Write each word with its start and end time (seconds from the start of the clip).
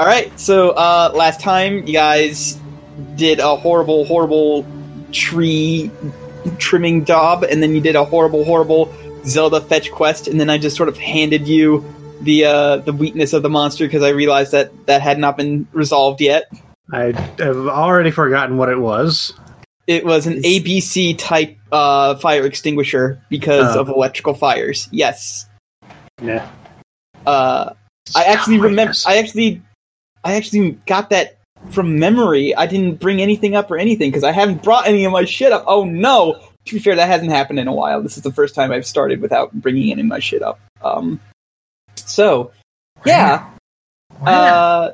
All 0.00 0.06
right. 0.06 0.32
So 0.40 0.70
uh, 0.70 1.12
last 1.14 1.40
time 1.40 1.86
you 1.86 1.92
guys 1.92 2.58
did 3.16 3.38
a 3.38 3.54
horrible, 3.54 4.06
horrible 4.06 4.66
tree 5.12 5.90
trimming 6.56 7.04
job, 7.04 7.42
and 7.44 7.62
then 7.62 7.74
you 7.74 7.82
did 7.82 7.96
a 7.96 8.04
horrible, 8.04 8.42
horrible 8.46 8.90
Zelda 9.26 9.60
fetch 9.60 9.92
quest, 9.92 10.26
and 10.26 10.40
then 10.40 10.48
I 10.48 10.56
just 10.56 10.74
sort 10.74 10.88
of 10.88 10.96
handed 10.96 11.46
you 11.46 11.84
the 12.22 12.46
uh, 12.46 12.76
the 12.78 12.94
weakness 12.94 13.34
of 13.34 13.42
the 13.42 13.50
monster 13.50 13.84
because 13.86 14.02
I 14.02 14.08
realized 14.08 14.52
that 14.52 14.86
that 14.86 15.02
had 15.02 15.18
not 15.18 15.36
been 15.36 15.68
resolved 15.72 16.22
yet. 16.22 16.44
I 16.90 17.12
have 17.38 17.66
already 17.68 18.10
forgotten 18.10 18.56
what 18.56 18.70
it 18.70 18.78
was. 18.78 19.34
It 19.86 20.06
was 20.06 20.26
an 20.26 20.36
ABC 20.36 21.18
type 21.18 21.58
uh, 21.72 22.14
fire 22.16 22.46
extinguisher 22.46 23.22
because 23.28 23.76
Oh. 23.76 23.80
of 23.80 23.90
electrical 23.90 24.32
fires. 24.32 24.88
Yes. 24.92 25.44
Yeah. 26.22 26.48
Uh, 27.26 27.74
I 28.16 28.24
actually 28.24 28.60
remember. 28.60 28.94
I 29.06 29.18
actually, 29.18 29.60
I 30.24 30.34
actually 30.34 30.72
got 30.86 31.10
that 31.10 31.38
from 31.70 31.98
memory. 31.98 32.54
I 32.54 32.66
didn't 32.66 33.00
bring 33.00 33.20
anything 33.20 33.54
up 33.54 33.70
or 33.70 33.78
anything 33.78 34.10
because 34.10 34.24
I 34.24 34.32
haven't 34.32 34.62
brought 34.62 34.86
any 34.86 35.04
of 35.04 35.12
my 35.12 35.24
shit 35.24 35.52
up. 35.52 35.64
Oh 35.66 35.84
no! 35.84 36.40
To 36.66 36.74
be 36.74 36.80
fair, 36.80 36.96
that 36.96 37.08
hasn't 37.08 37.30
happened 37.30 37.58
in 37.58 37.68
a 37.68 37.72
while. 37.72 38.02
This 38.02 38.16
is 38.16 38.22
the 38.22 38.32
first 38.32 38.54
time 38.54 38.72
I've 38.72 38.86
started 38.86 39.20
without 39.20 39.52
bringing 39.52 39.90
any 39.92 40.02
of 40.02 40.06
my 40.06 40.18
shit 40.18 40.42
up. 40.42 40.60
Um, 40.82 41.20
so 41.96 42.52
yeah. 43.04 43.50
Uh, 44.22 44.90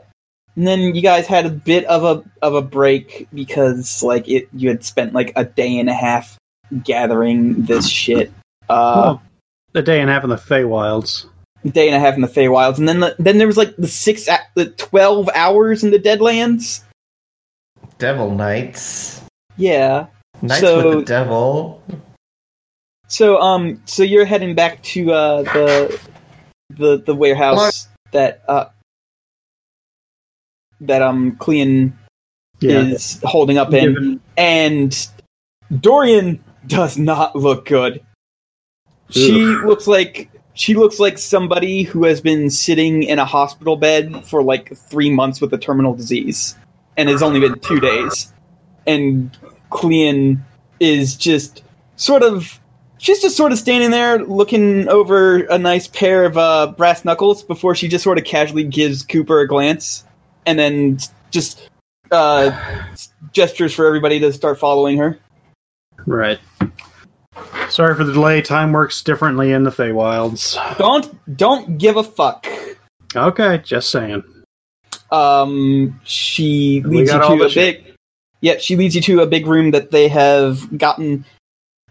and 0.55 0.67
then 0.67 0.95
you 0.95 1.03
guys 1.03 1.27
had 1.27 1.47
a 1.47 1.51
bit 1.51 1.85
of 1.87 2.05
a 2.05 2.25
of 2.43 2.55
a 2.55 2.63
break 2.63 3.29
because 3.35 4.03
like 4.03 4.29
it 4.29 4.49
you 4.53 4.69
had 4.69 4.85
spent 4.85 5.13
like 5.13 5.33
a 5.37 5.45
day 5.45 5.79
and 5.79 5.91
a 5.91 5.95
half 5.95 6.39
gathering 6.85 7.65
this 7.65 7.89
shit. 7.89 8.33
Uh, 8.69 9.19
Well, 9.19 9.23
a 9.75 9.83
day 9.83 10.01
and 10.01 10.09
a 10.09 10.13
half 10.13 10.25
in 10.25 10.31
the 10.31 10.37
Feywilds. 10.37 11.27
Day 11.65 11.87
and 11.89 11.97
a 11.97 12.01
half 12.01 12.15
in 12.15 12.21
the 12.21 12.29
Feywilds, 12.29 12.79
and 12.79 12.89
then 12.89 13.01
the, 13.01 13.17
then 13.19 13.39
there 13.39 13.47
was 13.47 13.57
like 13.57 13.75
the 13.77 13.89
six 13.89 14.29
the 14.55 14.67
twelve 14.71 15.29
hours 15.35 15.83
in 15.85 15.91
the 15.91 15.99
Deadlands. 15.99 16.83
Devil 17.99 18.31
Knights. 18.35 19.23
Yeah. 19.57 20.07
Knights 20.43 20.61
So- 20.61 20.89
with 20.91 20.99
the 20.99 21.05
devil. 21.05 21.83
So 23.09 23.41
um, 23.41 23.81
so 23.85 24.03
you're 24.03 24.25
heading 24.25 24.55
back 24.57 24.83
to 24.83 25.13
uh 25.13 25.43
the 25.43 26.01
the 26.71 26.99
the 26.99 27.15
warehouse 27.15 27.87
that 28.11 28.43
uh 28.49 28.67
that 30.81 31.03
um 31.03 31.37
Clean 31.37 31.97
Yeah. 32.61 32.81
is 32.81 33.21
holding 33.23 33.59
up 33.59 33.73
in, 33.73 33.95
Given- 33.95 34.21
and 34.37 35.09
Dorian 35.81 36.43
does 36.67 36.99
not 36.99 37.37
look 37.37 37.67
good. 37.67 38.05
She 39.11 39.33
Ugh. 39.55 39.65
looks 39.65 39.87
like 39.87 40.29
she 40.57 40.75
looks 40.75 40.99
like 40.99 41.19
somebody 41.19 41.83
who 41.83 42.05
has 42.05 42.21
been 42.21 42.49
sitting 42.49 43.03
in 43.03 43.19
a 43.19 43.27
hospital 43.27 43.77
bed 43.77 44.27
for 44.27 44.43
like 44.43 44.75
three 44.75 45.11
months 45.11 45.41
with 45.41 45.53
a 45.53 45.59
terminal 45.59 45.95
disease, 45.95 46.57
and 46.97 47.11
it's 47.11 47.23
only 47.23 47.41
been 47.41 47.59
two 47.61 47.79
days. 47.79 48.33
And 48.87 49.37
Clean 49.69 50.43
is 50.81 51.15
just 51.15 51.63
sort 51.97 52.23
of 52.23 52.59
she's 52.97 53.21
just 53.21 53.37
sort 53.37 53.53
of 53.53 53.59
standing 53.59 53.91
there 53.91 54.25
looking 54.25 54.89
over 54.89 55.43
a 55.45 55.59
nice 55.59 55.89
pair 55.89 56.25
of 56.25 56.39
uh, 56.39 56.73
brass 56.77 57.05
knuckles 57.05 57.43
before 57.43 57.75
she 57.75 57.87
just 57.87 58.03
sort 58.03 58.17
of 58.17 58.25
casually 58.25 58.65
gives 58.65 59.03
Cooper 59.03 59.41
a 59.41 59.47
glance, 59.47 60.05
and 60.47 60.59
then 60.59 60.99
just 61.31 61.69
uh, 62.11 62.51
gestures 63.33 63.75
for 63.75 63.87
everybody 63.87 64.19
to 64.21 64.33
start 64.33 64.59
following 64.59 64.97
her. 64.97 65.19
Right. 66.07 66.39
Sorry 67.69 67.95
for 67.95 68.05
the 68.05 68.13
delay. 68.13 68.43
Time 68.43 68.73
works 68.73 69.03
differently 69.03 69.53
in 69.53 69.65
the 69.65 69.71
Feywilds. 69.71 70.57
Don't 70.79 71.37
don't 71.37 71.79
give 71.79 71.97
a 71.97 72.03
fuck. 72.03 72.47
Okay, 73.15 73.59
just 73.65 73.91
saying. 73.91 74.23
Um, 75.11 76.01
she 76.05 76.83
We 76.85 76.99
leads 76.99 77.13
you 77.13 77.19
to 77.19 77.45
a 77.45 77.49
big. 77.49 77.95
Yep, 78.41 78.61
she 78.61 78.77
leads 78.77 78.95
you 78.95 79.01
to 79.03 79.21
a 79.21 79.27
big 79.27 79.47
room 79.47 79.71
that 79.71 79.91
they 79.91 80.09
have 80.09 80.77
gotten 80.79 81.25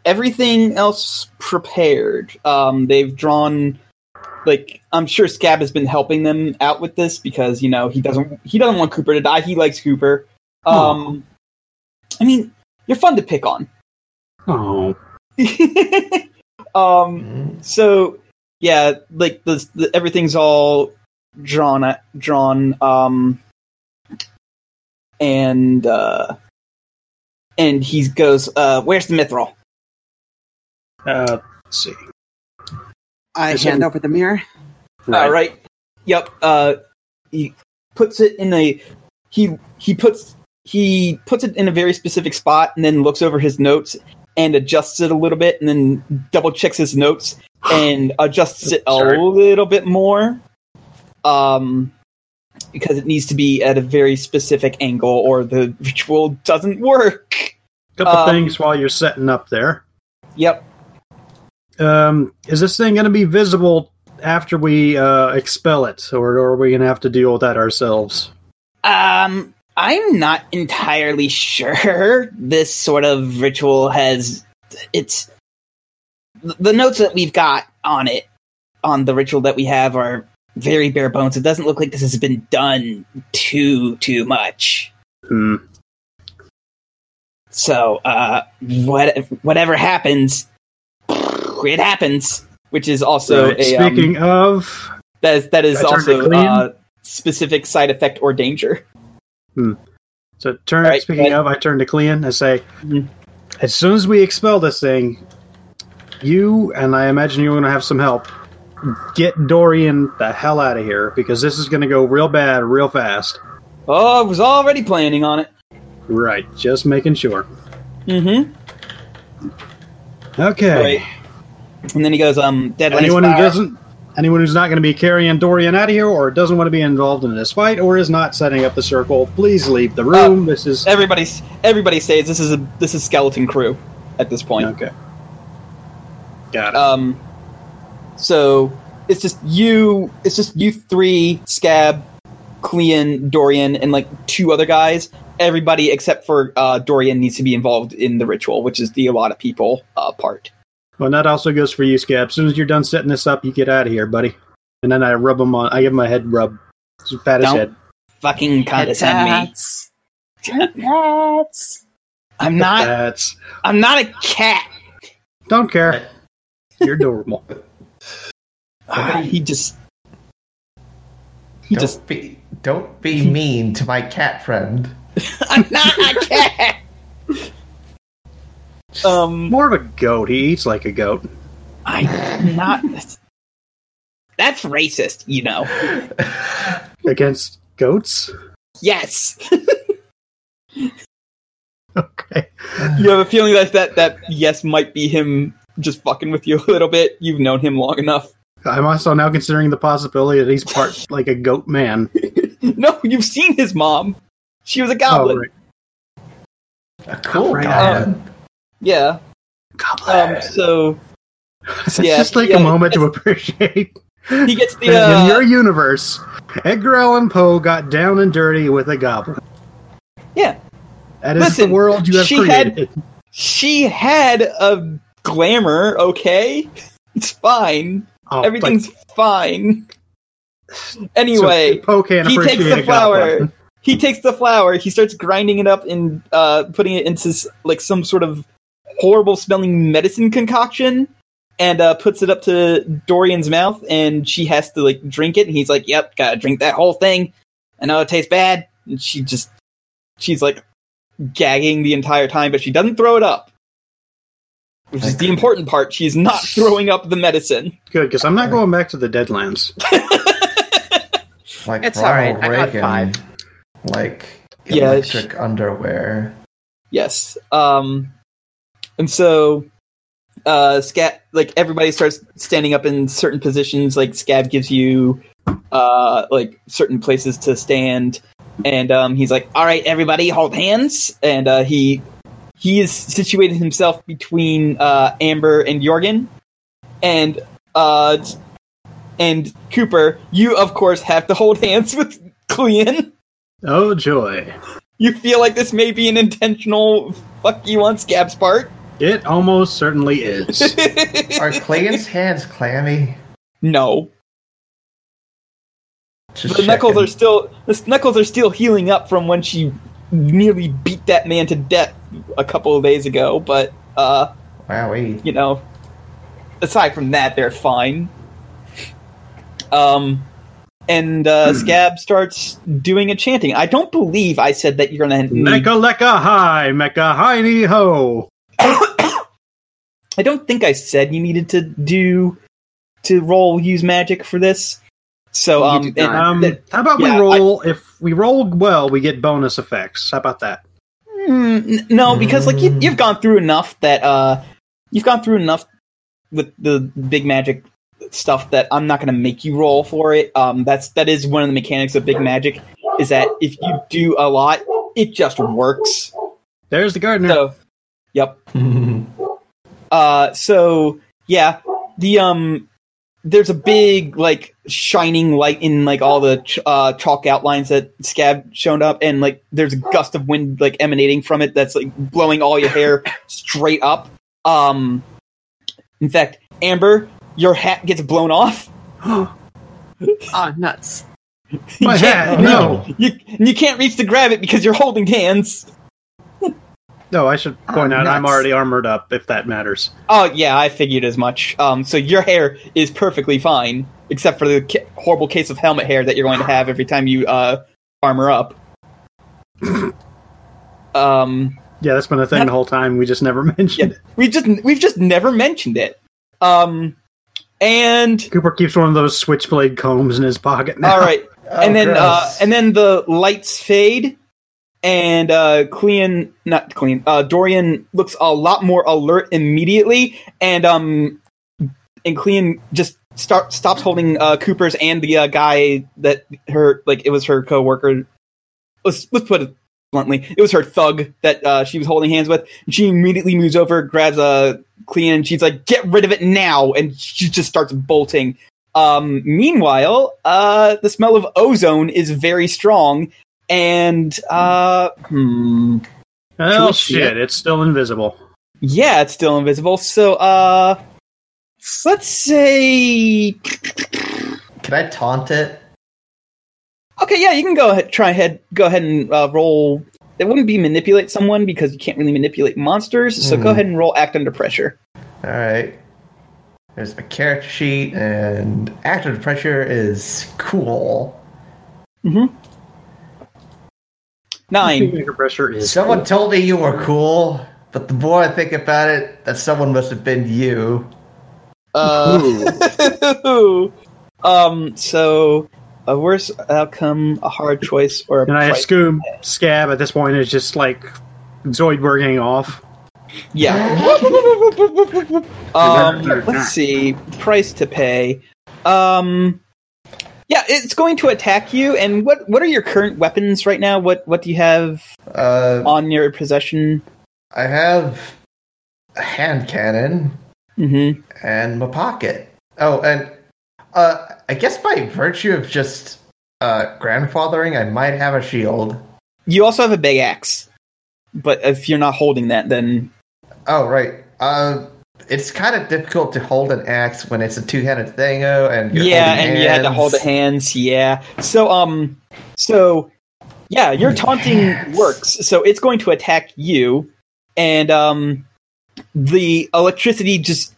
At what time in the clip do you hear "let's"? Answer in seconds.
31.65-31.83, 211.67-211.99, 428.85-429.11, 429.11-429.27, 451.85-452.07, 496.03-496.49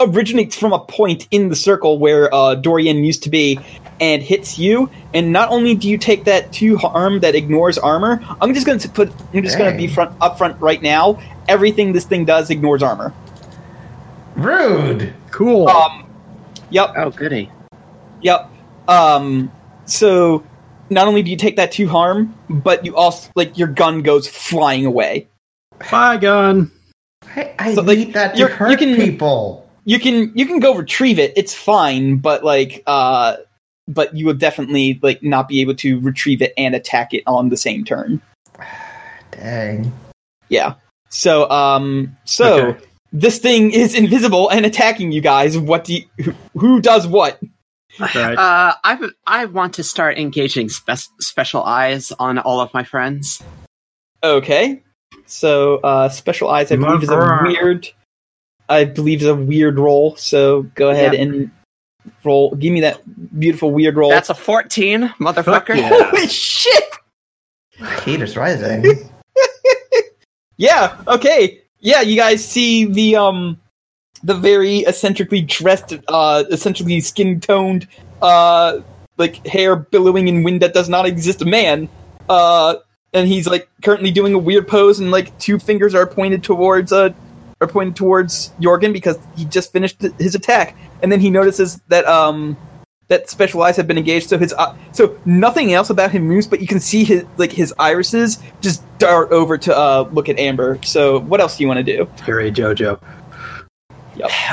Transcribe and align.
originates 0.00 0.56
from 0.56 0.72
a 0.72 0.78
point 0.78 1.26
in 1.30 1.48
the 1.48 1.56
circle 1.56 1.98
where 1.98 2.32
uh, 2.32 2.54
Dorian 2.54 3.04
used 3.04 3.22
to 3.24 3.30
be. 3.30 3.58
And 3.98 4.22
hits 4.22 4.58
you, 4.58 4.90
and 5.14 5.32
not 5.32 5.48
only 5.48 5.74
do 5.74 5.88
you 5.88 5.96
take 5.96 6.24
that 6.24 6.52
two 6.52 6.76
harm 6.76 7.20
that 7.20 7.34
ignores 7.34 7.78
armor, 7.78 8.22
I'm 8.42 8.52
just 8.52 8.66
going 8.66 8.78
to 8.78 8.90
put. 8.90 9.10
I'm 9.32 9.42
just 9.42 9.56
going 9.56 9.72
to 9.72 9.78
be 9.78 9.86
front 9.86 10.14
up 10.20 10.36
front 10.36 10.60
right 10.60 10.82
now. 10.82 11.18
Everything 11.48 11.94
this 11.94 12.04
thing 12.04 12.26
does 12.26 12.50
ignores 12.50 12.82
armor. 12.82 13.14
Rude. 14.36 15.12
Cool. 15.30 15.68
Um, 15.68 16.06
yep. 16.70 16.92
Oh, 16.96 17.10
goody. 17.10 17.50
Yep. 18.22 18.50
Um. 18.88 19.50
So, 19.86 20.44
not 20.90 21.08
only 21.08 21.22
do 21.22 21.30
you 21.30 21.36
take 21.36 21.56
that 21.56 21.72
two 21.72 21.88
harm, 21.88 22.34
but 22.48 22.84
you 22.84 22.96
also 22.96 23.30
like 23.36 23.56
your 23.58 23.68
gun 23.68 24.02
goes 24.02 24.28
flying 24.28 24.84
away. 24.86 25.28
Bye, 25.90 26.16
gun. 26.16 26.70
I, 27.34 27.54
I 27.58 27.74
So, 27.74 27.82
like, 27.82 27.98
need 27.98 28.12
that 28.14 28.32
to 28.34 28.38
you're- 28.38 28.52
hurt 28.52 28.70
you 28.70 28.76
can- 28.76 28.96
people. 28.96 29.62
You 29.88 30.00
can 30.00 30.32
you 30.34 30.46
can 30.46 30.58
go 30.58 30.74
retrieve 30.74 31.20
it. 31.20 31.32
It's 31.36 31.54
fine, 31.54 32.16
but 32.16 32.42
like 32.42 32.82
uh, 32.88 33.36
but 33.86 34.16
you 34.16 34.26
will 34.26 34.34
definitely 34.34 34.98
like 35.00 35.22
not 35.22 35.46
be 35.46 35.60
able 35.60 35.76
to 35.76 36.00
retrieve 36.00 36.42
it 36.42 36.52
and 36.58 36.74
attack 36.74 37.14
it 37.14 37.22
on 37.28 37.50
the 37.50 37.56
same 37.56 37.84
turn. 37.84 38.20
Dang. 39.30 39.92
Yeah. 40.48 40.74
So 41.08 41.48
um. 41.50 42.16
So 42.24 42.70
Okay. 42.70 42.84
This 43.20 43.38
thing 43.38 43.70
is 43.72 43.94
invisible 43.94 44.48
and 44.50 44.66
attacking 44.66 45.10
you 45.12 45.20
guys. 45.20 45.56
What 45.58 45.84
do 45.84 45.94
you, 45.94 46.02
who, 46.22 46.32
who 46.58 46.80
does 46.80 47.06
what? 47.06 47.40
Right. 47.98 48.36
Uh, 48.36 48.74
I 48.84 48.92
w- 48.94 49.12
I 49.26 49.46
want 49.46 49.74
to 49.74 49.82
start 49.82 50.18
engaging 50.18 50.68
spe- 50.68 51.08
special 51.20 51.62
eyes 51.62 52.12
on 52.18 52.38
all 52.38 52.60
of 52.60 52.72
my 52.74 52.84
friends. 52.84 53.42
Okay. 54.22 54.82
So 55.24 55.76
uh 55.78 56.08
special 56.10 56.50
eyes 56.50 56.70
I 56.70 56.76
believe 56.76 57.02
is 57.04 57.08
a 57.08 57.40
weird 57.42 57.88
I 58.68 58.84
believe 58.84 59.22
is 59.22 59.28
a 59.28 59.34
weird 59.34 59.78
roll. 59.78 60.14
So 60.16 60.64
go 60.74 60.90
ahead 60.90 61.14
Yeah. 61.14 61.20
and 61.22 61.50
roll 62.22 62.54
give 62.54 62.72
me 62.72 62.82
that 62.82 63.00
beautiful 63.38 63.70
weird 63.72 63.96
roll. 63.96 64.10
That's 64.10 64.28
a 64.30 64.34
14, 64.34 65.14
motherfucker. 65.18 65.76
yeah. 65.76 65.88
Holy 66.10 66.26
shit! 66.28 66.84
Heat 68.04 68.20
is 68.20 68.36
rising. 68.36 68.84
Yeah, 70.58 70.96
okay. 71.06 71.60
Yeah, 71.86 72.00
you 72.00 72.16
guys 72.16 72.44
see 72.44 72.84
the 72.84 73.14
um 73.14 73.60
the 74.24 74.34
very 74.34 74.84
eccentrically 74.84 75.42
dressed, 75.42 75.94
uh 76.08 76.42
essentially 76.50 77.00
skin 77.00 77.38
toned, 77.38 77.86
uh 78.20 78.80
like 79.18 79.46
hair 79.46 79.76
billowing 79.76 80.26
in 80.26 80.42
wind 80.42 80.62
that 80.62 80.74
does 80.74 80.88
not 80.88 81.06
exist 81.06 81.42
a 81.42 81.44
man. 81.44 81.88
Uh 82.28 82.74
and 83.12 83.28
he's 83.28 83.46
like 83.46 83.68
currently 83.84 84.10
doing 84.10 84.34
a 84.34 84.38
weird 84.38 84.66
pose 84.66 84.98
and 84.98 85.12
like 85.12 85.38
two 85.38 85.60
fingers 85.60 85.94
are 85.94 86.08
pointed 86.08 86.42
towards 86.42 86.90
uh 86.90 87.10
are 87.60 87.68
pointed 87.68 87.94
towards 87.94 88.50
Jorgen 88.60 88.92
because 88.92 89.16
he 89.36 89.44
just 89.44 89.70
finished 89.70 90.02
his 90.18 90.34
attack. 90.34 90.76
And 91.04 91.12
then 91.12 91.20
he 91.20 91.30
notices 91.30 91.80
that 91.86 92.04
um 92.06 92.56
that 93.08 93.30
special 93.30 93.62
eyes 93.62 93.76
have 93.76 93.86
been 93.86 93.98
engaged, 93.98 94.28
so 94.28 94.38
his 94.38 94.52
uh, 94.52 94.74
so 94.92 95.18
nothing 95.24 95.72
else 95.72 95.90
about 95.90 96.10
him 96.10 96.26
moves, 96.26 96.46
but 96.46 96.60
you 96.60 96.66
can 96.66 96.80
see 96.80 97.04
his 97.04 97.24
like 97.36 97.52
his 97.52 97.72
irises 97.78 98.38
just 98.60 98.82
dart 98.98 99.30
over 99.30 99.56
to 99.58 99.76
uh 99.76 100.08
look 100.12 100.28
at 100.28 100.38
Amber. 100.38 100.78
So 100.82 101.20
what 101.20 101.40
else 101.40 101.56
do 101.56 101.62
you 101.64 101.68
want 101.68 101.78
to 101.78 101.96
do? 101.96 102.08
Harry 102.22 102.50
Jojo. 102.50 103.00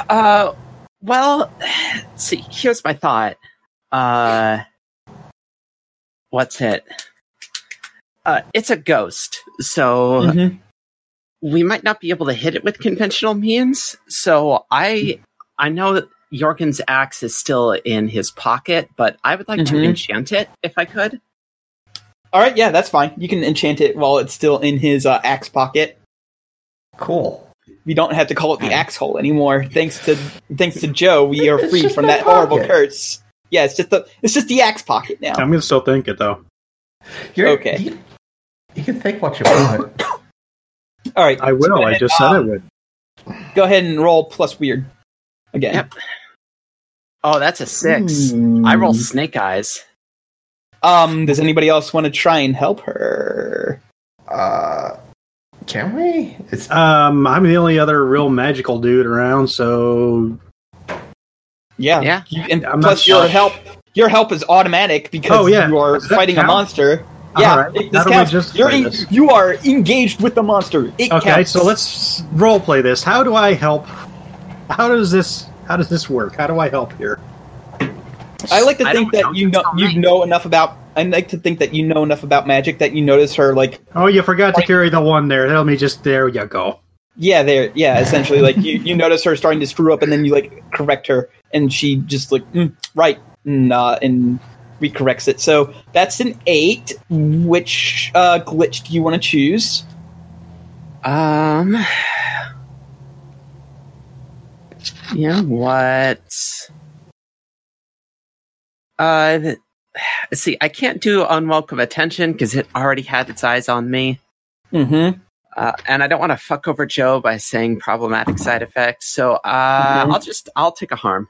Uh, 0.09 0.53
well, 1.01 1.51
see, 2.15 2.43
here's 2.49 2.83
my 2.83 2.93
thought. 2.93 3.37
Uh, 3.91 4.59
what's 6.29 6.61
it? 6.61 6.83
Uh, 8.25 8.41
it's 8.53 8.69
a 8.69 8.77
ghost, 8.77 9.41
so 9.59 10.21
Mhm. 10.21 10.59
we 11.41 11.63
might 11.63 11.83
not 11.83 11.99
be 11.99 12.09
able 12.09 12.25
to 12.27 12.33
hit 12.33 12.55
it 12.55 12.63
with 12.63 12.79
conventional 12.79 13.33
means. 13.33 13.97
So 14.07 14.65
I, 14.71 15.19
I 15.59 15.69
know 15.69 15.93
that 15.93 16.07
Jorgen's 16.33 16.81
axe 16.87 17.23
is 17.23 17.35
still 17.37 17.71
in 17.71 18.07
his 18.07 18.31
pocket, 18.31 18.89
but 18.95 19.17
I 19.23 19.35
would 19.35 19.47
like 19.47 19.65
to 19.65 19.73
Mhm. 19.75 19.85
enchant 19.85 20.31
it 20.31 20.49
if 20.63 20.73
I 20.77 20.85
could. 20.85 21.21
All 22.33 22.41
right, 22.41 22.57
yeah, 22.57 22.71
that's 22.71 22.89
fine. 22.89 23.13
You 23.17 23.27
can 23.27 23.43
enchant 23.43 23.79
it 23.79 23.95
while 23.95 24.17
it's 24.17 24.33
still 24.33 24.57
in 24.59 24.79
his 24.79 25.05
uh, 25.05 25.21
axe 25.23 25.49
pocket. 25.49 25.99
Cool. 26.97 27.47
We 27.85 27.93
don't 27.93 28.13
have 28.13 28.27
to 28.27 28.35
call 28.35 28.53
it 28.55 28.59
the 28.59 28.71
axe 28.73 28.95
hole 28.95 29.17
anymore. 29.17 29.65
Thanks 29.65 30.03
to 30.05 30.15
thanks 30.57 30.79
to 30.81 30.87
Joe, 30.87 31.25
we 31.25 31.49
are 31.49 31.59
free 31.69 31.87
from 31.89 32.05
my 32.07 32.13
that 32.13 32.23
horrible 32.23 32.59
curse. 32.65 33.21
Yeah, 33.51 33.65
it's 33.65 33.75
just 33.75 33.89
the 33.89 34.07
it's 34.21 34.33
just 34.33 34.47
the 34.47 34.61
axe 34.61 34.81
pocket 34.81 35.21
now. 35.21 35.33
I'm 35.37 35.49
gonna 35.49 35.61
still 35.61 35.81
think 35.81 36.07
it 36.07 36.17
though. 36.17 36.43
You're, 37.35 37.49
Okay. 37.49 37.77
You, 37.77 37.99
you 38.75 38.83
can 38.83 38.99
think 38.99 39.21
what 39.21 39.39
you 39.39 39.45
want. 39.45 40.01
All 41.15 41.23
right, 41.25 41.39
I 41.41 41.51
will. 41.53 41.83
I 41.83 41.97
just 41.97 42.15
uh, 42.15 42.17
said 42.17 42.35
I 42.35 42.39
would. 42.39 42.63
Go 43.55 43.63
ahead 43.63 43.83
and 43.83 43.99
roll 43.99 44.25
plus 44.25 44.59
weird 44.59 44.85
again. 45.53 45.73
Yep. 45.75 45.93
Oh, 47.23 47.39
that's 47.39 47.61
a 47.61 47.65
six. 47.65 48.31
Ooh. 48.33 48.63
I 48.65 48.75
roll 48.75 48.93
snake 48.93 49.37
eyes. 49.37 49.83
Um, 50.81 51.25
does 51.25 51.39
anybody 51.39 51.69
else 51.69 51.93
want 51.93 52.05
to 52.05 52.11
try 52.11 52.39
and 52.39 52.55
help 52.55 52.81
her? 52.81 53.81
Uh, 54.27 54.97
can 55.67 55.95
we? 55.95 56.35
It's 56.51 56.69
Um, 56.69 57.25
I'm 57.25 57.43
the 57.43 57.55
only 57.55 57.79
other 57.79 58.05
real 58.05 58.29
magical 58.29 58.79
dude 58.79 59.05
around, 59.05 59.47
so 59.47 60.37
Yeah, 61.77 62.01
Yeah. 62.01 62.23
And 62.49 62.65
I'm 62.65 62.81
not 62.81 62.87
plus 62.89 63.07
your 63.07 63.21
sure. 63.21 63.29
help, 63.29 63.53
your 63.93 64.09
help 64.09 64.31
is 64.33 64.43
automatic 64.49 65.09
because 65.11 65.37
Oh, 65.39 65.45
yeah. 65.47 65.69
you 65.69 65.77
are 65.77 65.93
Does 65.93 66.09
that 66.09 66.15
fighting 66.15 66.37
a 66.37 66.43
monster. 66.43 67.05
Yeah, 67.39 67.51
Alright. 67.51 67.75
it, 67.75 67.91
this 67.91 68.03
do 68.03 68.09
counts. 68.11 68.31
justify 68.31 68.57
You're 68.59 68.69
en- 68.71 68.83
this? 68.83 69.05
you 69.09 69.29
are 69.29 69.53
engaged 69.65 70.21
with 70.21 70.35
the 70.35 70.43
monster. 70.43 70.91
It 70.99 71.11
okay. 71.11 71.33
counts. 71.35 71.51
So 71.51 71.63
let's 71.63 72.21
role 72.33 72.59
play 72.59 72.81
this. 72.81 73.01
How 73.01 73.23
do 73.23 73.33
I 73.33 73.53
help? 73.53 73.87
How 74.69 74.89
does 74.89 75.09
this? 75.11 75.47
How 75.73 75.77
does 75.77 75.89
this 75.89 76.07
work? 76.07 76.35
How 76.35 76.45
do 76.45 76.59
I 76.59 76.69
help 76.69 76.93
here? 76.99 77.19
I 78.51 78.61
like 78.61 78.77
to 78.77 78.85
I 78.85 78.93
think 78.93 79.11
that 79.13 79.33
you 79.33 79.49
know 79.49 79.63
you 79.75 79.99
know 79.99 80.21
enough 80.21 80.45
about. 80.45 80.77
I 80.95 81.01
like 81.01 81.29
to 81.29 81.37
think 81.39 81.57
that 81.57 81.73
you 81.73 81.83
know 81.83 82.03
enough 82.03 82.21
about 82.21 82.45
magic 82.45 82.77
that 82.77 82.93
you 82.93 83.03
notice 83.03 83.33
her 83.33 83.55
like 83.55 83.81
Oh, 83.95 84.05
you 84.05 84.21
forgot 84.21 84.53
to 84.53 84.61
carry 84.61 84.91
the 84.91 85.01
one 85.01 85.29
there. 85.29 85.47
Let 85.47 85.65
me 85.65 85.75
just. 85.75 86.03
There 86.03 86.27
you 86.27 86.45
go. 86.45 86.79
yeah 87.17 87.41
there 87.41 87.71
yeah 87.73 87.99
essentially 87.99 88.39
like 88.39 88.55
you 88.57 88.77
you 88.85 88.95
notice 88.95 89.23
her 89.23 89.35
starting 89.35 89.59
to 89.61 89.65
screw 89.65 89.91
up 89.91 90.03
and 90.03 90.11
then 90.11 90.23
you 90.25 90.31
like 90.31 90.63
correct 90.73 91.07
her 91.07 91.31
and 91.55 91.73
she 91.73 91.95
just 91.95 92.31
like 92.31 92.43
mm, 92.53 92.71
right 92.93 93.17
and, 93.45 93.73
uh, 93.73 93.97
and 94.03 94.39
recorrects 94.79 95.27
it. 95.27 95.39
So 95.39 95.73
that's 95.91 96.19
an 96.19 96.39
eight. 96.45 96.93
Which 97.09 98.11
uh, 98.13 98.41
glitch 98.45 98.87
do 98.87 98.93
you 98.93 99.01
want 99.01 99.15
to 99.15 99.27
choose? 99.27 99.85
Um. 101.03 101.75
You 105.13 105.29
know 105.29 105.43
what? 105.43 106.21
Uh, 108.99 109.53
see, 110.33 110.57
I 110.61 110.69
can't 110.69 111.01
do 111.01 111.25
unwelcome 111.25 111.79
attention 111.79 112.31
because 112.31 112.55
it 112.55 112.67
already 112.75 113.01
had 113.01 113.29
its 113.29 113.43
eyes 113.43 113.69
on 113.69 113.89
me, 113.89 114.19
Mm-hmm. 114.71 115.19
uh, 115.55 115.71
and 115.87 116.03
I 116.03 116.07
don't 116.07 116.19
want 116.19 116.31
to 116.31 116.37
fuck 116.37 116.67
over 116.67 116.85
Joe 116.85 117.19
by 117.19 117.37
saying 117.37 117.79
problematic 117.79 118.37
side 118.39 118.61
effects. 118.63 119.07
So, 119.07 119.33
uh, 119.35 120.05
Mhm. 120.05 120.13
I'll 120.13 120.19
just 120.19 120.49
I'll 120.55 120.71
take 120.71 120.91
a 120.91 120.95
harm. 120.95 121.27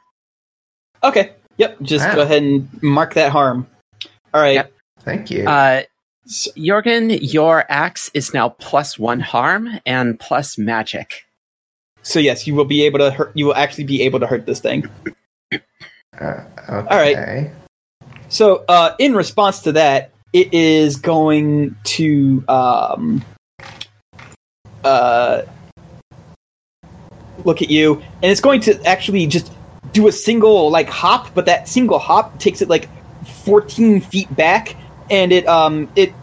Okay. 1.04 1.34
Yep. 1.58 1.82
Just 1.82 2.06
Wow. 2.08 2.16
go 2.16 2.22
ahead 2.22 2.42
and 2.44 2.70
mark 2.82 3.14
that 3.16 3.32
harm. 3.32 3.68
All 4.34 4.42
right. 4.42 4.56
Yep. 4.56 4.72
thank 5.02 5.30
you. 5.30 5.46
Uh, 5.48 5.84
Jorgen, 6.28 7.20
your 7.22 7.66
axe 7.70 8.10
is 8.14 8.34
now 8.34 8.48
plus 8.50 8.98
one 8.98 9.20
harm 9.20 9.80
and 9.86 10.18
plus 10.18 10.58
magic. 10.58 11.26
So 12.04 12.20
yes, 12.20 12.46
you 12.46 12.54
will 12.54 12.66
be 12.66 12.86
able 12.86 13.00
to 13.00 13.12
hurt. 13.12 13.32
You 13.34 13.48
will 13.48 13.56
actually 13.56 13.86
be 13.86 14.04
able 14.04 14.20
to 14.20 14.28
hurt 14.28 14.46
this 14.46 14.60
thing. 14.60 14.88
Uh, 16.20 16.46
okay. 16.70 16.88
All 16.90 16.98
right. 16.98 17.52
So 18.30 18.66
uh, 18.68 18.96
in 19.00 19.16
response 19.16 19.62
to 19.62 19.72
that, 19.74 20.12
it 20.34 20.54
is 20.54 20.98
going 20.98 21.76
to 21.84 22.44
um, 22.48 23.24
uh, 24.84 25.44
look 27.46 27.62
at 27.62 27.70
you, 27.70 27.96
and 28.22 28.32
it's 28.32 28.42
going 28.42 28.62
to 28.62 28.84
actually 28.86 29.28
just 29.28 29.52
do 29.94 30.08
a 30.08 30.12
single 30.12 30.70
like 30.70 30.90
hop, 30.90 31.34
but 31.34 31.46
that 31.46 31.68
single 31.70 32.00
hop 32.00 32.40
takes 32.40 32.62
it 32.62 32.70
like 32.70 32.90
14 33.44 34.02
feet 34.02 34.36
back, 34.36 34.76
and 35.10 35.32
it 35.32 35.48
um 35.48 35.90
it 35.96 36.14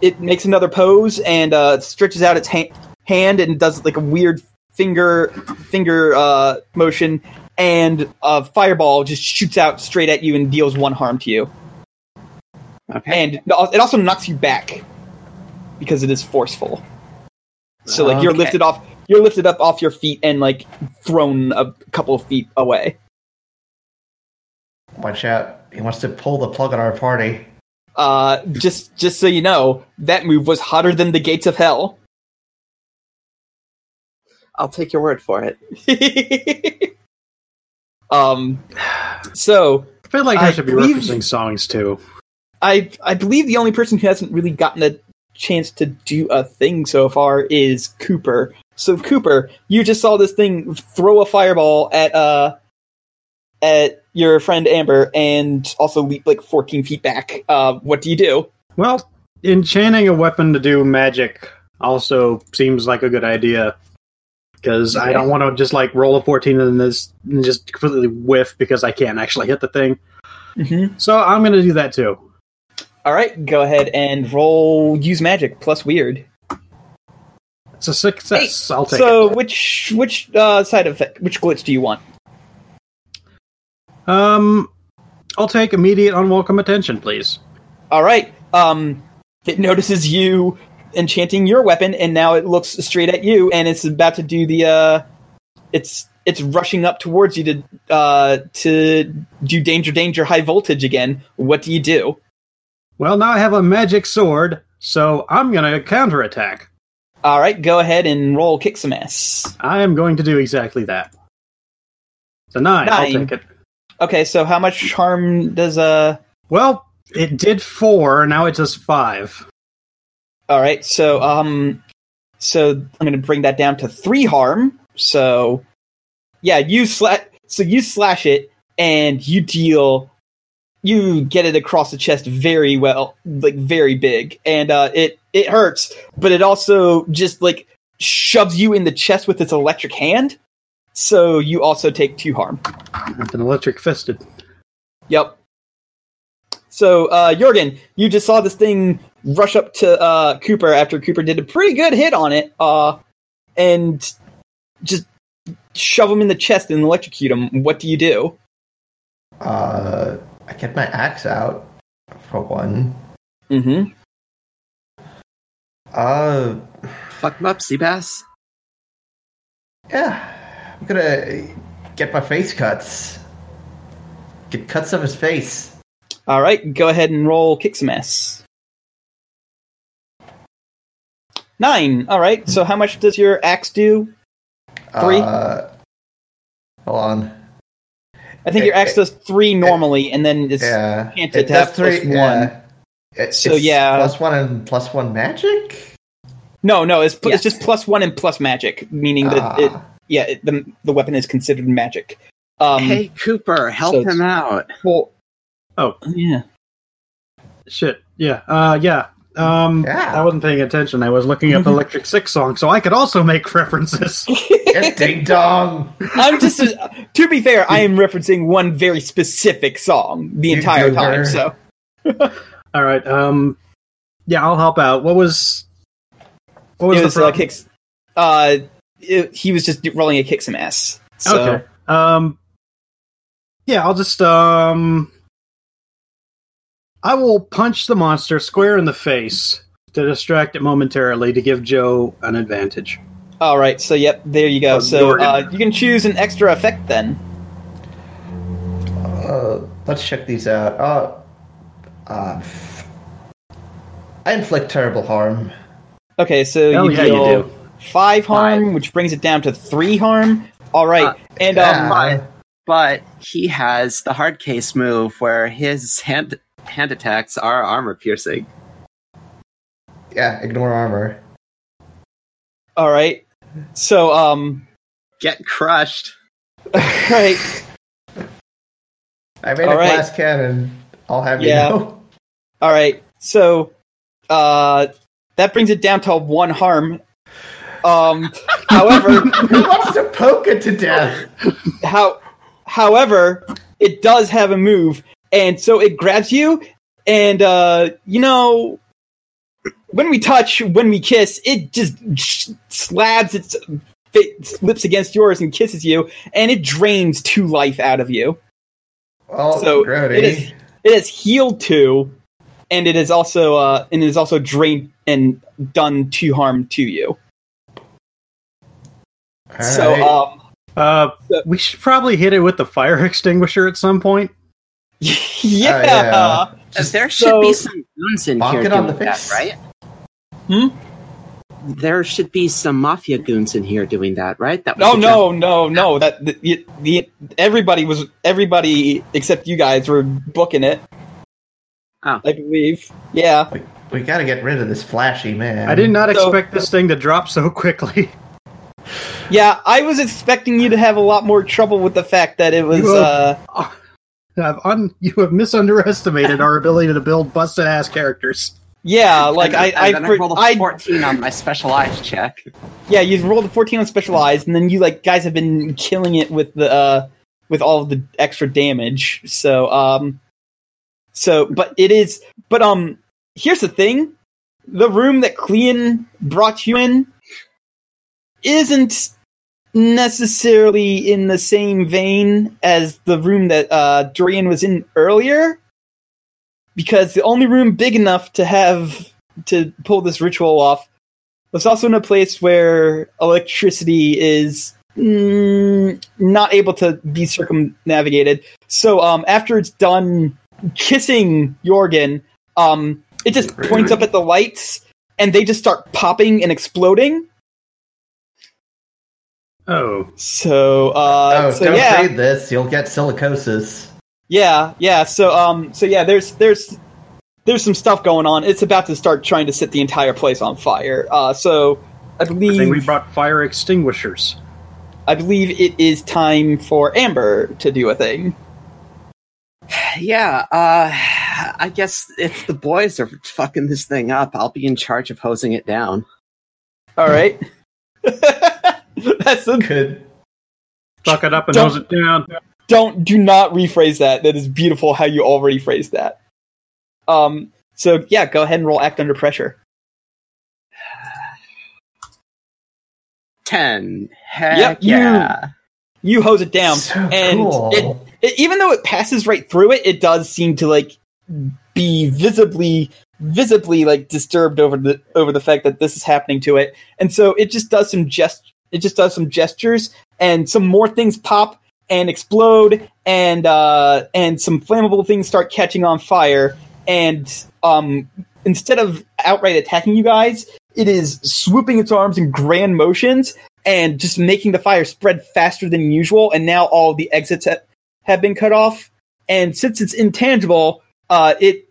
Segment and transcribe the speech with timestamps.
[0.00, 2.70] it makes another pose and uh, stretches out its ha-
[3.04, 4.42] hand and does like a weird
[4.78, 5.28] finger
[5.70, 7.20] finger uh, motion,
[7.58, 11.50] and a fireball just shoots out straight at you and deals one harm to you,
[12.94, 13.12] Okay.
[13.24, 14.82] and it also knocks you back
[15.80, 16.80] because it is forceful.
[17.86, 18.38] So like you're Okay.
[18.38, 20.66] lifted off, you're lifted up off your feet and like
[21.02, 22.96] thrown a couple of feet away.
[24.98, 25.60] Watch out.
[25.72, 27.46] He wants to pull the plug on our party.
[27.96, 31.98] Uh, just just so you know, that move was hotter than the gates of hell.
[34.58, 36.96] I'll take your word for it.
[38.10, 38.62] um,
[39.32, 41.98] so I feel like I, I should be believe- referencing songs too.
[42.60, 44.96] I I believe the only person who hasn't really gotten a
[45.34, 48.52] chance to do a thing so far is Cooper.
[48.74, 52.56] So Cooper, you just saw this thing throw a fireball at uh
[53.62, 57.44] at your friend Amber and also leap like 14 feet back.
[57.48, 58.48] Uh, what do you do?
[58.76, 59.08] Well,
[59.44, 61.50] enchanting a weapon to do magic
[61.80, 63.76] also seems like a good idea.
[64.60, 68.08] Because I don't want to just like roll a 14 and this and just completely
[68.08, 69.98] whiff because I can't actually hit the thing.
[70.56, 70.98] Mm-hmm.
[70.98, 72.18] So I'm going to do that too.
[73.04, 76.24] All right, go ahead and roll use magic plus weird.
[77.74, 78.70] It's a success.
[78.70, 82.00] I'll take so which which uh, side effect which glitch do you want?
[84.08, 84.68] Um,
[85.36, 87.38] I'll take immediate unwelcome attention, please.
[87.90, 88.34] All right.
[88.52, 89.02] Um,
[89.46, 90.58] it notices you
[90.94, 94.46] enchanting your weapon, and now it looks straight at you, and it's about to do
[94.46, 94.64] the.
[94.64, 95.02] Uh,
[95.72, 99.04] it's it's rushing up towards you to uh to
[99.44, 101.22] do danger danger high voltage again.
[101.36, 102.18] What do you do?
[102.98, 106.70] Well, now I have a magic sword, so I'm to counterattack.
[107.24, 109.56] All right, go ahead and roll kick some ass.
[109.60, 111.14] I am going to do exactly that.
[112.48, 112.88] It's a nine.
[112.88, 113.42] I'll take it.
[114.00, 116.18] Okay, so how much harm does uh?
[116.50, 118.26] Well, it did four.
[118.26, 119.46] Now it does five.
[120.48, 121.82] All right, so um,
[122.38, 124.80] so I'm going to bring that down to three harm.
[124.94, 125.64] So,
[126.40, 127.20] yeah, you slash.
[127.46, 130.10] So you slash it, and you deal.
[130.82, 135.48] You get it across the chest very well, like very big, and uh, it it
[135.48, 137.66] hurts, but it also just like
[137.98, 140.38] shoves you in the chest with its electric hand.
[140.94, 142.60] So you also take two harm.
[143.18, 144.24] With an electric fisted.
[145.08, 145.36] Yep.
[146.70, 151.22] So, uh, Jorgen, you just saw this thing rush up to uh, Cooper after Cooper
[151.22, 152.98] did a pretty good hit on it, uh,
[153.56, 154.12] and
[154.82, 155.06] just
[155.74, 157.62] shove him in the chest and electrocute him.
[157.62, 158.38] What do you do?
[159.40, 161.66] Uh, I get my axe out
[162.30, 162.94] for one.
[163.50, 163.92] Mm-hmm.
[165.92, 166.56] Uh,
[167.20, 168.22] Fuck him up, Seabass.
[169.90, 170.34] yeah.
[170.80, 171.42] I'm gonna
[171.96, 173.18] get my face cuts.
[174.50, 175.74] Get cuts of his face.
[176.28, 178.44] All right, go ahead and roll kick some ass.
[181.58, 182.06] Nine.
[182.08, 182.48] All right.
[182.48, 184.12] So, how much does your axe do?
[185.00, 185.18] Three?
[185.18, 185.68] Uh,
[186.86, 187.34] hold on.
[188.46, 191.10] I think your axe does three normally, and then it's Yeah.
[191.10, 192.00] enchanted It to have three.
[192.00, 192.14] plus one.
[192.14, 192.60] Yeah.
[193.16, 193.96] It- So, it's yeah.
[193.96, 195.94] plus one and plus one magic.
[196.62, 197.00] no, no.
[197.02, 199.56] It's pl- it's just plus one and plus magic, meaning that Ah.
[199.58, 199.72] it
[200.08, 202.18] yeah, it, the the weapon is considered magic.
[202.60, 204.70] Um, hey, Cooper, help so him out.
[204.84, 205.10] well,
[205.76, 205.96] Oh.
[206.08, 206.42] yeah.
[207.68, 208.02] Shit.
[208.16, 208.40] Yeah.
[208.48, 208.78] Uh.
[208.80, 209.06] Yeah.
[209.38, 209.84] Um.
[209.84, 210.20] Yeah.
[210.20, 211.02] I wasn't paying attention.
[211.02, 214.24] I was looking up Electric Six song, so I could also make references.
[214.96, 215.94] Ding dong.
[216.16, 216.58] I'm just
[217.14, 221.24] to be fair, I am referencing one very specific song the You entire goober.
[221.24, 221.24] time.
[221.24, 221.54] So
[222.74, 223.06] All right.
[223.06, 223.56] Um.
[224.26, 225.04] Yeah, I'll help out.
[225.04, 225.64] What was?
[226.78, 227.36] What was it the was uh, problem?
[227.38, 227.68] kicks.
[228.16, 228.56] Uh,
[229.00, 231.00] it- he was just rolling a kick some ass.
[231.18, 231.64] So, Okay.
[231.86, 232.38] Um.
[233.66, 235.12] Yeah, I'll just um.
[237.02, 241.62] I will punch the monster square in the face to distract it momentarily to give
[241.62, 242.98] Joe an advantage.
[243.40, 243.80] All right.
[243.80, 244.76] So yep, there you go.
[244.76, 247.18] Oh, So uh, you can choose an extra effect then.
[249.04, 250.78] Uh, let's check these out.
[250.80, 252.42] Uh, uh,
[254.26, 255.52] I inflict terrible harm.
[256.18, 257.50] Okay, so Hell you yeah, you deal do.
[257.92, 258.74] five harm, Five.
[258.74, 260.48] which brings it down to three harm.
[260.74, 262.18] All right, Uh, and Yeah.
[262.20, 262.26] um,
[262.66, 268.46] But he has the hard case move where his hand hand attacks are armor piercing.
[270.14, 271.20] yeah, ignore armor.
[272.76, 273.26] All right.
[273.74, 274.66] So um,
[275.20, 276.14] Get crushed.
[276.66, 277.64] all right.
[279.42, 279.94] I made All a right.
[279.94, 280.70] glass cannon.
[281.08, 281.68] I'll have Yeah.
[281.68, 282.02] you know.
[282.60, 283.02] All right.
[283.20, 283.72] So
[284.28, 284.88] uh,
[285.36, 287.00] that brings it down to one harm.
[287.84, 288.32] Um,
[288.68, 291.26] however, Who wants to poke it to death?
[291.84, 292.20] how
[292.66, 293.46] however
[293.80, 296.62] it does have a move and so it grabs you
[297.06, 298.78] and uh you know
[299.88, 301.96] when we touch when we kiss it just
[302.68, 303.56] slabs its
[304.12, 308.36] fa- lips against yours and kisses you and it drains two life out of you
[309.30, 310.16] Oh, So, Grody.
[310.18, 310.52] it is-
[310.84, 312.10] it has healed two
[312.70, 315.40] and it is also uh and it is also drained and
[315.72, 317.16] done two harm to you
[319.58, 320.02] All so right.
[320.02, 320.40] um
[320.76, 324.30] Uh, So- we should probably hit it with the fire extinguisher at some point.
[325.42, 326.16] yeah, yeah.
[326.16, 329.16] Uh, Just there should so- be some goons in here it on doing the that,
[329.16, 329.30] face.
[329.32, 329.54] right?
[330.46, 330.68] Hmm?
[331.64, 334.64] There should be some mafia goons in here doing that, right?
[334.64, 335.98] That was No, no, no, no.
[335.98, 340.80] That the, the, the everybody was everybody except you guys were booking it.
[342.04, 342.20] Oh.
[342.24, 342.90] I believe.
[343.12, 343.50] Yeah.
[343.50, 345.68] we, we gotta get rid of this flashy man.
[345.68, 348.08] I did not So- expect this thing to drop so quickly.
[349.28, 352.54] Yeah, I was expecting you to have a lot more trouble with the fact that
[352.54, 353.76] it was You uh have-
[354.42, 358.54] I've un- you have misunderestimated our ability to build busted ass characters.
[358.82, 362.38] yeah, like And I then- I, I rolled a I 14 on my specialized check.
[362.88, 366.14] yeah, you rolled a 14 on specialized and then you like guys have been killing
[366.14, 367.08] it with the uh
[367.48, 369.22] with all of the extra damage.
[369.26, 370.20] So um
[371.12, 372.98] so but it is but um
[373.34, 374.12] here's the thing.
[374.66, 377.06] The room that Clean brought you in
[378.42, 379.10] isn't
[379.74, 385.58] necessarily in the same vein as the room that uh Dorian was in earlier.
[386.74, 389.12] Because the only room big enough to have
[389.46, 390.88] to pull this ritual off
[391.52, 398.44] was also in a place where electricity is mm, not able to be circumnavigated.
[398.66, 400.36] So um, after it's done
[400.74, 402.22] kissing Jorgen,
[402.56, 404.84] um, it just points up at the lights
[405.18, 407.26] and they just start popping and exploding.
[409.68, 412.50] Oh, So, uh, Oh, so don't yeah, read this.
[412.50, 413.88] You'll get silicosis.
[414.28, 415.04] yeah, yeah.
[415.04, 416.78] So, um, so yeah, there's there's
[417.44, 418.44] there's some stuff going on.
[418.44, 421.06] It's about to start trying to set the entire place on fire.
[421.10, 421.78] Uh, so
[422.18, 424.36] I I think believe we brought fire extinguishers.
[425.06, 428.34] I believe it is time for Amber to do a thing.
[429.98, 430.90] Yeah, uh,
[431.58, 435.18] I guess if the boys are fucking this thing up, I'll be in charge of
[435.18, 436.06] hosing it down.
[436.96, 437.38] All right.
[439.20, 440.04] That's a, Good.
[441.04, 442.26] Fuck it up and Don't- hose it down.
[442.68, 444.22] don't do not rephrase that.
[444.24, 446.20] That is beautiful how you already phrased that.
[447.06, 447.52] Um.
[447.74, 449.56] So yeah, go ahead and roll act under pressure.
[453.44, 454.10] 10.
[454.26, 455.48] Heck Yep, you- yeah.
[456.02, 457.70] You hose it down, So and cool.
[457.72, 460.96] it, it, even though it passes right through it, it does seem to like
[461.74, 466.56] be visibly, visibly like disturbed over the over the fact that this is happening to
[466.56, 470.66] it, and so it just does some gest, it just does some gestures, and some
[470.66, 476.56] more things pop and explode, and uh, and some flammable things start catching on fire,
[476.86, 478.08] and um,
[478.44, 483.34] instead of outright attacking you guys, it is swooping its arms in grand motions
[483.66, 486.30] and just making the fire spread faster than usual.
[486.32, 487.56] And now all the exits ha-
[488.04, 488.90] have been cut off.
[489.28, 491.68] And since it's intangible, uh, it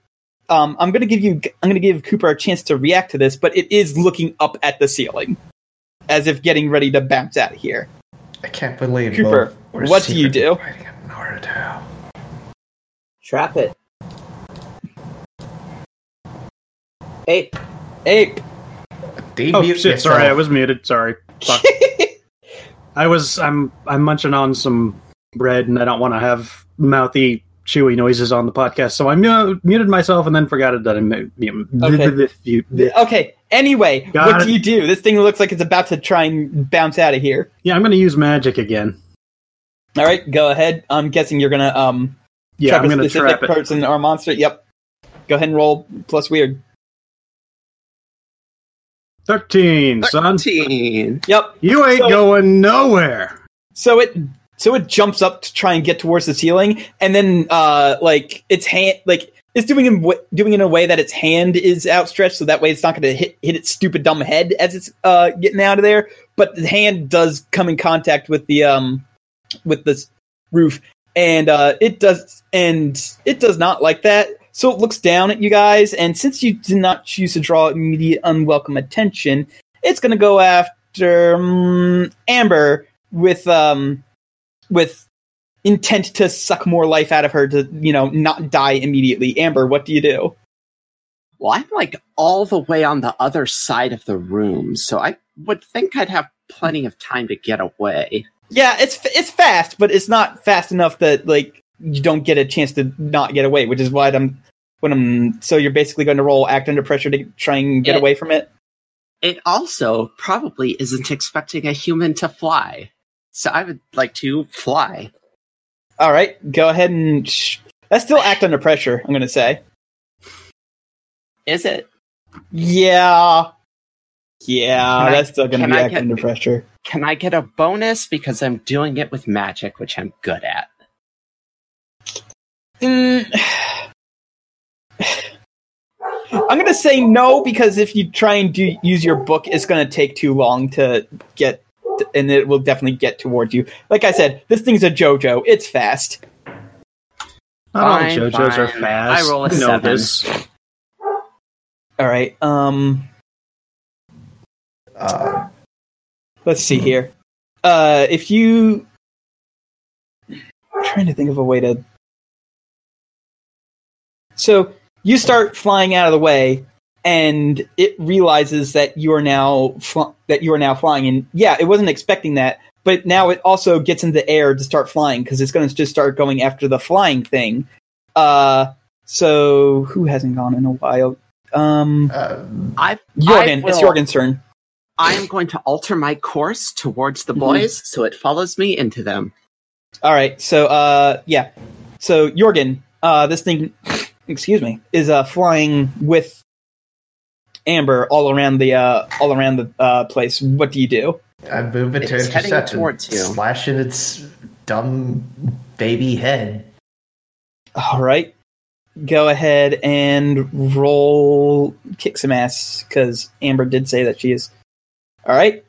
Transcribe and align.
um, 0.50 0.78
I'm 0.80 0.92
gonna 0.92 1.08
give 1.08 1.22
you 1.22 1.42
I'm 1.64 1.70
gonna 1.70 1.80
give 1.80 2.04
Cooper 2.04 2.28
a 2.28 2.38
chance 2.38 2.64
to 2.64 2.78
react 2.78 3.12
to 3.12 3.18
this, 3.18 3.36
but 3.36 3.56
it 3.58 3.74
is 3.74 3.98
looking 3.98 4.36
up 4.40 4.58
at 4.62 4.80
the 4.80 4.88
ceiling 4.88 5.38
as 6.10 6.28
if 6.28 6.42
getting 6.42 6.70
ready 6.70 6.92
to 6.92 7.02
bounce 7.02 7.38
out 7.38 7.52
of 7.52 7.58
here. 7.58 7.88
I 8.44 8.48
can't 8.48 8.78
believe 8.78 9.14
Cooper, 9.14 9.54
both 9.74 9.90
what 9.90 10.04
do 10.04 10.16
you 10.18 10.30
do? 10.30 10.56
fighting 10.56 10.82
in 10.86 11.10
Naruto. 11.10 11.82
Trap 13.24 13.58
it. 13.58 13.74
Eight. 17.28 17.54
Ape. 18.06 18.40
Demute 19.36 19.54
Oh 19.54 19.62
shit! 19.62 19.70
yourself. 19.70 20.00
Sorry, 20.00 20.24
I 20.28 20.34
was 20.34 20.50
muted. 20.50 20.86
Sorry. 20.86 21.16
I 22.96 23.06
was. 23.08 23.38
I'm. 23.38 23.72
I'm 23.86 24.02
munching 24.02 24.34
on 24.34 24.56
some 24.56 25.00
bread, 25.36 25.68
and 25.68 25.78
I 25.78 25.86
don't 25.86 26.00
want 26.00 26.14
to 26.14 26.20
have 26.20 26.66
mouthy, 26.78 27.44
chewy 27.66 27.96
noises 27.96 28.32
on 28.32 28.46
the 28.46 28.52
podcast, 28.52 28.94
so 28.94 29.10
I 29.10 29.16
mu- 29.16 29.60
muted 29.64 29.90
myself 29.90 30.26
and 30.26 30.36
then 30.36 30.48
forgot 30.48 30.82
that 30.84 30.98
I 30.98 31.02
mu- 31.02 31.30
mu- 31.38 31.66
Okay. 31.84 32.28
mu- 32.72 32.90
okay. 32.98 33.34
Anyway, 33.52 34.02
Got 34.12 34.28
what 34.28 34.42
it. 34.42 34.46
do 34.46 34.52
you 34.54 34.60
do? 34.60 34.86
This 34.88 35.00
thing 35.02 35.18
looks 35.20 35.40
like 35.40 35.52
it's 35.52 35.62
about 35.62 35.88
to 35.88 35.98
try 35.98 36.24
and 36.26 36.70
bounce 36.70 37.00
out 37.00 37.14
of 37.14 37.22
here. 37.22 37.50
Yeah, 37.64 37.76
I'm 37.76 37.82
going 37.82 37.92
to 37.92 37.98
use 37.98 38.18
magic 38.18 38.58
again. 38.58 38.98
All 39.98 40.04
right, 40.06 40.30
go 40.30 40.52
ahead. 40.52 40.84
I'm 40.90 41.10
guessing 41.10 41.40
you're 41.40 41.50
gonna 41.50 41.74
um 41.76 42.16
Yeah, 42.58 42.72
trap 42.72 42.82
I'm 42.84 42.88
going 42.90 43.00
to 43.00 43.10
specific 43.10 43.40
trap 43.40 43.44
it. 43.44 43.48
person 43.54 43.84
or 43.84 43.98
monster. 43.98 44.32
Yep. 44.34 44.64
Go 45.28 45.36
ahead 45.36 45.48
and 45.50 45.56
roll 45.56 45.88
plus 46.08 46.30
weird. 46.30 46.62
Thirteen, 49.26 50.04
son. 50.04 50.38
13. 50.38 51.22
Yep. 51.28 51.58
You 51.62 51.86
ain't 51.86 52.00
So- 52.00 52.10
going 52.10 52.62
nowhere. 52.62 53.40
So 53.74 54.00
it 54.00 54.16
so 54.58 54.74
it 54.76 54.88
jumps 54.88 55.22
up 55.22 55.42
to 55.44 55.54
try 55.54 55.74
and 55.74 55.84
get 55.84 56.00
towards 56.00 56.26
the 56.26 56.34
ceiling, 56.34 56.84
and 57.00 57.14
then 57.14 57.46
uh 57.50 57.98
like 58.02 58.44
its 58.50 58.66
hand 58.66 59.00
like 59.06 59.34
it's 59.58 59.66
doing 59.66 59.88
in 59.88 60.02
w- 60.02 60.22
doing 60.36 60.54
it 60.54 60.56
in 60.56 60.62
a 60.62 60.68
way 60.68 60.86
that 60.86 61.00
its 61.00 61.12
hand 61.12 61.58
is 61.58 61.88
outstretched, 61.88 62.38
so 62.38 62.46
that 62.46 62.62
way 62.62 62.70
it's 62.70 62.84
not 62.84 62.94
going 62.94 63.02
to 63.02 63.14
hit 63.16 63.38
hit 63.42 63.56
its 63.56 63.72
stupid 63.72 64.04
dumb 64.04 64.22
head 64.22 64.54
as 64.60 64.76
it's 64.76 64.92
uh 65.04 65.32
getting 65.32 65.60
out 65.60 65.80
of 65.80 65.84
there. 65.84 66.10
But 66.36 66.56
the 66.56 66.68
hand 66.68 67.10
does 67.10 67.46
come 67.52 67.68
in 67.68 67.76
contact 67.76 68.30
with 68.30 68.46
the 68.46 68.64
um 68.64 69.04
with 69.66 69.84
this 69.84 70.10
roof, 70.52 70.80
and 71.16 71.50
uh 71.50 71.74
it 71.82 72.00
does 72.00 72.44
and 72.54 73.02
it 73.26 73.40
does 73.40 73.58
not 73.58 73.82
like 73.82 74.04
that. 74.04 74.28
so 74.52 74.72
it 74.72 74.78
looks 74.78 75.00
down 75.00 75.32
at 75.32 75.42
you 75.42 75.50
guys, 75.50 75.94
and 75.96 76.18
since 76.18 76.44
you 76.44 76.54
did 76.54 76.78
not 76.78 77.06
choose 77.06 77.34
to 77.34 77.40
draw 77.40 77.68
immediate 77.70 78.22
unwelcome 78.24 78.78
attention, 78.78 79.48
it's 79.84 80.00
going 80.00 80.12
to 80.12 80.18
go 80.18 80.40
after 80.40 81.36
um, 81.36 82.12
Amber 82.28 82.88
with 83.12 83.48
um 83.48 84.04
with 84.70 85.07
intent 85.68 86.06
to 86.16 86.30
suck 86.30 86.66
more 86.66 86.86
life 86.88 87.12
out 87.12 87.26
of 87.26 87.32
her 87.34 87.48
to 87.48 87.68
you 87.74 87.94
know 87.94 88.08
not 88.08 88.50
die 88.50 88.72
immediately. 88.74 89.38
Amber, 89.40 89.68
what 89.68 89.86
do 89.86 89.94
you 89.94 90.02
do? 90.02 90.36
Well, 91.40 91.52
I'm 91.54 91.66
like 91.72 91.96
all 92.16 92.46
the 92.46 92.60
way 92.60 92.84
on 92.84 93.02
the 93.02 93.16
other 93.20 93.46
side 93.46 93.94
of 93.94 94.04
the 94.06 94.18
room, 94.18 94.76
so 94.76 94.98
I 95.00 95.18
would 95.46 95.64
think 95.64 95.96
I'd 95.96 96.10
have 96.10 96.28
plenty 96.50 96.86
of 96.86 96.98
time 96.98 97.28
to 97.28 97.36
get 97.36 97.60
away. 97.60 98.26
Yeah, 98.50 98.76
it's 98.80 99.00
it's 99.06 99.30
fast, 99.30 99.78
but 99.78 99.92
it's 99.92 100.08
not 100.10 100.44
fast 100.44 100.72
enough 100.72 101.00
that 101.00 101.28
like 101.28 101.64
you 101.80 102.02
don't 102.02 102.24
get 102.24 102.38
a 102.40 102.46
chance 102.46 102.72
to 102.74 102.92
not 102.98 103.34
get 103.34 103.46
away, 103.46 103.68
which 103.68 103.80
is 103.82 103.92
why 103.92 104.08
I'm 104.10 104.42
when 104.80 104.92
I'm 104.92 105.42
so 105.42 105.58
you're 105.58 105.72
basically 105.72 106.06
going 106.06 106.18
to 106.18 106.24
roll 106.24 106.48
act 106.48 106.70
under 106.70 106.82
pressure 106.82 107.10
to 107.12 107.26
try 107.38 107.58
and 107.58 107.84
get 107.84 107.94
Yeah. 107.96 108.00
away 108.00 108.16
from 108.16 108.32
it. 108.32 108.50
It 109.22 109.40
also 109.46 110.12
probably 110.18 110.72
isn't 110.80 111.12
expecting 111.12 111.68
a 111.68 111.72
human 111.72 112.14
to 112.16 112.30
fly, 112.30 112.92
so 113.32 113.50
I 113.52 113.64
would 113.64 113.80
like 113.94 114.14
to 114.16 114.46
fly. 114.46 115.12
All 116.00 116.12
right, 116.12 116.38
go 116.52 116.70
ahead 116.70 116.92
and 116.92 117.28
sh- 117.28 117.58
that's 117.90 118.04
still 118.06 118.20
act 118.20 118.44
under 118.44 118.58
pressure. 118.58 119.02
I'm 119.04 119.10
going 119.10 119.22
to 119.22 119.28
say, 119.30 119.62
Is 121.46 121.66
it? 121.66 121.90
yeah, 122.52 123.52
yeah, 124.46 124.78
Can 124.78 125.08
I- 125.08 125.12
that's 125.12 125.30
still 125.30 125.48
going 125.48 125.62
to 125.62 125.68
be 125.68 125.74
I 125.74 125.82
act 125.82 125.92
get- 125.92 126.02
under 126.02 126.16
pressure. 126.18 126.66
Can 126.84 127.04
I 127.04 127.16
get 127.16 127.34
a 127.34 127.42
bonus 127.42 128.08
because 128.08 128.42
I'm 128.42 128.58
doing 128.58 128.98
it 128.98 129.12
with 129.12 129.28
magic, 129.28 129.80
which 129.80 129.98
I'm 130.00 130.14
good 130.22 130.44
at? 130.44 130.68
Mm. 132.82 133.26
I'm 136.32 136.58
gonna 136.58 136.74
say 136.74 137.02
no 137.02 137.44
because 137.44 137.78
if 137.78 137.96
you 137.96 138.10
try 138.12 138.36
and 138.36 138.54
do 138.54 138.76
use 138.84 139.04
your 139.04 139.16
book, 139.16 139.48
it's 139.48 139.66
gonna 139.66 139.88
take 139.90 140.16
too 140.16 140.34
long 140.34 140.70
to 140.72 141.08
get, 141.36 141.64
and 142.16 142.30
it 142.32 142.48
will 142.48 142.60
definitely 142.60 142.98
get 142.98 143.20
towards 143.20 143.54
you. 143.54 143.66
Like 143.90 144.04
I 144.04 144.12
said, 144.12 144.44
this 144.48 144.62
thing's 144.62 144.84
a 144.84 144.92
JoJo. 144.92 145.44
It's 145.46 145.68
fast. 145.68 146.26
Not 147.74 147.84
all 147.84 148.00
Fine, 148.00 148.18
JoJo's 148.18 148.58
are 148.58 148.68
fast. 148.68 149.26
I 149.26 149.30
roll 149.30 149.46
a 149.46 149.50
You 149.54 149.60
know 149.60 149.68
seven. 149.68 149.82
this. 149.92 150.48
All 152.00 152.08
right. 152.08 152.36
Um, 152.42 153.08
Uh, 154.96 155.48
let's 156.46 156.62
see 156.64 156.80
here. 156.80 157.12
Uh, 157.64 158.08
if 158.10 158.32
you, 158.32 158.88
I'm 160.30 160.84
trying 160.86 161.06
to 161.08 161.14
think 161.14 161.30
of 161.30 161.38
a 161.38 161.44
way 161.44 161.60
to. 161.60 161.84
So 164.36 164.74
you 165.04 165.18
start 165.18 165.56
flying 165.58 165.94
out 165.94 166.08
of 166.08 166.14
the 166.14 166.20
way, 166.20 166.66
and 167.06 167.68
it 167.78 167.96
realizes 168.00 168.74
that 168.74 168.98
you 168.98 169.14
are 169.14 169.22
now 169.22 169.76
fl- 169.80 170.12
that 170.28 170.44
you 170.44 170.54
are 170.54 170.58
now 170.58 170.76
flying. 170.76 171.08
And 171.08 171.26
yeah, 171.34 171.56
it 171.60 171.66
wasn't 171.66 171.90
expecting 171.90 172.36
that, 172.36 172.60
but 172.84 173.06
now 173.06 173.30
it 173.30 173.42
also 173.46 173.80
gets 173.80 174.04
into 174.04 174.14
the 174.14 174.30
air 174.30 174.56
to 174.56 174.64
start 174.64 174.90
flying 174.90 175.24
because 175.24 175.40
it's 175.42 175.52
going 175.52 175.68
to 175.68 175.74
just 175.74 175.92
start 175.92 176.18
going 176.18 176.42
after 176.42 176.68
the 176.68 176.80
flying 176.80 177.24
thing. 177.24 177.68
Uh, 178.16 178.74
so 179.06 179.84
who 179.86 180.06
hasn't 180.06 180.36
gone 180.36 180.54
in 180.54 180.66
a 180.66 180.72
while? 180.72 181.18
Um, 181.54 182.12
uh, 182.14 182.44
I 182.78 183.00
Jorgen, 183.18 183.64
I 183.64 183.70
it's 183.70 183.80
Jorgen's 183.80 184.12
turn. 184.12 184.42
I 184.98 185.14
am 185.14 185.28
going 185.28 185.48
to 185.48 185.60
alter 185.60 185.96
my 185.96 186.16
course 186.16 186.74
towards 186.74 187.26
the 187.26 187.34
Mhm. 187.36 187.40
boys 187.40 187.88
so 187.88 188.04
it 188.04 188.16
follows 188.16 188.58
me 188.58 188.76
into 188.78 189.04
them. 189.04 189.32
All 190.04 190.12
right. 190.14 190.40
So, 190.42 190.66
uh, 190.66 191.22
yeah. 191.26 191.50
So, 192.00 192.30
Jorgen, 192.32 192.80
uh, 193.04 193.28
this 193.28 193.42
thing, 193.42 193.74
excuse 194.28 194.62
me, 194.62 194.80
is 194.92 195.10
uh 195.10 195.24
flying 195.24 195.92
with 196.02 196.42
Amber 197.68 198.08
all 198.10 198.32
around 198.32 198.58
the 198.60 198.74
uh 198.74 199.08
all 199.22 199.34
around 199.34 199.58
the 199.58 199.72
uh 199.80 200.06
place. 200.06 200.42
What 200.42 200.72
do 200.72 200.80
you 200.82 200.88
do? 200.88 201.20
I 201.52 201.62
move 201.64 201.96
it 201.96 202.08
to 202.08 202.16
It's 202.16 202.28
heading 202.28 202.50
intercept 202.52 202.72
towards 202.72 203.06
and 203.10 203.14
you. 203.14 203.20
slash 203.20 203.68
in 203.68 203.78
its 203.80 204.26
dumb 204.66 205.24
baby 205.78 206.16
head. 206.16 206.66
All 207.76 208.02
right. 208.02 208.34
Go 209.06 209.30
ahead 209.30 209.80
and 209.84 210.76
roll 210.76 211.76
kick 212.00 212.18
some 212.18 212.32
ass 212.32 212.84
because 212.88 213.30
Amber 213.44 213.66
did 213.66 213.88
say 213.88 214.04
that 214.06 214.20
she 214.20 214.32
is. 214.32 214.50
All 215.28 215.36
right. 215.36 215.64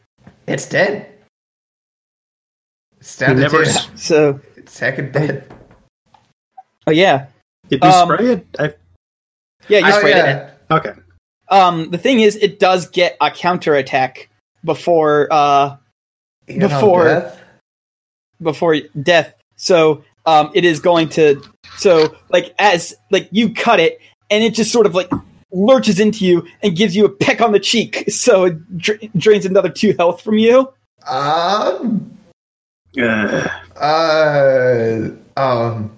It's 0.46 0.66
dead. 0.66 1.06
It's 2.98 3.16
down 3.18 3.34
to 3.36 3.40
Never 3.42 3.64
two. 3.64 3.70
So, 3.96 4.40
Second 4.66 5.12
dead. 5.12 5.52
oh 6.86 6.90
yeah, 6.90 7.26
Did 7.68 7.82
you 7.84 7.90
Um, 7.90 8.08
spray 8.08 8.26
it? 8.32 8.46
I, 8.58 8.74
yeah, 9.68 9.78
you 9.80 9.84
Oh, 9.92 9.98
sprayed 9.98 10.16
it. 10.16 10.50
okay. 10.70 10.92
Um, 11.50 11.90
the 11.90 11.98
thing 11.98 12.20
is, 12.20 12.36
it 12.36 12.58
does 12.58 12.88
get 12.88 13.16
a 13.20 13.30
counter 13.30 13.74
attack 13.74 14.28
before 14.64 15.28
uh 15.32 15.76
You 16.46 16.58
know, 16.58 16.68
Before- 16.68 17.04
death? 17.04 17.40
before 18.42 18.76
death. 19.02 19.34
So 19.56 20.04
um, 20.26 20.50
it 20.54 20.64
is 20.64 20.78
going 20.80 21.08
to 21.10 21.42
so 21.76 22.14
like 22.30 22.54
as 22.58 22.94
like 23.10 23.28
you 23.32 23.52
cut 23.54 23.80
it 23.80 23.98
and 24.30 24.44
it 24.44 24.54
just 24.54 24.70
sort 24.70 24.86
of 24.86 24.94
like 24.94 25.10
lurches 25.50 25.98
into 25.98 26.24
you 26.24 26.46
and 26.62 26.76
gives 26.76 26.94
you 26.94 27.04
a 27.04 27.08
peck 27.08 27.40
on 27.40 27.52
the 27.52 27.58
cheek. 27.60 28.04
So 28.10 28.44
it 28.44 28.78
dra- 28.78 28.98
drains 29.16 29.46
another 29.46 29.70
two 29.70 29.94
health 29.98 30.20
from 30.22 30.38
you. 30.38 30.72
Um. 31.06 32.16
Ugh. 33.00 33.50
Uh. 33.76 35.10
Um. 35.36 35.96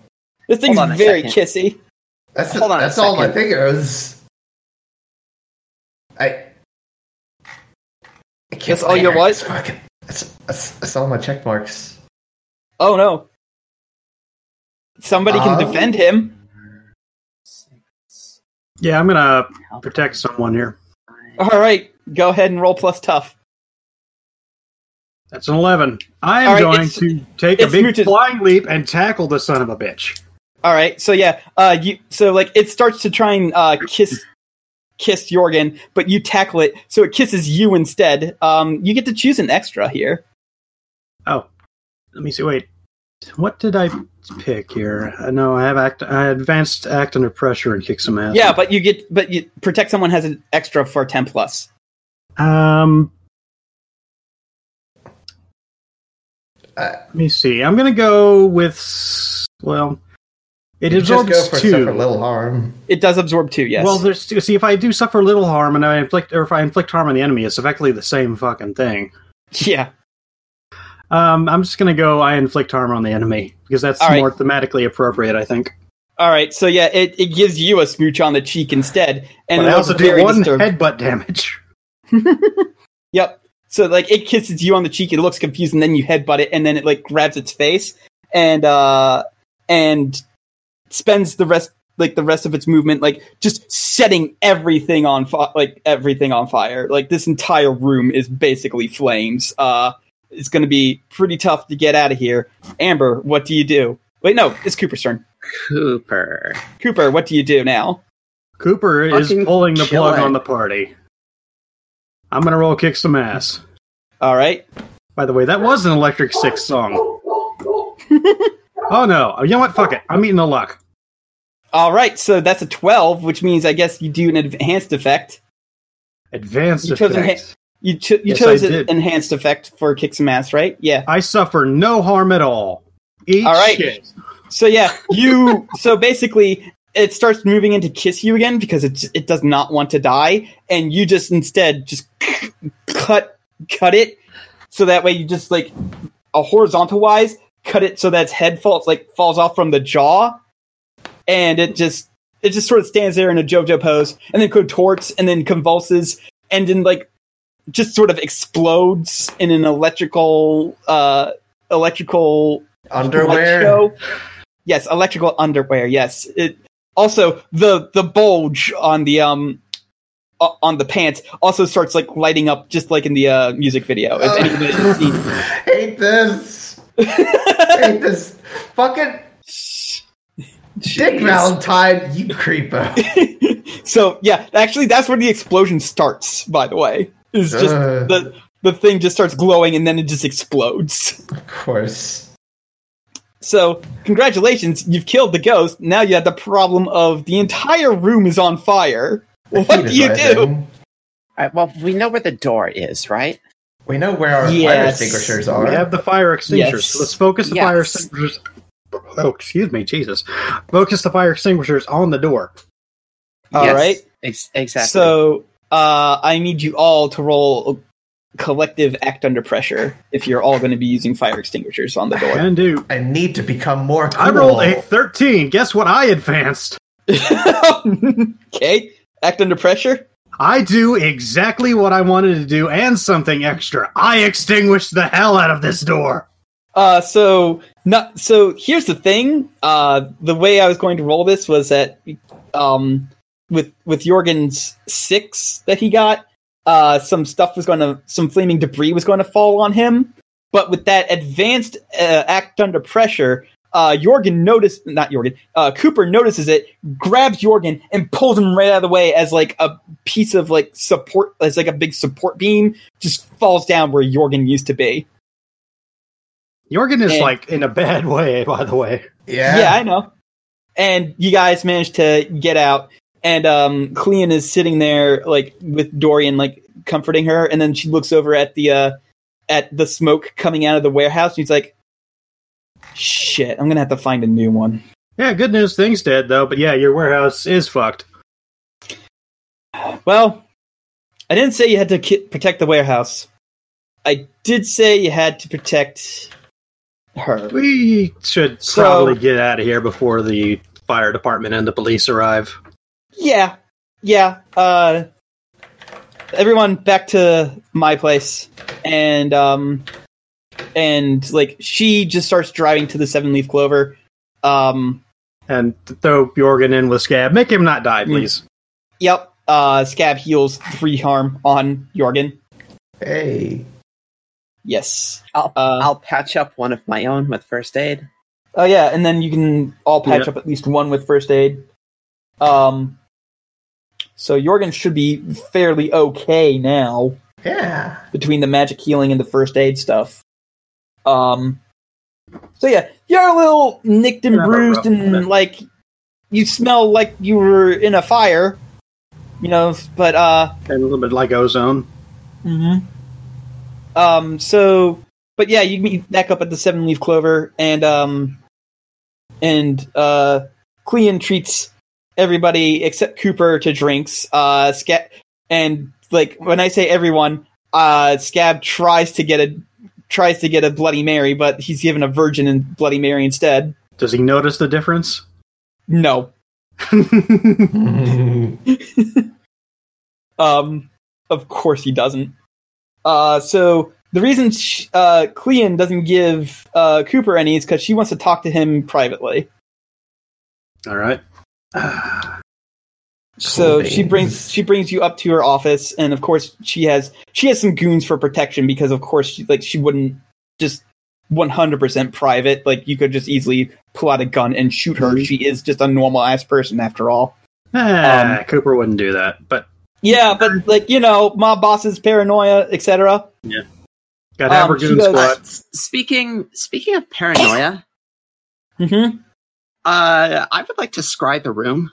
This 0.49 0.59
thing's 0.61 0.79
very 0.97 1.29
second. 1.29 1.31
kissy. 1.33 1.79
That's 2.35 2.53
Hold 2.57 2.73
on 2.73 2.79
a 2.79 2.83
that's 2.83 2.99
all 2.99 3.17
my 3.17 3.27
second. 3.27 3.35
fingers. 3.43 4.20
I. 6.21 6.45
I 8.53 8.57
can't 8.57 8.67
That's 8.67 8.83
all 8.83 8.91
play 8.91 9.03
your 9.03 9.13
her. 9.13 9.19
what? 9.19 9.31
It's 9.31 9.43
fucking- 9.43 9.81
That's, 10.03 10.23
that's, 10.47 10.71
that's 10.73 10.97
all 10.97 11.07
my 11.07 11.17
check 11.19 11.45
marks. 11.47 11.99
Oh 12.79 12.97
no! 12.97 13.29
Somebody 15.01 15.39
can 15.39 15.61
Um, 15.63 15.67
defend 15.73 15.95
him. 15.95 16.37
Yeah, 18.81 18.99
I'm 18.99 19.07
gonna 19.07 19.47
protect 19.83 20.17
someone 20.17 20.55
here. 20.55 20.79
All 21.39 21.59
right, 21.61 21.93
go 22.15 22.31
ahead 22.31 22.51
and 22.51 22.61
roll 22.61 22.75
plus 22.75 22.99
tough. 23.01 23.37
That's 25.31 25.47
an 25.49 25.55
eleven. 25.55 25.99
I 26.23 26.43
am 26.43 26.49
All 26.49 26.55
right, 26.55 26.61
going 26.77 26.89
to 26.89 27.25
take 27.37 27.61
a 27.61 27.67
big 27.69 27.83
muted. 27.85 28.05
flying 28.05 28.41
leap 28.41 28.67
and 28.69 28.87
tackle 28.89 29.29
the 29.29 29.39
son 29.39 29.63
of 29.63 29.69
a 29.69 29.77
bitch. 29.77 30.21
All 30.65 30.73
right, 30.75 31.01
so 31.01 31.13
yeah, 31.13 31.41
uh, 31.57 31.77
you 31.81 31.99
so 32.09 32.33
like 32.33 32.51
it 32.55 32.69
starts 32.71 33.01
to 33.03 33.11
try 33.11 33.35
and 33.35 33.53
uh, 33.55 33.77
kiss 33.87 34.25
kiss 35.01 35.31
Jorgen, 35.31 35.77
but 35.95 36.09
you 36.09 36.21
tackle 36.21 36.61
it, 36.61 36.75
so 36.87 37.03
it 37.03 37.13
kisses 37.13 37.49
you 37.49 37.75
instead. 37.75 38.37
Um, 38.41 38.85
you 38.85 38.95
get 38.95 39.07
to 39.07 39.13
choose 39.13 39.41
an 39.41 39.51
extra 39.51 39.89
here. 39.89 40.25
Oh, 41.27 41.47
let 42.15 42.23
me 42.23 42.31
see. 42.31 42.45
Wait, 42.45 42.69
what 43.37 43.59
did 43.59 43.75
I 43.75 43.91
pick 44.39 44.71
here? 44.71 45.13
I 45.19 45.31
know 45.31 45.57
I 45.57 45.65
have 45.65 45.77
act. 45.77 46.03
I 46.03 46.29
advanced 46.29 46.87
act 46.87 47.17
under 47.17 47.31
pressure 47.31 47.75
and 47.75 47.85
kick 47.85 48.01
some 48.01 48.19
ass. 48.19 48.37
Yeah, 48.37 48.53
but 48.53 48.71
you 48.71 48.81
get 48.81 49.13
but 49.13 49.33
you 49.33 49.51
protect 49.63 49.91
someone 49.91 50.11
has 50.11 50.25
an 50.25 50.43
extra 50.53 50.87
for 50.87 51.05
ten 51.05 51.25
plus. 51.25 51.69
Um. 52.37 53.11
Uh, 56.77 56.93
Let 56.93 57.15
me 57.15 57.29
see. 57.29 57.63
I'm 57.63 57.77
gonna 57.77 57.91
go 57.91 58.47
with 58.47 59.47
well. 59.63 59.99
It 60.81 60.93
you 60.93 61.01
just 61.01 61.11
absorbs 61.11 61.31
go 61.31 61.57
for 61.57 61.61
two. 61.63 61.71
suffer 61.71 61.93
little 61.95 62.19
harm. 62.19 62.73
It 62.89 63.01
does 63.01 63.19
absorb 63.19 63.51
two. 63.51 63.67
Yes. 63.67 63.85
Well, 63.85 63.99
there's 63.99 64.27
two. 64.27 64.41
See, 64.41 64.55
if 64.55 64.65
I 64.65 64.77
do 64.77 64.93
suffer 64.93 65.23
little 65.23 65.45
harm 65.45 65.77
and 65.77 65.85
I 65.85 65.99
inflict, 65.99 66.33
or 66.33 66.43
if 66.43 66.53
I 66.53 66.63
inflict 66.63 66.91
harm 66.91 67.09
on 67.09 67.15
the 67.15 67.21
enemy, 67.21 67.45
it's 67.45 67.59
effectively 67.59 67.93
the 67.93 68.03
same 68.03 68.35
fucking 68.35 68.75
thing. 68.75 69.13
yeah. 69.53 69.91
Um, 71.11 71.49
I'm 71.49 71.63
just 71.63 71.77
gonna 71.77 71.93
go. 71.95 72.21
I 72.21 72.37
inflict 72.37 72.73
harm 72.73 72.93
on 72.93 73.03
the 73.03 73.11
enemy 73.11 73.55
because 73.67 73.83
that's 73.83 74.01
All 74.01 74.09
right. 74.09 74.21
more 74.21 74.31
thematically 74.31 74.87
appropriate, 74.87 75.37
I 75.37 75.45
think. 75.45 75.73
All 76.19 76.31
right. 76.31 76.55
So 76.55 76.67
yeah, 76.67 76.87
it, 76.93 77.19
it 77.19 77.35
gives 77.35 77.61
you 77.61 77.81
a 77.81 77.87
smooch 77.87 78.21
on 78.21 78.33
the 78.33 78.41
cheek 78.41 78.73
instead, 78.73 79.29
and 79.49 79.61
but 79.63 79.67
it 79.67 79.71
I 79.71 79.73
also 79.75 79.93
do 79.95 80.05
very 80.05 80.23
one 80.23 80.39
disturbed. 80.39 80.63
headbutt 80.63 80.99
damage. 80.99 81.61
Yep. 83.13 83.41
So 83.69 83.87
like 83.87 84.11
it 84.11 84.27
kisses 84.27 84.63
you 84.63 84.75
on 84.77 84.83
the 84.83 84.89
cheek, 84.89 85.13
it 85.13 85.21
looks 85.21 85.39
confused, 85.39 85.73
and 85.75 85.83
then 85.83 85.95
you 85.95 86.05
headbutt 86.05 86.39
it, 86.41 86.49
and 86.53 86.65
then 86.65 86.77
it 86.77 86.85
like 86.85 87.03
grabs 87.03 87.37
its 87.37 87.53
face 87.53 87.95
and 88.33 88.65
uh 88.65 89.25
and 89.69 90.23
spends 90.91 91.37
the 91.37 91.47
rest 91.47 91.71
like 91.99 92.15
the 92.15 92.23
rest 92.23 92.47
of 92.47 92.55
its 92.55 92.67
movement 92.67 93.03
like 93.03 93.23
just 93.41 93.71
setting 93.71 94.35
everything 94.43 95.05
on 95.07 95.27
fi- 95.27 95.51
like 95.55 95.81
everything 95.85 96.33
on 96.33 96.47
fire. 96.47 96.89
Like 96.89 97.09
this 97.09 97.27
entire 97.27 97.73
room 97.73 98.11
is 98.11 98.29
basically 98.29 98.89
flames. 98.89 99.53
Uh 99.59 99.93
it's 100.33 100.49
going 100.49 100.63
to 100.63 100.69
be 100.69 101.03
pretty 101.11 101.37
tough 101.37 101.67
to 101.67 101.75
get 101.75 101.97
out 101.97 102.13
of 102.13 102.19
here. 102.19 102.49
Amber, 102.79 103.19
what 103.23 103.45
do 103.45 103.53
you 103.53 103.65
do? 103.65 103.99
Wait, 104.23 104.37
no, 104.37 104.55
it's 104.65 104.77
Cooper's 104.77 105.03
turn. 105.03 105.25
Cooper. 105.67 106.55
Cooper, 106.79 107.11
what 107.11 107.27
do 107.27 107.35
you 107.35 107.43
do 107.43 107.65
now? 107.65 108.01
Cooper 108.59 109.03
is 109.03 109.27
Fucking 109.29 109.45
pulling 109.45 109.75
the 109.75 109.87
plug 109.87 110.19
it. 110.19 110.23
on 110.23 110.33
the 110.33 110.39
party. 110.39 110.95
I'm 112.31 112.43
gonna 112.43 112.59
roll 112.59 112.77
kick 112.77 112.95
some 112.95 113.17
ass. 113.17 113.59
All 114.21 114.37
right. 114.37 114.65
By 115.17 115.27
the 115.27 115.33
way, 115.33 115.45
that 115.47 115.61
was 115.61 115.85
an 115.85 115.91
Electric 115.93 116.33
Six 116.33 116.63
song. 116.65 117.19
oh 118.91 119.07
no! 119.07 119.37
You 119.43 119.49
know 119.49 119.59
what? 119.61 119.75
Fuck 119.75 119.93
it. 119.93 120.03
I'm 120.09 120.25
eating 120.25 120.37
the 120.37 120.47
luck. 120.47 120.83
All 121.73 121.93
right, 121.93 122.19
so 122.19 122.41
that's 122.41 122.63
a 122.63 122.67
twelve, 122.67 123.23
which 123.23 123.43
means 123.43 123.65
I 123.65 123.73
guess 123.73 124.03
you 124.03 124.11
do 124.11 124.29
an 124.29 124.37
enhanced 124.37 124.93
effect. 124.93 125.41
Advanced 126.33 126.89
You 126.89 126.97
chose 126.97 127.17
effects. 127.17 127.57
You 127.81 127.99
cho- 127.99 128.17
you 128.17 128.23
Yes, 128.25 128.39
chose 128.39 128.63
an 128.63 128.89
enhanced 128.89 129.33
effect 129.33 129.73
for 129.79 129.95
kick 129.95 130.15
some 130.15 130.29
ass, 130.29 130.53
right? 130.53 130.77
Yeah. 130.81 131.05
I 131.09 131.21
suffer 131.21 131.65
no 131.65 132.03
harm 132.03 132.31
at 132.31 132.43
all. 132.43 132.83
Eat 133.27 133.47
All 133.47 133.55
right. 133.55 133.77
shit. 133.77 134.13
So 134.51 134.67
yeah, 134.67 134.95
you. 135.11 135.67
so 135.79 135.97
basically, 135.97 136.73
it 136.95 137.13
starts 137.13 137.45
moving 137.45 137.73
in 137.73 137.81
to 137.81 137.89
kiss 137.89 138.23
you 138.23 138.35
again 138.37 138.59
because 138.59 138.85
it 138.85 139.05
it 139.15 139.27
does 139.27 139.43
not 139.43 139.73
want 139.73 139.91
to 139.91 139.99
die, 139.99 140.55
and 140.69 140.93
you 140.93 141.07
just 141.07 141.31
instead 141.31 141.87
just 141.87 142.07
cut 142.87 143.39
cut 143.71 143.95
it 143.95 144.19
so 144.71 144.87
that 144.87 145.05
way 145.05 145.13
you 145.13 145.27
just 145.27 145.51
like 145.51 145.73
a 146.35 146.43
horizontal 146.43 147.01
wise 147.01 147.37
cut 147.65 147.83
it 147.83 147.99
so 147.99 148.11
that 148.11 148.23
its 148.23 148.33
head 148.33 148.61
falls 148.61 148.87
like 148.87 149.09
falls 149.15 149.39
off 149.39 149.55
from 149.55 149.71
the 149.71 149.81
jaw, 149.81 150.39
and 151.27 151.59
it 151.59 151.77
just 151.77 152.09
it 152.43 152.51
just 152.51 152.69
sort 152.69 152.81
of 152.81 152.87
stands 152.87 153.17
there 153.17 153.31
in 153.31 153.39
a 153.39 153.43
JoJo 153.43 153.81
pose, 153.81 154.17
and 154.33 154.43
then 154.43 154.51
contorts 154.51 155.11
and 155.13 155.29
then 155.29 155.45
convulses, 155.45 156.21
and 156.51 156.69
then 156.69 156.83
like 156.83 157.11
just 157.71 157.95
sort 157.95 158.11
of 158.11 158.19
explodes 158.19 159.31
in 159.39 159.51
an 159.51 159.65
electrical 159.65 160.77
uh 160.89 161.33
electrical 161.71 162.65
Underwear. 162.91 163.93
Yes, 164.65 164.87
electrical 164.91 165.35
underwear. 165.39 165.87
Yes. 165.87 166.27
It 166.37 166.59
also 166.97 167.43
the 167.53 167.91
the 167.95 168.03
bulge 168.03 168.73
on 168.79 169.05
the 169.05 169.21
um 169.21 169.61
o- 170.41 170.57
on 170.63 170.79
the 170.79 170.85
pants 170.85 171.23
also 171.41 171.65
starts 171.65 171.95
like 171.95 172.17
lighting 172.17 172.49
up 172.49 172.69
just 172.69 172.91
like 172.91 173.07
in 173.07 173.15
the 173.15 173.29
uh, 173.29 173.53
music 173.55 173.85
video. 173.85 174.19
If 174.21 174.33
anybody 174.39 174.73
seen. 174.95 175.13
hate 175.65 175.99
this. 175.99 176.70
Hate 176.99 178.01
this. 178.01 178.39
Fucking 178.75 179.21
Dick 180.79 181.15
Jeez. 181.15 181.25
Valentine, 181.25 182.11
you 182.15 182.27
creepo. 182.27 183.87
so 183.87 184.19
yeah, 184.23 184.49
actually 184.55 184.87
that's 184.87 185.09
where 185.09 185.19
the 185.19 185.29
explosion 185.29 185.81
starts. 185.81 186.45
By 186.47 186.67
the 186.67 186.77
way, 186.77 187.11
is 187.33 187.51
just 187.53 187.75
Ugh. 187.75 188.09
the 188.09 188.35
the 188.63 188.73
thing 188.73 189.01
just 189.01 189.15
starts 189.17 189.35
glowing 189.35 189.75
and 189.75 189.87
then 189.87 189.99
it 189.99 190.05
just 190.05 190.25
explodes. 190.25 191.25
Of 191.31 191.47
course. 191.47 192.27
So, 193.43 193.81
congratulations, 194.05 194.87
you've 194.87 195.07
killed 195.07 195.33
the 195.33 195.39
ghost. 195.39 195.81
Now 195.81 196.03
you 196.03 196.15
have 196.15 196.25
the 196.25 196.33
problem 196.33 196.89
of 196.89 197.25
the 197.25 197.39
entire 197.39 197.95
room 197.95 198.27
is 198.27 198.39
on 198.39 198.59
fire. 198.59 199.25
The 199.51 199.63
What 199.63 199.87
do 199.87 199.95
you 199.95 200.09
do? 200.09 200.13
rising. 200.13 200.39
All 200.49 200.67
right, 201.39 201.55
well, 201.55 201.73
we 201.83 201.95
know 201.95 202.11
where 202.11 202.21
the 202.21 202.33
door 202.33 202.69
is, 202.69 203.09
right? 203.09 203.41
We 203.91 203.99
know 203.99 204.15
where 204.15 204.37
our 204.37 204.47
fire 204.47 204.53
Yes. 204.55 205.01
extinguishers 205.01 205.49
We 205.49 205.75
have 205.75 205.91
the 205.91 205.99
fire 205.99 206.33
extinguishers. 206.33 206.95
Yes. 206.95 207.01
Let's 207.01 207.15
focus 207.15 207.51
the 207.51 207.57
fire 207.57 207.81
extinguishers. 207.81 208.39
Oh, 209.19 209.29
excuse 209.31 209.73
me, 209.73 209.83
Jesus. 209.83 210.23
Focus 210.71 211.03
the 211.03 211.11
fire 211.11 211.33
extinguishers 211.33 211.87
on 211.87 212.11
the 212.11 212.19
door. 212.19 212.53
All 213.53 213.65
Yes, 213.65 213.75
right. 213.75 213.97
ex- 214.23 214.49
exactly. 214.55 214.87
So, 214.89 215.43
uh, 215.73 216.21
I 216.23 216.39
need 216.39 216.63
you 216.63 216.77
all 216.77 217.09
to 217.09 217.23
roll 217.23 217.71
a 217.73 218.37
collective 218.37 218.95
act 219.03 219.25
under 219.25 219.43
pressure 219.43 219.97
if 220.13 220.29
you're 220.29 220.41
all 220.41 220.61
going 220.61 220.71
to 220.71 220.77
be 220.77 220.87
using 220.87 221.17
fire 221.17 221.41
extinguishers 221.41 221.97
on 221.97 222.11
the 222.11 222.17
door. 222.17 222.39
And 222.39 222.55
do. 222.55 222.87
I 222.89 223.01
need 223.01 223.35
to 223.35 223.43
become 223.43 223.81
more 223.87 224.09
cool. 224.09 224.23
I 224.23 224.31
rolled 224.31 224.63
a 224.63 224.81
13. 224.83 225.51
Guess 225.51 225.75
what 225.75 225.89
I 225.89 226.05
advanced? 226.07 226.79
okay, 228.55 228.93
act 229.21 229.41
under 229.41 229.57
pressure. 229.57 230.07
I 230.41 230.63
do 230.63 230.95
exactly 230.95 231.75
what 231.75 231.93
I 231.93 232.01
wanted 232.01 232.37
to 232.37 232.47
do 232.47 232.71
and 232.71 232.99
something 232.99 233.45
extra. 233.45 233.93
I 233.95 234.21
extinguished 234.21 234.95
the 234.95 235.07
hell 235.07 235.37
out 235.37 235.51
of 235.51 235.61
this 235.61 235.83
door. 235.83 236.31
Uh, 236.75 237.03
so 237.03 237.61
not 237.85 238.19
so. 238.19 238.55
Here's 238.57 238.87
the 238.87 238.95
thing. 238.95 239.51
Uh, 239.63 240.07
the 240.23 240.35
way 240.35 240.61
I 240.61 240.67
was 240.67 240.79
going 240.79 240.97
to 240.97 241.03
roll 241.03 241.25
this 241.25 241.47
was 241.47 241.69
that, 241.69 242.01
um, 242.55 243.07
with 243.51 243.71
with 243.85 244.03
Jorgen's 244.03 244.79
six 244.89 245.63
that 245.67 245.79
he 245.79 245.91
got, 245.91 246.25
uh, 246.65 247.01
some 247.01 247.27
stuff 247.27 247.55
was 247.55 247.67
going 247.67 247.81
to, 247.81 248.01
some 248.07 248.31
flaming 248.31 248.59
debris 248.59 248.95
was 248.95 249.05
going 249.05 249.19
to 249.19 249.25
fall 249.25 249.61
on 249.61 249.75
him. 249.75 250.15
But 250.53 250.71
with 250.71 250.87
that 250.87 251.13
advanced 251.13 251.77
uh, 251.99 252.25
act 252.27 252.61
under 252.61 252.81
pressure, 252.81 253.47
uh, 253.73 253.97
Jorgen 254.01 254.39
noticed, 254.39 254.87
not 254.87 255.11
Jorgen, 255.11 255.37
uh, 255.55 255.71
Cooper 255.73 256.07
notices 256.07 256.49
it, 256.49 256.67
grabs 256.99 257.39
Jorgen 257.41 257.81
and 257.93 258.11
pulls 258.11 258.39
him 258.39 258.57
right 258.57 258.69
out 258.71 258.77
of 258.77 258.83
the 258.83 258.89
way 258.89 259.15
as 259.15 259.33
like 259.33 259.55
a 259.59 259.79
piece 260.05 260.35
of 260.35 260.51
like 260.51 260.71
support, 260.75 261.35
as 261.41 261.57
like 261.57 261.67
a 261.67 261.73
big 261.73 261.95
support 261.95 262.39
beam, 262.39 262.75
just 262.99 263.27
falls 263.39 263.67
down 263.67 263.93
where 263.93 264.03
Jorgen 264.05 264.49
used 264.49 264.67
to 264.69 264.75
be. 264.75 265.07
Jorgen 266.73 267.03
is 267.03 267.13
And- 267.13 267.21
like 267.21 267.49
in 267.49 267.63
a 267.63 267.69
bad 267.69 268.07
way, 268.07 268.45
by 268.45 268.65
the 268.65 268.75
way. 268.77 269.05
Yeah. 269.27 269.59
Yeah, 269.59 269.75
I 269.75 269.83
know. 269.83 270.13
And 270.77 271.15
you 271.19 271.31
guys 271.31 271.65
managed 271.65 271.97
to 271.97 272.25
get 272.25 272.57
out, 272.57 272.91
and 273.23 273.45
um, 273.45 273.95
Clean 273.95 274.31
is 274.33 274.51
sitting 274.51 274.79
there 274.79 275.23
like 275.27 275.55
with 275.61 275.97
Dorian, 275.99 276.37
like 276.37 276.65
comforting 276.87 277.27
her, 277.27 277.45
and 277.45 277.61
then 277.61 277.75
she 277.75 277.89
looks 277.89 278.13
over 278.13 278.35
at 278.35 278.55
the 278.55 278.71
uh, 278.71 278.91
at 279.49 279.77
the 279.77 279.87
smoke 279.87 280.33
coming 280.37 280.65
out 280.65 280.77
of 280.77 280.83
the 280.83 280.91
warehouse. 280.91 281.33
And 281.37 281.43
she's 281.43 281.51
like, 281.51 281.75
"Shit, 282.95 283.59
I'm 283.59 283.69
gonna 283.69 283.81
have 283.81 283.89
to 283.91 283.97
find 283.97 284.25
a 284.25 284.27
new 284.27 284.51
one." 284.51 284.83
Yeah, 285.19 285.33
good 285.35 285.53
news, 285.53 285.77
things 285.77 286.03
dead 286.03 286.29
though. 286.29 286.47
But 286.47 286.59
yeah, 286.59 286.75
your 286.75 286.95
warehouse 286.95 287.47
is 287.47 287.69
fucked. 287.69 288.05
Well, 290.05 290.45
I 291.29 291.35
didn't 291.35 291.53
say 291.55 291.67
you 291.69 291.77
had 291.79 291.89
to 291.91 291.99
ki- 291.99 292.27
protect 292.31 292.59
the 292.59 292.67
warehouse. 292.67 293.29
I 294.05 294.27
did 294.45 294.67
say 294.67 294.97
you 294.97 295.11
had 295.11 295.41
to 295.41 295.49
protect 295.49 296.35
her. 297.17 297.49
We 297.49 298.15
should 298.23 298.63
So- 298.63 298.83
probably 298.83 299.17
get 299.21 299.39
out 299.39 299.61
of 299.61 299.67
here 299.67 299.81
before 299.81 300.23
the 300.23 300.61
fire 300.87 301.13
department 301.13 301.55
and 301.55 301.67
the 301.67 301.73
police 301.73 302.09
arrive. 302.09 302.57
Yeah, 303.17 303.57
yeah. 304.03 304.39
Uh, 304.57 305.05
everyone 306.33 306.77
back 306.77 307.09
to 307.09 307.53
my 307.73 307.97
place, 307.97 308.49
and 308.85 309.33
um, 309.35 309.85
and 310.77 311.31
like 311.33 311.57
she 311.61 312.05
just 312.05 312.27
starts 312.27 312.51
driving 312.51 312.87
to 312.89 312.99
the 312.99 313.07
Seven 313.07 313.33
Leaf 313.33 313.49
Clover. 313.49 313.97
Um, 314.43 315.05
And 315.49 315.75
throw 316.01 316.29
Jorgen 316.31 316.73
in 316.73 316.89
with 316.89 317.03
Scab. 317.03 317.33
Make 317.33 317.51
him 317.51 317.65
not 317.65 317.83
die, 317.83 318.05
Hmm. 318.05 318.11
please. 318.13 318.43
yep. 319.01 319.33
Uh, 319.49 319.85
Scab 319.85 320.17
heals 320.17 320.59
three 320.59 320.97
harm 320.97 321.41
on 321.45 321.89
Jorgen. 321.97 322.39
Hey. 323.01 323.65
Yes. 324.65 325.23
I'll, 325.35 325.53
Uh, 325.57 325.81
I'll 325.83 325.97
patch 325.97 326.37
up 326.37 326.53
one 326.57 326.73
of 326.73 326.87
my 326.87 327.07
own 327.07 327.29
with 327.29 327.43
first 327.45 327.77
aid. 327.77 328.07
Oh 328.55 328.65
yeah, 328.65 328.87
and 328.93 329.05
then 329.07 329.23
you 329.23 329.31
can 329.31 329.75
all 329.85 330.01
patch 330.03 330.25
Yeah. 330.27 330.31
up 330.31 330.37
at 330.37 330.47
least 330.47 330.67
one 330.67 330.91
with 330.91 331.07
first 331.07 331.31
aid. 331.31 331.63
Um, 332.41 332.99
so 334.17 334.41
Jorgen 334.41 334.73
should 334.73 334.95
be 334.95 335.17
fairly 335.53 335.93
okay 335.93 336.59
now. 336.59 337.13
Yeah. 337.45 337.97
between 338.13 338.41
the 338.41 338.47
magic 338.47 338.79
healing 338.81 339.11
and 339.13 339.19
the 339.21 339.25
first 339.25 339.57
aid 339.57 339.79
stuff. 339.79 340.21
Um, 341.07 341.61
so 342.55 342.67
yeah, 342.67 342.89
you're 343.09 343.29
a 343.29 343.37
little 343.37 343.81
nicked 343.85 344.25
and 344.25 344.37
bruised, 344.37 344.87
and 344.87 345.27
like 345.27 345.61
you 346.31 346.47
smell 346.47 346.91
like 346.91 347.15
you 347.21 347.37
were 347.37 347.73
in 347.73 347.95
a 347.95 348.03
fire, 348.03 348.59
you 349.41 349.49
know. 349.49 349.75
But 349.97 350.15
uh, 350.15 350.55
And 350.65 350.71
a 350.71 350.79
little 350.79 350.99
bit 350.99 351.13
like 351.13 351.33
ozone. 351.33 351.87
Hmm. 352.43 352.79
um, 353.95 354.39
so 354.39 355.05
but 355.41 355.49
yeah, 355.49 355.63
you 355.63 355.81
meet 355.81 356.11
back 356.11 356.31
up 356.31 356.43
at 356.43 356.51
the 356.51 356.57
Seven 356.57 356.87
Leaf 356.87 357.01
Clover, 357.01 357.53
and 357.59 357.83
um, 357.83 358.39
and 359.41 359.87
uh, 359.95 360.41
Clean 360.85 361.19
treats 361.19 361.71
everybody 362.17 362.85
except 362.85 363.19
Cooper 363.19 363.59
to 363.59 363.73
drinks. 363.73 364.27
Uh, 364.33 364.73
Scab 364.73 365.09
and 365.49 365.93
like 366.11 366.37
when 366.39 366.61
I 366.61 366.69
say 366.69 366.89
everyone, 366.89 367.47
uh, 367.73 368.19
Scab 368.19 368.61
tries 368.61 369.13
to 369.13 369.23
get 369.23 369.41
a 369.41 369.57
tries 370.11 370.39
to 370.41 370.49
get 370.49 370.65
a 370.65 370.71
Bloody 370.71 371.03
Mary, 371.03 371.33
but 371.33 371.61
he's 371.61 371.81
given 371.81 372.03
a 372.03 372.09
Virgin 372.09 372.47
and 372.47 372.77
Bloody 372.77 372.99
Mary 372.99 373.25
instead. 373.25 373.75
Does 373.97 374.13
he 374.13 374.19
notice 374.19 374.59
the 374.59 374.69
difference? 374.69 375.23
No, 375.89 376.33
um, 380.39 380.91
of 381.29 381.49
course 381.49 381.83
he 381.83 381.93
doesn't. 381.93 382.33
Uh, 383.05 383.41
so 383.41 383.93
the 384.13 384.21
reason 384.21 384.51
sh- 384.51 384.89
uh, 384.93 385.27
Clean 385.35 385.77
doesn't 385.77 386.05
give 386.05 386.67
uh, 386.75 387.03
Cooper 387.07 387.37
any 387.37 387.57
is 387.57 387.65
because 387.65 387.83
she 387.83 387.95
wants 387.95 388.11
to 388.11 388.17
talk 388.17 388.43
to 388.43 388.51
him 388.51 388.83
privately. 388.83 389.49
All 390.87 390.97
right. 390.97 391.21
So 393.41 393.83
she 393.83 394.03
brings 394.03 394.51
she 394.51 394.63
brings 394.63 394.93
you 394.93 395.01
up 395.03 395.17
to 395.19 395.31
her 395.33 395.43
office, 395.43 395.93
and 395.95 396.13
of 396.13 396.21
course 396.21 396.55
she 396.63 396.85
has 396.85 397.11
she 397.33 397.47
has 397.49 397.61
some 397.61 397.75
goons 397.75 398.05
for 398.05 398.19
protection 398.19 398.67
because 398.67 398.91
of 398.91 399.01
course 399.01 399.27
she 399.29 399.45
like 399.45 399.63
she 399.63 399.79
wouldn't 399.79 400.17
just 400.59 400.83
one 401.29 401.49
hundred 401.49 401.81
percent 401.81 402.13
private. 402.13 402.67
Like 402.67 402.87
you 402.87 402.97
could 402.99 403.13
just 403.13 403.29
easily 403.29 403.71
pull 403.95 404.11
out 404.11 404.21
a 404.21 404.27
gun 404.27 404.55
and 404.55 404.73
shoot 404.73 404.99
her. 404.99 405.13
Mhm. 405.13 405.27
She 405.27 405.37
is 405.37 405.63
just 405.63 405.81
a 405.81 405.89
normal 405.89 406.23
ass 406.23 406.45
person 406.45 406.81
after 406.81 407.09
all. 407.09 407.37
Ah, 407.73 408.39
Um, 408.41 408.45
Cooper 408.45 408.77
wouldn't 408.77 408.99
do 408.99 409.13
that, 409.13 409.49
but 409.49 409.67
Yeah, 410.03 410.35
but 410.39 410.67
like 410.69 410.91
you 410.91 411.01
know, 411.01 411.33
mob 411.37 411.61
bosses, 411.63 411.99
paranoia, 411.99 412.67
etc. 412.71 413.27
Yeah, 413.43 413.63
got 414.37 414.49
to 414.49 414.55
have 414.55 414.65
Um, 414.65 414.71
her 414.73 414.77
goon 414.79 414.99
goes- 414.99 415.07
squad. 415.07 415.39
S- 415.41 415.65
speaking 415.73 416.47
speaking 416.53 416.95
of 416.97 417.09
paranoia, 417.09 417.85
Mm-hmm. 418.79 419.17
Uh, 419.85 420.47
I 420.51 420.63
would 420.63 420.77
like 420.79 420.93
to 420.93 421.01
scry 421.01 421.43
the 421.43 421.53
room. 421.53 421.91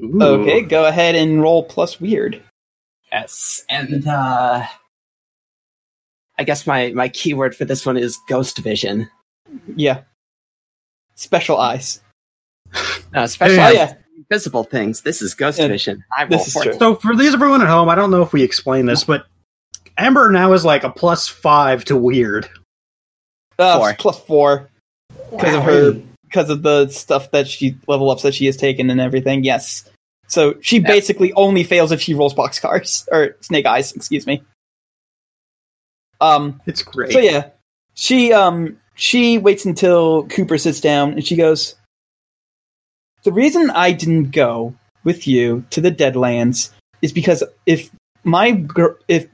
Ooh. 0.00 0.22
Okay, 0.22 0.62
go 0.62 0.86
ahead 0.86 1.14
and 1.14 1.40
roll 1.40 1.62
plus 1.64 2.00
weird. 2.00 2.42
Yes, 3.12 3.64
and 3.70 4.06
uh, 4.06 4.64
I 6.38 6.44
guess 6.44 6.66
my 6.66 6.90
my 6.90 7.08
keyword 7.08 7.54
for 7.54 7.64
this 7.64 7.86
one 7.86 7.96
is 7.96 8.18
ghost 8.28 8.58
vision. 8.58 9.08
Yeah. 9.76 10.02
Special 11.14 11.58
eyes. 11.58 12.00
Uh, 13.14 13.26
special 13.28 13.56
Yeah. 13.56 13.68
Oh 13.68 13.72
yeah. 13.72 13.94
visible 14.28 14.64
things. 14.64 15.02
This 15.02 15.22
is 15.22 15.34
ghost 15.34 15.60
Yeah, 15.60 15.68
vision. 15.68 16.02
I 16.16 16.24
this 16.24 16.38
roll 16.38 16.46
is 16.46 16.52
for 16.52 16.62
true. 16.64 16.78
So 16.78 16.94
for 16.96 17.14
these 17.14 17.34
everyone 17.34 17.62
at 17.62 17.68
home, 17.68 17.88
I 17.88 17.94
don't 17.94 18.10
know 18.10 18.22
if 18.22 18.32
we 18.32 18.42
explain 18.42 18.86
this, 18.86 19.04
but 19.04 19.26
Amber 19.96 20.32
now 20.32 20.52
is 20.54 20.64
like 20.64 20.82
a 20.82 20.90
plus 20.90 21.28
five 21.28 21.84
to 21.84 21.96
weird. 21.96 22.48
Uh, 23.56 23.78
Four. 23.78 23.94
plus 23.96 24.18
four 24.18 24.68
because 25.30 25.54
of 25.54 25.62
her 25.62 25.92
because 26.34 26.50
of 26.50 26.62
the 26.62 26.88
stuff 26.88 27.30
that 27.30 27.46
she 27.46 27.76
level 27.86 28.10
ups 28.10 28.22
that 28.24 28.34
she 28.34 28.46
has 28.46 28.56
taken 28.56 28.90
and 28.90 29.00
everything. 29.00 29.44
Yes. 29.44 29.88
So 30.26 30.56
she 30.60 30.78
Yeah. 30.80 30.88
basically 30.88 31.32
only 31.34 31.62
fails 31.62 31.92
if 31.92 32.00
she 32.00 32.12
rolls 32.12 32.34
boxcars 32.34 33.06
or 33.12 33.36
snake 33.40 33.66
eyes. 33.66 33.92
Excuse 33.92 34.26
me. 34.26 34.42
Um. 36.20 36.60
It's 36.66 36.82
great. 36.82 37.12
So 37.12 37.20
yeah, 37.20 37.50
she 37.94 38.32
um 38.32 38.78
she 38.94 39.38
waits 39.38 39.64
until 39.64 40.26
Cooper 40.26 40.58
sits 40.58 40.80
down 40.80 41.12
and 41.12 41.24
she 41.24 41.36
goes. 41.36 41.76
The 43.22 43.32
reason 43.32 43.70
I 43.70 43.92
didn't 43.92 44.32
go 44.32 44.74
with 45.04 45.26
you 45.26 45.64
to 45.70 45.80
the 45.80 45.90
Deadlands 45.90 46.70
is 47.00 47.12
because 47.12 47.44
if 47.64 47.90
my 48.24 48.50
gir- 48.50 48.98
if 49.08 49.28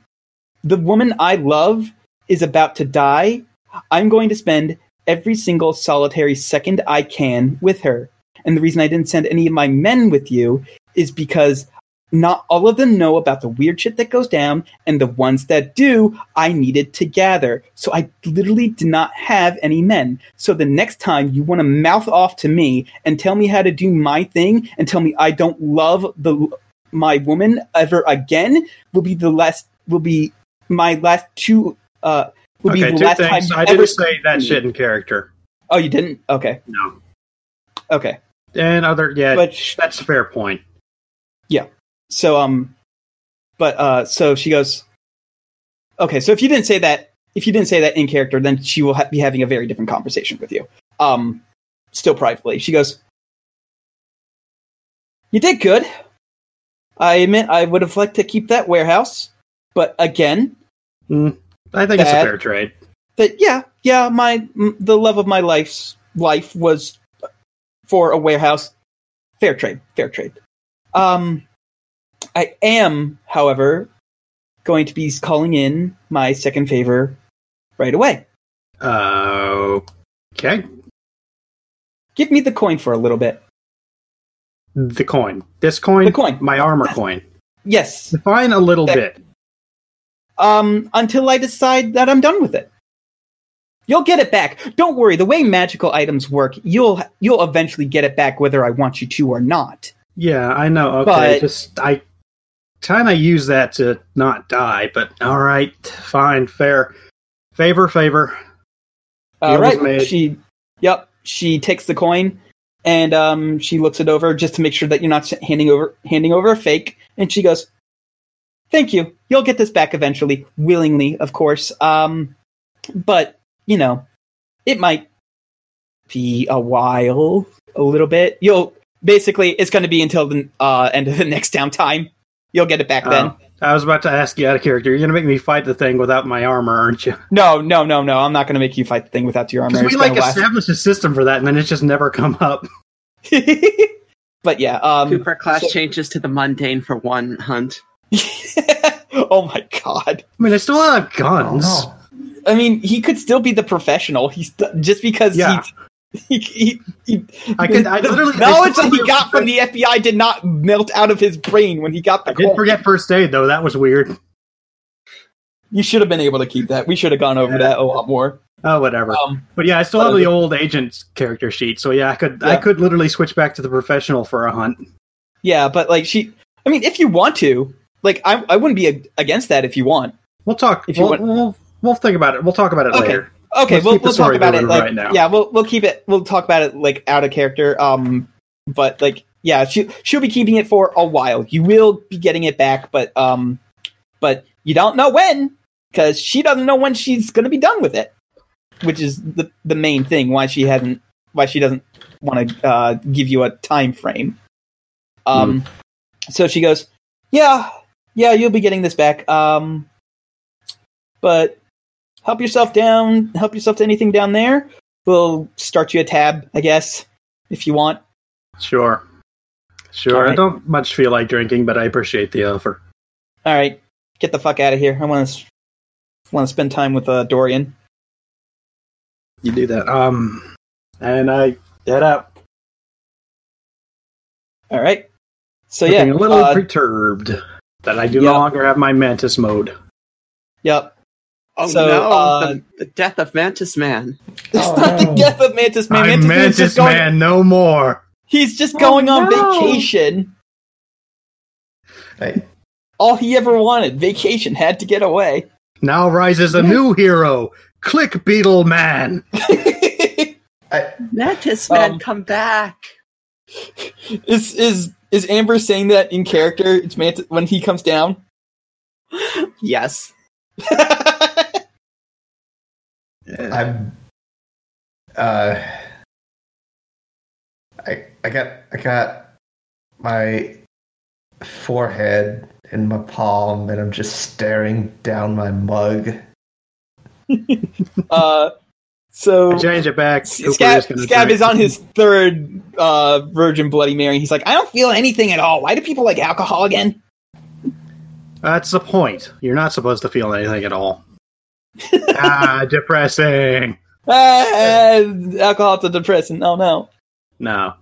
the 0.62 0.76
woman 0.76 1.14
I 1.18 1.36
love 1.36 1.90
is 2.28 2.42
about 2.42 2.76
to 2.76 2.84
die, 2.84 3.42
I'm 3.90 4.09
going 4.09 4.28
to 4.28 4.34
spend 4.36 4.76
every 5.07 5.34
single 5.34 5.72
solitary 5.72 6.34
second 6.34 6.82
I 6.86 7.03
can 7.03 7.59
with 7.61 7.80
her. 7.82 8.11
And 8.44 8.57
the 8.57 8.61
reason 8.61 8.80
I 8.80 8.88
didn't 8.88 9.09
send 9.09 9.26
any 9.26 9.46
of 9.46 9.53
my 9.53 9.68
men 9.68 10.11
with 10.11 10.30
you 10.30 10.64
is 10.94 11.11
because 11.11 11.66
not 12.12 12.44
all 12.48 12.68
of 12.68 12.76
them 12.76 12.98
know 12.98 13.16
about 13.16 13.40
the 13.40 13.48
weird 13.48 13.80
shit 13.80 13.96
that 13.96 14.11
goes 14.11 14.26
down, 14.26 14.64
and 14.86 15.01
the 15.01 15.07
ones 15.07 15.46
that 15.46 15.76
do, 15.76 16.18
I 16.36 16.53
needed 16.53 16.92
to 16.94 17.05
gather. 17.05 17.62
So 17.74 17.92
I 17.92 18.11
literally 18.24 18.68
did 18.68 18.88
not 18.88 19.14
have 19.14 19.59
any 19.62 19.82
men. 19.82 20.20
So 20.36 20.55
the 20.55 20.64
next 20.64 21.01
time 21.01 21.32
you 21.32 21.42
want 21.42 21.61
to 21.61 21.64
mouth 21.64 22.09
off 22.09 22.36
to 22.36 22.48
me 22.48 22.86
and 23.05 23.18
tell 23.18 23.34
me 23.34 23.46
how 23.46 23.62
to 23.62 23.70
do 23.70 23.90
my 23.92 24.24
thing 24.24 24.68
and 24.78 24.88
tell 24.88 25.01
me 25.01 25.14
I 25.18 25.30
don't 25.30 25.61
love 25.61 26.12
the 26.16 26.48
my 26.92 27.18
woman 27.18 27.61
ever 27.76 28.03
again 28.09 28.66
will 28.92 29.03
be 29.03 29.14
the 29.14 29.30
last 29.30 29.68
will 29.86 30.01
be 30.01 30.32
my 30.68 30.94
last 30.94 31.24
two 31.36 31.76
uh 32.03 32.30
will 32.62 32.72
okay, 32.72 32.90
be 32.90 32.92
the 32.92 32.98
two 32.98 33.14
things. 33.14 33.52
I 33.52 33.62
ever 33.62 33.76
didn't 33.76 33.88
say 33.88 34.20
that 34.24 34.38
me. 34.38 34.44
shit 34.44 34.64
in 34.64 34.72
character. 34.72 35.32
Oh, 35.70 35.78
you 35.78 35.88
didn't? 35.88 36.20
Okay. 36.28 36.61
No. 36.66 37.00
Okay. 37.90 38.18
And 38.54 38.84
other, 38.84 39.12
yeah, 39.14 39.36
But 39.36 39.54
that's 39.76 40.00
a 40.00 40.04
fair 40.04 40.24
point. 40.24 40.61
Yeah. 41.48 41.66
So 42.11 42.36
um 42.36 42.74
but 43.61 43.76
uh 43.76 44.04
so 44.04 44.34
she 44.34 44.50
goes 44.50 44.82
okay 46.00 46.18
so 46.18 46.32
if 46.32 46.42
you 46.42 46.48
didn't 46.48 46.66
say 46.66 46.78
that 46.78 47.12
if 47.36 47.46
you 47.46 47.52
didn't 47.52 47.68
say 47.68 47.78
that 47.80 47.96
in 47.96 48.08
character 48.08 48.40
then 48.40 48.61
she 48.61 48.82
will 48.82 48.94
ha- 48.94 49.08
be 49.08 49.20
having 49.20 49.42
a 49.42 49.46
very 49.46 49.68
different 49.68 49.88
conversation 49.88 50.36
with 50.38 50.50
you 50.50 50.66
um 50.98 51.40
still 51.92 52.14
privately 52.14 52.58
she 52.58 52.72
goes 52.72 52.98
you 55.30 55.38
did 55.38 55.61
good 55.61 55.84
i 56.98 57.16
admit 57.16 57.48
i 57.50 57.64
would 57.64 57.82
have 57.82 57.96
liked 57.96 58.14
to 58.16 58.24
keep 58.24 58.48
that 58.48 58.66
warehouse 58.66 59.30
but 59.74 59.94
again 59.98 60.56
I 61.74 61.86
think 61.86 62.00
it's 62.00 62.10
a 62.10 62.14
fair 62.24 62.38
trade. 62.38 62.72
that 63.16 63.40
yeah 63.40 63.62
yeah 63.82 64.08
my 64.08 64.46
m- 64.56 64.76
the 64.80 64.96
love 64.98 65.18
of 65.18 65.26
my 65.26 65.40
life's 65.40 65.96
life 66.16 66.54
was 66.56 66.98
for 67.86 68.12
a 68.12 68.18
warehouse 68.18 68.72
fair 69.40 69.54
trade 69.54 69.80
fair 69.96 70.08
trade 70.08 70.32
um 70.94 71.42
i 72.34 72.54
am 72.62 73.18
however 73.26 73.88
going 74.64 74.84
to 74.86 74.94
be 74.94 75.10
calling 75.20 75.54
in 75.54 75.96
my 76.10 76.32
second 76.32 76.66
favor 76.68 77.16
right 77.78 77.94
away 77.94 78.26
Uh, 78.80 79.80
okay. 80.34 80.64
give 82.14 82.30
me 82.30 82.40
the 82.40 82.52
coin 82.52 82.78
for 82.78 82.92
a 82.92 82.98
little 82.98 83.18
bit 83.18 83.42
The 84.74 85.04
coin. 85.04 85.42
This 85.60 85.78
coin. 85.80 86.04
The 86.04 86.12
coin. 86.12 86.38
My 86.40 86.58
armor 86.58 86.86
coin. 86.94 87.22
yes 87.64 88.10
Define 88.10 88.52
a 88.52 88.58
little 88.58 88.86
That- 88.86 88.96
bit. 89.16 89.24
Um 90.41 90.91
until 90.95 91.28
i 91.28 91.38
decide 91.38 91.93
that 91.95 92.09
i'm 92.09 92.20
done 92.20 92.41
with 92.43 92.55
it 92.55 92.70
you'll 93.86 94.03
get 94.03 94.18
it 94.18 94.30
back 94.30 94.59
don't 94.76 94.97
worry 94.97 95.16
the 95.16 95.24
way 95.24 95.43
magical 95.43 95.93
items 95.93 96.28
work 96.30 96.55
you'll 96.64 97.01
you'll 97.20 97.43
eventually 97.43 97.86
get 97.86 98.05
it 98.05 98.16
back 98.16 98.41
whether 98.41 98.64
i 98.64 98.70
want 98.70 99.01
you 99.01 99.07
to 99.07 99.28
or 99.30 99.41
not 99.41 99.93
Yeah, 100.16 100.49
I 100.53 100.68
know. 100.68 100.99
Okay, 101.01 101.05
But- 101.34 101.41
just 101.41 101.78
I 101.78 102.03
kind 102.82 103.09
of 103.09 103.18
use 103.18 103.47
that 103.47 103.72
to 103.74 103.99
not 104.16 104.49
die, 104.49 104.91
but 104.93 105.12
all 105.20 105.38
right, 105.38 105.74
fine, 105.86 106.47
fair. 106.47 106.95
Favor, 107.55 107.88
favor. 107.88 108.36
All 109.41 109.53
Deal 109.59 109.80
right. 109.80 110.03
She, 110.03 110.36
yep. 110.80 111.09
She 111.22 111.59
takes 111.59 111.86
the 111.86 111.95
coin 111.95 112.38
and 112.84 113.14
um, 113.14 113.59
she 113.59 113.78
looks 113.78 114.01
it 114.01 114.09
over 114.09 114.34
just 114.34 114.55
to 114.55 114.62
make 114.62 114.72
sure 114.74 114.88
that 114.88 115.01
you're 115.01 115.11
not 115.11 115.28
handing 115.43 115.70
over 115.70 115.95
handing 116.07 116.32
over 116.32 116.51
a 116.51 116.57
fake. 116.57 116.97
And 117.16 117.30
she 117.30 117.43
goes, 117.43 117.66
"Thank 118.70 118.92
you. 118.92 119.16
You'll 119.28 119.42
get 119.42 119.58
this 119.58 119.70
back 119.70 119.94
eventually, 119.94 120.46
willingly, 120.56 121.16
of 121.18 121.32
course. 121.32 121.72
Um, 121.80 122.34
but 122.94 123.38
you 123.66 123.76
know, 123.78 124.06
it 124.66 124.78
might 124.80 125.08
be 126.12 126.46
a 126.50 126.58
while, 126.58 127.46
a 127.76 127.82
little 127.82 128.06
bit. 128.06 128.38
You'll 128.40 128.74
basically 129.04 129.50
it's 129.52 129.70
going 129.70 129.82
to 129.84 129.88
be 129.88 130.02
until 130.02 130.26
the 130.26 130.48
uh, 130.58 130.90
end 130.92 131.08
of 131.08 131.16
the 131.18 131.24
next 131.26 131.52
downtime. 131.52 132.10
You'll 132.52 132.66
get 132.66 132.80
it 132.80 132.88
back 132.88 133.04
then. 133.04 133.26
Oh, 133.26 133.36
I 133.62 133.74
was 133.74 133.84
about 133.84 134.02
to 134.02 134.10
ask 134.10 134.36
you 134.38 134.48
out 134.48 134.56
of 134.56 134.62
character. 134.62 134.90
You're 134.90 134.98
gonna 134.98 135.12
make 135.12 135.24
me 135.24 135.38
fight 135.38 135.64
the 135.66 135.74
thing 135.74 135.98
without 135.98 136.26
my 136.26 136.44
armor, 136.46 136.76
aren't 136.76 137.06
you? 137.06 137.14
No, 137.30 137.60
no, 137.60 137.84
no, 137.84 138.02
no. 138.02 138.18
I'm 138.18 138.32
not 138.32 138.46
going 138.48 138.54
to 138.54 138.58
make 138.60 138.76
you 138.76 138.84
fight 138.84 139.04
the 139.04 139.10
thing 139.10 139.24
without 139.26 139.52
your 139.52 139.62
armor. 139.64 139.80
We 139.80 139.86
It's 139.86 139.94
like 139.96 140.08
gonna 140.14 140.22
last- 140.22 140.36
established 140.36 140.68
a 140.68 140.74
system 140.74 141.14
for 141.14 141.24
that, 141.24 141.38
and 141.38 141.46
then 141.46 141.56
it's 141.56 141.68
just 141.68 141.82
never 141.84 142.10
come 142.10 142.36
up. 142.40 142.66
but 144.42 144.58
yeah, 144.60 144.76
um, 144.78 145.10
Cooper 145.10 145.34
class 145.36 145.60
so- 145.60 145.68
changes 145.68 146.08
to 146.10 146.20
the 146.20 146.28
mundane 146.28 146.80
for 146.80 146.96
one 146.96 147.36
hunt. 147.38 147.82
oh 149.12 149.50
my 149.52 149.66
god! 149.84 150.24
I 150.38 150.42
mean, 150.42 150.52
I 150.52 150.56
still 150.56 150.80
have 150.82 151.06
Oh, 151.14 151.18
guns. 151.18 151.64
no. 151.64 151.94
I 152.46 152.54
mean, 152.54 152.80
he 152.80 153.00
could 153.00 153.18
still 153.18 153.40
be 153.40 153.52
the 153.52 153.62
professional. 153.62 154.28
He's 154.28 154.52
just 154.80 155.02
because 155.02 155.36
Yeah. 155.36 155.62
he, 156.28 156.38
he, 156.40 156.80
he, 157.06 157.24
I 157.58 157.66
could- 157.66 157.86
I 157.86 158.00
literally- 158.00 158.32
the 158.32 158.44
I 158.44 158.50
knowledge 158.50 158.74
that 158.76 158.90
he 158.92 159.06
got 159.06 159.30
from 159.30 159.44
the 159.44 159.58
FBI 159.58 160.02
did 160.02 160.16
not 160.16 160.44
melt 160.44 160.90
out 160.94 161.11
of 161.11 161.20
his 161.20 161.36
brain 161.36 161.82
when 161.82 161.92
he 161.92 162.00
got 162.00 162.24
the 162.24 162.30
I 162.32 162.34
did 162.34 162.46
call. 162.46 162.56
forget 162.56 162.82
first 162.82 163.11
aid 163.12 163.30
though. 163.30 163.46
That 163.46 163.62
was 163.62 163.76
weird. 163.76 164.16
You 165.70 165.82
should 165.84 166.00
have 166.00 166.08
been 166.08 166.20
able 166.20 166.38
to 166.40 166.46
keep 166.46 166.68
that. 166.68 166.86
We 166.88 166.96
should 166.96 167.12
have 167.12 167.20
gone 167.20 167.38
over 167.38 167.52
Yeah. 167.52 167.58
that 167.58 167.78
a 167.78 167.82
lot 167.82 168.08
more. 168.08 168.40
Oh, 168.64 168.80
whatever. 168.80 169.16
Um, 169.16 169.46
but 169.54 169.66
yeah, 169.66 169.78
I 169.78 169.82
still 169.84 170.00
have 170.00 170.14
the 170.14 170.26
old 170.26 170.52
agent's 170.52 171.04
character 171.14 171.50
sheet, 171.50 171.78
so 171.80 171.92
yeah, 171.92 172.11
I 172.11 172.16
could 172.16 172.42
I 172.42 172.56
could 172.56 172.80
literally 172.80 173.08
switch 173.08 173.34
back 173.36 173.54
to 173.54 173.62
the 173.62 173.68
professional 173.70 174.24
for 174.24 174.46
a 174.46 174.52
hunt. 174.52 174.78
yeah, 175.42 175.68
but 175.68 175.88
like 175.88 176.04
she, 176.06 176.32
I 176.66 176.70
mean, 176.70 176.82
if 176.82 176.98
you 176.98 177.08
want 177.08 177.36
to, 177.36 177.72
like, 178.03 178.20
I, 178.24 178.44
I 178.48 178.57
wouldn't 178.57 178.76
be 178.76 178.86
ag- 178.88 179.09
against 179.18 179.48
that 179.48 179.64
if 179.64 179.76
you 179.76 179.84
want. 179.84 180.14
We'll 180.44 180.57
talk. 180.57 180.88
If 180.88 180.96
you 180.96 181.03
we'll, 181.03 181.11
want- 181.11 181.22
we'll 181.22 181.57
we'll 181.82 181.94
think 181.94 182.16
about 182.16 182.34
it. 182.34 182.44
We'll 182.44 182.53
talk 182.55 182.72
about 182.72 182.86
it 182.86 182.94
Okay. 182.94 183.01
later. 183.07 183.32
Okay, 183.57 183.74
Let's 183.76 183.84
we'll, 183.84 183.98
we'll 183.98 184.12
talk 184.12 184.34
about 184.34 184.55
it. 184.55 184.62
Like, 184.62 184.82
right 184.82 184.94
now. 184.94 185.12
yeah, 185.12 185.26
we'll 185.26 185.51
we'll 185.53 185.64
keep 185.64 185.82
it. 185.84 186.05
We'll 186.07 186.24
talk 186.24 186.44
about 186.44 186.62
it 186.62 186.76
like 186.76 187.03
out 187.09 187.24
of 187.24 187.30
character. 187.32 187.80
Um, 187.80 188.28
but 188.68 189.01
like, 189.03 189.24
yeah, 189.42 189.64
she 189.64 189.88
she'll 190.05 190.20
be 190.20 190.28
keeping 190.28 190.55
it 190.57 190.68
for 190.68 190.92
a 190.96 191.05
while. 191.05 191.44
You 191.48 191.62
will 191.64 192.01
be 192.09 192.16
getting 192.16 192.44
it 192.44 192.57
back, 192.57 192.92
but 192.92 193.16
um, 193.16 193.59
but 194.20 194.44
you 194.62 194.72
don't 194.72 194.94
know 194.96 195.11
when 195.11 195.57
because 195.90 196.20
she 196.20 196.42
doesn't 196.42 196.64
know 196.64 196.76
when 196.76 196.94
she's 196.94 197.32
going 197.32 197.42
to 197.44 197.51
be 197.51 197.59
done 197.59 197.82
with 197.82 197.96
it, 197.96 198.14
which 198.84 199.01
is 199.01 199.20
the 199.20 199.51
the 199.64 199.74
main 199.74 200.05
thing. 200.05 200.28
Why 200.30 200.46
she 200.46 200.62
hasn't, 200.62 201.03
why 201.32 201.46
she 201.46 201.59
doesn't 201.59 201.82
want 202.20 202.51
to 202.51 202.66
uh, 202.66 202.94
give 203.11 203.26
you 203.26 203.42
a 203.42 203.51
time 203.51 203.92
frame. 203.92 204.38
Um, 205.26 205.64
so 206.28 206.46
she 206.46 206.61
goes, 206.61 206.86
yeah, 207.32 207.68
yeah, 208.14 208.32
you'll 208.32 208.50
be 208.50 208.61
getting 208.61 208.82
this 208.82 208.94
back. 208.94 209.28
Um, 209.28 209.88
but 211.20 211.58
help 212.22 212.40
yourself 212.40 212.72
down. 212.72 213.28
Help 213.34 213.54
yourself 213.54 213.76
to 213.78 213.84
anything 213.84 214.12
down 214.12 214.32
there. 214.32 214.68
We'll 215.06 215.48
start 215.56 215.94
you 215.94 216.00
a 216.00 216.04
tab, 216.04 216.48
I 216.54 216.61
guess, 216.61 217.06
if 217.48 217.66
you 217.66 217.74
want. 217.74 218.00
Sure, 218.58 219.02
sure. 219.90 220.16
All 220.16 220.30
I 220.30 220.34
don't 220.34 220.66
much 220.68 220.94
feel 220.94 221.11
like 221.11 221.28
drinking, 221.28 221.64
but 221.66 221.78
I 221.78 221.84
appreciate 221.84 222.32
the 222.32 222.44
offer. 222.44 222.80
All 223.46 223.54
right, 223.54 223.80
get 224.18 224.32
the 224.32 224.38
fuck 224.38 224.61
out 224.61 224.72
of 224.72 224.78
here. 224.78 224.98
I 225.00 225.04
want 225.06 225.28
to 225.28 225.44
want 226.32 226.46
to 226.46 226.52
spend 226.52 226.70
time 226.72 226.92
with 226.92 227.08
uh, 227.08 227.24
Dorian. 227.24 227.74
You 229.42 229.52
do 229.52 229.66
that. 229.68 229.88
Um, 229.88 230.54
and 231.00 231.30
I 231.30 231.56
head 231.86 232.02
out, 232.02 232.30
All 234.70 234.80
right. 234.80 235.08
So 235.68 235.86
looking 235.86 236.08
yeah, 236.08 236.14
a 236.14 236.14
little 236.14 236.38
uh, 236.38 236.52
perturbed 236.52 237.30
that 237.83 237.99
I 237.99 238.07
do 238.07 238.18
yeah. 238.22 238.33
no 238.33 238.39
longer 238.39 238.64
have 238.64 238.76
my 238.76 238.93
mantis 238.93 239.39
mode. 239.39 239.76
yep. 240.62 240.97
Oh 241.57 241.66
So, 241.68 241.87
no, 241.87 242.11
uh, 242.11 242.47
the, 242.55 242.62
the 242.78 242.85
death 242.87 243.18
of 243.18 243.35
Mantis 243.35 243.76
Man. 243.76 244.18
It's 244.28 244.55
Oh, 244.55 244.76
not 244.76 244.99
the 244.99 245.14
death 245.14 245.41
of 245.41 245.55
Mantis 245.55 245.91
Man. 245.91 246.03
I'm 246.03 246.09
Mantis 246.09 246.26
Man's 246.26 246.39
Mantis 246.39 246.57
just 246.59 246.76
going, 246.76 246.95
Man 246.97 247.18
no 247.18 247.43
more. 247.43 248.05
He's 248.26 248.57
just 248.57 248.76
Oh, 248.76 248.78
going 248.78 249.09
on 249.09 249.28
no. 249.28 249.61
vacation. 249.61 250.35
I, 252.20 252.43
All 252.99 253.16
he 253.16 253.37
ever 253.37 253.59
wanted, 253.59 253.99
vacation, 254.01 254.55
had 254.55 254.78
to 254.81 254.87
get 254.87 255.03
away. 255.03 255.51
Now 255.83 256.11
rises 256.11 256.55
a 256.55 256.62
new 256.62 256.93
hero, 256.93 257.51
Click 257.81 258.22
Beetle 258.26 258.64
Man. 258.64 259.24
I, 259.33 260.93
Mantis 261.12 261.70
Man, 261.70 261.93
Um, 261.93 261.99
come 261.99 262.22
back. 262.22 262.76
is 264.26 264.55
is 264.55 264.93
is 265.11 265.28
Amber 265.28 265.58
saying 265.58 265.88
that 265.88 266.12
in 266.12 266.24
character? 266.24 266.74
It's 266.74 266.96
Mantis 266.96 267.26
when 267.28 267.46
he 267.46 267.61
comes 267.61 267.82
down. 267.82 268.16
Yes. 269.61 270.12
I'm. 273.38 273.96
Uh, 275.16 275.61
I 277.86 278.06
I 278.24 278.30
got 278.30 278.46
I 278.72 278.76
got 278.76 279.34
my 279.98 280.56
forehead 281.42 282.48
in 282.72 282.86
my 282.88 282.98
palm, 282.98 283.68
and 283.70 283.80
I'm 283.80 283.90
just 283.90 284.32
staring 284.32 284.92
down 285.02 285.34
my 285.34 285.50
mug. 285.50 286.14
uh, 288.11 288.50
so 289.11 289.52
I 289.52 289.58
change 289.58 289.86
it 289.86 289.96
back. 289.96 290.24
Cooper 290.24 290.52
Scab, 290.52 290.84
is 290.90 291.02
Scab 291.04 291.30
is 291.30 291.42
on 291.42 291.56
his 291.56 291.78
third 291.94 292.62
uh, 292.78 293.20
Virgin 293.32 293.70
Bloody 293.70 293.94
Mary. 293.94 294.18
He's 294.18 294.30
like, 294.30 294.46
I 294.46 294.54
don't 294.54 294.68
feel 294.70 294.90
anything 294.90 295.32
at 295.32 295.40
all. 295.40 295.62
Why 295.62 295.74
do 295.74 295.82
people 295.82 296.04
like 296.04 296.18
alcohol 296.18 296.64
again? 296.64 297.02
That's 298.40 298.70
the 298.70 298.80
point. 298.80 299.32
You're 299.40 299.54
not 299.54 299.72
supposed 299.72 300.02
to 300.02 300.08
feel 300.08 300.32
anything 300.32 300.64
at 300.64 300.72
all. 300.72 301.04
ah, 301.92 302.64
depressing. 302.68 303.76
Ah, 304.08 305.00
alcohol's 305.40 305.84
a 305.84 305.90
depressant. 305.90 306.42
Oh 306.42 306.56
no. 306.56 306.88
No. 307.38 307.74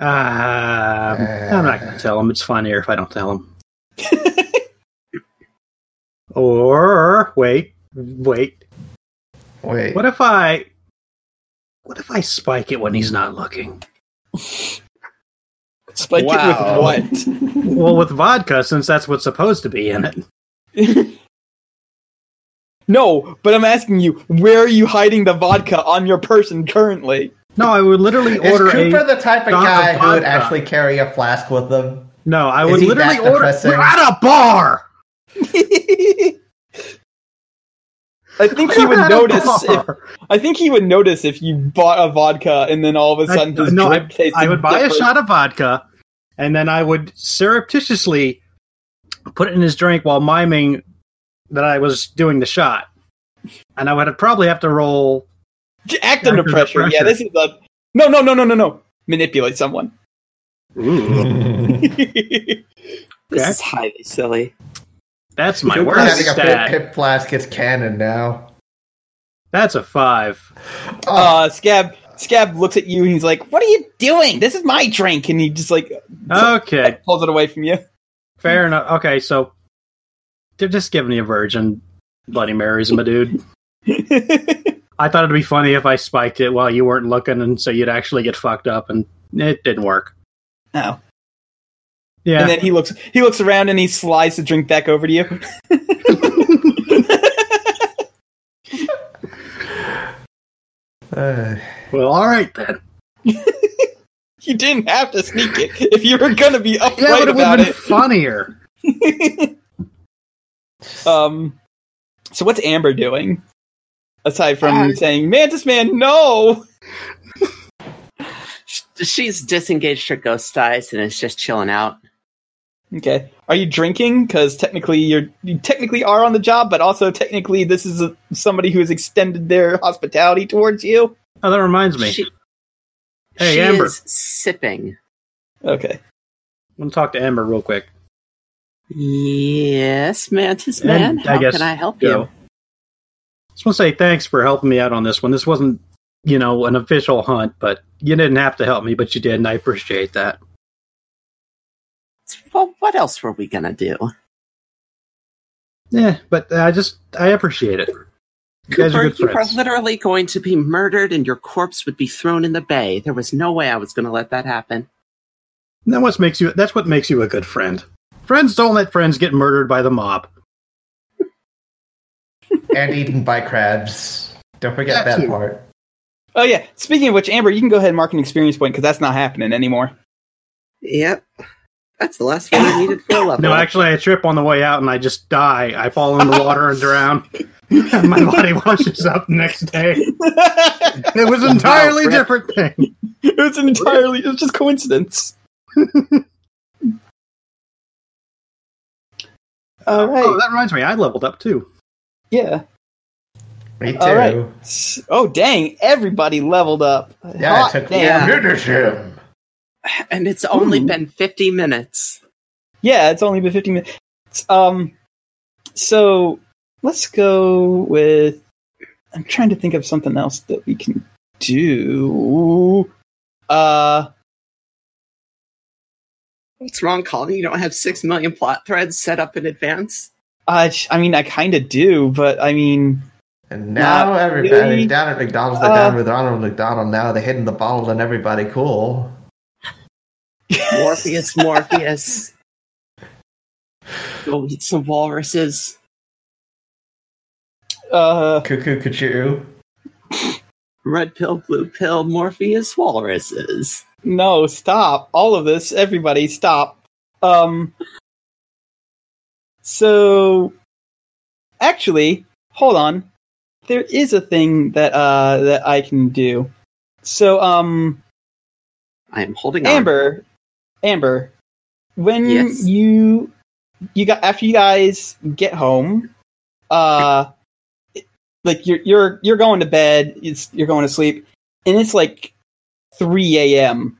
Ah, 0.00 1.14
I'm 1.16 1.64
not 1.64 1.80
going 1.80 1.92
to 1.92 1.98
tell 1.98 2.20
him. 2.20 2.30
It's 2.30 2.42
funnier 2.42 2.78
if 2.78 2.88
I 2.88 2.94
don't 2.94 3.10
tell 3.10 3.32
him. 3.32 3.56
or 6.34 7.32
wait, 7.34 7.74
wait. 7.94 8.64
Wait, 9.62 9.94
What 9.94 10.04
if 10.04 10.20
I? 10.20 10.64
What 11.84 11.98
if 11.98 12.10
I 12.10 12.20
spike 12.20 12.70
it 12.72 12.80
when 12.80 12.94
he's 12.94 13.10
not 13.12 13.34
looking? 13.34 13.82
Spike 15.94 16.24
Wow. 16.26 16.50
it 16.50 17.26
with 17.26 17.34
what? 17.34 17.58
Well, 17.78 17.96
with 17.96 18.10
vodka, 18.10 18.64
since 18.64 18.86
that's 18.86 19.06
what's 19.08 19.24
supposed 19.24 19.62
to 19.62 19.68
be 19.68 19.90
in 19.90 20.04
it. 20.04 20.24
no, 22.88 23.36
but 23.42 23.54
I'm 23.54 23.64
asking 23.64 24.00
you, 24.00 24.12
where 24.28 24.58
are 24.60 24.68
you 24.68 24.86
hiding 24.86 25.24
the 25.24 25.34
vodka 25.34 25.82
on 25.84 26.06
your 26.06 26.18
person 26.18 26.66
currently? 26.66 27.32
No, 27.56 27.68
I 27.70 27.80
would 27.80 28.00
literally 28.00 28.38
order. 28.38 28.48
is 28.48 28.60
order 28.60 28.70
Cooper 28.70 28.98
a. 28.98 29.04
the 29.16 29.20
type 29.20 29.42
of 29.46 29.50
shot 29.52 29.58
of 29.60 29.64
guy 29.64 29.92
who 29.98 30.08
would 30.12 30.24
actually 30.24 30.62
carry 30.62 30.98
a 30.98 31.10
flask 31.12 31.50
with 31.50 31.68
them? 31.68 32.10
No, 32.24 32.48
I 32.48 32.64
Is 32.66 32.70
would 32.72 32.80
he 32.80 32.86
literally 32.86 33.14
that 33.16 33.22
order. 33.22 33.34
depressing? 33.34 33.70
We're 33.70 33.80
at 33.80 34.08
a 34.10 34.18
bar. 34.20 34.86
I 38.40 38.48
think 38.48 38.72
he 38.72 38.86
would 38.86 38.98
notice 39.08 39.62
if. 39.64 39.86
I 40.30 40.38
think 40.38 40.56
he 40.56 40.70
would 40.70 40.84
notice 40.84 41.24
if 41.24 41.42
you 41.42 41.56
bought 41.56 41.98
a 41.98 42.12
vodka 42.12 42.66
and 42.68 42.84
then 42.84 42.96
all 42.96 43.18
of 43.18 43.28
a 43.28 43.32
sudden 43.32 43.56
his 43.56 43.72
no, 43.72 43.88
drip 43.88 44.10
tasted 44.10 44.34
I 44.36 44.48
would 44.48 44.62
buy 44.62 44.80
a 44.80 44.90
shot 44.90 45.16
of 45.16 45.26
vodka, 45.26 45.86
and 46.36 46.54
then 46.54 46.68
I 46.68 46.82
would 46.82 47.12
surreptitiously 47.16 48.40
put 49.34 49.48
it 49.48 49.54
in 49.54 49.60
his 49.60 49.76
drink 49.76 50.04
while 50.04 50.20
miming 50.20 50.82
that 51.50 51.64
I 51.64 51.78
was 51.78 52.06
doing 52.08 52.40
the 52.40 52.46
shot. 52.46 52.86
And 53.76 53.88
I 53.88 53.94
would 53.94 54.18
probably 54.18 54.48
have 54.48 54.60
to 54.60 54.68
roll. 54.68 55.26
Act 55.90 56.04
Act 56.04 56.26
under 56.26 56.40
under 56.40 56.52
pressure. 56.52 56.88
Yeah, 56.88 57.02
this 57.02 57.20
is 57.20 57.28
a 57.34 57.58
no, 57.94 58.08
no, 58.08 58.20
no, 58.20 58.34
no, 58.34 58.44
no, 58.44 58.54
no. 58.54 58.80
Manipulate 59.06 59.56
someone. 59.56 59.92
This 63.30 63.42
Okay. 63.42 63.50
is 63.50 63.60
highly 63.60 64.02
silly. 64.04 64.54
That's 65.38 65.62
my 65.64 65.76
Cooper 65.76 65.86
worst 65.86 66.18
having 66.18 66.26
a 66.28 66.34
pip, 66.34 66.82
stat. 66.82 66.94
flask 66.94 67.30
gets 67.30 67.46
canon 67.46 67.96
now. 67.96 68.52
That's 69.52 69.74
a 69.76 69.82
five. 69.82 70.52
Oh, 71.06 71.44
uh, 71.44 71.48
Scab 71.48 71.94
Scab 72.16 72.56
looks 72.56 72.76
at 72.76 72.86
you 72.88 73.04
and 73.04 73.12
he's 73.12 73.22
like, 73.24 73.50
"What 73.52 73.62
are 73.62 73.66
you 73.68 73.86
doing? 73.98 74.40
This 74.40 74.54
is 74.54 74.64
my 74.64 74.88
drink." 74.90 75.28
And 75.30 75.40
he 75.40 75.48
just 75.48 75.70
like 75.70 75.90
Okay, 76.30 76.98
pulls 77.06 77.22
it 77.22 77.28
away 77.30 77.46
from 77.46 77.62
you. 77.62 77.78
fair 78.38 78.66
enough. 78.66 78.90
Okay, 78.98 79.20
so 79.20 79.52
they're 80.58 80.68
just 80.68 80.90
giving 80.92 81.08
me 81.08 81.18
a 81.18 81.24
virgin 81.24 81.80
Bloody 82.26 82.52
Marys, 82.52 82.90
my 82.92 83.04
dude. 83.04 83.40
I 85.00 85.08
thought 85.08 85.22
it'd 85.24 85.32
be 85.32 85.42
funny 85.42 85.74
if 85.74 85.86
I 85.86 85.94
spiked 85.94 86.40
it 86.40 86.50
while 86.50 86.68
you 86.68 86.84
weren't 86.84 87.06
looking, 87.06 87.40
and 87.40 87.60
so 87.60 87.70
you'd 87.70 87.88
actually 87.88 88.24
get 88.24 88.34
fucked 88.34 88.66
up, 88.66 88.90
and 88.90 89.06
it 89.34 89.62
didn't 89.62 89.84
work. 89.84 90.14
oh. 90.74 90.98
Yeah, 92.24 92.40
And 92.40 92.50
then 92.50 92.60
he 92.60 92.70
looks 92.72 92.92
he 93.12 93.22
looks 93.22 93.40
around 93.40 93.68
and 93.70 93.78
he 93.78 93.86
slides 93.88 94.36
the 94.36 94.42
drink 94.42 94.68
back 94.68 94.88
over 94.88 95.06
to 95.06 95.12
you. 95.12 95.40
uh, 101.12 101.56
well, 101.92 102.08
all 102.08 102.26
right 102.26 102.52
then. 102.54 102.80
you 104.42 104.54
didn't 104.56 104.88
have 104.88 105.10
to 105.12 105.22
sneak 105.22 105.58
it 105.58 105.70
if 105.92 106.04
you 106.04 106.16
were 106.18 106.34
gonna 106.34 106.60
be 106.60 106.72
Yeah, 106.72 106.86
upright 106.86 107.20
but 107.20 107.28
it 107.28 107.34
would 107.34 107.42
about 107.42 107.58
been 107.58 107.66
it. 107.68 107.74
funnier. 107.74 108.58
um, 111.06 111.58
so 112.32 112.44
what's 112.44 112.64
Amber 112.64 112.92
doing 112.94 113.42
aside 114.24 114.58
from 114.58 114.76
Uh, 114.76 114.92
saying 114.94 115.28
"Mantis 115.28 115.66
Man, 115.66 115.98
no"? 115.98 116.64
Sh- 119.00 119.06
She's 119.06 119.40
disengaged 119.42 120.08
her 120.08 120.16
ghost 120.16 120.56
eyes 120.58 120.92
and 120.92 121.02
is 121.02 121.18
just 121.18 121.38
chilling 121.38 121.70
out. 121.70 121.96
Okay, 122.96 123.30
are 123.48 123.54
you 123.54 123.66
drinking? 123.66 124.26
Because 124.26 124.56
technically 124.56 124.98
you're 125.00 125.28
you 125.42 125.58
technically 125.58 126.02
are 126.04 126.24
on 126.24 126.32
the 126.32 126.38
job, 126.38 126.70
but 126.70 126.80
also 126.80 127.10
technically 127.10 127.64
this 127.64 127.84
is 127.84 128.00
a, 128.00 128.16
somebody 128.32 128.70
who 128.70 128.78
has 128.78 128.90
extended 128.90 129.48
their 129.48 129.76
hospitality 129.78 130.46
towards 130.46 130.82
you. 130.84 131.14
Oh, 131.42 131.50
that 131.50 131.60
reminds 131.60 131.98
me. 131.98 132.10
She, 132.10 132.26
Hey, 133.36 133.54
she 133.54 133.60
Amber. 133.60 133.84
is 133.84 134.02
sipping. 134.06 134.96
Okay, 135.64 135.92
I'm 135.92 136.78
gonna 136.78 136.90
talk 136.90 137.12
to 137.12 137.22
Amber 137.22 137.44
real 137.44 137.60
quick. 137.62 137.86
Yes, 138.90 140.32
Mantis 140.32 140.80
And 140.80 140.88
Man. 140.88 141.18
I 141.28 141.32
How 141.34 141.38
guess 141.38 141.52
can 141.52 141.62
I 141.62 141.74
help 141.74 142.00
go. 142.00 142.22
you? 142.22 142.28
Just 143.52 143.66
want 143.66 143.76
to 143.76 143.82
say 143.82 143.92
thanks 143.92 144.24
for 144.26 144.42
helping 144.42 144.70
me 144.70 144.78
out 144.80 144.92
on 144.92 145.02
this 145.02 145.22
one. 145.22 145.30
This 145.32 145.46
wasn't, 145.46 145.80
you 146.28 146.38
know, 146.38 146.66
an 146.66 146.76
official 146.76 147.22
hunt, 147.22 147.54
but 147.58 147.80
you 148.00 148.14
didn't 148.14 148.36
have 148.36 148.56
to 148.56 148.64
help 148.64 148.84
me, 148.84 148.94
but 148.94 149.14
you 149.14 149.20
did, 149.20 149.34
and 149.34 149.48
I 149.48 149.54
appreciate 149.54 150.12
that. 150.12 150.38
Well, 152.52 152.74
what 152.80 152.94
else 152.94 153.22
were 153.22 153.32
we 153.32 153.46
gonna 153.46 153.72
do? 153.72 153.96
Yeah, 155.90 156.18
but 156.28 156.52
I 156.52 156.70
just 156.70 156.98
I 157.18 157.28
appreciate 157.28 157.80
it. 157.80 157.88
You 158.68 158.76
guys 158.76 158.92
Cooper, 158.92 159.06
are 159.06 159.08
good 159.08 159.18
you 159.18 159.28
are 159.30 159.44
literally 159.56 159.96
going 159.96 160.26
to 160.26 160.40
be 160.40 160.54
murdered 160.54 161.10
and 161.10 161.26
your 161.26 161.36
corpse 161.36 161.86
would 161.86 161.96
be 161.96 162.06
thrown 162.06 162.44
in 162.44 162.52
the 162.52 162.60
bay. 162.60 163.00
There 163.00 163.14
was 163.14 163.32
no 163.32 163.50
way 163.50 163.70
I 163.70 163.76
was 163.76 163.94
going 163.94 164.04
to 164.04 164.12
let 164.12 164.28
that 164.28 164.44
happen. 164.44 164.86
And 165.86 165.94
that 165.94 166.02
what 166.02 166.18
makes 166.20 166.38
you. 166.38 166.52
That's 166.52 166.74
what 166.74 166.86
makes 166.86 167.08
you 167.08 167.22
a 167.22 167.26
good 167.26 167.46
friend. 167.46 167.82
Friends 168.24 168.54
don't 168.54 168.74
let 168.74 168.92
friends 168.92 169.16
get 169.16 169.32
murdered 169.32 169.68
by 169.68 169.80
the 169.80 169.90
mob. 169.90 170.28
and 172.76 172.94
eaten 172.94 173.24
by 173.24 173.40
crabs. 173.40 174.34
Don't 174.60 174.74
forget 174.74 175.02
That 175.06 175.18
that 175.18 175.28
part. 175.28 175.67
Oh 176.38 176.44
yeah. 176.44 176.64
Speaking 176.76 177.08
of 177.08 177.14
which, 177.14 177.28
Amber, 177.28 177.50
you 177.50 177.58
can 177.58 177.68
go 177.68 177.78
ahead 177.78 177.88
and 177.88 177.96
mark 177.96 178.12
an 178.12 178.20
experience 178.20 178.56
point 178.56 178.72
because 178.72 178.82
that's 178.84 179.00
not 179.00 179.12
happening 179.12 179.52
anymore. 179.52 179.90
Yep. 180.82 181.24
That's 181.98 182.16
the 182.16 182.22
last 182.22 182.52
one 182.52 182.60
I 182.60 182.78
needed 182.78 183.02
for 183.02 183.16
a 183.16 183.24
level. 183.24 183.38
No, 183.42 183.52
actually, 183.52 183.88
I 183.88 183.96
trip 183.96 184.24
on 184.24 184.36
the 184.36 184.44
way 184.44 184.62
out 184.62 184.80
and 184.80 184.88
I 184.88 184.98
just 184.98 185.28
die. 185.28 185.72
I 185.76 185.90
fall 185.90 186.20
in 186.20 186.30
the 186.30 186.38
water 186.40 186.70
and 186.70 186.78
drown. 186.78 187.28
And 187.70 188.08
my 188.08 188.24
body 188.24 188.52
washes 188.52 189.04
up 189.04 189.26
the 189.26 189.34
next 189.34 189.62
day. 189.62 189.94
It 189.96 191.28
was 191.28 191.42
an 191.42 191.50
entirely 191.50 192.06
Wow, 192.06 192.12
different 192.12 192.54
thing. 192.54 192.94
it 193.24 193.36
was 193.36 193.58
an 193.58 193.68
entirely. 193.68 194.20
It 194.20 194.26
was 194.26 194.36
just 194.36 194.54
coincidence. 194.54 195.36
All 195.76 195.86
oh, 199.86 200.06
right. 200.06 200.24
Oh, 200.24 200.38
that 200.38 200.50
reminds 200.50 200.72
me, 200.72 200.82
I 200.82 200.94
leveled 200.94 201.24
up 201.24 201.40
too. 201.40 201.68
yeah. 202.30 202.62
Me 203.80 203.92
too. 203.92 203.98
All 204.00 204.14
right. 204.14 204.46
Oh 205.08 205.28
dang! 205.28 205.76
Everybody 205.80 206.40
leveled 206.40 206.82
up. 206.82 207.12
Yeah, 207.38 207.54
Hot 207.62 207.74
it 207.74 207.80
took 207.80 207.88
damn. 207.90 208.28
Yeah. 208.28 208.40
finish 208.40 208.64
him. 208.64 209.20
and 210.10 210.26
it's 210.26 210.44
only 210.44 210.80
Ooh. 210.80 210.86
been 210.86 211.06
50 211.06 211.50
minutes. 211.52 212.20
Yeah, 212.82 213.10
it's 213.10 213.22
only 213.22 213.40
been 213.40 213.52
fifty 213.52 213.70
minutes. 213.70 213.98
Um, 214.48 214.92
so 215.74 216.38
let's 216.82 217.06
go 217.08 217.80
with. 217.88 218.40
I'm 219.14 219.24
trying 219.24 219.48
to 219.50 219.56
think 219.56 219.74
of 219.74 219.86
something 219.86 220.16
else 220.16 220.40
that 220.40 220.64
we 220.66 220.74
can 220.74 221.04
do. 221.40 222.90
Uh, 223.48 224.08
What's 226.58 226.82
wrong, 226.82 227.04
Colin? 227.04 227.34
You 227.34 227.42
don't 227.42 227.58
have 227.60 227.72
6 227.74 228.02
million 228.04 228.32
plot 228.32 228.66
threads 228.66 228.98
set 228.98 229.20
up 229.20 229.36
in 229.36 229.46
advance? 229.46 230.10
Uh, 230.48 230.68
I 230.90 230.98
mean, 230.98 231.14
I 231.14 231.22
kind 231.22 231.54
of 231.54 231.68
do, 231.68 232.10
but 232.10 232.40
I 232.42 232.52
mean, 232.52 233.00
And 233.50 233.72
now 233.72 234.06
Not 234.12 234.20
everybody 234.20 234.60
really. 234.70 234.86
down 234.86 235.08
at 235.08 235.18
McDonald's, 235.18 235.60
they're 235.60 235.70
Uh, 235.70 235.74
down 235.74 235.94
with 235.94 236.06
Ronald 236.08 236.40
McDonald 236.42 236.88
now. 236.88 237.12
They're 237.12 237.22
hitting 237.22 237.44
the 237.46 237.52
bottle 237.52 237.88
and 237.90 238.00
everybody 238.00 238.44
cool. 238.44 239.10
Morpheus, 240.74 241.36
Morpheus. 241.36 242.34
Go 244.24 244.46
eat 244.46 244.62
some 244.62 244.84
walruses. 244.84 245.78
uh, 247.90 248.40
Cuckoo 248.42 248.80
cuckoo. 248.82 249.40
Red 250.84 251.14
pill, 251.14 251.38
blue 251.46 251.66
pill, 251.66 252.04
Morpheus, 252.04 252.76
walruses. 252.76 253.84
no, 254.04 254.46
stop. 254.46 255.08
All 255.12 255.34
of 255.34 255.44
this, 255.46 255.72
everybody, 255.72 256.28
stop. 256.28 256.78
Um, 257.22 257.72
so, 259.62 260.52
actually, 261.60 262.24
hold 262.52 262.76
on. 262.76 263.10
There 263.68 263.82
is 263.82 264.12
a 264.12 264.20
thing 264.20 264.72
that 264.72 264.92
uh 264.94 265.38
that 265.44 265.66
I 265.68 265.82
can 265.82 266.08
do. 266.08 266.50
So, 267.02 267.40
um, 267.40 268.02
I 269.12 269.22
am 269.22 269.34
holding 269.34 269.66
on. 269.66 269.72
Amber, 269.72 270.24
Amber, 270.82 271.32
when 271.94 272.28
Yes? 272.28 272.64
you 272.64 273.30
you 273.94 274.06
got 274.06 274.24
after 274.24 274.46
you 274.46 274.52
guys 274.52 275.16
get 275.36 275.54
home, 275.54 276.14
uh, 276.70 277.26
like 278.44 278.66
you're 278.66 278.80
you're 278.84 279.20
you're 279.22 279.36
going 279.36 279.60
to 279.60 279.66
bed, 279.66 280.18
it's 280.22 280.48
you're 280.52 280.66
going 280.66 280.86
to 280.86 280.92
sleep, 280.92 281.26
and 281.66 281.76
it's 281.76 281.94
like 281.94 282.34
three 282.98 283.36
a.m. 283.38 283.98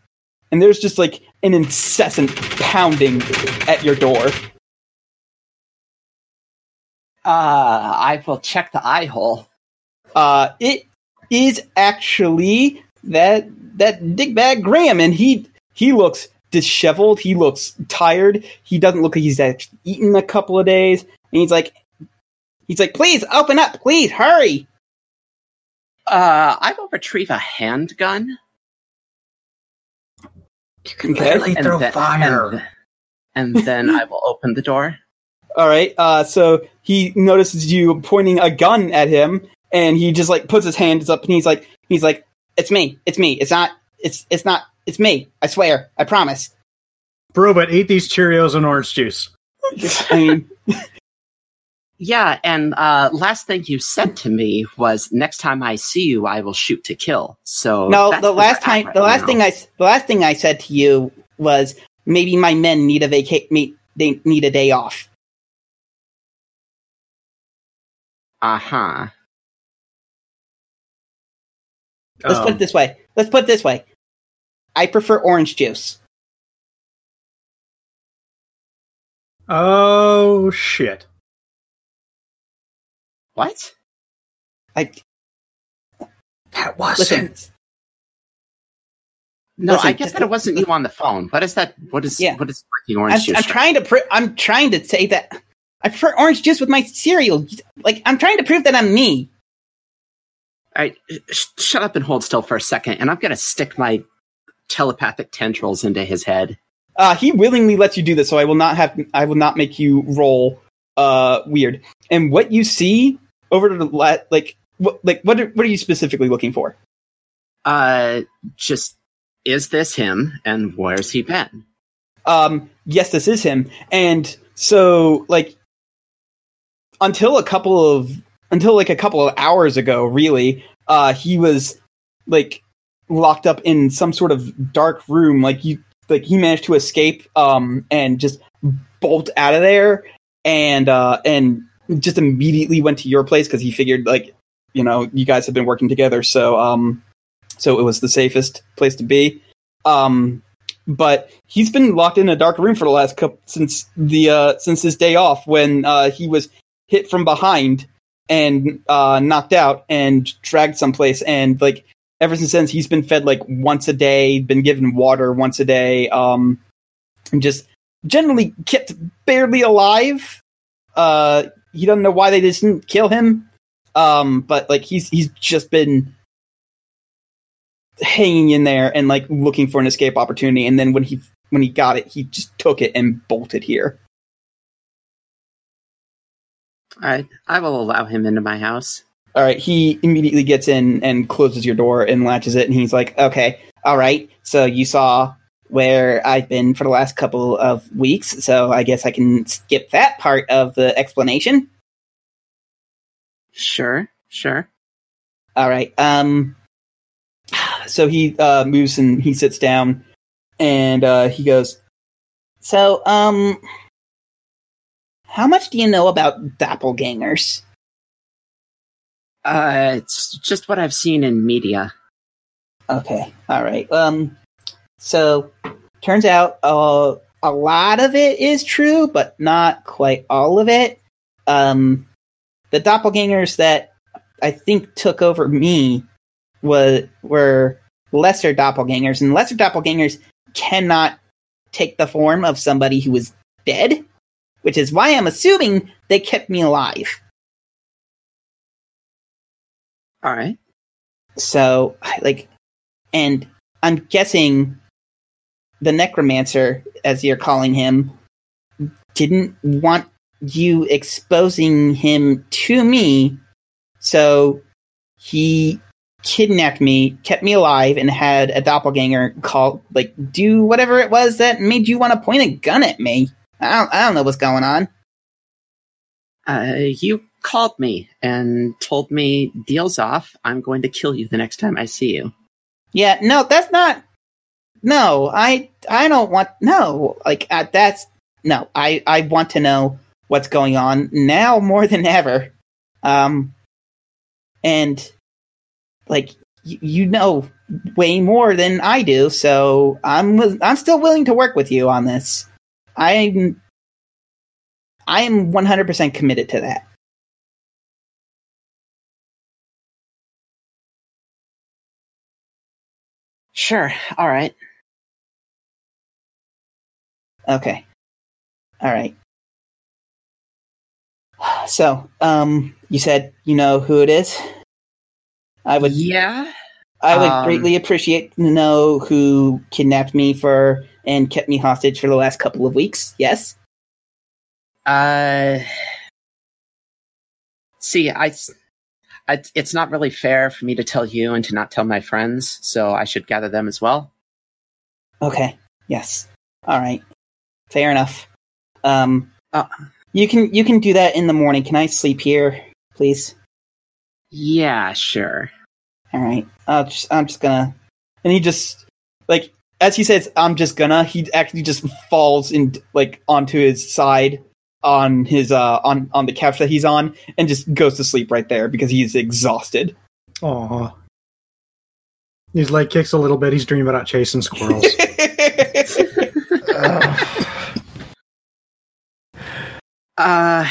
and 0.50 0.60
there's 0.60 0.78
just 0.78 0.98
like 0.98 1.22
an 1.42 1.54
incessant 1.54 2.34
pounding 2.58 3.22
at 3.68 3.84
your 3.84 3.94
door. 3.94 4.28
Uh, 7.24 7.92
I 7.94 8.22
will 8.26 8.38
check 8.38 8.72
the 8.72 8.86
eye 8.86 9.04
hole. 9.04 9.47
Uh, 10.18 10.50
it 10.58 10.84
is 11.30 11.62
actually 11.76 12.82
that 13.04 13.46
that 13.78 14.02
dickbag 14.02 14.62
Graham, 14.62 14.98
and 14.98 15.14
he 15.14 15.46
he 15.74 15.92
looks 15.92 16.26
disheveled. 16.50 17.20
He 17.20 17.36
looks 17.36 17.74
tired. 17.86 18.44
He 18.64 18.78
doesn't 18.80 19.00
look 19.02 19.14
like 19.14 19.22
he's 19.22 19.38
actually 19.38 19.78
eaten 19.84 20.16
a 20.16 20.22
couple 20.22 20.58
of 20.58 20.66
days. 20.66 21.02
And 21.02 21.40
he's 21.40 21.50
like, 21.52 21.72
he's 22.66 22.80
like, 22.80 22.94
please 22.94 23.22
open 23.32 23.58
up, 23.60 23.80
please 23.80 24.10
hurry. 24.10 24.66
Uh, 26.06 26.56
I 26.58 26.74
will 26.78 26.88
retrieve 26.90 27.30
a 27.30 27.38
handgun. 27.38 28.38
You 30.24 30.94
can 30.96 31.12
Okay. 31.12 31.24
literally 31.34 31.54
and 31.56 31.64
throw 31.64 31.78
then- 31.78 31.92
fire. 31.92 32.66
And, 33.36 33.54
and 33.56 33.66
then 33.66 33.90
I 33.90 34.04
will 34.04 34.22
open 34.26 34.54
the 34.54 34.62
door. 34.62 34.96
All 35.56 35.68
right. 35.68 35.94
Uh, 35.98 36.24
so 36.24 36.66
he 36.82 37.12
notices 37.14 37.70
you 37.70 38.00
pointing 38.00 38.40
a 38.40 38.50
gun 38.50 38.90
at 38.90 39.08
him, 39.08 39.46
and 39.72 39.96
he 39.96 40.12
just 40.12 40.30
like 40.30 40.48
puts 40.48 40.66
his 40.66 40.76
hands 40.76 41.10
up, 41.10 41.22
and 41.22 41.32
he's 41.32 41.46
like, 41.46 41.68
he's 41.88 42.02
like, 42.02 42.26
it's 42.56 42.70
me, 42.70 42.98
it's 43.06 43.18
me, 43.18 43.34
it's 43.34 43.50
not, 43.50 43.70
it's 43.98 44.26
it's 44.30 44.44
not, 44.44 44.62
it's 44.86 44.98
me. 44.98 45.28
I 45.42 45.46
swear, 45.46 45.90
I 45.96 46.04
promise. 46.04 46.50
Prove 47.34 47.58
it. 47.58 47.70
Eat 47.70 47.88
these 47.88 48.08
Cheerios 48.08 48.54
and 48.54 48.64
orange 48.64 48.94
juice. 48.94 49.30
I 50.10 50.16
mean, 50.16 50.50
Yeah, 52.00 52.38
and 52.44 52.74
uh, 52.76 53.10
last 53.12 53.48
thing 53.48 53.64
you 53.66 53.80
said 53.80 54.16
to 54.18 54.30
me 54.30 54.64
was, 54.76 55.10
"Next 55.10 55.38
time 55.38 55.64
I 55.64 55.74
see 55.74 56.04
you, 56.04 56.26
I 56.26 56.40
will 56.42 56.52
shoot 56.52 56.84
to 56.84 56.94
kill." 56.94 57.36
So 57.42 57.88
no, 57.88 58.18
the 58.20 58.30
last 58.32 58.62
time, 58.62 58.86
right 58.86 58.94
the 58.94 59.00
last 59.02 59.22
now. 59.22 59.26
thing 59.26 59.42
i 59.42 59.50
the 59.50 59.84
last 59.84 60.06
thing 60.06 60.22
I 60.22 60.34
said 60.34 60.60
to 60.60 60.74
you 60.74 61.10
was 61.38 61.74
maybe 62.06 62.36
my 62.36 62.54
men 62.54 62.86
need 62.86 63.02
a 63.02 63.08
vaca- 63.08 63.52
me- 63.52 63.74
they 63.96 64.20
need 64.24 64.44
a 64.44 64.50
day 64.50 64.70
off. 64.70 65.08
Uh 68.40 69.08
Let's 72.24 72.38
put 72.40 72.48
Um, 72.48 72.54
it 72.54 72.58
this 72.58 72.74
way. 72.74 72.96
Let's 73.16 73.30
put 73.30 73.44
it 73.44 73.46
this 73.46 73.62
way. 73.64 73.84
I 74.74 74.86
prefer 74.86 75.18
orange 75.18 75.56
juice. 75.56 75.98
Oh 79.48 80.50
shit! 80.50 81.06
What? 83.34 83.74
I 84.76 84.90
That 86.52 86.78
wasn't 86.78 87.30
listen. 87.30 87.54
No, 89.60 89.72
Listen, 89.72 89.88
I 89.88 89.92
guess 89.92 90.12
that 90.12 90.22
it 90.22 90.28
wasn't 90.30 90.58
you 90.58 90.66
on 90.66 90.84
the 90.84 90.88
phone. 90.88 91.28
What 91.30 91.42
is 91.42 91.54
that? 91.54 91.74
What 91.90 92.04
is 92.04 92.20
Yeah. 92.20 92.36
what 92.36 92.48
is 92.48 92.64
orange 92.96 93.14
I'm, 93.14 93.20
juice? 93.20 93.36
I'm 93.36 93.42
trying 93.42 93.74
to. 93.74 94.04
I'm 94.12 94.36
trying 94.36 94.70
to 94.72 94.84
say 94.84 95.06
that 95.06 95.32
I 95.82 95.88
prefer 95.88 96.14
orange 96.16 96.42
juice 96.42 96.60
with 96.60 96.68
my 96.68 96.82
cereal. 96.82 97.44
Like 97.82 98.02
I'm 98.06 98.18
trying 98.18 98.38
to 98.38 98.44
prove 98.44 98.64
that 98.64 98.74
I'm 98.74 98.92
me. 98.94 99.30
Right, 100.78 100.96
sh- 101.30 101.46
shut 101.58 101.82
up 101.82 101.96
and 101.96 102.04
hold 102.04 102.22
still 102.22 102.40
for 102.40 102.56
a 102.56 102.60
second, 102.60 102.94
and 102.94 103.10
I'm 103.10 103.16
gonna 103.16 103.36
stick 103.36 103.76
my 103.76 104.02
telepathic 104.68 105.30
tendrils 105.32 105.82
into 105.84 106.04
his 106.04 106.22
head. 106.24 106.56
Uh, 106.96 107.16
he 107.16 107.32
willingly 107.32 107.76
lets 107.76 107.96
you 107.96 108.02
do 108.02 108.14
this, 108.14 108.28
so 108.28 108.38
I 108.38 108.44
will 108.44 108.54
not 108.54 108.76
have. 108.76 108.98
I 109.12 109.24
will 109.24 109.34
not 109.34 109.56
make 109.56 109.78
you 109.78 110.02
roll. 110.06 110.60
Uh, 110.96 111.42
weird. 111.46 111.82
And 112.10 112.32
what 112.32 112.52
you 112.52 112.64
see 112.64 113.18
over 113.50 113.68
to 113.68 113.76
the 113.76 113.84
left, 113.86 114.30
like, 114.32 114.56
what, 114.78 115.04
like, 115.04 115.20
what 115.22 115.40
are, 115.40 115.46
what 115.48 115.64
are 115.64 115.68
you 115.68 115.78
specifically 115.78 116.28
looking 116.28 116.52
for? 116.52 116.76
Uh, 117.64 118.22
just 118.56 118.96
is 119.44 119.68
this 119.68 119.94
him, 119.94 120.40
and 120.44 120.76
where's 120.76 121.10
he 121.10 121.22
been? 121.22 121.64
um, 122.28 122.70
yes, 122.84 123.10
this 123.10 123.26
is 123.26 123.42
him. 123.42 123.70
And 123.90 124.36
so, 124.54 125.24
like, 125.28 125.56
until 127.00 127.38
a 127.38 127.42
couple 127.42 127.96
of, 127.96 128.10
until 128.50 128.74
like 128.74 128.90
a 128.90 128.96
couple 128.96 129.26
of 129.26 129.34
hours 129.36 129.76
ago, 129.76 130.04
really, 130.04 130.64
uh, 130.86 131.12
he 131.12 131.38
was 131.38 131.80
like 132.26 132.62
locked 133.08 133.46
up 133.46 133.60
in 133.64 133.90
some 133.90 134.12
sort 134.12 134.32
of 134.32 134.72
dark 134.72 135.02
room. 135.08 135.42
Like 135.42 135.64
you, 135.64 135.82
like 136.08 136.24
he 136.24 136.38
managed 136.38 136.64
to 136.64 136.74
escape, 136.74 137.26
um, 137.36 137.86
and 137.90 138.18
just 138.18 138.40
bolt 139.00 139.30
out 139.36 139.54
of 139.54 139.60
there, 139.62 140.04
and 140.44 140.88
uh, 140.88 141.20
and 141.24 141.62
just 141.98 142.18
immediately 142.18 142.80
went 142.80 142.98
to 142.98 143.08
your 143.08 143.24
place 143.24 143.46
because 143.46 143.60
he 143.60 143.70
figured 143.70 144.06
like, 144.06 144.34
you 144.72 144.84
know, 144.84 145.08
you 145.12 145.24
guys 145.24 145.46
have 145.46 145.54
been 145.54 145.66
working 145.66 145.88
together, 145.88 146.22
so 146.22 146.58
um, 146.58 147.02
so 147.58 147.78
it 147.78 147.82
was 147.82 148.00
the 148.00 148.08
safest 148.08 148.62
place 148.76 148.96
to 148.96 149.04
be. 149.04 149.42
Um, 149.84 150.42
but 150.86 151.30
he's 151.46 151.70
been 151.70 151.94
locked 151.94 152.18
in 152.18 152.30
a 152.30 152.36
dark 152.36 152.58
room 152.58 152.74
for 152.74 152.86
the 152.86 152.90
last 152.90 153.16
couple 153.16 153.38
since 153.44 153.86
the 153.96 154.30
uh 154.30 154.58
since 154.58 154.80
his 154.80 154.96
day 154.96 155.16
off 155.16 155.46
when 155.46 155.84
uh 155.84 156.10
he 156.10 156.26
was 156.26 156.48
hit 156.88 157.10
from 157.10 157.24
behind 157.24 157.86
and 158.28 158.82
uh 158.88 159.20
knocked 159.20 159.52
out 159.52 159.84
and 159.88 160.40
dragged 160.42 160.76
someplace. 160.76 161.22
And 161.22 161.60
like 161.60 161.84
ever 162.20 162.36
since 162.36 162.52
then 162.52 162.66
he's 162.66 162.88
been 162.88 163.02
fed 163.02 163.24
like 163.24 163.40
once 163.48 163.88
a 163.88 163.92
day 163.92 164.40
been 164.40 164.62
given 164.62 164.94
water 164.94 165.32
once 165.32 165.60
a 165.60 165.64
day 165.64 166.08
um 166.08 166.60
and 167.32 167.42
just 167.42 167.66
generally 168.06 168.54
kept 168.66 168.92
barely 169.26 169.62
alive. 169.62 170.42
Uh 170.94 171.44
he 171.72 171.86
doesn't 171.86 172.02
know 172.02 172.10
why 172.10 172.30
they 172.30 172.40
didn't 172.40 172.86
kill 172.86 173.08
him. 173.08 173.48
Um 173.94 174.40
but 174.42 174.68
like 174.68 174.82
he's 174.82 175.08
he's 175.08 175.28
just 175.40 175.70
been 175.70 176.14
hanging 178.00 178.50
in 178.50 178.64
there 178.64 178.96
and 178.96 179.08
like 179.08 179.26
looking 179.28 179.66
for 179.66 179.80
an 179.80 179.86
escape 179.86 180.16
opportunity. 180.16 180.66
And 180.66 180.78
then 180.78 180.92
when 180.92 181.02
he 181.02 181.20
when 181.50 181.62
he 181.62 181.68
got 181.68 181.96
it 181.96 182.06
he 182.08 182.24
just 182.24 182.56
took 182.58 182.82
it 182.82 182.92
and 182.94 183.26
bolted 183.28 183.64
here 183.64 183.98
Right, 187.02 187.26
I 187.46 187.60
will 187.60 187.80
allow 187.80 188.04
him 188.04 188.26
into 188.26 188.40
my 188.40 188.58
house. 188.58 189.04
all 189.34 189.42
right 189.44 189.58
he 189.58 189.98
immediately 190.02 190.42
gets 190.42 190.66
in 190.68 191.02
and 191.04 191.28
closes 191.28 191.64
your 191.64 191.74
door 191.76 192.02
and 192.02 192.24
latches 192.24 192.54
it 192.56 192.66
and 192.66 192.74
he's 192.74 192.92
like 192.92 193.16
okay 193.18 193.60
all 193.84 193.96
right 193.96 194.28
so 194.42 194.64
you 194.64 194.84
saw 194.84 195.32
where 195.68 196.26
i've 196.26 196.48
been 196.48 196.74
for 196.74 196.84
the 196.84 196.90
last 196.90 197.14
couple 197.16 197.56
of 197.58 197.84
weeks 197.94 198.42
so 198.44 198.72
i 198.72 198.82
guess 198.82 199.04
i 199.06 199.10
can 199.10 199.44
skip 199.46 199.90
that 199.90 200.18
part 200.18 200.48
of 200.50 200.74
the 200.74 200.96
explanation 200.98 201.68
Sure, 203.52 204.08
sure. 204.28 204.68
All 205.56 205.68
right. 205.68 205.92
Um. 205.98 206.54
So 207.86 208.06
he 208.06 208.36
uh, 208.38 208.64
moves 208.64 208.98
and 208.98 209.20
he 209.20 209.34
sits 209.34 209.58
down, 209.58 210.04
and 210.60 211.02
uh, 211.02 211.28
he 211.28 211.42
goes. 211.42 211.80
So, 212.60 213.02
um, 213.06 213.56
how 215.28 215.46
much 215.46 215.70
do 215.70 215.78
you 215.78 215.86
know 215.86 216.08
about 216.08 216.58
doppelgangers? 216.58 217.62
Uh, 219.44 219.94
it's 219.96 220.36
just 220.38 220.68
what 220.68 220.78
I've 220.78 220.94
seen 220.94 221.22
in 221.22 221.46
media. 221.46 221.94
Okay. 222.90 223.32
All 223.48 223.62
right. 223.62 223.90
Um. 223.92 224.36
So, 224.98 225.52
turns 226.00 226.24
out 226.24 226.58
uh, 226.62 227.14
a 227.42 227.52
lot 227.52 228.00
of 228.00 228.14
it 228.14 228.40
is 228.40 228.64
true, 228.64 229.06
but 229.06 229.38
not 229.38 229.84
quite 229.84 230.26
all 230.28 230.58
of 230.58 230.68
it. 230.68 231.00
Um, 231.46 232.06
the 232.70 232.80
doppelgangers 232.80 233.56
that 233.56 233.92
I 234.42 234.50
think 234.50 234.94
took 234.94 235.22
over 235.22 235.46
me 235.46 236.04
was 236.62 237.04
were 237.22 237.80
lesser 238.12 238.54
doppelgangers, 238.54 239.20
and 239.20 239.34
lesser 239.34 239.54
doppelgangers 239.54 240.18
cannot 240.54 241.18
take 241.70 241.96
the 241.96 242.06
form 242.06 242.44
of 242.44 242.58
somebody 242.58 243.00
who 243.00 243.14
is 243.14 243.32
dead, 243.66 244.04
which 244.68 244.76
is 244.76 244.92
why 244.92 245.14
I'm 245.14 245.26
assuming 245.26 245.90
they 246.08 246.20
kept 246.20 246.50
me 246.50 246.60
alive. 246.60 247.22
All 250.22 250.36
right. 250.36 250.58
So, 251.38 251.96
like, 252.20 252.50
and 253.14 253.48
I'm 253.82 253.96
guessing 254.10 254.76
the 255.80 255.90
necromancer, 255.90 256.84
as 257.02 257.24
you're 257.24 257.38
calling 257.38 257.72
him, 257.72 258.12
didn't 259.14 259.56
want 259.62 260.06
you 260.42 260.84
exposing 260.90 261.94
him 261.94 262.44
to 262.50 262.84
me, 262.84 263.38
so 264.00 264.60
he 265.16 265.80
kidnapped 266.24 266.82
me, 266.82 267.12
kept 267.22 267.42
me 267.42 267.54
alive, 267.54 267.96
and 267.96 268.10
had 268.10 268.50
a 268.50 268.60
doppelganger 268.60 269.34
call, 269.40 269.82
like, 269.94 270.12
do 270.30 270.62
whatever 270.62 270.98
it 270.98 271.10
was 271.10 271.38
that 271.38 271.58
made 271.58 271.88
you 271.88 271.98
want 271.98 272.12
to 272.12 272.20
point 272.20 272.42
a 272.42 272.50
gun 272.50 272.82
at 272.82 273.00
me. 273.00 273.30
I 273.60 273.78
don't, 273.78 273.94
I 273.94 274.06
don't 274.06 274.14
know 274.14 274.22
what's 274.22 274.36
going 274.36 274.64
on. 274.64 274.88
Uh, 276.46 276.74
you 276.78 277.22
called 277.42 277.78
me 277.78 278.08
and 278.22 278.74
told 278.80 279.10
me 279.10 279.52
deals 279.66 279.98
off. 279.98 280.34
I'm 280.44 280.60
going 280.60 280.82
to 280.82 280.88
kill 280.88 281.14
you 281.14 281.28
the 281.28 281.36
next 281.36 281.58
time 281.58 281.76
I 281.76 281.84
see 281.84 282.16
you. 282.16 282.32
Yeah, 282.92 283.18
no, 283.20 283.44
that's 283.44 283.70
not. 283.70 284.02
No, 284.82 285.30
I 285.32 285.70
I 285.88 286.08
don't 286.08 286.30
want. 286.30 286.48
No, 286.60 287.16
like 287.26 287.46
uh, 287.50 287.66
that's 287.70 288.06
no. 288.44 288.68
I 288.74 289.02
I 289.06 289.22
want 289.22 289.50
to 289.50 289.60
know 289.60 289.98
what's 290.28 290.48
going 290.48 290.76
on 290.76 291.10
now 291.12 291.58
more 291.58 291.86
than 291.86 292.06
ever. 292.06 292.52
Um, 293.02 293.54
and 294.64 295.12
like 296.08 296.30
y- 296.64 296.78
you 296.80 297.06
know 297.06 297.48
way 297.96 298.20
more 298.20 298.54
than 298.54 298.80
I 298.80 299.02
do, 299.02 299.30
so 299.30 299.98
I'm 300.02 300.40
I'm 300.62 300.76
still 300.76 301.00
willing 301.00 301.26
to 301.26 301.34
work 301.34 301.56
with 301.56 301.70
you 301.70 301.90
on 301.90 302.04
this. 302.04 302.47
I'm 302.98 303.62
I 305.08 305.22
am 305.22 305.52
100% 305.52 306.14
committed 306.14 306.48
to 306.50 306.60
that. 306.60 306.86
Sure. 313.52 313.92
All 314.16 314.28
right. 314.28 314.54
Okay. 317.48 317.84
All 318.80 318.92
right. 318.92 319.16
So, 321.66 322.08
um, 322.20 322.74
you 322.88 322.98
said 322.98 323.32
you 323.44 323.54
know 323.54 323.80
who 323.80 324.02
it 324.02 324.10
is. 324.10 324.36
I 325.64 325.78
would, 325.78 325.92
Yeah. 325.92 326.52
I 327.00 327.16
would 327.16 327.28
um, 327.28 327.44
greatly 327.44 327.76
appreciate 327.76 328.34
to 328.34 328.42
know 328.42 328.98
who 328.98 329.62
kidnapped 329.70 330.14
me 330.14 330.34
for 330.34 330.84
and 331.06 331.30
kept 331.30 331.48
me 331.48 331.56
hostage 331.56 332.00
for 332.00 332.08
the 332.08 332.16
last 332.16 332.38
couple 332.38 332.66
of 332.66 332.74
weeks. 332.74 333.14
Yes. 333.18 333.56
Uh. 334.84 335.60
See, 337.78 338.10
I, 338.10 338.34
I. 339.28 339.42
It's 339.54 339.72
not 339.74 339.90
really 339.90 340.10
fair 340.10 340.50
for 340.50 340.64
me 340.64 340.74
to 340.74 340.82
tell 340.84 341.06
you 341.06 341.34
and 341.34 341.44
to 341.44 341.54
not 341.54 341.70
tell 341.70 341.84
my 341.84 342.00
friends, 342.00 342.58
so 342.62 342.92
I 342.92 343.04
should 343.04 343.26
gather 343.26 343.48
them 343.48 343.68
as 343.68 343.80
well. 343.80 344.10
Okay. 345.22 345.56
Yes. 345.86 346.28
All 346.66 346.80
right. 346.80 347.02
Fair 347.70 347.90
enough. 347.90 348.26
Um, 348.82 349.30
Uh. 349.52 349.64
you 350.12 350.26
can 350.26 350.52
you 350.52 350.64
can 350.64 350.80
do 350.80 350.92
that 350.94 351.14
in 351.14 351.26
the 351.26 351.32
morning. 351.32 351.62
Can 351.62 351.76
I 351.76 351.86
sleep 351.86 352.20
here, 352.20 352.60
please? 352.94 353.34
Yeah, 354.30 354.92
sure. 354.92 355.50
All 356.12 356.20
right. 356.20 356.46
I'll 356.66 356.84
just, 356.84 357.12
I'm 357.12 357.26
just 357.26 357.40
gonna. 357.40 357.74
And 358.24 358.32
he 358.32 358.40
just 358.40 358.86
like 359.28 359.52
as 359.80 359.94
he 359.96 360.04
says, 360.04 360.30
"I'm 360.36 360.56
just 360.56 360.76
gonna." 360.76 361.04
He 361.04 361.32
actually 361.32 361.62
just 361.62 361.84
falls 362.10 362.50
in 362.50 362.74
like 362.94 363.22
onto 363.28 363.58
his 363.58 363.92
side 363.92 364.42
on 364.84 365.24
his 365.24 365.50
uh 365.50 365.80
on 365.82 366.08
on 366.12 366.26
the 366.26 366.32
couch 366.32 366.58
that 366.58 366.68
he's 366.68 366.84
on 366.84 367.14
and 367.36 367.48
just 367.48 367.72
goes 367.74 367.96
to 367.96 368.04
sleep 368.04 368.30
right 368.30 368.48
there 368.48 368.68
because 368.68 368.90
he's 368.90 369.14
exhausted. 369.14 369.96
Aw. 370.42 370.94
His 372.54 372.70
leg 372.70 372.90
kicks 372.90 373.12
a 373.12 373.18
little 373.18 373.36
bit. 373.36 373.52
He's 373.52 373.66
dreaming 373.66 373.88
about 373.88 374.06
chasing 374.06 374.42
squirrels. 374.42 374.84
Ugh. 376.74 377.24
Uh, 380.18 380.68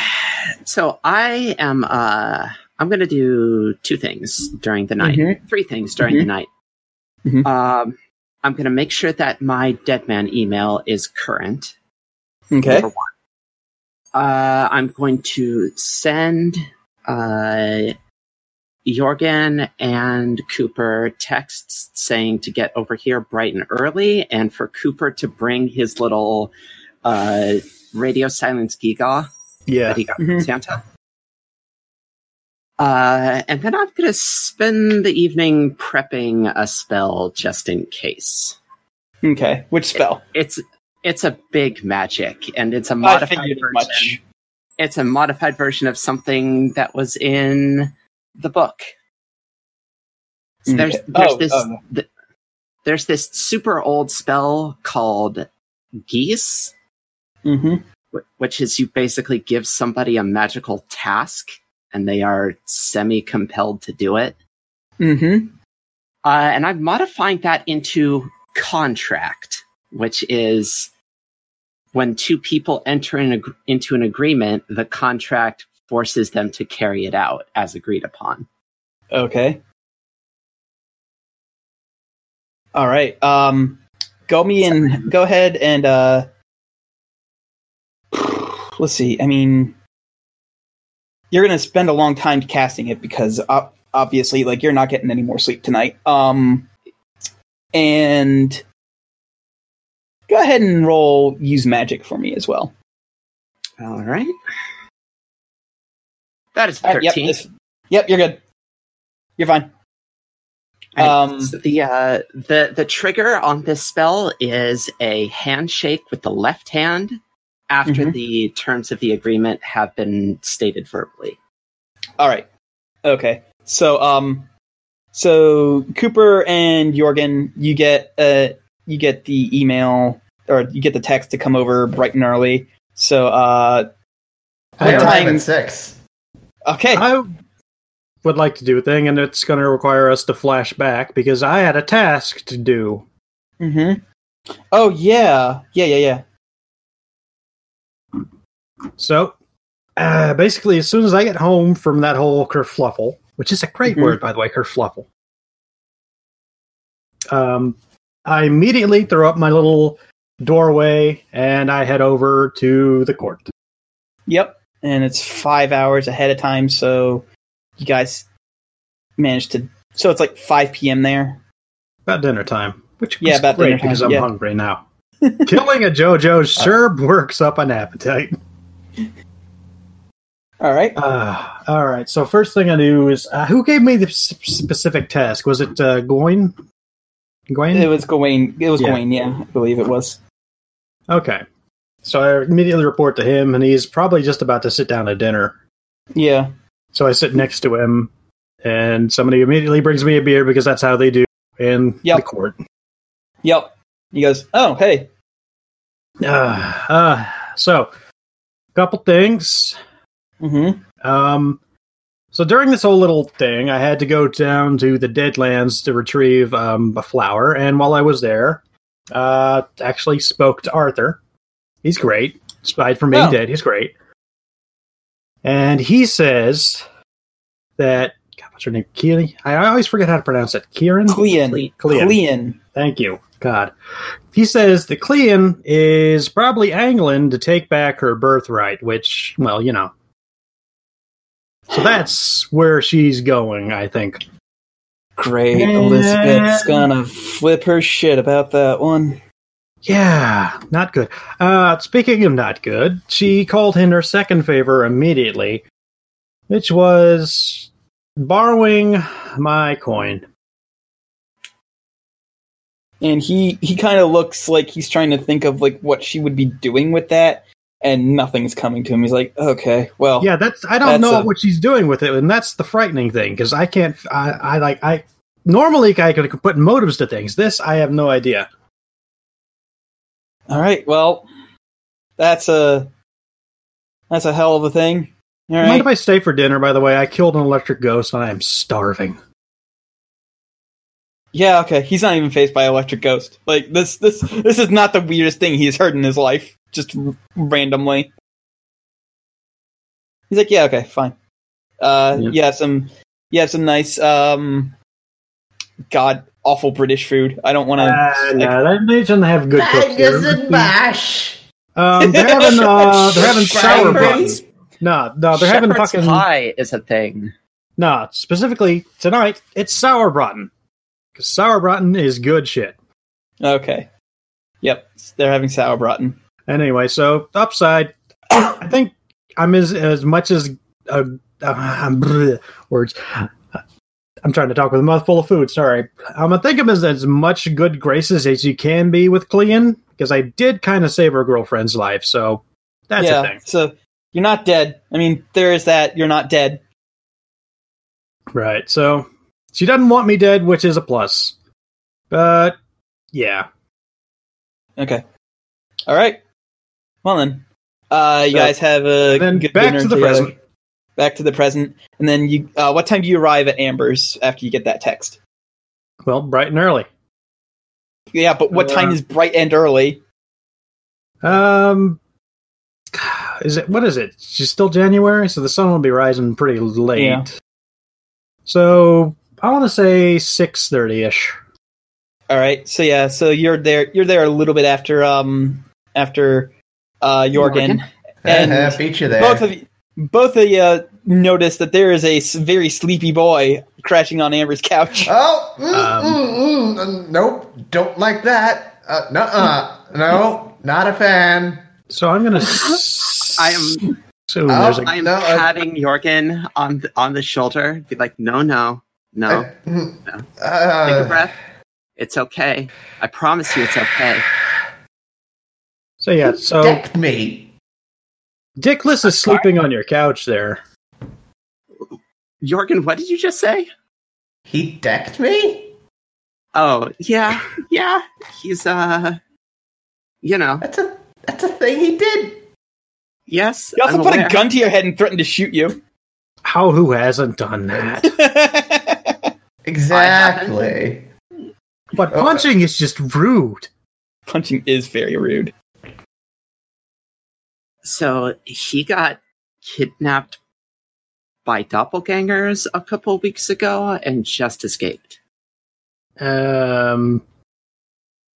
so 0.66 1.00
I 1.06 1.56
am. 1.58 1.86
Uh, 1.86 2.50
I'm 2.80 2.90
going 2.90 3.00
to 3.00 3.08
do 3.08 3.74
two 3.84 3.98
things 3.98 4.50
during 4.60 4.88
the 4.88 4.96
night. 4.96 5.18
Mhm. 5.18 5.50
Three 5.50 5.64
things 5.64 5.96
during 5.96 6.18
the 6.18 6.26
night. 6.26 6.48
Mhm. 7.26 7.46
Um, 7.46 7.98
I'm 8.44 8.54
going 8.54 8.66
to 8.66 8.70
make 8.70 8.92
sure 8.92 9.12
that 9.12 9.42
my 9.42 9.72
dead 9.86 10.08
man 10.08 10.32
email 10.34 10.82
is 10.86 11.08
current. 11.08 11.76
okay. 12.52 12.74
Number 12.82 12.90
one. 12.90 14.24
Uh, 14.24 14.70
I'm 14.72 14.88
going 14.88 15.22
to 15.36 15.72
send 15.76 16.56
uh, 17.08 17.94
Jorgen 18.88 19.70
and 19.80 20.42
Cooper 20.50 21.10
texts 21.20 21.90
saying 21.94 22.40
to 22.40 22.52
get 22.52 22.72
over 22.76 22.96
here 22.96 23.20
bright 23.20 23.54
and 23.54 23.66
early, 23.70 24.30
and 24.32 24.54
for 24.54 24.68
Cooper 24.70 25.12
to 25.12 25.28
bring 25.28 25.68
his 25.68 26.00
little 26.00 26.52
uh, 27.04 27.56
radio 27.94 28.28
silence 28.28 28.76
giga 28.76 29.30
yeah. 29.66 29.90
that 29.90 29.98
he 29.98 30.04
got 30.06 30.16
from 30.18 30.28
Mhm. 30.28 30.46
Santa. 30.46 30.84
Uh, 32.80 33.42
and 33.48 33.62
then 33.62 33.74
I'm 33.74 33.88
going 33.98 34.08
to 34.08 34.14
spend 34.14 35.04
the 35.06 35.12
evening 35.20 35.76
prepping 35.76 36.52
a 36.56 36.68
spell 36.68 37.32
just 37.32 37.70
in 37.70 37.86
case. 37.88 38.60
Okay. 39.24 39.66
Which 39.72 39.86
spell? 39.86 40.22
It's 40.36 40.60
it's 41.04 41.24
a 41.24 41.38
big 41.52 41.84
magic, 41.84 42.52
and 42.58 42.74
it's 42.74 42.92
a 42.92 42.96
modified 42.96 43.38
version. 43.38 43.70
much. 43.74 44.22
It's 44.78 44.98
a 44.98 45.04
modified 45.04 45.58
version 45.58 45.88
of 45.88 45.98
something 45.98 46.74
that 46.74 46.94
was 46.94 47.16
in 47.18 47.92
the 48.36 48.50
book. 48.50 48.82
So 50.64 50.74
there's 50.74 50.96
Okay. 50.96 51.04
there's 51.08 51.32
Oh, 51.34 51.38
this 51.38 51.52
oh. 51.54 51.78
th- 51.96 52.10
there's 52.86 53.06
this 53.06 53.30
super 53.32 53.82
old 53.82 54.12
spell 54.12 54.78
called 54.84 55.48
Geas, 56.08 56.76
Mm-hmm. 57.44 57.76
wh- 58.14 58.40
which 58.40 58.62
is 58.62 58.78
you 58.78 58.88
basically 58.88 59.40
give 59.40 59.66
somebody 59.66 60.18
a 60.18 60.24
magical 60.24 60.86
task, 60.90 61.50
and 61.94 62.08
they 62.08 62.22
are 62.22 62.56
semi 62.66 63.22
compelled 63.22 63.82
to 63.84 63.94
do 63.94 64.18
it. 64.18 64.36
Mm-hmm. 65.00 65.48
Uh, 66.24 66.52
and 66.54 66.66
I'm 66.66 66.84
modifying 66.84 67.40
that 67.40 67.64
into 67.68 68.30
contract, 68.56 69.64
which 69.92 70.26
is 70.30 70.90
when 71.94 72.16
two 72.16 72.38
people 72.38 72.84
enter 72.86 73.18
in 73.18 73.34
ag- 73.34 73.56
into 73.66 73.96
an 73.96 74.04
agreement, 74.04 74.64
the 74.70 74.86
contract 74.86 75.66
forces 75.88 76.32
them 76.32 76.52
to 76.52 76.66
carry 76.66 77.06
it 77.06 77.16
out 77.16 77.48
as 77.56 77.76
agreed 77.76 78.04
upon. 78.04 78.48
Okay. 79.12 79.62
All 82.74 82.88
right. 82.88 83.22
Um, 83.24 83.80
go 84.28 84.44
me 84.44 84.66
and 84.66 85.10
go 85.10 85.24
ahead 85.24 85.56
and 85.56 85.86
uh, 85.86 86.28
let's 88.80 88.94
see. 88.94 89.20
I 89.22 89.28
mean, 89.28 89.76
you're 91.32 91.46
gonna 91.46 91.60
spend 91.60 91.90
a 91.90 91.94
long 91.94 92.16
time 92.16 92.42
casting 92.42 92.88
it 92.88 93.02
because 93.02 93.40
uh, 93.50 93.70
obviously, 93.94 94.44
like, 94.44 94.64
you're 94.64 94.74
not 94.74 94.90
getting 94.90 95.12
any 95.12 95.22
more 95.22 95.40
sleep 95.40 95.64
tonight. 95.64 95.98
Um, 96.06 96.70
and 97.74 98.64
go 100.30 100.42
ahead 100.42 100.62
and 100.62 100.86
roll 100.86 101.38
use 101.40 101.66
magic 101.66 102.06
for 102.06 102.18
me 102.18 102.36
as 102.36 102.48
well. 102.48 102.74
All 103.80 104.02
right. 104.04 104.28
That 106.56 106.70
is 106.70 106.84
Uh, 106.84 107.00
yep, 107.02 107.14
13. 107.14 107.28
this- 107.28 107.48
yep, 107.90 108.10
you're 108.10 108.18
good. 108.18 108.42
You're 109.38 109.48
fine. 109.48 109.72
Um, 110.96 111.42
so 111.42 111.58
the 111.60 111.82
uh, 111.84 112.20
the 112.34 112.74
the 112.76 112.84
trigger 112.86 113.36
on 113.38 113.62
this 113.62 113.84
spell 113.84 114.32
is 114.40 114.90
a 115.00 115.28
handshake 115.28 116.10
with 116.10 116.24
the 116.24 116.32
left 116.32 116.70
hand 116.70 117.12
after 117.70 118.06
Mhm. 118.06 118.14
the 118.14 118.50
terms 118.50 118.92
of 118.92 119.00
the 119.00 119.12
agreement 119.12 119.62
have 119.64 119.96
been 119.96 120.40
stated 120.42 120.88
verbally. 120.88 121.38
All 122.20 122.28
right. 122.30 122.48
Okay. 123.06 123.42
So 123.66 124.02
um 124.02 124.48
so 125.12 125.84
Cooper 125.96 126.44
and 126.48 126.94
Jorgen, 126.94 127.52
you 127.56 127.74
get 127.74 128.14
uh 128.18 128.50
you 128.86 128.98
get 128.98 129.26
the 129.26 129.50
email 129.60 130.22
or 130.48 130.62
you 130.72 130.82
get 130.82 130.94
the 130.94 131.00
text 131.00 131.32
to 131.32 131.38
come 131.38 131.56
over 131.56 131.88
bright 131.88 132.14
and 132.14 132.24
early. 132.24 132.68
So 132.94 133.28
uh 133.28 133.90
I 134.80 134.86
What 134.86 134.94
arrive 134.96 135.24
time- 135.24 135.36
at 135.36 135.42
six. 135.42 136.00
okay. 136.68 136.96
I 136.96 137.24
would 138.24 138.38
like 138.38 138.56
to 138.56 138.66
do 138.66 138.78
a 138.78 138.82
thing, 138.82 139.08
and 139.08 139.18
it's 139.18 139.44
going 139.46 139.60
to 139.60 139.70
require 139.70 140.10
us 140.10 140.24
to 140.26 140.34
flash 140.34 140.74
back 140.74 141.14
because 141.14 141.42
I 141.44 141.60
had 141.60 141.76
a 141.78 141.82
task 141.82 142.44
to 142.46 142.58
do. 142.58 143.08
Mm 143.62 143.74
Mhm. 143.74 144.02
Oh 144.72 144.90
yeah. 144.90 145.62
Yeah, 145.74 145.86
yeah, 145.86 145.96
yeah. 145.98 146.22
So, 148.98 149.34
uh, 149.98 150.34
basically, 150.36 150.78
as 150.78 150.90
soon 150.90 151.04
as 151.04 151.14
I 151.14 151.24
get 151.24 151.36
home 151.36 151.76
from 151.76 152.02
that 152.02 152.16
whole 152.16 152.48
kerfluffle, 152.48 153.18
which 153.38 153.52
is 153.52 153.64
a 153.64 153.68
great 153.68 153.98
Mhm. 153.98 154.04
word, 154.04 154.20
by 154.20 154.32
the 154.34 154.40
way, 154.40 154.50
kerfluffle, 154.50 155.06
um, 157.32 157.76
I 158.26 158.44
immediately 158.44 159.06
throw 159.06 159.30
up 159.30 159.38
my 159.38 159.50
little 159.50 160.00
doorway 160.44 161.24
and 161.34 161.72
I 161.72 161.84
head 161.84 162.02
over 162.02 162.54
to 162.58 163.06
the 163.06 163.14
court. 163.14 163.50
Yep, 164.28 164.60
and 164.84 165.04
it's 165.04 165.24
five 165.26 165.72
hours 165.72 166.08
ahead 166.08 166.30
of 166.32 166.38
time, 166.38 166.70
so 166.70 167.26
you 167.78 167.86
guys 167.86 168.26
managed 169.18 169.54
to. 169.54 169.68
So 169.94 170.10
it's 170.12 170.20
like 170.20 170.38
five 170.38 170.72
p.m. 170.74 171.02
there. 171.02 171.42
About 172.04 172.22
dinner 172.22 172.44
time, 172.44 172.84
which 173.00 173.18
Yeah, 173.22 173.38
about 173.38 173.56
great 173.58 173.68
dinner 173.68 173.80
time, 173.80 173.88
because 173.88 174.02
I'm 174.02 174.12
yeah. 174.12 174.20
hungry 174.20 174.54
now. 174.54 174.86
Killing 175.48 175.84
a 175.84 175.90
JoJo 175.90 176.46
sure 176.64 176.96
works 176.96 177.42
up 177.42 177.58
an 177.58 177.72
appetite. 177.72 178.34
All 180.60 180.74
right. 180.74 180.92
Uh, 180.98 181.48
all 181.68 181.86
right. 181.88 182.10
So 182.10 182.26
first 182.26 182.54
thing 182.54 182.70
I 182.70 182.76
do 182.76 183.10
is 183.10 183.28
uh, 183.32 183.46
who 183.46 183.64
gave 183.64 183.82
me 183.84 183.96
the 183.96 184.10
specific 184.10 185.10
task? 185.10 185.46
Was 185.46 185.62
it 185.62 185.80
uh, 185.80 186.02
Goyne? 186.02 186.54
Goyne. 187.54 187.78
It 187.78 187.88
was 187.88 188.06
Gawain. 188.06 188.56
It 188.60 188.70
was 188.70 188.82
Yeah. 188.82 188.88
Gawain. 188.88 189.12
Yeah, 189.12 189.38
I 189.40 189.44
believe 189.46 189.80
it 189.80 189.88
was. 189.88 190.20
Okay. 191.10 191.42
So 192.02 192.22
I 192.22 192.44
immediately 192.44 192.86
report 192.86 193.16
to 193.18 193.24
him, 193.24 193.54
and 193.54 193.64
he's 193.64 193.86
probably 193.86 194.22
just 194.24 194.42
about 194.42 194.62
to 194.64 194.72
sit 194.72 194.88
down 194.88 195.06
to 195.06 195.16
dinner. 195.16 195.56
Yeah. 196.16 196.50
So 196.92 197.06
I 197.06 197.12
sit 197.12 197.36
next 197.36 197.60
to 197.62 197.76
him, 197.76 198.10
and 198.64 199.12
somebody 199.14 199.42
immediately 199.42 199.82
brings 199.82 200.04
me 200.04 200.18
a 200.18 200.22
beer 200.22 200.44
because 200.44 200.66
that's 200.66 200.82
how 200.82 200.98
they 200.98 201.12
do 201.12 201.26
in 201.60 202.00
Yep. 202.04 202.16
the 202.18 202.24
court. 202.24 202.56
Yep. 203.44 203.78
He 204.12 204.22
goes, 204.22 204.46
"Oh, 204.54 204.74
hey, 204.76 205.10
Uh, 206.24 206.74
uh, 206.90 207.26
so, 207.56 207.92
couple 208.78 209.00
things. 209.00 209.76
mm-hmm. 210.40 210.80
Um, 211.08 211.60
so 212.30 212.44
during 212.44 212.70
this 212.70 212.84
whole 212.84 212.98
little 213.00 213.24
thing, 213.24 213.72
I 213.72 213.80
had 213.80 213.98
to 214.00 214.06
go 214.06 214.28
down 214.28 214.78
to 214.78 215.00
the 215.00 215.10
Deadlands 215.10 215.84
to 215.86 215.94
retrieve 215.94 216.54
um, 216.54 216.94
a 216.96 217.02
flower, 217.02 217.56
and 217.56 217.80
while 217.80 217.94
I 217.96 218.02
was 218.02 218.22
there, 218.22 218.64
uh, 219.12 219.64
actually 219.82 220.20
spoke 220.20 220.62
to 220.64 220.72
Arthur. 220.74 221.22
He's 221.82 221.98
great, 221.98 222.40
aside 222.64 223.00
from 223.00 223.10
being 223.10 223.24
Oh. 223.28 223.32
dead. 223.32 223.50
He's 223.50 223.64
great, 223.64 223.96
and 225.44 225.80
he 225.80 226.06
says 226.06 226.84
that 227.78 228.14
God, 228.40 228.50
what's 228.52 228.66
her 228.66 228.72
name? 228.72 228.86
Keely. 228.94 229.36
I 229.44 229.56
always 229.68 229.88
forget 229.88 230.08
how 230.10 230.18
to 230.18 230.24
pronounce 230.24 230.54
it. 230.54 230.68
Kieran. 230.72 231.08
Clean, 231.08 231.50
Cle- 231.50 231.72
Clean. 231.78 232.06
Clean." 232.06 232.62
Thank 232.76 233.00
you. 233.00 233.20
God. 233.40 233.72
He 234.34 234.46
says 234.46 234.86
the 234.86 234.96
Cleon 234.96 235.62
is 235.66 236.30
probably 236.30 236.74
angling 236.74 237.30
to 237.32 237.38
take 237.38 237.70
back 237.70 238.00
her 238.00 238.16
birthright, 238.16 238.82
which, 238.84 239.36
well, 239.38 239.62
you 239.62 239.72
know. 239.72 239.92
So 241.70 241.84
that's 241.84 242.52
where 242.52 242.82
she's 242.82 243.22
going, 243.22 243.72
I 243.72 243.88
think. 243.88 244.26
Great. 245.16 245.58
Yeah. 245.58 245.70
Elizabeth's 245.70 246.64
gonna 246.66 247.04
flip 247.04 247.64
her 247.64 247.82
shit 247.82 248.20
about 248.20 248.52
that 248.52 248.80
one. 248.80 249.22
Yeah, 249.82 250.60
not 250.72 250.94
good. 250.94 251.10
Uh, 251.40 251.78
speaking 251.80 252.24
of 252.26 252.34
not 252.34 252.62
good, 252.62 253.02
she 253.08 253.46
called 253.46 253.78
in 253.78 253.92
her 253.92 254.02
second 254.02 254.44
favor 254.44 254.86
immediately, 254.86 255.64
which 256.48 256.72
was 256.72 257.72
borrowing 258.16 259.04
my 259.38 259.76
coin. 259.76 260.26
And 263.02 263.22
he 263.22 263.58
he 263.62 263.76
kind 263.76 264.00
of 264.00 264.10
looks 264.12 264.48
like 264.50 264.70
he's 264.70 264.90
trying 264.90 265.10
to 265.12 265.18
think 265.18 265.44
of 265.46 265.62
like 265.62 265.80
what 265.82 266.04
she 266.04 266.20
would 266.20 266.36
be 266.36 266.46
doing 266.46 266.92
with 266.92 267.10
that 267.10 267.46
and 267.82 268.16
nothing's 268.16 268.56
coming 268.56 268.84
to 268.84 268.94
him 268.94 269.04
he's 269.04 269.12
like 269.12 269.38
okay 269.38 269.90
well 270.00 270.24
Yeah, 270.24 270.36
that's 270.36 270.66
I 270.70 270.80
don't 270.80 270.88
That's 270.88 271.02
know 271.02 271.22
a- 271.22 271.24
what 271.26 271.40
she's 271.40 271.60
doing 271.60 271.88
with 271.88 272.02
it, 272.04 272.12
and 272.14 272.30
that's 272.30 272.56
the 272.56 272.64
frightening 272.64 273.12
thing 273.12 273.34
because 273.34 273.54
I 273.54 273.66
can't. 273.68 273.96
I, 274.12 274.32
I 274.32 274.58
like 274.58 274.84
I 274.84 275.04
normally 275.46 275.98
I 276.00 276.14
could 276.14 276.42
put 276.42 276.58
motives 276.58 276.98
to 276.98 277.08
things. 277.08 277.36
This 277.36 277.60
I 277.60 277.76
have 277.76 277.92
no 277.92 278.10
idea. 278.10 278.50
all 280.50 280.60
right 280.60 280.86
well 280.88 281.28
that's 282.16 282.50
a 282.50 282.92
that's 284.10 284.26
a 284.26 284.34
hell 284.34 284.56
of 284.56 284.64
a 284.64 284.70
thing 284.72 285.14
all 285.50 285.56
Mind 285.66 285.80
if 285.82 285.88
I 285.88 285.94
stay 285.94 286.20
for 286.20 286.34
dinner? 286.34 286.60
By 286.60 286.74
the 286.74 286.82
way, 286.82 286.98
I 286.98 287.06
killed 287.06 287.36
an 287.38 287.42
electric 287.42 287.80
ghost 287.80 288.14
and 288.14 288.22
I 288.22 288.30
am 288.32 288.42
starving. 288.42 289.18
Yeah 291.34 291.60
okay 291.62 291.82
he's 291.82 292.02
not 292.02 292.16
even 292.16 292.30
faced 292.30 292.54
by 292.54 292.66
electric 292.68 293.02
ghost 293.02 293.40
like 293.46 293.72
this 293.72 293.98
this 293.98 294.22
this 294.22 294.58
is 294.60 294.70
not 294.72 294.94
the 294.94 295.02
weirdest 295.02 295.40
thing 295.40 295.56
he's 295.58 295.78
heard 295.78 295.94
in 295.96 296.04
his 296.04 296.18
life 296.18 296.58
just 296.72 296.96
r- 296.98 297.16
randomly 297.36 298.12
he's 300.30 300.38
like 300.38 300.50
yeah 300.52 300.64
okay 300.64 300.84
fine 300.84 301.14
uh 301.82 302.18
Yeah. 302.20 302.30
you 302.32 302.42
have 302.44 302.56
some 302.56 302.90
you 303.32 303.40
have 303.42 303.50
some 303.50 303.66
nice 303.66 304.00
um 304.00 304.74
god 305.92 306.24
awful 306.44 306.72
british 306.72 307.08
food 307.08 307.40
i 307.44 307.54
don't 307.54 307.68
want 307.68 307.80
to 307.80 307.86
Uh, 307.86 308.34
no, 308.34 308.80
they, 308.88 308.94
they 309.00 309.06
shouldn't 309.06 309.26
have 309.28 309.50
good 309.50 309.62
cooks 309.70 309.86
Bangers 309.86 310.24
and 310.26 310.50
mash. 310.50 311.40
Um, 311.76 312.12
they're 312.12 312.28
having 312.28 312.60
uh, 312.60 313.12
they're 313.12 313.28
having 313.34 313.44
sour 313.46 313.94
Shepherd's 313.94 314.42
button. 314.42 314.54
No, 314.82 315.14
no, 315.18 315.38
they're 315.38 315.48
having 315.54 315.70
Shepherd's 315.70 315.92
fucking 315.92 316.10
pie 316.10 316.54
is 316.58 316.74
a 316.74 316.80
thing. 316.80 317.34
no. 317.78 318.08
Specifically 318.12 318.84
tonight, 318.98 319.44
it's 319.56 319.80
sauerbraten 319.80 320.50
because 321.18 321.28
sauerbraten 321.28 322.00
is 322.00 322.20
good 322.20 322.48
shit. 322.48 322.76
Okay. 323.44 323.90
Yep, 324.62 324.88
they're 325.18 325.32
having 325.32 325.50
sauerbraten. 325.50 326.16
Anyway, 326.48 326.88
so 326.88 327.28
upside, 327.34 327.96
I 328.32 328.68
think 328.70 328.94
I'm 329.36 329.56
as 329.56 329.74
as 329.74 330.06
much 330.06 330.30
as 330.30 330.52
uh, 330.90 331.04
uh, 331.42 332.38
words. 332.70 332.94
I'm 334.24 334.34
trying 334.34 334.50
to 334.50 334.56
talk 334.56 334.72
with 334.72 334.80
a 334.80 334.84
mouthful 334.84 335.20
of 335.20 335.28
food. 335.28 335.50
Sorry. 335.50 335.90
Um, 336.16 336.34
I 336.34 336.38
think 336.38 336.60
I'm 336.60 336.70
as 336.70 336.84
as 336.84 337.06
much 337.06 337.54
good 337.56 337.80
graces 337.80 338.28
as 338.28 338.44
you 338.44 338.56
can 338.56 338.92
be 338.92 339.10
with 339.10 339.30
Clean 339.30 339.76
because 339.90 340.12
I 340.12 340.22
did 340.22 340.62
kind 340.62 340.86
of 340.86 340.92
save 340.92 341.14
her 341.14 341.24
girlfriend's 341.24 341.76
life. 341.76 342.04
So 342.04 342.44
that's 342.88 343.08
yeah, 343.08 343.22
a 343.22 343.24
thing, 343.24 343.40
so 343.44 343.76
you're 344.14 344.24
not 344.24 344.46
dead. 344.46 344.82
I 344.92 344.98
mean, 344.98 345.26
there 345.34 345.54
is 345.54 345.66
that. 345.66 345.98
You're 345.98 346.08
not 346.08 346.30
dead. 346.30 346.62
right? 348.34 348.70
So 348.70 349.08
she 349.58 349.66
doesn't 349.66 349.90
want 349.90 350.06
me 350.06 350.18
dead, 350.18 350.46
which 350.46 350.64
is 350.64 350.78
a 350.78 350.82
plus. 350.82 351.34
But 352.10 352.58
yeah, 353.12 353.48
Okay. 354.78 355.04
All 355.88 355.96
right. 355.96 356.22
Well 357.04 357.18
then, 357.18 357.46
uh, 357.90 358.24
you 358.28 358.34
So, 358.34 358.38
guys 358.38 358.60
have 358.60 358.86
a 358.86 359.18
then 359.18 359.40
good 359.40 359.54
back 359.54 359.66
dinner 359.72 359.82
to 359.82 359.88
the 359.88 359.96
together. 359.96 360.14
present. 360.22 360.38
Back 360.96 361.16
to 361.16 361.24
the 361.24 361.32
present, 361.32 361.76
and 362.00 362.08
then 362.08 362.28
you. 362.30 362.50
Uh, 362.56 362.72
what 362.74 362.86
time 362.88 363.02
do 363.02 363.08
you 363.08 363.20
arrive 363.20 363.48
at 363.48 363.60
Amber's 363.60 364.18
after 364.22 364.46
you 364.46 364.52
get 364.52 364.66
that 364.66 364.82
text? 364.82 365.20
Well, 366.06 366.22
bright 366.22 366.48
and 366.48 366.58
early. 366.60 366.86
Yeah, 368.14 368.34
but 368.34 368.52
what 368.52 368.70
Uh, 368.72 368.76
time 368.76 368.92
is 368.92 369.02
bright 369.02 369.34
and 369.36 369.54
early? 369.54 370.02
Um, 371.24 372.00
is 373.42 373.58
it 373.58 373.68
what 373.70 373.84
is 373.84 373.98
it? 373.98 374.16
She's 374.20 374.50
still 374.52 374.70
January, 374.70 375.28
so 375.30 375.42
the 375.42 375.50
sun 375.50 375.70
will 375.72 375.80
be 375.80 375.90
rising 375.92 376.36
pretty 376.36 376.60
late. 376.60 377.04
Yeah. 377.04 377.26
So 378.44 379.16
I 379.42 379.52
want 379.52 379.64
to 379.66 379.70
say 379.70 380.20
six 380.20 380.70
thirty 380.70 381.04
ish. 381.04 381.34
All 382.30 382.38
right. 382.38 382.68
So 382.68 382.84
yeah. 382.84 383.08
So 383.08 383.30
you're 383.30 383.58
there. 383.58 383.92
You're 383.94 384.06
there 384.06 384.24
a 384.24 384.30
little 384.30 384.54
bit 384.54 384.66
after 384.66 385.04
um 385.04 385.64
after 385.96 386.52
uh 387.02 387.24
Jorgen. 387.24 387.84
And 388.24 388.78
Beat 388.78 389.00
you 389.00 389.08
there. 389.08 389.22
both 389.22 389.42
of 389.42 389.54
you, 389.54 389.66
both 389.96 390.36
of 390.36 390.50
you 390.50 390.86
notice 391.06 391.58
that 391.58 391.72
there 391.72 391.92
is 391.92 392.04
a 392.04 392.20
very 392.40 392.68
sleepy 392.68 393.14
boy 393.14 393.64
crashing 393.84 394.22
on 394.22 394.34
Amber's 394.34 394.60
couch. 394.60 395.08
Oh, 395.10 395.56
mm, 395.58 395.74
Um, 395.74 396.06
mm, 396.06 396.76
mm, 396.76 396.80
uh, 397.06 397.08
nope, 397.10 397.54
don't 397.72 397.98
like 397.98 398.24
that. 398.24 398.84
Uh, 398.90 399.06
nuh-uh. 399.12 399.78
no, 399.96 400.58
not 400.64 400.88
a 400.88 400.94
fan. 400.94 401.58
So 401.88 402.10
I'm 402.10 402.24
gonna. 402.24 402.38
s- 402.42 403.38
I 403.40 403.52
am 403.52 404.04
assume 404.28 404.50
Oh, 404.52 404.62
there's 404.64 404.80
a- 404.80 404.84
I 404.90 404.96
am 404.96 405.06
No, 405.06 405.14
uh, 405.14 405.38
patting 405.38 405.76
Jorgen 405.76 406.46
on 406.58 406.80
the, 406.80 406.92
on 406.98 407.14
the 407.14 407.22
shoulder. 407.22 407.82
Be 407.88 407.96
like, 407.96 408.18
no, 408.20 408.42
no, 408.42 408.82
no. 409.14 409.42
Uh, 409.66 409.72
no. 410.06 410.22
uh, 410.42 410.88
Take 410.88 411.06
a 411.06 411.08
breath. 411.08 411.34
It's 411.96 412.18
okay. 412.18 412.68
I 413.02 413.08
promise 413.08 413.56
you, 413.58 413.64
it's 413.64 413.76
okay. 413.78 414.22
so 415.98 416.12
yeah. 416.12 416.34
So 416.34 416.62
decked 416.64 416.96
me. 416.96 417.52
Dickless 418.60 419.06
is 419.06 419.20
sleeping 419.20 419.60
on 419.60 419.72
your 419.72 419.84
couch 419.84 420.26
there. 420.26 420.60
Jorgen, 422.44 422.86
what 422.86 422.98
did 422.98 423.10
you 423.10 423.18
just 423.18 423.40
say? 423.40 423.68
He 424.44 424.72
decked 424.74 425.20
me. 425.20 425.74
Oh, 426.54 426.90
yeah, 427.00 427.42
yeah. 427.70 428.02
He's 428.42 428.66
uh, 428.66 429.18
you 430.22 430.38
know, 430.38 430.58
That's 430.58 430.78
a 430.78 430.98
that's 431.26 431.44
a 431.44 431.50
thing 431.50 431.80
he 431.80 431.98
did. 431.98 432.44
yes. 433.26 433.74
He 433.76 433.82
also 433.82 433.98
I'm 433.98 434.04
put 434.04 434.14
aware. 434.16 434.28
a 434.28 434.30
gun 434.30 434.50
to 434.50 434.58
your 434.58 434.70
head 434.70 434.86
and 434.86 434.98
threatened 434.98 435.20
to 435.20 435.24
shoot 435.24 435.54
you. 435.54 435.82
How 436.44 436.72
who 436.72 436.92
hasn't 436.92 437.38
done 437.38 437.68
that? 437.68 438.04
Exactly. 439.68 441.04
But 441.94 442.14
Oh. 442.14 442.22
punching 442.24 442.62
is 442.62 442.78
just 442.78 443.00
rude. 443.16 443.68
Punching 444.26 444.64
is 444.66 444.88
very 444.88 445.16
rude. 445.16 445.54
So 447.84 448.36
he 448.46 448.84
got 448.84 449.20
kidnapped 449.62 450.40
by 451.46 451.64
doppelgangers 451.64 452.68
a 452.74 452.82
couple 452.82 453.18
weeks 453.20 453.50
ago 453.50 454.00
and 454.04 454.26
just 454.26 454.64
escaped. 454.64 455.20
Um. 456.20 457.22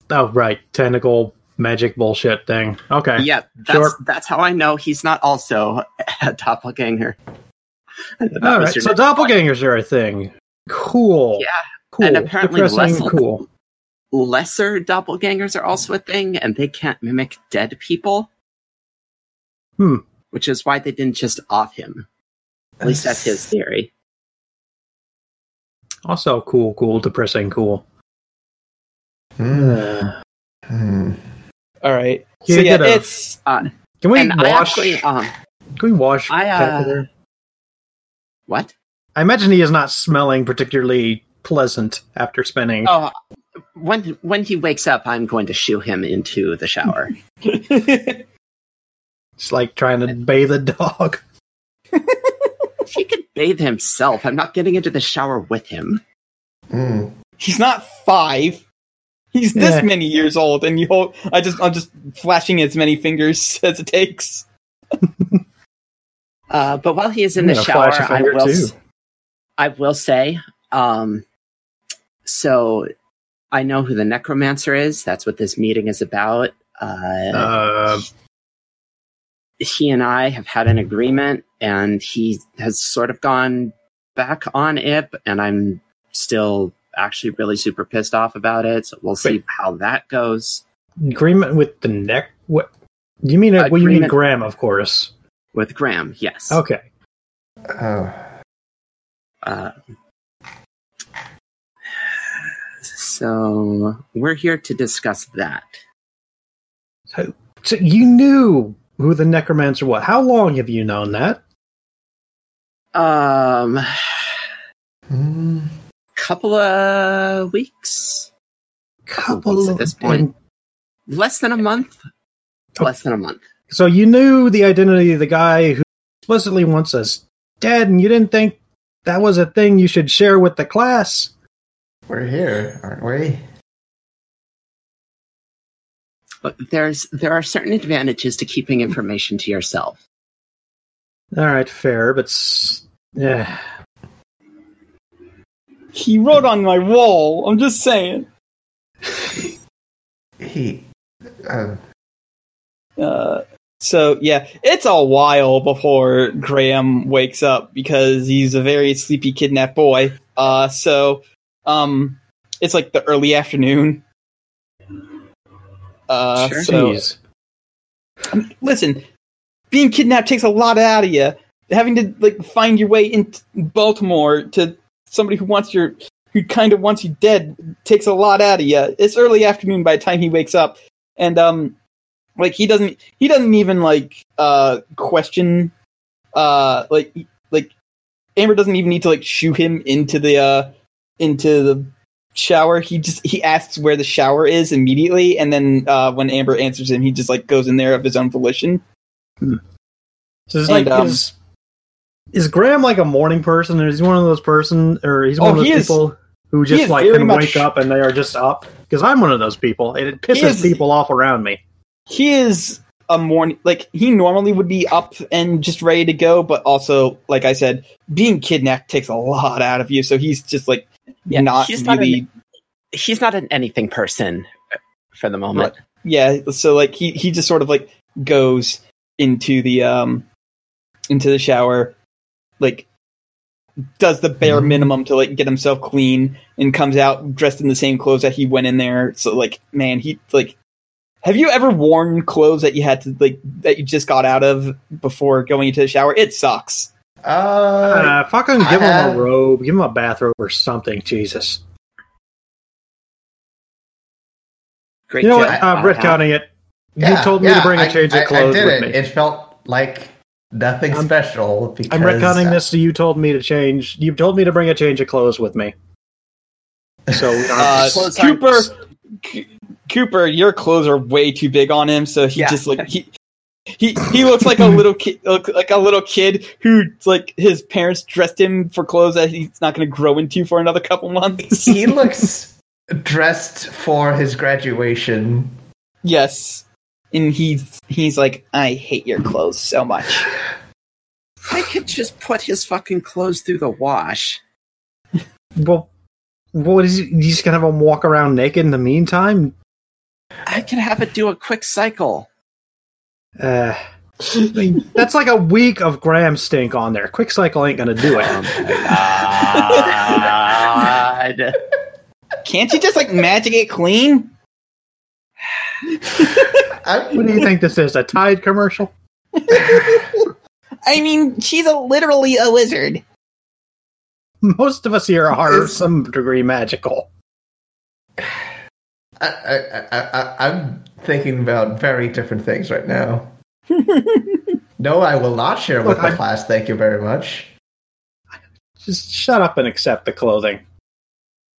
Oh 0.09 0.27
right, 0.29 0.59
tentacle 0.73 1.34
magic 1.57 1.95
bullshit 1.95 2.45
thing. 2.47 2.77
Okay. 2.89 3.19
Yeah, 3.21 3.43
that's 3.55 3.77
Sure. 3.77 3.91
that's 4.05 4.27
how 4.27 4.38
I 4.38 4.51
know 4.51 4.75
he's 4.75 5.03
not 5.03 5.19
also 5.23 5.84
a 6.21 6.34
doppelganger. 6.34 7.17
That 8.19 8.43
All 8.43 8.59
was 8.59 8.67
right. 8.67 8.75
your 8.75 8.82
So 8.84 8.89
next 8.91 9.01
doppelgangers 9.01 9.63
are 9.63 9.75
a 9.75 9.84
thing. 9.84 10.34
Cool. 10.70 11.39
Yeah, 11.41 11.47
Cool. 11.91 12.05
and 12.05 12.18
apparently 12.18 12.62
Depressing. 12.62 12.99
less- 12.99 13.12
cool. 13.12 13.49
lesser 14.12 14.80
doppelgangers 14.80 15.59
are 15.59 15.64
also 15.64 15.93
a 15.93 15.99
thing, 15.99 16.38
and 16.38 16.55
they 16.55 16.68
can't 16.68 17.01
mimic 17.01 17.38
dead 17.49 17.78
people. 17.80 18.30
Hmm. 19.78 19.97
Which 20.32 20.47
is 20.47 20.66
why 20.66 20.80
they 20.80 20.91
didn't 20.91 21.16
just 21.16 21.39
off 21.49 21.76
him. 21.76 22.07
At 22.80 22.88
least 22.88 23.03
that's 23.03 23.24
his 23.24 23.45
theory. 23.45 23.93
Also 26.05 26.41
cool. 26.41 26.74
Cool. 26.76 26.99
Depressing. 26.99 27.49
Cool. 27.49 27.86
Hmm. 29.38 30.09
All 31.84 31.93
right. 31.93 32.26
You 32.45 32.55
so 32.55 32.62
yeah, 32.62 32.78
a- 32.82 32.95
it's 32.95 33.39
Uh, 33.45 33.70
can 34.01 34.12
we 34.12 34.20
and 34.20 34.34
I 34.34 34.49
wash? 34.51 34.70
actually, 34.70 35.01
um, 35.03 35.26
can 35.78 35.91
we 35.91 35.91
wash 35.91 36.30
I, 36.32 36.49
uh, 36.49 36.57
Catheter? 36.57 37.09
what? 38.45 38.74
I 39.16 39.22
imagine 39.22 39.51
he 39.51 39.62
is 39.62 39.72
not 39.72 39.91
smelling 39.91 40.45
particularly 40.45 41.24
pleasant 41.43 42.01
after 42.16 42.43
spending. 42.43 42.86
Oh, 42.88 43.12
when 43.76 44.18
when 44.22 44.43
he 44.43 44.55
wakes 44.55 44.88
up, 44.88 45.03
I'm 45.05 45.26
going 45.26 45.47
to 45.47 45.53
shoo 45.53 45.80
him 45.80 46.03
into 46.03 46.55
the 46.55 46.68
shower. 46.68 47.09
It's 49.34 49.51
like 49.51 49.74
trying 49.74 50.01
to 50.01 50.14
bathe 50.14 50.51
a 50.51 50.59
dog. 50.59 51.18
he 52.88 53.03
could 53.03 53.24
bathe 53.34 53.59
himself. 53.59 54.24
I'm 54.24 54.36
not 54.36 54.53
getting 54.53 54.76
into 54.76 54.91
the 54.91 54.99
shower 54.99 55.39
with 55.39 55.66
him. 55.68 55.99
Hmm. 56.70 57.07
he's 57.39 57.57
not 57.57 57.84
five. 58.05 58.64
He's 59.34 59.53
this 59.55 59.76
Yeah. 59.78 59.82
many 59.82 60.05
years 60.05 60.38
old, 60.38 60.64
and 60.64 60.80
you 60.80 60.86
hold. 60.88 61.16
I 61.34 61.41
just, 61.41 61.59
I'm 61.59 61.74
just 61.74 61.89
flashing 62.18 62.62
as 62.62 62.76
many 62.76 62.95
fingers 62.97 63.59
as 63.64 63.80
it 63.80 63.88
takes. 63.88 64.45
Uh, 66.49 66.78
but 66.78 66.95
while 66.95 67.09
he 67.09 67.24
is 67.24 67.36
in 67.38 67.49
I'm 67.49 67.55
the 67.55 67.64
shower, 67.64 67.91
flash 67.91 67.99
a 67.99 68.14
I 68.14 68.18
finger, 68.18 68.34
will, 68.36 68.45
too. 68.45 68.51
s- 68.51 68.74
I 69.62 69.68
will 69.68 69.93
say, 69.93 70.39
um, 70.72 71.24
so 72.26 72.88
I 73.51 73.62
know 73.64 73.84
who 73.84 73.93
the 73.93 74.05
necromancer 74.05 74.74
is. 74.74 75.03
That's 75.03 75.26
what 75.26 75.38
this 75.38 75.55
meeting 75.57 75.88
is 75.88 76.01
about. 76.01 76.49
Uh, 76.80 77.32
Uh, 77.34 78.01
he 79.59 79.91
and 79.91 80.01
I 80.01 80.30
have 80.30 80.47
had 80.47 80.66
an 80.68 80.80
agreement, 80.80 81.43
and 81.59 82.01
he 82.01 82.39
has 82.57 82.82
sort 82.82 83.12
of 83.12 83.22
gone 83.22 83.72
back 84.16 84.45
on 84.55 84.80
it, 84.80 85.12
and 85.28 85.39
I'm 85.39 85.80
still 86.12 86.74
actually 86.97 87.30
really 87.38 87.55
super 87.55 87.86
pissed 87.86 88.16
off 88.16 88.36
about 88.36 88.66
it. 88.66 88.88
So 88.88 88.97
we'll 89.03 89.16
see 89.16 89.34
Wait. 89.34 89.43
how 89.45 89.76
that 89.76 90.07
goes 90.07 90.64
agreement 91.07 91.55
with 91.55 91.80
the 91.82 91.88
neck. 91.89 92.32
What? 92.47 92.72
You 93.22 93.38
mean? 93.38 93.55
Uh, 93.55 93.68
well, 93.70 93.80
you 93.80 93.88
mean 93.88 94.03
Agreement- 94.03 94.09
Graham, 94.12 94.41
of 94.43 94.57
course. 94.57 95.12
with 95.53 95.76
Graham. 95.76 96.16
Yes. 96.18 96.51
Okay. 96.51 96.82
Oh. 97.80 98.12
Uh, 99.43 99.71
so 102.81 103.97
we're 104.13 104.33
here 104.35 104.57
to 104.57 104.73
discuss 104.73 105.25
that. 105.35 105.63
So, 107.05 107.33
so 107.63 107.75
you 107.77 108.05
knew 108.05 108.75
who 108.97 109.13
the 109.13 109.25
necromancer 109.25 109.85
was. 109.85 110.03
How 110.03 110.21
long 110.21 110.55
have 110.57 110.69
you 110.69 110.83
known 110.83 111.11
that? 111.13 111.43
Um, 112.93 113.79
Hmm. 115.07 115.59
couple 116.15 116.53
of 116.55 117.51
weeks, 117.51 118.31
Couple 119.05 119.57
weeks 119.57 119.69
at 119.69 119.77
this 119.77 119.93
point. 119.93 120.21
and- 120.21 120.33
less 121.17 121.39
than 121.39 121.51
a 121.51 121.57
month, 121.57 121.97
Oh. 122.79 122.83
less 122.85 123.01
than 123.03 123.11
a 123.13 123.17
month. 123.17 123.41
So 123.71 123.85
you 123.85 124.05
knew 124.05 124.49
the 124.49 124.63
identity 124.63 125.11
of 125.13 125.19
the 125.19 125.25
guy 125.25 125.73
who 125.73 125.83
explicitly 126.21 126.63
wants 126.63 126.93
us 126.93 127.25
dead, 127.59 127.89
and 127.89 127.99
you 128.01 128.07
didn't 128.07 128.31
think 128.31 128.59
that 129.06 129.22
was 129.22 129.38
a 129.38 129.45
thing 129.45 129.80
you 129.80 129.88
should 129.88 130.12
share 130.12 130.39
with 130.39 130.56
the 130.56 130.66
class. 130.66 131.32
We're 132.08 132.28
here, 132.28 132.80
aren't 132.84 133.04
we? 133.04 133.39
But 136.41 136.56
there's 136.72 137.08
there 137.12 137.34
are 137.34 137.43
certain 137.43 137.74
advantages 137.74 138.36
to 138.38 138.45
keeping 138.45 138.82
information 138.82 139.38
to 139.39 139.52
yourself. 139.52 140.04
All 141.38 141.45
right, 141.45 141.70
fair, 141.70 142.14
but 142.14 142.34
yeah. 143.14 143.60
He 145.93 146.18
wrote 146.18 146.45
on 146.45 146.64
my 146.64 146.80
wall. 146.80 147.49
I'm 147.49 147.60
just 147.60 147.82
saying. 147.82 148.28
He. 150.39 150.84
Uh, 151.47 151.76
Uh, 152.97 153.41
so 153.82 154.19
yeah, 154.21 154.47
it's 154.63 154.86
a 154.86 155.03
while 155.03 155.59
before 155.59 156.29
Graham 156.32 157.09
wakes 157.09 157.41
up 157.41 157.73
because 157.73 158.27
he's 158.27 158.53
a 158.53 158.61
very 158.61 158.93
sleepy 158.93 159.32
kidnapped 159.32 159.75
boy. 159.75 160.13
Uh, 160.38 160.67
so 160.67 161.23
um, 161.65 162.19
it's 162.61 162.75
like 162.75 162.93
the 162.93 163.03
early 163.07 163.34
afternoon. 163.34 164.03
Uh, 166.07 166.47
Sure. 166.49 166.99
so 166.99 167.17
listen, 168.61 169.03
being 169.71 169.89
kidnapped 169.89 170.27
takes 170.27 170.43
a 170.43 170.49
lot 170.49 170.77
out 170.77 171.03
of 171.03 171.09
you. 171.09 171.34
Having 171.71 171.95
to 171.95 172.15
like 172.19 172.38
find 172.43 172.77
your 172.77 172.89
way 172.89 173.05
in 173.05 173.34
Baltimore 173.55 174.43
to 174.43 174.77
somebody 175.07 175.38
who 175.38 175.45
wants 175.45 175.73
your 175.73 175.95
who 176.34 176.43
kind 176.43 176.71
of 176.71 176.82
wants 176.82 177.03
you 177.03 177.15
dead 177.19 177.55
takes 177.84 178.05
a 178.05 178.13
lot 178.13 178.41
out 178.41 178.59
of 178.59 178.65
you. 178.65 178.95
It's 178.99 179.17
early 179.17 179.43
afternoon 179.43 179.82
by 179.82 179.95
the 179.95 180.03
time 180.03 180.19
he 180.19 180.29
wakes 180.29 180.53
up, 180.53 180.77
and 181.17 181.39
um, 181.39 181.77
like 182.41 182.53
he 182.53 182.67
doesn't 182.67 182.97
he 183.19 183.27
doesn't 183.27 183.53
even 183.53 183.81
like 183.81 184.25
uh 184.37 184.81
question 184.95 185.71
uh 186.35 186.85
like 186.89 187.13
like 187.51 187.71
Amber 188.37 188.55
doesn't 188.55 188.75
even 188.75 188.89
need 188.89 189.01
to 189.03 189.09
like 189.09 189.23
shoo 189.23 189.53
him 189.53 189.81
into 189.85 190.19
the 190.19 190.37
uh 190.37 190.71
into 191.19 191.63
the 191.63 191.85
shower 192.33 192.79
he 192.79 192.97
just 192.97 193.25
he 193.25 193.43
asks 193.43 193.77
where 193.77 193.95
the 193.97 194.03
shower 194.03 194.47
is 194.47 194.71
immediately 194.71 195.37
and 195.37 195.51
then 195.51 195.83
uh 195.87 196.11
when 196.13 196.29
amber 196.29 196.55
answers 196.57 196.89
him 196.89 197.01
he 197.01 197.11
just 197.11 197.27
like 197.27 197.45
goes 197.45 197.67
in 197.67 197.75
there 197.75 197.93
of 197.93 198.05
his 198.05 198.15
own 198.15 198.31
volition 198.31 198.81
So 199.41 199.57
it's 200.47 200.69
And, 200.69 200.69
like 200.69 200.87
um, 200.87 201.07
is, 201.07 201.33
is 202.31 202.47
Graham 202.47 202.81
like 202.81 202.97
a 202.97 203.05
morning 203.05 203.43
person, 203.43 203.79
or 203.81 203.87
is 203.87 203.99
he 203.99 204.05
one 204.05 204.15
of 204.17 204.23
those 204.23 204.39
person, 204.41 204.97
or 205.03 205.23
he's 205.23 205.39
one 205.39 205.49
Oh, 205.49 205.51
of 205.51 205.57
those 205.57 205.65
he 205.65 205.71
is- 205.73 205.83
people 205.87 206.17
who 206.51 206.65
just 206.65 206.89
like 206.89 207.05
can 207.11 207.25
much- 207.27 207.37
wake 207.39 207.55
up 207.57 207.77
and 207.77 207.89
they 207.91 207.99
are 207.99 208.11
just 208.11 208.35
up? 208.35 208.65
Because 208.81 209.03
I'm 209.03 209.19
one 209.21 209.31
of 209.31 209.39
those 209.39 209.55
people, 209.57 209.95
and 209.95 210.07
it 210.07 210.21
pisses 210.21 210.43
is- 210.43 210.61
people 210.61 210.91
off 210.91 211.09
around 211.09 211.43
me. 211.43 211.59
He 212.08 212.34
is 212.34 212.80
a 213.10 213.18
morning 213.18 213.60
like 213.66 213.89
he 213.93 214.10
normally 214.12 214.54
would 214.54 214.68
be 214.70 214.88
up 214.88 215.14
and 215.32 215.62
just 215.64 215.82
ready 215.82 216.06
to 216.06 216.14
go 216.14 216.41
but 216.43 216.62
also 216.64 217.18
like 217.28 217.43
i 217.45 217.52
said 217.54 217.86
being 218.14 218.39
kidnapped 218.39 218.89
takes 218.89 219.10
a 219.10 219.16
lot 219.16 219.62
out 219.62 219.82
of 219.82 219.91
you 219.91 220.02
so 220.02 220.18
he's 220.18 220.41
just 220.41 220.68
like 220.68 220.88
Yeah, 221.26 221.41
not 221.41 221.68
he's 221.68 221.84
not 221.84 221.97
really 221.97 222.28
He's 222.93 223.22
not 223.22 223.36
an 223.36 223.47
anything 223.52 223.88
person 223.89 224.45
for 225.14 225.30
the 225.30 225.38
moment. 225.38 225.74
yeah 226.04 226.38
so 226.52 226.74
like 226.76 226.93
he 226.95 227.12
he 227.12 227.32
just 227.32 227.47
sort 227.47 227.62
of 227.62 227.70
like 227.70 227.89
goes 228.24 228.82
into 229.18 229.62
the 229.62 229.84
um 229.84 230.26
into 231.10 231.30
the 231.30 231.39
shower 231.39 231.93
like 232.60 232.88
does 233.99 234.20
the 234.22 234.30
bare 234.30 234.60
Mhm. 234.62 234.68
minimum 234.68 235.06
to 235.06 235.16
like 235.16 235.36
get 235.36 235.47
himself 235.47 235.80
clean 235.82 236.38
and 236.58 236.74
comes 236.74 236.97
out 236.97 237.36
dressed 237.36 237.62
in 237.62 237.68
the 237.70 237.76
same 237.76 237.97
clothes 237.97 238.22
that 238.24 238.34
he 238.34 238.45
went 238.45 238.68
in 238.68 238.78
there 238.78 239.14
so 239.16 239.36
like 239.36 239.60
man 239.72 239.99
he 239.99 240.20
like 240.34 240.58
have 241.24 241.36
you 241.36 241.49
ever 241.49 241.69
worn 241.69 242.22
clothes 242.24 242.61
that 242.63 242.74
you 242.76 242.84
had 242.84 243.01
to 243.01 243.15
like 243.19 243.39
that 243.61 243.78
you 243.78 243.84
just 243.84 244.07
got 244.07 244.26
out 244.26 244.43
of 244.43 244.76
before 245.01 245.43
going 245.43 245.67
into 245.67 245.80
the 245.82 245.88
shower 245.88 246.13
it 246.15 246.34
sucks 246.34 246.91
uh, 247.24 247.28
Uh, 247.28 248.30
fucking 248.30 248.61
I 248.61 248.69
give 248.72 248.82
him 248.82 248.88
have- 248.91 249.15
a 249.15 249.22
robe, 249.22 249.63
give 249.63 249.76
him 249.76 249.82
a 249.82 249.89
bathrobe 249.89 250.34
or 250.39 250.49
something. 250.49 251.03
Jesus. 251.03 251.59
Great 255.07 255.24
You 255.24 255.30
know 255.30 255.39
job. 255.43 255.49
what? 255.49 255.63
I'm 255.63 255.84
retconning 255.86 256.30
it. 256.36 256.49
yeah, 256.95 257.17
you 257.17 257.24
told 257.24 257.41
me 257.43 257.49
yeah, 257.49 257.55
to 257.55 257.61
bring 257.61 257.80
a 257.80 257.91
change 257.91 258.13
I- 258.13 258.19
of 258.19 258.28
clothes 258.28 258.55
I 258.55 258.59
did 258.59 258.65
with 258.65 258.74
it. 258.76 258.82
me. 258.82 258.93
It 258.93 259.07
felt 259.07 259.55
like 259.65 260.07
nothing 260.51 260.93
I'm- 260.95 261.05
special 261.05 261.74
because 261.78 261.91
I'm 261.91 262.01
retconning 262.05 262.47
uh, 262.47 262.51
this. 262.53 262.67
So 262.67 262.78
you 262.78 262.91
told 262.93 263.17
me 263.17 263.34
to 263.34 263.41
change. 263.41 263.97
You 263.99 264.13
told 264.15 264.36
me 264.38 264.43
to 264.43 264.51
bring 264.51 264.69
a 264.69 264.74
change 264.74 264.99
of 265.01 265.07
clothes 265.07 265.39
with 265.39 265.53
me. 265.55 265.74
So 267.13 267.30
uh, 267.34 267.34
have 267.34 267.88
to- 267.88 267.99
Clothes 267.99 268.19
aren't- 268.19 268.39
cooper 268.41 268.61
C- 269.26 269.47
cooper 269.91 270.25
your 270.25 270.53
clothes 270.53 270.87
are 270.87 270.97
way 270.97 271.31
too 271.31 271.49
big 271.49 271.69
on 271.71 271.89
him 271.89 272.05
so 272.05 272.27
he 272.27 272.39
Yeah. 272.39 272.49
just 272.49 272.65
like 272.67 272.87
he 272.87 273.05
he 273.65 273.95
he 274.11 274.23
looks 274.25 274.43
like 274.45 274.59
a 274.59 274.65
little 274.65 274.93
kid 274.93 275.19
like 275.25 275.69
a 275.69 275.77
little 275.77 276.01
kid 276.01 276.45
who 276.61 276.85
like 277.05 277.33
his 277.37 277.61
parents 277.61 278.01
dressed 278.03 278.39
him 278.39 278.69
for 278.69 278.83
clothes 278.83 279.15
that 279.15 279.29
he's 279.29 279.61
not 279.61 279.75
going 279.75 279.87
to 279.87 279.95
grow 279.95 280.17
into 280.17 280.45
for 280.45 280.59
another 280.59 280.79
couple 280.79 281.09
months 281.09 281.65
he 281.65 281.85
looks 281.85 282.57
dressed 283.03 283.67
for 283.69 284.13
his 284.13 284.35
graduation. 284.35 285.47
yes 286.03 286.65
and 287.13 287.31
he's 287.33 287.79
he's 287.87 288.17
like 288.17 288.45
i 288.53 288.73
hate 288.73 289.05
your 289.05 289.21
clothes 289.21 289.59
so 289.59 289.85
much 289.85 290.05
I 291.51 291.63
could 291.63 291.87
just 291.87 292.19
put 292.19 292.41
his 292.43 292.63
fucking 292.63 293.01
clothes 293.01 293.41
through 293.41 293.57
the 293.57 293.69
wash. 293.71 294.39
well, 295.57 295.89
what 296.51 296.85
is 296.85 296.97
he? 296.97 297.05
You 297.05 297.23
just 297.23 297.43
gonna 297.43 297.59
have 297.59 297.67
him 297.67 297.79
walk 297.79 298.05
around 298.05 298.35
naked 298.35 298.63
in 298.63 298.69
the 298.71 298.77
meantime? 298.77 299.53
I 300.47 300.61
could 300.61 300.79
have 300.79 301.01
it 301.01 301.13
do 301.13 301.27
a 301.29 301.36
quick 301.36 301.63
cycle. 301.63 302.29
Uh, 303.39 303.73
that's 304.93 305.15
like 305.15 305.27
a 305.27 305.36
week 305.36 305.82
of 305.82 305.99
Graham 306.01 306.38
stink 306.38 306.75
on 306.75 306.93
there. 306.93 307.07
Quick 307.07 307.32
cycle 307.32 307.65
ain't 307.65 307.77
gonna 307.77 307.93
do 307.93 308.19
it. 308.19 308.25
God. 311.38 311.53
Can't 312.45 312.71
you 312.71 312.79
just 312.79 312.95
like 312.95 313.11
magic 313.11 313.53
it 313.53 313.69
clean? 313.69 314.29
What 316.84 317.13
do 317.13 317.34
you 317.34 317.43
think 317.43 317.61
this 317.61 317.77
is? 317.77 317.95
A 317.95 318.03
Tide 318.03 318.43
commercial? 318.43 318.91
I 319.34 320.99
mean, 321.01 321.39
she's 321.39 321.65
a, 321.65 321.75
literally 321.77 322.38
a 322.38 322.51
wizard. 322.51 323.03
Most 324.41 324.86
of 324.86 324.93
us 324.93 325.07
here 325.07 325.27
are 325.27 325.67
some 325.67 326.03
degree 326.03 326.43
magical. 326.43 327.09
I, 329.22 329.28
I, 329.28 329.88
I, 329.91 329.99
I, 329.99 330.49
I'm 330.49 330.84
thinking 331.01 331.39
about 331.39 331.80
very 331.80 332.09
different 332.09 332.43
things 332.43 332.72
right 332.72 332.88
now. 332.88 333.28
no, 334.80 335.01
I 335.01 335.15
will 335.15 335.36
not 335.36 335.59
share 335.59 335.80
with 335.80 335.97
Look, 335.97 336.01
the 336.01 336.13
I- 336.13 336.15
class. 336.15 336.45
Thank 336.45 336.67
you 336.67 336.76
very 336.76 337.01
much. 337.01 337.47
Just 338.84 339.11
shut 339.11 339.41
up 339.43 339.57
and 339.57 339.67
accept 339.67 340.05
the 340.05 340.11
clothing. 340.13 340.59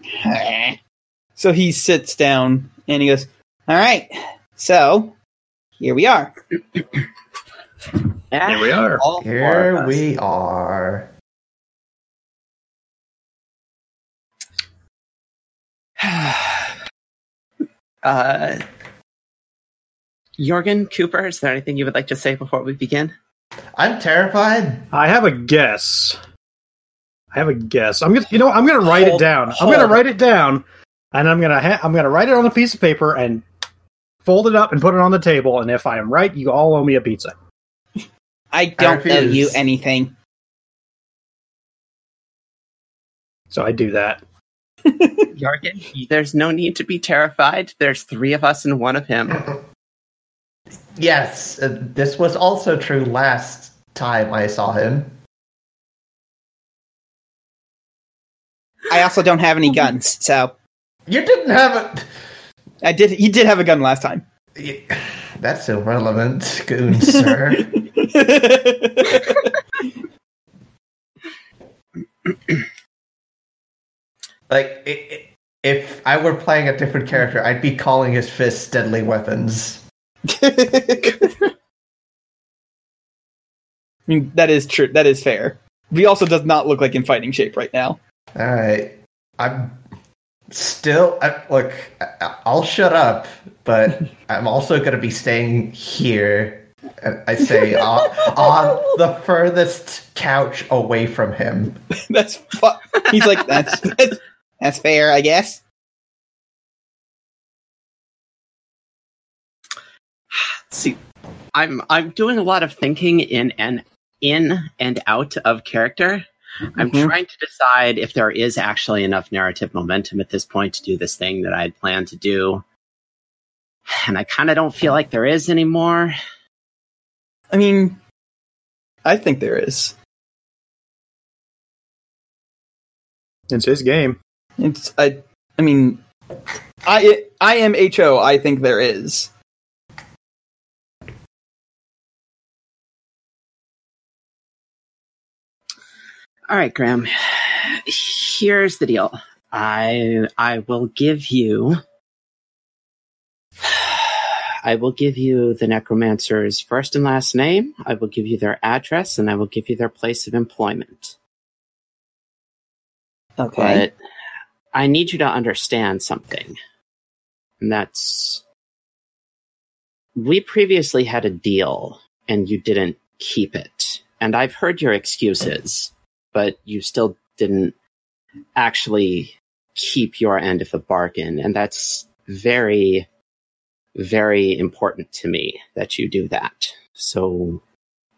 So 1.35 1.53
he 1.53 1.73
sits 1.73 2.15
down 2.15 2.71
and 2.87 3.03
he 3.03 3.09
goes, 3.09 3.27
All 3.67 3.75
right, 3.75 4.09
so 4.55 5.17
here 5.73 5.93
we 5.93 6.07
are. 6.07 6.33
Here 6.73 6.87
we 8.31 8.71
are. 8.71 8.99
All 9.03 9.23
Here 9.23 9.85
we 9.85 10.17
are. 10.19 11.11
uh, 18.03 18.59
Jorgen 20.39 20.93
Cooper, 20.95 21.27
is 21.27 21.41
there 21.41 21.53
anything 21.53 21.77
you 21.77 21.85
would 21.85 21.95
like 21.95 22.09
to 22.09 22.17
say 22.17 22.35
before 22.35 22.63
we 22.63 22.73
begin? 22.73 23.13
I'm 23.77 24.01
terrified. 24.01 24.83
I 24.93 25.09
have 25.09 25.25
a 25.25 25.31
guess. 25.31 26.17
I 27.35 27.39
have 27.39 27.49
a 27.49 27.55
guess. 27.55 28.03
I'm 28.03 28.15
gonna, 28.15 28.27
you 28.31 28.39
know. 28.39 28.51
I'm 28.51 28.67
gonna 28.67 28.87
write 28.87 29.09
Hold- 29.09 29.21
it 29.21 29.25
down. 29.25 29.53
I'm 29.61 29.71
gonna 29.71 29.87
write 29.87 30.07
it 30.07 30.19
down, 30.19 30.65
and 31.13 31.29
I'm 31.29 31.41
gonna, 31.41 31.61
ha- 31.61 31.81
I'm 31.83 31.93
gonna 31.93 32.11
write 32.11 32.29
it 32.29 32.35
on 32.35 32.45
a 32.47 32.51
piece 32.51 32.75
of 32.75 32.81
paper 32.81 33.15
and 33.15 33.43
fold 34.21 34.47
it 34.47 34.55
up 34.55 34.73
and 34.73 34.81
put 34.81 34.95
it 34.95 35.01
on 35.01 35.11
the 35.11 35.19
table. 35.19 35.61
And 35.61 35.71
if 35.71 35.87
I 35.87 35.99
am 35.99 36.13
right, 36.13 36.35
you 36.35 36.51
all 36.51 36.75
owe 36.75 36.85
me 36.85 36.95
a 36.95 37.01
pizza. 37.01 37.33
I 38.53 38.67
don't 38.67 39.07
owe 39.07 39.21
you 39.21 39.49
anything. 39.55 40.17
So 43.49 43.63
I 43.65 43.73
do 43.73 43.91
that. 43.93 44.23
Jorgen, 45.37 46.09
there's 46.09 46.35
no 46.35 46.51
need 46.51 46.77
to 46.77 46.85
be 46.85 46.99
terrified. 46.99 47.73
There's 47.79 48.03
three 48.03 48.33
of 48.33 48.45
us 48.45 48.65
and 48.65 48.81
one 48.81 48.97
of 48.97 49.07
him. 49.07 49.33
Yes, 50.97 51.61
uh, 51.61 51.79
this 51.81 52.19
was 52.19 52.37
also 52.37 52.77
true 52.77 53.05
last 53.05 53.73
time 53.95 54.33
I 54.33 54.47
saw 54.47 54.73
him. 54.73 55.11
I 58.91 59.03
also 59.03 59.23
don't 59.23 59.39
have 59.39 59.57
any 59.57 59.71
guns, 59.71 60.19
so 60.25 60.57
You 61.07 61.25
didn't 61.25 61.51
have 61.51 62.05
I 62.83 62.93
did. 62.93 63.11
He 63.11 63.29
did 63.29 63.47
have 63.47 63.59
a 63.59 63.65
gun 63.65 63.81
last 63.81 64.03
time. 64.03 64.27
a. 64.57 64.85
That's 65.41 65.69
irrelevant, 65.69 66.63
goon, 66.67 67.01
sir. 67.01 67.55
like, 74.53 74.83
i 74.87 74.91
i 74.91 75.29
if 75.63 76.03
I 76.05 76.17
were 76.17 76.35
playing 76.35 76.69
a 76.69 76.77
different 76.77 77.09
character, 77.09 77.43
I'd 77.45 77.63
be 77.63 77.77
calling 77.77 78.13
his 78.13 78.29
fists 78.29 78.69
deadly 78.69 79.03
weapons. 79.03 79.81
I 80.43 81.55
mean, 84.09 84.33
that 84.35 84.51
is 84.51 84.67
true. 84.67 84.89
That 84.89 85.07
is 85.07 85.23
fair. 85.23 85.59
He 85.93 86.07
also 86.07 86.27
does 86.27 86.45
not 86.45 86.67
look 86.67 86.81
like 86.81 86.95
in 86.95 87.05
fighting 87.05 87.33
shape 87.33 87.57
right 87.57 87.73
now. 87.73 88.01
All 88.37 88.47
right, 88.47 88.93
I'm 89.39 89.71
still 90.51 91.19
I, 91.23 91.43
look. 91.49 91.73
I, 92.01 92.37
I'll 92.45 92.65
shut 92.65 92.93
up, 92.93 93.27
but 93.65 94.03
I'm 94.29 94.49
also 94.49 94.79
going 94.79 94.93
to 94.93 94.99
be 94.99 95.11
staying 95.11 95.73
here. 95.73 96.59
I 97.27 97.37
say 97.37 97.77
on, 97.77 98.11
on 98.37 98.83
the 98.99 99.15
furthest 99.25 100.13
couch 100.15 100.65
away 100.71 101.07
from 101.07 101.33
him. 101.33 101.77
That's 102.11 102.37
fu- 102.37 102.69
he's 103.13 103.25
like 103.25 103.47
that's, 103.47 103.81
that's 103.81 104.19
that's 104.63 104.79
fair, 104.79 105.13
I 105.13 105.21
guess. 105.21 105.63
See, 110.71 110.97
I'm 111.55 111.83
I'm 111.91 112.11
doing 112.11 112.39
a 112.39 112.43
lot 112.43 112.63
of 112.63 112.73
thinking 112.75 113.21
in 113.21 113.53
and 113.59 113.85
in 114.21 114.71
and 114.79 115.03
out 115.07 115.37
of 115.39 115.65
character. 115.65 116.25
I'm 116.61 116.91
Mhm. 116.91 117.05
trying 117.07 117.27
to 117.27 117.37
decide 117.41 117.99
if 117.99 118.13
there 118.13 118.31
is 118.31 118.59
actually 118.59 119.05
enough 119.05 119.33
narrative 119.33 119.73
momentum 119.73 120.21
at 120.21 120.29
this 120.31 120.45
point 120.45 120.75
to 120.75 120.83
do 120.83 120.99
this 120.99 121.17
thing 121.17 121.43
that 121.43 121.55
I 121.55 121.63
had 121.63 121.79
planned 121.79 122.09
to 122.09 122.17
do. 122.17 122.63
And 124.07 124.19
I 124.19 124.25
kind 124.25 124.51
of 124.51 124.57
don't 124.57 124.75
feel 124.75 124.93
like 124.93 125.11
there 125.11 125.25
is 125.25 125.49
anymore. 125.49 126.15
I 127.51 127.57
mean, 127.57 128.01
I 129.05 129.17
think 129.17 129.41
there 129.41 129.57
is. 129.57 129.97
It's 133.51 133.65
his 133.65 133.83
game. 133.83 134.21
It's 134.59 134.95
I. 134.99 135.23
I 135.59 135.63
mean, 135.63 136.03
I 136.87 137.25
I 137.41 137.57
am 137.57 137.75
ho. 137.75 138.19
I 138.19 138.39
think 138.39 138.61
there 138.61 138.81
is. 138.81 139.31
All 146.49 146.59
right, 146.59 146.73
Graham. 146.73 147.07
Here's 147.87 148.79
the 148.79 148.87
deal. 148.87 149.19
I 149.51 150.29
I 150.37 150.59
will 150.61 150.87
give 150.87 151.27
you 151.27 151.77
I 154.65 154.77
will 154.77 154.93
give 154.93 155.19
you 155.19 155.55
the 155.55 155.67
necromancer's 155.67 156.61
first 156.61 156.95
and 156.95 157.05
last 157.05 157.35
name, 157.35 157.75
I 157.85 157.95
will 157.95 158.09
give 158.09 158.27
you 158.27 158.39
their 158.39 158.59
address, 158.63 159.19
and 159.19 159.29
I 159.29 159.35
will 159.35 159.47
give 159.47 159.69
you 159.69 159.77
their 159.77 159.89
place 159.89 160.27
of 160.27 160.35
employment. 160.35 161.17
Okay. 163.39 163.93
But 163.99 164.07
I 164.75 164.87
need 164.87 165.13
you 165.13 165.19
to 165.19 165.27
understand 165.27 166.03
something. 166.03 166.57
And 167.61 167.71
that's 167.71 168.45
we 170.15 170.41
previously 170.41 171.05
had 171.05 171.25
a 171.25 171.31
deal 171.31 172.01
and 172.29 172.49
you 172.49 172.61
didn't 172.61 172.99
keep 173.19 173.55
it. 173.55 174.03
And 174.21 174.37
I've 174.37 174.55
heard 174.55 174.81
your 174.81 174.93
excuses, 174.93 175.93
but 176.33 176.59
you 176.65 176.81
still 176.81 177.17
didn't 177.37 177.75
actually 178.55 179.35
keep 179.75 180.21
your 180.21 180.39
end 180.39 180.63
of 180.63 180.71
the 180.71 180.79
bargain. 180.79 181.39
And 181.39 181.57
that's 181.57 182.07
very, 182.29 183.09
very 183.97 184.57
important 184.57 185.13
to 185.13 185.29
me 185.29 185.61
that 185.75 185.99
you 185.99 186.09
do 186.09 186.29
that. 186.29 186.69
So 186.93 187.63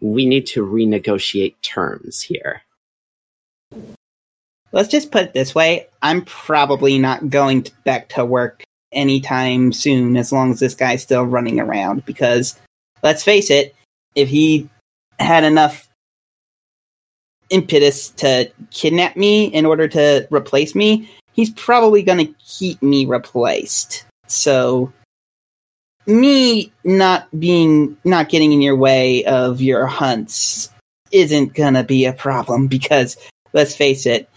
we 0.00 0.26
need 0.26 0.46
to 0.48 0.66
renegotiate 0.66 1.54
terms 1.62 2.20
here. 2.22 2.62
Let's 4.74 4.88
just 4.88 5.12
put 5.12 5.22
it 5.22 5.32
this 5.32 5.54
way: 5.54 5.86
I'm 6.02 6.22
probably 6.22 6.98
not 6.98 7.30
going 7.30 7.62
to 7.62 7.72
back 7.84 8.08
to 8.10 8.24
work 8.24 8.64
anytime 8.92 9.72
soon, 9.72 10.16
as 10.16 10.32
long 10.32 10.50
as 10.50 10.60
this 10.60 10.74
guy's 10.74 11.02
still 11.02 11.24
running 11.24 11.60
around. 11.60 12.04
Because 12.04 12.58
let's 13.02 13.22
face 13.22 13.50
it, 13.50 13.74
if 14.16 14.28
he 14.28 14.68
had 15.18 15.44
enough 15.44 15.88
impetus 17.50 18.10
to 18.10 18.50
kidnap 18.72 19.16
me 19.16 19.44
in 19.44 19.64
order 19.64 19.86
to 19.86 20.26
replace 20.30 20.74
me, 20.74 21.08
he's 21.32 21.50
probably 21.50 22.02
going 22.02 22.26
to 22.26 22.34
keep 22.44 22.82
me 22.82 23.06
replaced. 23.06 24.04
So 24.26 24.92
me 26.06 26.72
not 26.82 27.28
being 27.38 27.96
not 28.02 28.28
getting 28.28 28.52
in 28.52 28.60
your 28.60 28.76
way 28.76 29.24
of 29.24 29.62
your 29.62 29.86
hunts 29.86 30.70
isn't 31.12 31.54
going 31.54 31.74
to 31.74 31.84
be 31.84 32.06
a 32.06 32.12
problem 32.12 32.66
because 32.66 33.16
let's 33.52 33.76
face 33.76 34.04
it, 34.04 34.28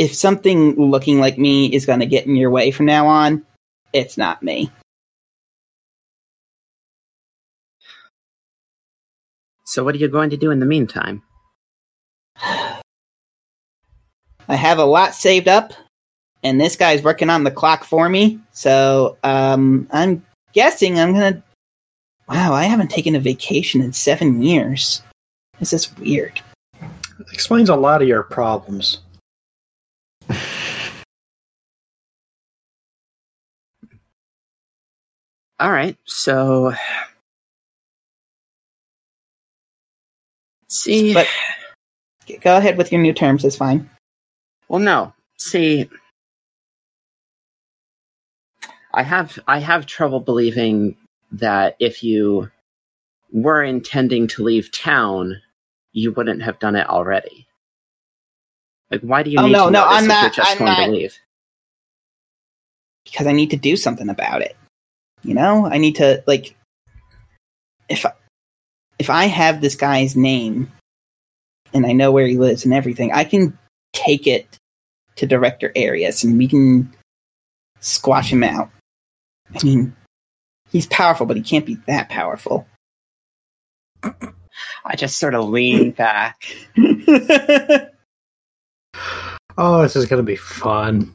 if 0.00 0.14
something 0.14 0.76
looking 0.76 1.20
like 1.20 1.36
me 1.36 1.66
is 1.66 1.84
going 1.84 2.00
to 2.00 2.06
get 2.06 2.24
in 2.24 2.34
your 2.34 2.48
way 2.48 2.70
from 2.70 2.86
now 2.86 3.06
on, 3.06 3.44
it's 3.92 4.16
not 4.16 4.42
me. 4.42 4.70
So 9.66 9.84
what 9.84 9.94
are 9.94 9.98
you 9.98 10.08
going 10.08 10.30
to 10.30 10.38
do 10.38 10.50
in 10.50 10.58
the 10.58 10.64
meantime? 10.64 11.22
I 12.40 12.80
have 14.48 14.78
a 14.78 14.86
lot 14.86 15.14
saved 15.14 15.48
up, 15.48 15.74
and 16.42 16.58
this 16.58 16.76
guy's 16.76 17.02
working 17.02 17.28
on 17.28 17.44
the 17.44 17.50
clock 17.50 17.84
for 17.84 18.08
me. 18.08 18.40
So 18.52 19.18
um, 19.22 19.86
I'm 19.92 20.24
guessing 20.54 20.98
I'm 20.98 21.12
gonna. 21.12 21.42
Wow, 22.26 22.54
I 22.54 22.64
haven't 22.64 22.90
taken 22.90 23.14
a 23.14 23.20
vacation 23.20 23.82
in 23.82 23.92
seven 23.92 24.40
years. 24.40 25.02
This 25.58 25.74
is 25.74 25.94
weird. 25.98 26.40
explains 27.32 27.68
a 27.68 27.76
lot 27.76 28.00
of 28.00 28.08
your 28.08 28.22
problems. 28.22 29.00
All 35.60 35.70
right, 35.70 35.96
so 36.06 36.72
see. 40.68 41.12
But 41.14 41.26
go 42.40 42.56
ahead 42.56 42.78
with 42.78 42.90
your 42.92 43.00
new 43.02 43.12
terms. 43.12 43.44
It's 43.44 43.56
fine. 43.56 43.90
Well, 44.68 44.80
no. 44.80 45.12
See, 45.38 45.88
I 48.94 49.02
have 49.02 49.38
I 49.46 49.58
have 49.58 49.84
trouble 49.86 50.20
believing 50.20 50.96
that 51.32 51.76
if 51.78 52.02
you 52.02 52.50
were 53.32 53.62
intending 53.62 54.26
to 54.28 54.42
leave 54.42 54.72
town, 54.72 55.40
you 55.92 56.12
wouldn't 56.12 56.42
have 56.42 56.58
done 56.58 56.74
it 56.76 56.88
already. 56.88 57.46
Like, 58.90 59.02
why 59.02 59.22
do 59.22 59.30
you 59.30 59.38
Oh, 59.38 59.46
need 59.46 59.52
no, 59.52 59.66
to 59.66 59.70
no, 59.72 59.84
I'm 59.84 60.06
not- 60.08 60.22
you're 60.22 60.30
just 60.30 60.50
I'm 60.52 60.58
going 60.58 60.70
not- 60.70 60.86
to 60.86 60.92
leave? 60.92 61.18
because 63.04 63.26
I 63.26 63.32
need 63.32 63.50
to 63.50 63.56
do 63.56 63.76
something 63.76 64.08
about 64.08 64.42
it. 64.42 64.56
You 65.22 65.34
know, 65.34 65.66
I 65.66 65.78
need 65.78 65.96
to 65.96 66.22
like 66.26 66.56
if 67.88 68.06
I, 68.06 68.12
if 68.98 69.10
I 69.10 69.26
have 69.26 69.60
this 69.60 69.74
guy's 69.74 70.16
name 70.16 70.70
and 71.72 71.86
I 71.86 71.92
know 71.92 72.12
where 72.12 72.26
he 72.26 72.38
lives 72.38 72.64
and 72.64 72.74
everything, 72.74 73.12
I 73.12 73.24
can 73.24 73.58
take 73.92 74.26
it 74.26 74.46
to 75.16 75.26
Director 75.26 75.72
Arius 75.74 76.24
and 76.24 76.38
we 76.38 76.48
can 76.48 76.92
squash 77.80 78.32
him 78.32 78.42
out. 78.42 78.70
I 79.54 79.64
mean, 79.64 79.94
he's 80.70 80.86
powerful, 80.86 81.26
but 81.26 81.36
he 81.36 81.42
can't 81.42 81.66
be 81.66 81.74
that 81.86 82.08
powerful. 82.08 82.66
I 84.02 84.96
just 84.96 85.18
sort 85.18 85.34
of 85.34 85.48
lean 85.48 85.90
back. 85.90 86.42
Oh, 89.62 89.82
this 89.82 89.94
is 89.94 90.06
going 90.06 90.22
to 90.22 90.26
be 90.26 90.36
fun. 90.36 91.12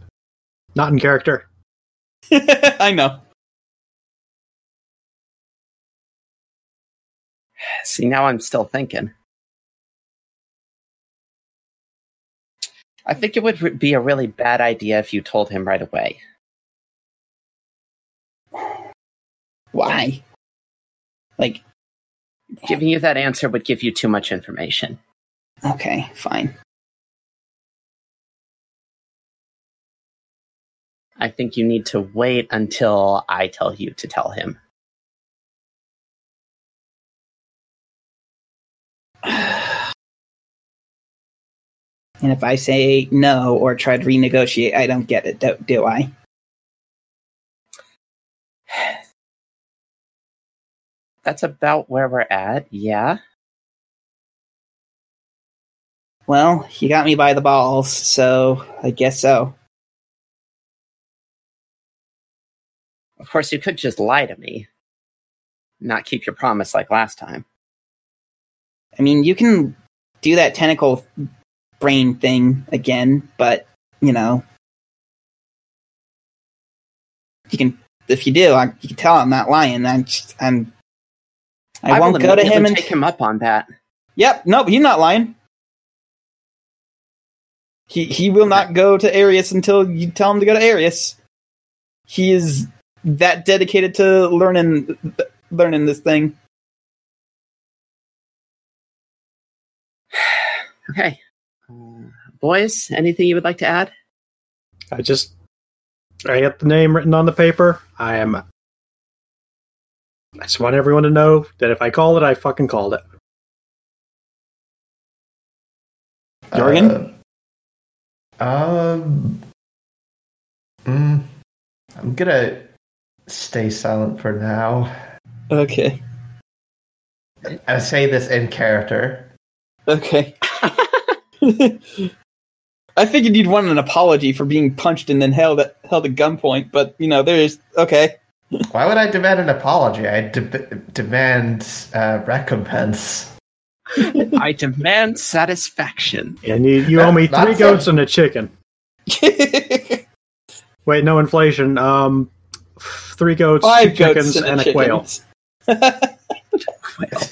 Not 0.76 0.92
in 0.92 1.00
character. 1.00 1.48
I 2.32 2.94
know. 2.96 3.20
See, 7.84 8.06
now 8.06 8.26
I'm 8.26 8.40
still 8.40 8.66
thinking. 8.66 9.14
I 13.06 13.14
think 13.14 13.38
it 13.38 13.44
would 13.44 13.78
be 13.78 13.94
a 13.94 14.00
really 14.00 14.28
bad 14.28 14.62
idea 14.62 15.00
if 15.00 15.14
you 15.14 15.22
told 15.22 15.50
him 15.50 15.68
right 15.68 15.82
away. 15.82 16.20
Why? 19.72 20.24
Like, 21.38 21.62
Giving 22.68 22.88
you 22.88 23.00
that 23.00 23.18
answer 23.18 23.50
would 23.50 23.66
give 23.66 23.84
you 23.84 23.92
too 23.92 24.08
much 24.08 24.32
information. 24.32 25.00
okay, 25.64 26.10
fine. 26.14 26.56
I 31.18 31.30
think 31.30 31.58
you 31.58 31.66
need 31.66 31.86
to 31.88 32.02
wait 32.02 32.48
until 32.52 33.24
I 33.28 33.48
tell 33.48 33.74
you 33.74 33.92
to 33.92 34.08
tell 34.08 34.30
him. 34.32 34.60
And 42.26 42.34
if 42.34 42.44
I 42.44 42.56
say 42.56 43.08
no 43.12 43.56
or 43.56 43.76
try 43.76 43.98
to 43.98 44.04
renegotiate, 44.04 44.74
I 44.74 44.88
don't 44.88 45.06
get 45.06 45.28
it, 45.28 45.38
do, 45.38 45.56
do 45.64 45.86
I? 45.86 46.12
That's 51.24 51.44
about 51.44 51.88
where 51.88 52.10
we're 52.10 52.22
at, 52.22 52.66
yeah. 52.72 53.20
Well, 56.26 56.68
you 56.80 56.90
got 56.90 57.06
me 57.06 57.14
by 57.14 57.36
the 57.36 57.42
balls, 57.42 57.92
so 57.92 58.66
I 58.82 58.90
guess 58.90 59.20
so. 59.20 59.54
Of 63.20 63.30
course, 63.30 63.52
you 63.52 63.60
could 63.60 63.78
just 63.78 64.00
lie 64.00 64.26
to 64.26 64.36
me, 64.38 64.68
not 65.80 66.06
keep 66.06 66.26
your 66.26 66.34
promise 66.34 66.74
like 66.74 66.90
last 66.90 67.20
time. 67.20 67.46
I 68.98 69.04
mean, 69.04 69.24
you 69.24 69.36
can 69.36 69.76
do 70.22 70.38
that 70.38 70.56
tentacle 70.56 71.06
brain 71.80 72.16
thing 72.16 72.66
again, 72.72 73.28
but, 73.38 73.68
you 74.02 74.14
know. 74.14 74.44
You 77.50 77.58
can, 77.58 77.80
if 78.08 78.26
you 78.26 78.34
do, 78.34 78.54
I, 78.54 78.66
you 78.82 78.90
can 78.90 78.98
tell 78.98 79.16
I'm 79.16 79.30
not 79.30 79.50
lying. 79.50 79.86
I'm, 79.86 80.04
just, 80.04 80.36
I'm, 80.40 80.74
I, 81.84 82.00
will 82.00 82.12
won't 82.12 82.22
go 82.22 82.36
to 82.36 82.44
him 82.44 82.66
and. 82.66 82.76
take 82.76 82.86
him 82.86 83.04
up 83.04 83.22
on 83.22 83.40
that. 83.40 83.68
Yep, 84.16 84.46
nope, 84.46 84.68
he's 84.68 84.82
not 84.82 85.00
lying. 85.00 85.36
He 87.88 88.06
he 88.06 88.30
will 88.32 88.48
not 88.48 88.74
go 88.74 88.98
to 88.98 89.16
Arius 89.16 89.52
until 89.52 89.90
you 89.90 90.10
tell 90.10 90.32
him 90.32 90.40
to 90.40 90.46
go 90.46 90.54
to 90.54 90.62
Arius. 90.62 91.16
He 92.08 92.32
is 92.32 92.68
that 93.04 93.46
dedicated 93.46 93.94
to 93.96 94.28
learning 94.30 94.98
learning 95.52 95.86
this 95.86 96.00
thing. 96.00 96.38
Okay. 100.88 101.20
Uh, 102.46 102.48
boys, 102.48 102.92
anything 102.92 103.28
you 103.28 103.34
would 103.34 103.44
like 103.44 103.58
to 103.58 103.66
add? 103.66 103.92
I 104.92 105.02
just 105.02 105.34
I 106.28 106.42
got 106.42 106.60
the 106.60 106.68
name 106.68 106.96
written 106.96 107.16
on 107.16 107.26
the 107.26 107.32
paper. 107.32 107.82
I 107.98 108.18
am. 108.18 108.36
I 108.36 108.44
just 110.42 110.60
want 110.60 110.76
everyone 110.76 111.04
to 111.04 111.10
know 111.10 111.48
that 111.58 111.72
if 111.72 111.82
I 111.82 111.90
call 111.90 112.18
it, 112.18 112.24
I 112.24 112.36
fucking 112.36 112.68
called 112.68 112.94
it. 112.94 113.02
Jorgen? 116.52 117.16
Uh, 118.40 118.44
um. 118.44 119.42
mm, 120.86 121.24
I'm 121.98 122.14
gonna 122.14 122.62
stay 123.26 123.72
silent 123.72 124.22
for 124.22 124.34
now. 124.34 124.96
Okay. 125.50 126.00
I 127.68 127.80
say 127.80 128.06
this 128.06 128.30
in 128.30 128.50
character. 128.50 129.34
Okay. 129.88 130.36
I 132.98 133.06
figured 133.06 133.36
you'd 133.36 133.48
want 133.48 133.68
an 133.68 133.78
apology 133.78 134.32
for 134.32 134.46
being 134.46 134.74
punched 134.74 135.10
and 135.10 135.22
then 135.22 135.32
held 135.32 135.60
at 135.60 135.78
held 135.90 136.06
at 136.06 136.16
gunpoint, 136.16 136.72
but 136.72 136.96
you 136.98 137.08
know, 137.08 137.24
there's 137.24 137.60
okay. 137.78 138.16
Why 138.72 138.86
would 138.88 138.98
I 138.98 139.10
demand 139.10 139.40
an 139.40 139.50
apology? 139.50 140.08
I 140.08 140.30
de- 140.30 140.76
demand 140.94 141.68
uh, 141.94 142.22
recompense. 142.26 143.32
I 144.38 144.54
demand 144.58 145.20
satisfaction. 145.20 146.38
And 146.48 146.66
you, 146.66 146.82
you 146.84 147.02
owe 147.02 147.12
me 147.12 147.28
That's 147.28 147.44
three 147.44 147.54
it. 147.54 147.60
goats 147.60 147.88
and 147.88 148.00
a 148.00 148.06
chicken. 148.06 148.50
Wait, 150.86 151.04
no 151.04 151.20
inflation. 151.20 151.78
Um, 151.78 152.30
three 152.80 153.36
goats, 153.36 153.66
Five 153.66 153.90
two 153.92 153.98
goats 153.98 154.34
chickens, 154.34 154.36
and 154.38 154.62
a 154.62 154.72
quail. 154.72 155.06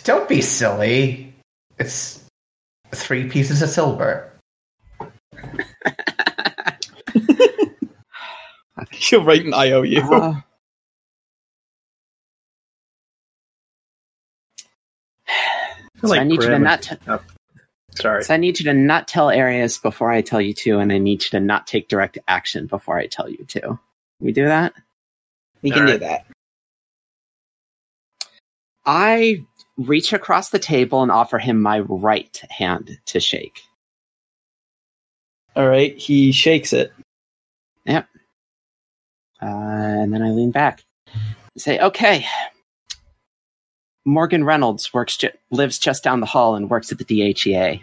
Don't 0.04 0.28
be 0.28 0.42
silly. 0.42 1.34
It's 1.80 2.24
three 2.92 3.30
pieces 3.30 3.62
of 3.62 3.70
silver. 3.70 4.33
She'll 8.92 9.24
write 9.24 9.46
an 9.46 9.54
IOU. 9.54 10.00
Uh, 10.02 10.36
I 15.28 16.00
feel 16.00 16.10
so 16.10 16.16
I 16.16 16.20
like 16.20 16.28
need 16.28 16.36
you 16.36 16.42
to 16.42 16.48
Grim- 16.48 16.64
not. 16.64 16.82
T- 16.82 16.96
Sorry. 17.96 18.24
so 18.24 18.34
I 18.34 18.38
need 18.38 18.60
you 18.60 18.66
to 18.66 18.74
not 18.74 19.08
tell 19.08 19.30
Arius 19.30 19.78
before 19.78 20.12
I 20.12 20.22
tell 20.22 20.42
you 20.42 20.54
to, 20.56 20.80
and 20.80 20.92
I 20.92 20.98
need 20.98 21.24
you 21.24 21.30
to 21.32 21.40
not 21.40 21.68
take 21.68 21.88
direct 21.88 22.18
action 22.28 22.66
before 22.66 22.98
I 22.98 23.08
tell 23.08 23.30
you 23.30 23.46
to. 23.50 23.80
We 24.20 24.32
do 24.32 24.46
that. 24.46 24.74
We 25.62 25.72
can 25.72 25.86
do 25.86 25.98
that. 26.00 26.26
I 28.86 29.46
reach 29.78 30.14
across 30.14 30.50
the 30.50 30.60
table 30.60 31.02
and 31.04 31.12
offer 31.12 31.40
him 31.40 31.62
my 31.62 31.80
right 31.80 32.42
hand 32.50 33.00
to 33.06 33.20
shake. 33.20 33.62
All 35.56 35.68
right. 35.68 35.98
He 35.98 36.32
shakes 36.32 36.74
it. 36.74 36.92
Uh, 39.44 40.02
and 40.04 40.14
then 40.14 40.22
I 40.22 40.30
lean 40.30 40.52
back. 40.52 40.84
and 41.14 41.62
Say, 41.62 41.80
okay. 41.80 42.26
Morgan 44.06 44.44
Reynolds 44.44 44.94
works 44.94 45.18
ju- 45.18 45.30
lives 45.52 45.78
just 45.78 46.04
down 46.04 46.20
the 46.20 46.26
hall 46.26 46.56
and 46.56 46.70
works 46.70 46.92
at 46.92 46.98
the 46.98 47.06
E 47.22 47.34
DHEA. 47.34 47.82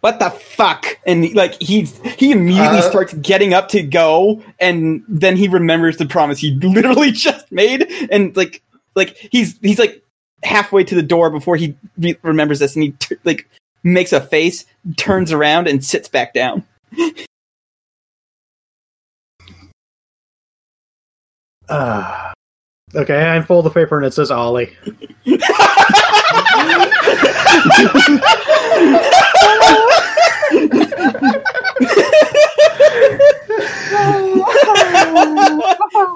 What 0.00 0.18
the 0.20 0.30
fuck? 0.30 0.98
And 1.06 1.34
like 1.34 1.60
he 1.60 1.82
he 2.18 2.30
immediately 2.32 2.78
Uh. 2.78 2.82
starts 2.90 3.14
getting 3.14 3.54
up 3.54 3.68
to 3.70 3.82
go, 3.82 4.42
and 4.60 5.02
then 5.08 5.36
he 5.36 5.48
remembers 5.48 5.96
the 5.96 6.06
promise 6.06 6.38
he 6.38 6.52
literally 6.52 7.10
just 7.12 7.50
made, 7.50 7.90
and 8.10 8.36
like 8.36 8.62
like 8.94 9.16
he's 9.32 9.58
he's 9.62 9.78
like 9.80 10.02
halfway 10.44 10.84
to 10.84 10.94
the 10.94 11.02
door 11.02 11.30
before 11.30 11.56
he 11.56 11.74
re- 11.98 12.16
remembers 12.22 12.60
this, 12.60 12.76
and 12.76 12.84
he 12.84 12.90
t- 12.92 13.16
like 13.24 13.48
makes 13.82 14.12
a 14.12 14.20
face, 14.20 14.66
turns 14.96 15.32
around, 15.32 15.66
and 15.66 15.84
sits 15.84 16.08
back 16.08 16.32
down. 16.34 16.62
Uh, 21.68 22.32
okay, 22.94 23.16
I 23.22 23.36
unfold 23.36 23.64
the 23.66 23.70
paper 23.70 23.96
and 23.96 24.06
it 24.06 24.14
says 24.14 24.30
Ollie. 24.30 24.76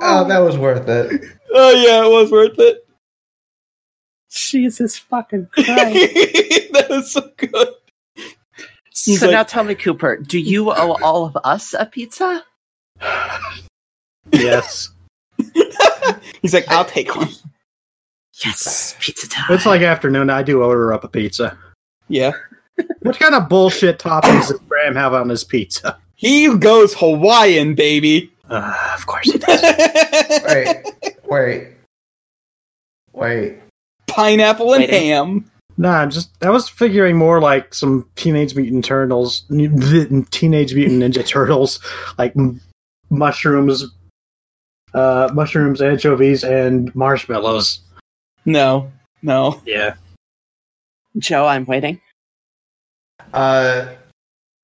Oh, 0.03 0.25
that 0.29 0.39
was 0.39 0.57
worth 0.59 0.89
it. 0.89 1.23
Oh 1.53 1.71
yeah, 1.73 2.05
it 2.05 2.11
was 2.11 2.31
worth 2.31 2.59
it. 2.59 2.87
Jesus 4.31 4.99
fucking 4.99 5.47
Christ. 5.53 5.69
that 6.73 6.87
was 6.91 7.13
so 7.13 7.31
good. 7.37 7.69
He's 8.95 9.21
so 9.21 9.27
like- 9.27 9.33
now 9.33 9.43
tell 9.43 9.65
me, 9.65 9.75
Cooper, 9.75 10.17
do 10.17 10.39
you 10.39 10.71
owe 10.71 10.97
all 11.03 11.25
of 11.25 11.37
us 11.45 11.75
a 11.75 11.87
pizza? 11.87 12.45
Yes. 14.33 14.91
He's 16.43 16.55
like, 16.55 16.69
I'll 16.69 16.85
take 16.85 17.15
one. 17.15 17.29
Yes, 18.45 18.97
pizza 19.01 19.29
time. 19.29 19.47
It's 19.51 19.67
like 19.67 19.83
afternoon. 19.83 20.31
I 20.31 20.43
do 20.43 20.63
order 20.63 20.93
up 20.93 21.05
a 21.05 21.09
pizza. 21.09 21.59
Yeah. 22.09 22.33
What 23.03 23.19
kind 23.19 23.35
of 23.35 23.49
bullshit 23.49 23.99
toppings 23.99 24.49
does 24.49 24.59
Graham 24.69 24.95
have 24.97 25.13
on 25.13 25.29
his 25.29 25.45
pizza? 25.45 25.99
He 26.17 26.55
goes 26.57 26.95
Hawaiian, 26.95 27.75
baby. 27.75 28.33
Uh, 28.49 28.93
of 28.95 29.07
course. 29.07 29.31
he 29.31 29.39
does. 29.39 29.61
Wait, 30.49 30.85
wait, 31.29 31.69
wait. 33.13 33.59
Pineapple 34.09 34.73
and 34.75 34.83
Waiting. 34.83 35.07
ham. 35.09 35.51
Nah, 35.77 35.99
I'm 35.99 36.11
just 36.11 36.31
I 36.43 36.51
was 36.51 36.69
figuring 36.69 37.17
more 37.17 37.41
like 37.41 37.73
some 37.75 38.09
Teenage 38.17 38.55
Mutant 38.57 38.85
Turtles, 38.85 39.43
Teenage 40.31 40.75
Mutant 40.75 41.03
Ninja 41.03 41.25
Turtles, 41.27 41.79
like 42.19 42.37
m- 42.37 42.61
mushrooms, 43.11 43.85
uh, 44.95 45.31
mushrooms, 45.35 45.81
anchovies, 45.81 46.45
and 46.45 46.95
marshmallows. 46.95 47.81
No, 48.45 48.91
no. 49.23 49.61
Yeah. 49.67 49.95
Joe, 51.19 51.47
I'm 51.47 51.65
waiting. 51.65 52.01
Uh, 53.33 53.89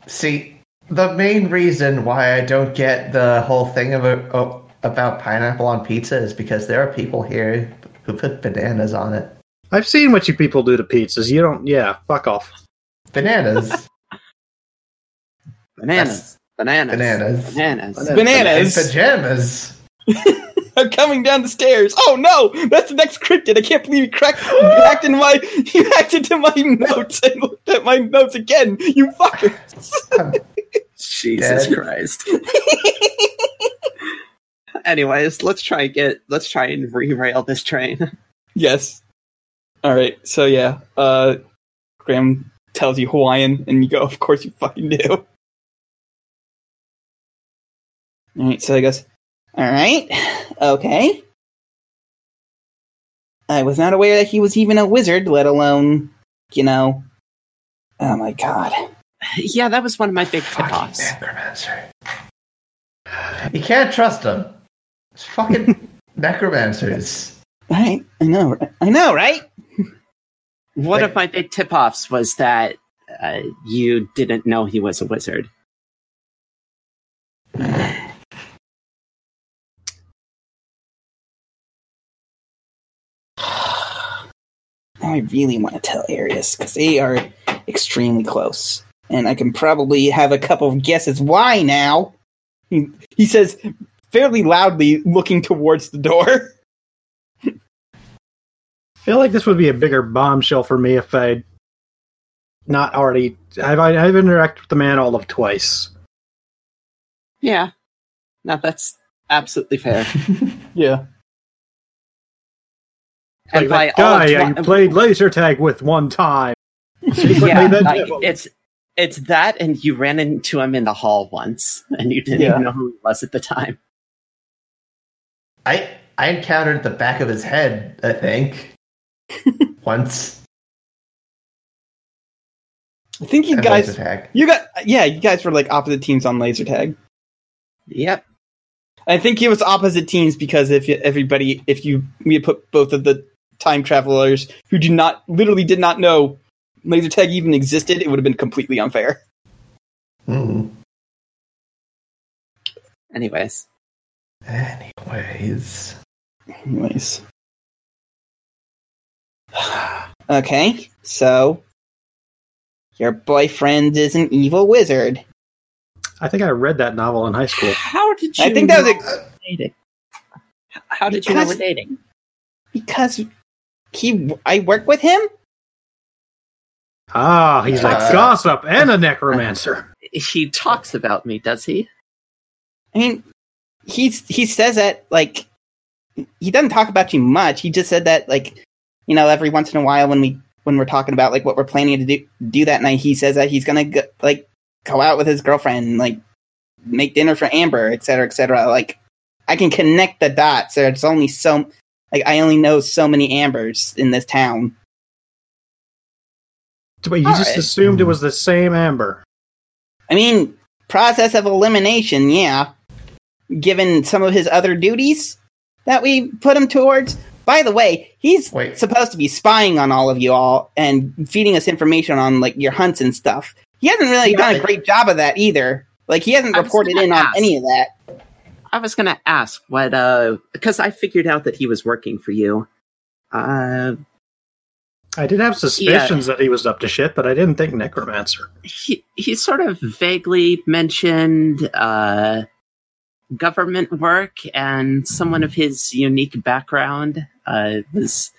see, 0.07 0.59
the 0.89 1.12
main 1.15 1.48
reason 1.51 2.05
why 2.05 2.35
I 2.35 2.40
don't 2.40 2.74
get 2.74 3.12
the 3.12 3.43
whole 3.43 3.66
thing 3.66 3.94
about 3.94 4.35
oh, 4.35 4.65
about 4.82 5.20
pineapple 5.20 5.66
on 5.66 5.85
pizza 5.85 6.16
is 6.16 6.32
because 6.32 6.69
there 6.69 6.81
are 6.81 6.93
people 6.93 7.23
here 7.23 7.73
who 8.05 8.12
put 8.12 8.43
bananas 8.43 8.94
on 8.94 9.12
it. 9.15 9.28
I've 9.73 9.86
seen 9.86 10.12
what 10.12 10.28
you 10.28 10.35
people 10.35 10.62
do 10.62 10.77
to 10.77 10.85
pizzas. 10.85 11.31
You 11.31 11.43
don't. 11.43 11.66
Yeah, 11.66 11.97
fuck 12.07 12.28
off. 12.28 12.53
Bananas, 13.12 13.89
Bananas. 15.77 16.39
Bananas. 16.57 16.97
bananas, 16.97 17.55
Bananas. 17.55 18.09
Bananas. 18.09 18.77
and 18.77 18.86
pajamas. 18.86 19.76
I'm 20.77 20.91
coming 20.91 21.23
down 21.23 21.43
the 21.43 21.49
stairs. 21.49 21.95
Oh 21.97 22.16
no, 22.19 22.53
that's 22.69 22.91
the 22.91 22.95
next 22.95 23.20
cryptid. 23.20 23.57
I 23.57 23.62
can't 23.62 23.83
believe 23.83 24.05
you 24.05 24.11
cracked, 24.11 24.45
you 24.45 24.83
hacked 24.85 25.05
into 25.05 25.19
my, 25.19 25.41
you 25.74 25.85
hacked 25.91 26.15
into 26.15 26.37
my 26.37 26.53
notes 26.57 27.20
and 27.23 27.41
looked 27.41 27.69
at 27.69 27.85
my 27.85 27.99
notes 27.99 28.35
again. 28.35 28.77
You 28.81 29.11
fuckers. 29.12 29.93
Jesus 30.99 31.73
Christ. 31.74 32.28
Anyways, 34.85 35.43
let's 35.43 35.62
try 35.62 35.83
and 35.83 35.95
get 35.95 36.20
let's 36.28 36.49
try 36.49 36.66
and 36.66 36.93
re-rail 36.93 37.43
this 37.43 37.62
train. 37.62 38.16
yes. 38.55 39.03
All 39.83 39.95
right. 39.95 40.19
So 40.27 40.45
yeah, 40.45 40.81
uh, 40.97 41.37
Graham 41.99 42.51
tells 42.73 42.99
you 42.99 43.09
Hawaiian, 43.09 43.65
and 43.66 43.83
you 43.83 43.91
go, 43.91 44.01
"Of 44.01 44.19
course 44.20 44.45
you 44.45 44.53
fucking 44.59 44.91
do." 44.91 45.27
All 48.39 48.47
right. 48.49 48.62
So 48.62 48.74
I 48.74 48.81
goes, 48.81 49.05
"All 49.57 49.70
right, 49.70 50.09
okay." 50.61 51.23
I 53.49 53.62
was 53.62 53.78
not 53.78 53.93
aware 53.93 54.16
that 54.16 54.27
he 54.27 54.41
was 54.41 54.57
even 54.57 54.77
a 54.77 54.87
wizard, 54.87 55.28
let 55.28 55.47
alone, 55.47 56.11
you 56.53 56.65
know. 56.65 57.05
Oh 58.01 58.16
my 58.16 58.33
god. 58.33 58.73
Yeah, 59.37 59.69
that 59.69 59.83
was 59.83 59.99
one 59.99 60.09
of 60.09 60.15
my 60.15 60.24
big 60.24 60.43
tip-offs. 60.43 60.99
necromancer. 60.99 61.85
You 63.53 63.61
can't 63.62 63.93
trust 63.93 64.23
them. 64.23 64.47
It's 65.12 65.24
fucking 65.24 65.89
necromancers. 66.16 67.39
Right? 67.70 68.05
I 68.20 68.24
know. 68.24 68.57
I 68.81 68.91
know, 68.91 69.15
right? 69.15 69.43
One 70.74 71.01
Like- 71.01 71.11
of 71.11 71.15
my 71.15 71.27
big 71.28 71.51
tip-offs 71.51 72.11
was 72.11 72.35
that 72.37 72.77
uh, 73.23 73.41
you 73.65 74.09
didn't 74.16 74.45
know 74.45 74.66
he 74.66 74.81
was 74.81 75.01
a 75.01 75.07
wizard. 75.07 75.49
I 85.16 85.20
really 85.20 85.59
want 85.59 85.74
to 85.74 85.80
tell 85.80 86.05
Arius 86.09 86.56
because 86.56 86.74
they 86.74 86.98
are 86.98 87.18
extremely 87.68 88.24
close, 88.24 88.84
and 89.09 89.26
I 89.26 89.34
can 89.34 89.52
probably 89.52 90.06
have 90.10 90.30
a 90.30 90.38
couple 90.38 90.68
of 90.68 90.82
guesses 90.82 91.20
why 91.20 91.62
now. 91.62 92.12
He, 92.68 92.88
he 93.16 93.26
says 93.26 93.56
fairly 94.12 94.43
loudly, 94.43 94.98
looking 95.05 95.40
towards 95.40 95.90
the 95.90 95.98
door. 95.98 96.51
I 97.44 97.52
feel 98.98 99.18
like 99.18 99.32
this 99.32 99.47
would 99.47 99.59
be 99.59 99.68
a 99.68 99.74
bigger 99.74 100.02
bombshell 100.02 100.64
for 100.64 100.76
me 100.76 100.97
if 100.97 101.14
I'd 101.14 101.44
not 102.66 102.94
already. 102.94 103.38
I've 103.62 103.78
I've 103.78 104.14
interacted 104.14 104.60
with 104.60 104.68
the 104.68 104.76
man 104.76 104.98
all 104.98 105.14
of 105.14 105.26
twice. 105.26 105.90
Yeah. 107.40 107.70
No, 108.44 108.59
that's 108.62 108.98
absolutely 109.30 109.78
fair. 109.78 110.06
Yeah. 110.74 111.06
Like 113.52 113.62
and 113.62 113.70
that 113.70 113.97
guy 113.97 114.27
of 114.27 114.40
I 114.40 114.52
twi- 114.52 114.62
played 114.62 114.93
laser 114.93 115.31
tag 115.31 115.60
with 115.60 115.82
one 115.82 116.09
time. 116.09 116.55
Yeah, 117.16 117.66
like, 117.82 118.09
it's 118.23 118.48
it's 118.97 119.18
that, 119.18 119.56
and 119.60 119.82
you 119.85 119.94
ran 119.94 120.18
into 120.18 120.59
him 120.60 120.74
in 120.74 120.85
the 120.85 120.94
hall 120.94 121.28
once, 121.31 121.85
and 121.98 122.10
you 122.12 122.23
didn't 122.23 122.40
Yeah. 122.40 122.51
even 122.51 122.62
know 122.64 122.73
who 122.73 122.89
he 122.89 122.94
was 123.05 123.23
at 123.23 123.31
the 123.32 123.39
time. 123.40 123.78
I 125.64 125.89
I 126.18 126.31
encountered 126.31 126.82
the 126.82 126.90
back 126.90 127.20
of 127.20 127.28
his 127.28 127.44
head. 127.44 128.01
I 128.02 128.12
think 128.14 128.74
once. 129.85 130.43
I 133.23 133.24
think 133.27 133.47
you 133.47 133.55
and 133.55 133.62
guys, 133.64 133.86
laser 133.89 134.02
tag. 134.02 134.28
you 134.35 134.47
got, 134.47 134.66
yeah, 134.85 135.05
you 135.05 135.20
guys 135.20 135.44
were 135.44 135.51
like 135.51 135.70
opposite 135.70 136.02
teams 136.02 136.27
on 136.27 136.39
laser 136.39 136.64
tag. 136.64 136.97
Yep. 137.86 138.24
I 139.06 139.18
think 139.18 139.40
it 139.40 139.48
was 139.48 139.62
opposite 139.62 140.09
teams 140.09 140.36
because 140.36 140.70
if 140.70 140.89
you, 140.89 140.97
everybody, 140.97 141.62
if 141.66 141.85
you 141.85 142.02
we 142.24 142.39
put 142.40 142.70
both 142.73 142.93
of 142.93 143.05
the 143.05 143.24
time 143.59 143.83
travelers 143.83 144.49
who 144.70 144.78
do 144.78 144.91
not, 144.91 145.23
literally 145.28 145.65
did 145.65 145.78
not 145.78 146.01
know 146.01 146.39
laser 146.85 147.09
tag 147.09 147.31
even 147.31 147.55
existed, 147.55 148.01
it 148.01 148.09
would 148.09 148.19
have 148.19 148.24
been 148.24 148.35
completely 148.35 148.78
unfair. 148.78 149.23
Hmm. 150.27 150.69
Anyways, 153.15 153.66
Anyways, 154.47 155.97
Anyways. 156.49 157.23
okay, 160.31 160.91
so 161.03 161.62
your 162.99 163.12
boyfriend 163.12 163.97
is 163.97 164.15
an 164.15 164.33
evil 164.33 164.69
wizard. 164.69 165.24
I 166.20 166.28
think 166.28 166.43
I 166.43 166.51
read 166.51 166.78
that 166.78 166.95
novel 166.95 167.27
in 167.27 167.35
high 167.35 167.47
school. 167.47 167.73
how 167.73 168.15
did 168.15 168.39
you? 168.39 168.45
I 168.45 168.53
think 168.53 168.69
that 168.69 168.85
was 168.85 169.15
a, 169.15 169.31
dating? 169.49 169.74
How 170.89 171.09
did 171.11 171.27
you 171.27 171.35
know 171.35 171.47
we're 171.47 171.55
dating? 171.55 171.99
because 172.73 173.24
he. 173.97 174.32
I 174.44 174.60
work 174.60 174.86
with 174.86 175.01
him. 175.01 175.20
Ah, 177.14 177.62
he's 177.62 177.82
a 177.85 177.89
Uh, 177.89 178.12
gossip 178.12 178.64
and 178.68 178.90
a 178.90 178.98
necromancer. 178.98 179.93
He 180.12 180.48
talks 180.48 180.94
about 180.94 181.27
me, 181.27 181.40
does 181.40 181.64
he? 181.64 181.89
I 182.94 182.98
mean, 182.98 183.24
he's 183.85 184.27
he 184.28 184.47
says 184.47 184.77
that 184.77 185.05
like 185.10 185.47
he 186.40 186.51
doesn't 186.51 186.70
talk 186.70 186.89
about 186.89 187.12
you 187.12 187.20
much. 187.20 187.60
He 187.60 187.70
just 187.70 187.90
said 187.90 188.05
that 188.05 188.28
like 188.28 188.64
you 189.06 189.16
know 189.16 189.27
every 189.28 189.51
once 189.51 189.74
in 189.74 189.81
a 189.81 189.85
while 189.85 190.09
when 190.09 190.20
we 190.20 190.39
when 190.62 190.77
we're 190.78 190.85
talking 190.85 191.12
about 191.12 191.32
like 191.32 191.44
what 191.44 191.56
we're 191.56 191.64
planning 191.64 191.98
to 191.98 192.05
do 192.05 192.27
do 192.51 192.64
that 192.64 192.82
night, 192.82 193.01
he 193.01 193.14
says 193.16 193.35
that 193.35 193.51
he's 193.51 193.64
gonna 193.64 193.85
go, 193.85 194.02
like 194.23 194.48
go 194.85 195.01
out 195.01 195.18
with 195.18 195.27
his 195.27 195.43
girlfriend, 195.43 195.86
and, 195.86 195.98
like 195.98 196.18
make 196.85 197.14
dinner 197.14 197.35
for 197.35 197.51
Amber, 197.52 197.90
et 197.90 198.05
cetera, 198.05 198.24
et 198.24 198.32
cetera. 198.32 198.66
Like 198.68 198.98
I 199.48 199.56
can 199.56 199.70
connect 199.70 200.20
the 200.20 200.28
dots. 200.28 200.77
There's 200.77 201.05
only 201.05 201.28
so 201.28 201.68
like 202.12 202.23
I 202.27 202.41
only 202.41 202.57
know 202.57 202.81
so 202.81 203.09
many 203.09 203.33
Ambers 203.41 203.95
in 203.97 204.11
this 204.11 204.24
town. 204.24 204.77
But 207.09 207.20
you 207.20 207.28
All 207.28 207.37
just 207.37 207.51
right. 207.51 207.59
assumed 207.59 208.01
it 208.01 208.05
was 208.05 208.20
the 208.20 208.33
same 208.33 208.74
Amber. 208.74 209.23
I 210.11 210.15
mean, 210.15 210.57
process 210.89 211.35
of 211.35 211.47
elimination, 211.47 212.31
yeah. 212.31 212.70
Given 213.61 214.03
some 214.03 214.23
of 214.23 214.33
his 214.33 214.49
other 214.49 214.74
duties 214.74 215.37
that 215.85 216.03
we 216.03 216.28
put 216.41 216.57
him 216.57 216.66
towards. 216.66 217.16
By 217.45 217.62
the 217.62 217.70
way, 217.70 218.11
he's 218.19 218.53
Wait. 218.53 218.77
supposed 218.77 219.12
to 219.12 219.16
be 219.16 219.28
spying 219.28 219.78
on 219.78 219.93
all 219.93 220.11
of 220.11 220.19
you 220.19 220.33
all 220.33 220.73
and 220.77 221.28
feeding 221.28 221.57
us 221.57 221.69
information 221.69 222.19
on 222.19 222.41
like 222.41 222.57
your 222.57 222.73
hunts 222.73 223.01
and 223.01 223.15
stuff. 223.15 223.55
He 223.81 223.87
hasn't 223.87 224.11
really 224.11 224.33
Yeah, 224.33 224.39
done 224.39 224.57
a 224.57 224.59
great 224.59 224.85
job 224.85 225.09
of 225.09 225.16
that 225.19 225.39
either. 225.39 225.87
Like 226.09 226.24
he 226.24 226.33
hasn't 226.33 226.57
reported 226.57 226.95
gonna 226.95 227.07
in 227.07 227.12
on 227.12 227.27
any 227.37 227.57
of 227.57 227.62
that. 227.62 228.26
I 228.72 228.78
was 228.78 228.94
gonna 228.94 229.20
ask 229.26 229.62
what 229.68 229.94
uh 229.94 230.36
because 230.52 230.78
I 230.80 230.90
figured 230.90 231.26
out 231.26 231.44
that 231.44 231.56
he 231.56 231.66
was 231.66 231.84
working 231.84 232.18
for 232.18 232.32
you. 232.32 232.66
Uh 233.32 233.97
I 235.18 235.26
did 235.26 235.40
have 235.40 235.56
suspicions 235.56 236.26
that 236.26 236.40
he 236.40 236.48
was 236.51 236.66
up 236.66 236.80
to 236.80 236.88
shit, 236.88 237.14
but 237.14 237.26
I 237.26 237.32
didn't 237.34 237.55
think 237.56 237.72
necromancer. 237.74 238.51
he 238.64 239.02
he 239.16 239.34
sort 239.34 239.60
of 239.60 239.78
vaguely 239.80 240.62
mentioned 240.66 241.68
uh 241.74 242.43
government 243.36 243.90
work, 244.01 244.36
and 244.55 245.06
someone 245.09 245.43
of 245.43 245.52
his 245.55 245.93
unique 245.93 246.43
background 246.44 247.26
uh, 247.47 247.78
was 247.93 248.30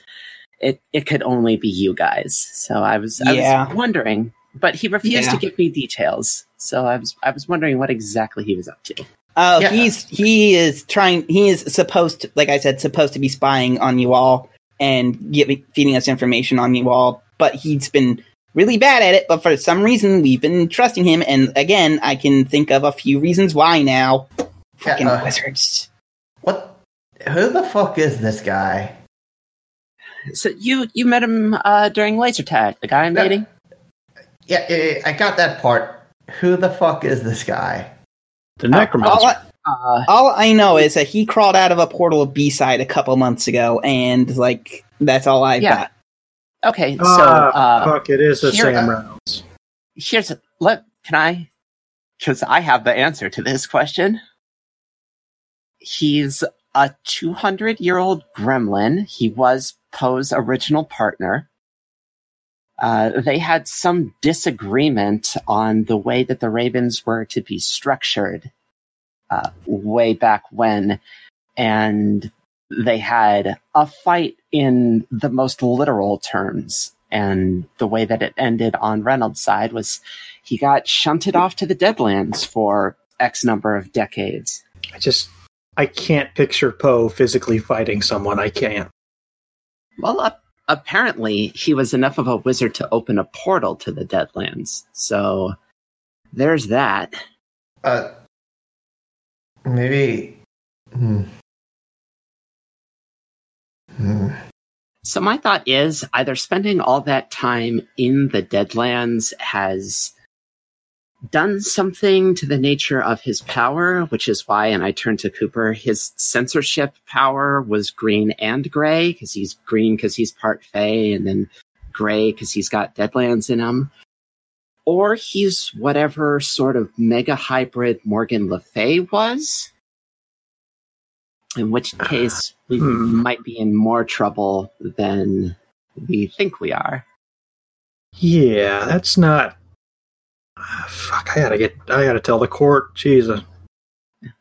it. 0.62 0.82
It 0.94 1.06
could 1.06 1.22
only 1.24 1.58
be 1.58 1.68
you 1.68 1.94
guys. 1.94 2.38
So 2.54 2.76
I 2.76 2.98
was, 2.98 3.22
I 3.22 3.34
Yeah. 3.34 3.68
was 3.68 3.76
wondering, 3.76 4.32
but 4.56 4.76
he 4.76 4.88
refused 4.88 5.30
to 5.32 5.38
give 5.38 5.58
me 5.58 5.68
details. 5.70 6.46
So 6.56 6.86
I 6.86 6.96
was, 6.96 7.16
I 7.22 7.32
was 7.32 7.50
wondering 7.50 7.80
what 7.80 7.90
exactly 7.90 8.46
he 8.46 8.56
was 8.56 8.70
up 8.70 8.82
to. 8.86 8.96
Uh, 9.38 9.60
Yeah. 9.62 9.70
he's 9.70 10.04
he 10.06 10.56
is 10.56 10.84
trying. 10.84 11.24
He 11.30 11.48
is 11.48 11.62
supposed 11.74 12.22
to, 12.22 12.32
like 12.36 12.50
I 12.50 12.58
said, 12.58 12.82
supposed 12.82 13.14
to 13.14 13.20
be 13.20 13.30
spying 13.30 13.80
on 13.80 14.00
you 14.00 14.14
all 14.14 14.50
and 14.80 15.32
giving 15.32 15.64
feeding 15.74 15.96
us 15.96 16.08
information 16.08 16.60
on 16.60 16.76
you 16.76 16.90
all. 16.90 17.24
But 17.38 17.54
he's 17.56 17.88
been 17.88 18.24
really 18.56 18.78
bad 18.78 19.04
at 19.04 19.14
it. 19.14 19.26
But 19.30 19.44
for 19.44 19.56
some 19.56 19.84
reason, 19.84 20.24
we've 20.24 20.42
been 20.42 20.68
trusting 20.68 21.06
him. 21.06 21.24
And 21.28 21.54
again, 21.56 22.00
I 22.02 22.16
can 22.16 22.46
think 22.46 22.72
of 22.72 22.84
a 22.84 22.92
few 22.92 23.20
reasons 23.20 23.54
why 23.54 23.82
now. 23.84 24.28
Fucking 24.78 25.08
uh, 25.08 25.22
wizards. 25.24 25.90
What? 26.42 26.76
Who 27.30 27.50
the 27.50 27.64
fuck 27.64 27.98
is 27.98 28.20
this 28.20 28.42
guy? 28.42 28.96
So 30.34 30.50
you, 30.50 30.88
you 30.94 31.06
met 31.06 31.24
him 31.24 31.56
uh, 31.64 31.90
during 31.90 32.18
laser 32.18 32.44
tag, 32.44 32.76
the 32.82 32.88
guy 32.88 33.04
I'm 33.06 33.16
Yeah. 33.16 33.24
dating. 33.24 33.46
Yeah, 34.46 34.66
yeah, 34.70 34.76
yeah, 34.78 35.02
I 35.06 35.14
got 35.14 35.38
that 35.38 35.62
part. 35.62 36.02
Who 36.40 36.58
the 36.58 36.70
fuck 36.70 37.04
is 37.06 37.24
this 37.24 37.44
guy? 37.44 37.92
The 38.60 38.68
All 38.68 38.72
necromancer. 38.72 39.26
I, 39.28 39.36
Uh, 39.70 40.06
all 40.08 40.34
I 40.36 40.54
know 40.54 40.78
is 40.78 40.94
that 40.94 41.08
he 41.08 41.26
crawled 41.26 41.56
out 41.58 41.74
of 41.74 41.78
a 41.80 41.88
portal 41.88 42.22
of 42.22 42.34
B 42.34 42.50
side 42.50 42.80
a 42.80 42.86
couple 42.86 43.16
months 43.18 43.48
ago, 43.50 43.80
and 43.82 44.34
like 44.38 44.86
that's 45.02 45.28
all 45.28 45.44
I've 45.44 45.62
Yeah. 45.62 45.76
got. 45.76 45.92
okay, 46.74 46.96
so 46.98 47.04
Ah, 47.06 47.82
uh, 47.82 47.86
fuck, 47.86 48.10
it 48.10 48.22
is 48.22 48.40
the 48.42 48.52
here- 48.52 48.74
Sam 48.74 48.90
Reynolds. 48.90 49.44
here's 49.96 50.32
let 50.62 50.86
can 51.04 51.16
I 51.16 51.50
because 52.18 52.44
I 52.44 52.62
have 52.62 52.84
the 52.86 52.94
answer 52.94 53.30
to 53.30 53.42
this 53.44 53.68
question. 53.68 54.22
He's 55.80 56.44
a 56.74 56.96
200 57.06 57.80
year 57.80 57.98
old 57.98 58.24
gremlin. 58.38 59.06
He 59.08 59.30
was 59.30 59.76
Poe's 59.92 60.32
original 60.34 60.86
partner. 60.86 61.47
Uh, 62.80 63.22
they 63.22 63.40
had 63.40 63.68
some 63.68 64.14
disagreement 64.22 65.36
on 65.48 65.86
the 65.86 65.98
way 65.98 66.24
that 66.24 66.40
the 66.40 66.50
Ravens 66.50 67.06
were 67.06 67.26
to 67.26 67.42
be 67.42 67.58
structured 67.58 68.52
uh, 69.30 69.50
way 69.66 70.14
back 70.14 70.44
when, 70.52 71.00
and 71.58 72.32
they 72.70 72.98
had 72.98 73.58
a 73.74 73.88
fight 73.88 74.38
in 74.52 75.08
the 75.10 75.30
most 75.30 75.64
literal 75.64 76.20
terms. 76.20 76.94
And 77.10 77.66
the 77.78 77.88
way 77.88 78.06
that 78.06 78.22
it 78.22 78.34
ended 78.38 78.76
on 78.76 79.04
Reynolds' 79.04 79.42
side 79.42 79.72
was 79.72 80.02
he 80.44 80.58
got 80.58 80.88
shunted 80.88 81.36
off 81.36 81.56
to 81.56 81.66
the 81.66 81.76
Deadlands 81.76 82.46
for 82.46 82.98
X 83.20 83.44
number 83.44 83.76
of 83.76 83.92
decades. 83.94 84.64
I 84.94 85.00
just, 85.00 85.30
I 85.78 85.86
can't 85.86 86.34
picture 86.36 86.72
Poe 86.72 87.10
physically 87.10 87.60
fighting 87.60 88.02
someone. 88.02 88.40
I 88.40 88.50
can't. 88.50 88.90
Well, 90.00 90.20
uh, 90.20 90.32
apparently 90.68 91.48
he 91.48 91.74
was 91.74 91.94
enough 91.94 92.18
of 92.18 92.28
a 92.28 92.38
wizard 92.38 92.76
to 92.76 92.90
open 92.92 93.18
a 93.18 93.24
portal 93.24 93.76
to 93.78 93.92
the 93.92 94.06
Deadlands. 94.06 94.84
So 94.94 95.54
there's 96.34 96.68
that. 96.68 97.14
Uh, 97.84 98.10
maybe. 99.66 100.40
Hmm. 100.94 101.24
Hmm. 103.96 104.30
So 105.04 105.22
my 105.22 105.38
thought 105.38 105.66
is 105.66 106.06
either 106.14 106.36
spending 106.36 106.82
all 106.82 107.02
that 107.02 107.32
time 107.32 107.88
in 107.98 108.28
the 108.30 108.44
Deadlands 108.44 109.34
has 109.40 110.12
done 111.32 111.62
something 111.62 112.36
to 112.36 112.46
the 112.46 112.58
nature 112.58 113.02
of 113.02 113.22
his 113.22 113.42
power, 113.42 114.06
which 114.06 114.28
is 114.28 114.48
why, 114.48 114.68
and 114.68 114.84
I 114.84 114.92
turn 114.92 115.18
to 115.18 115.30
Cooper, 115.30 115.74
his 115.74 116.12
censorship 116.16 116.94
power 117.06 117.62
was 117.62 117.92
green 117.92 118.32
and 118.32 118.70
gray, 118.70 119.12
because 119.12 119.34
he's 119.34 119.56
green 119.66 119.96
because 119.96 120.16
he's 120.16 120.32
part 120.32 120.64
Fey, 120.64 121.14
and 121.14 121.26
then 121.28 121.50
gray 121.92 122.32
because 122.32 122.52
he's 122.52 122.70
got 122.70 122.96
Deadlands 122.96 123.50
in 123.50 123.60
him. 123.60 123.92
Or 124.86 125.16
he's 125.16 125.70
whatever 125.76 126.40
sort 126.40 126.76
of 126.76 126.92
mega 126.98 127.36
hybrid 127.36 128.00
Morgan 128.06 128.50
Le 128.50 128.60
Fay 128.60 129.02
was. 129.02 129.72
In 131.58 131.72
which 131.72 131.98
case, 131.98 132.54
we 132.68 132.78
Hmm. 132.78 133.22
might 133.22 133.44
be 133.44 133.58
in 133.58 133.76
more 133.76 134.04
trouble 134.04 134.72
than 134.80 135.56
we 136.08 136.28
think 136.28 136.60
we 136.60 136.72
are. 136.72 137.06
Yeah, 138.14 138.86
that's 138.86 139.18
not. 139.18 139.58
Ah, 140.60 140.86
fuck, 140.90 141.30
I 141.38 141.42
gotta 141.42 141.58
get. 141.58 141.76
I 141.90 142.04
gotta 142.06 142.20
tell 142.20 142.40
the 142.40 142.48
court. 142.48 142.96
Jesus. 142.96 143.42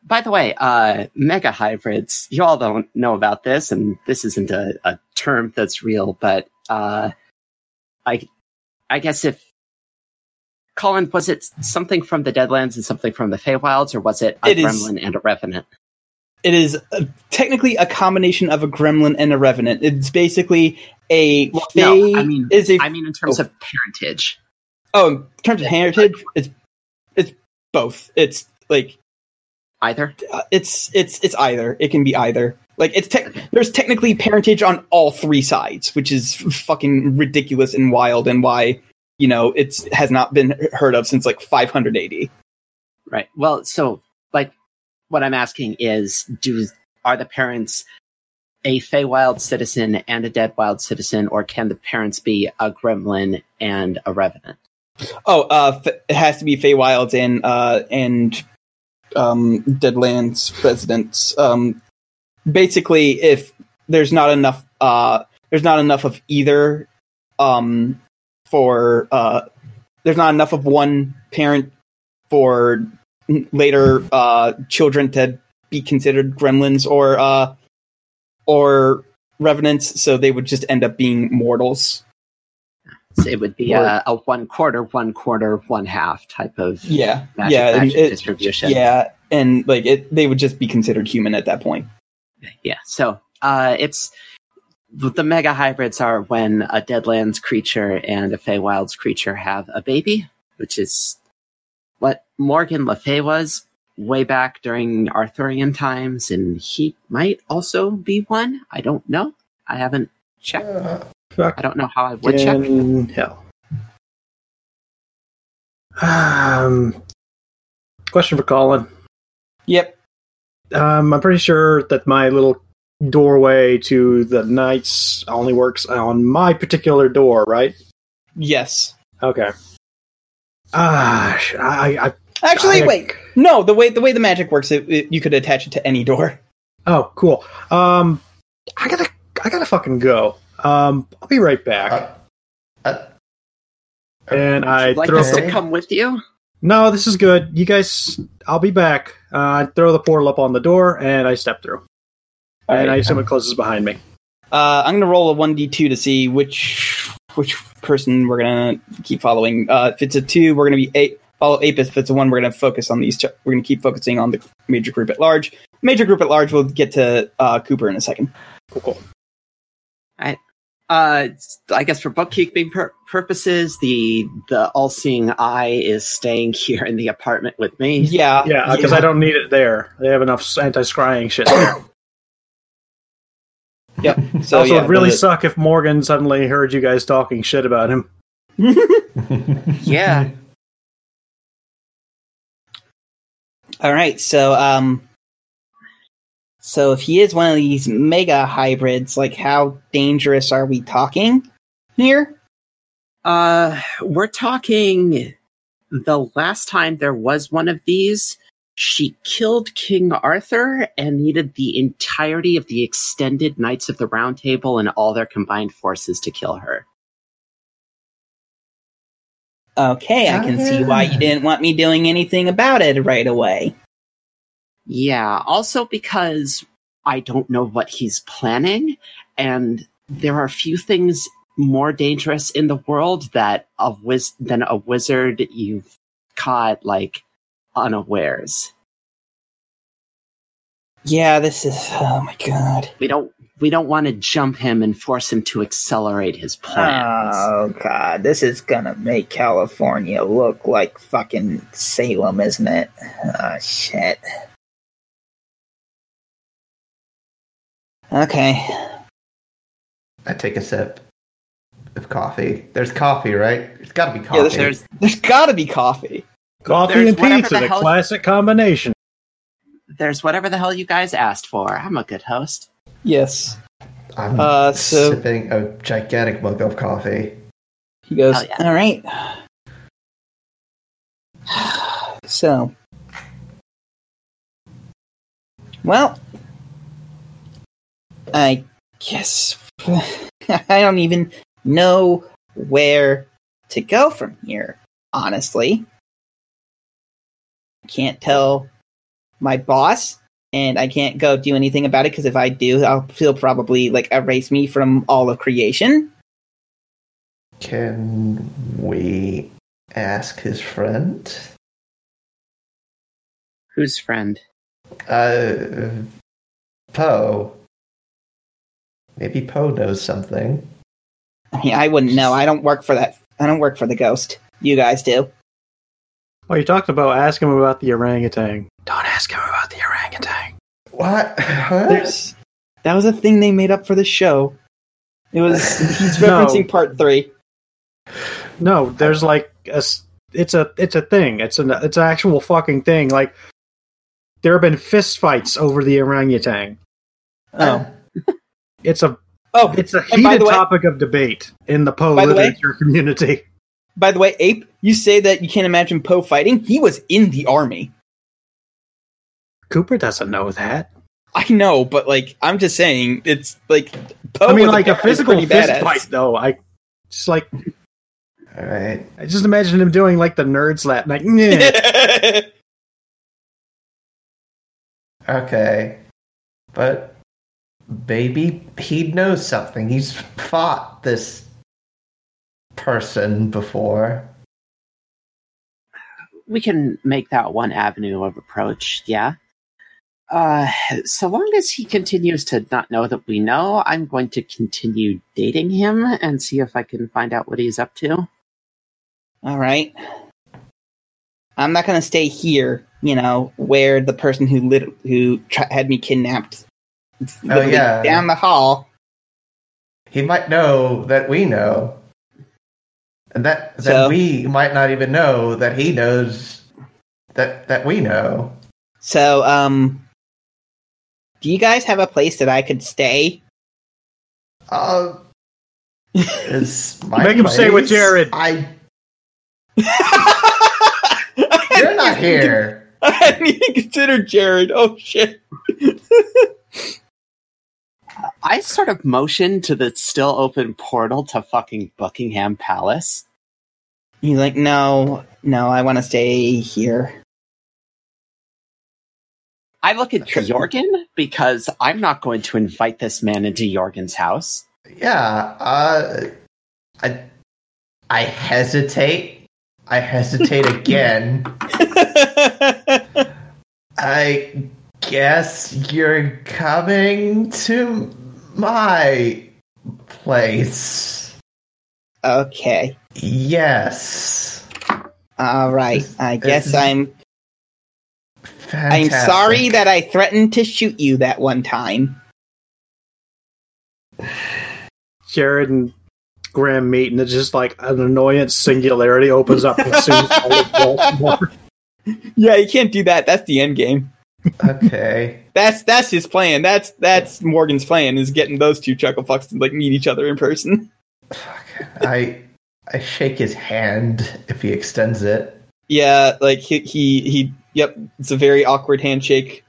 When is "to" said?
56.39-56.45, 75.11-75.39, 123.77-124.25, 135.73-135.87, 145.31-145.49, 155.89-155.95, 166.93-167.29, 216.19-216.31, 244.07-244.13, 245.43-245.61, 264.13-264.19, 293.69-293.81, 392.45-392.65, 394.29-394.41, 397.95-398.27, 439.63-439.75, 441.25-441.41, 445.97-446.01, 452.43-452.55, 467.51-468.09, 480.53-480.65, 499.49-499.57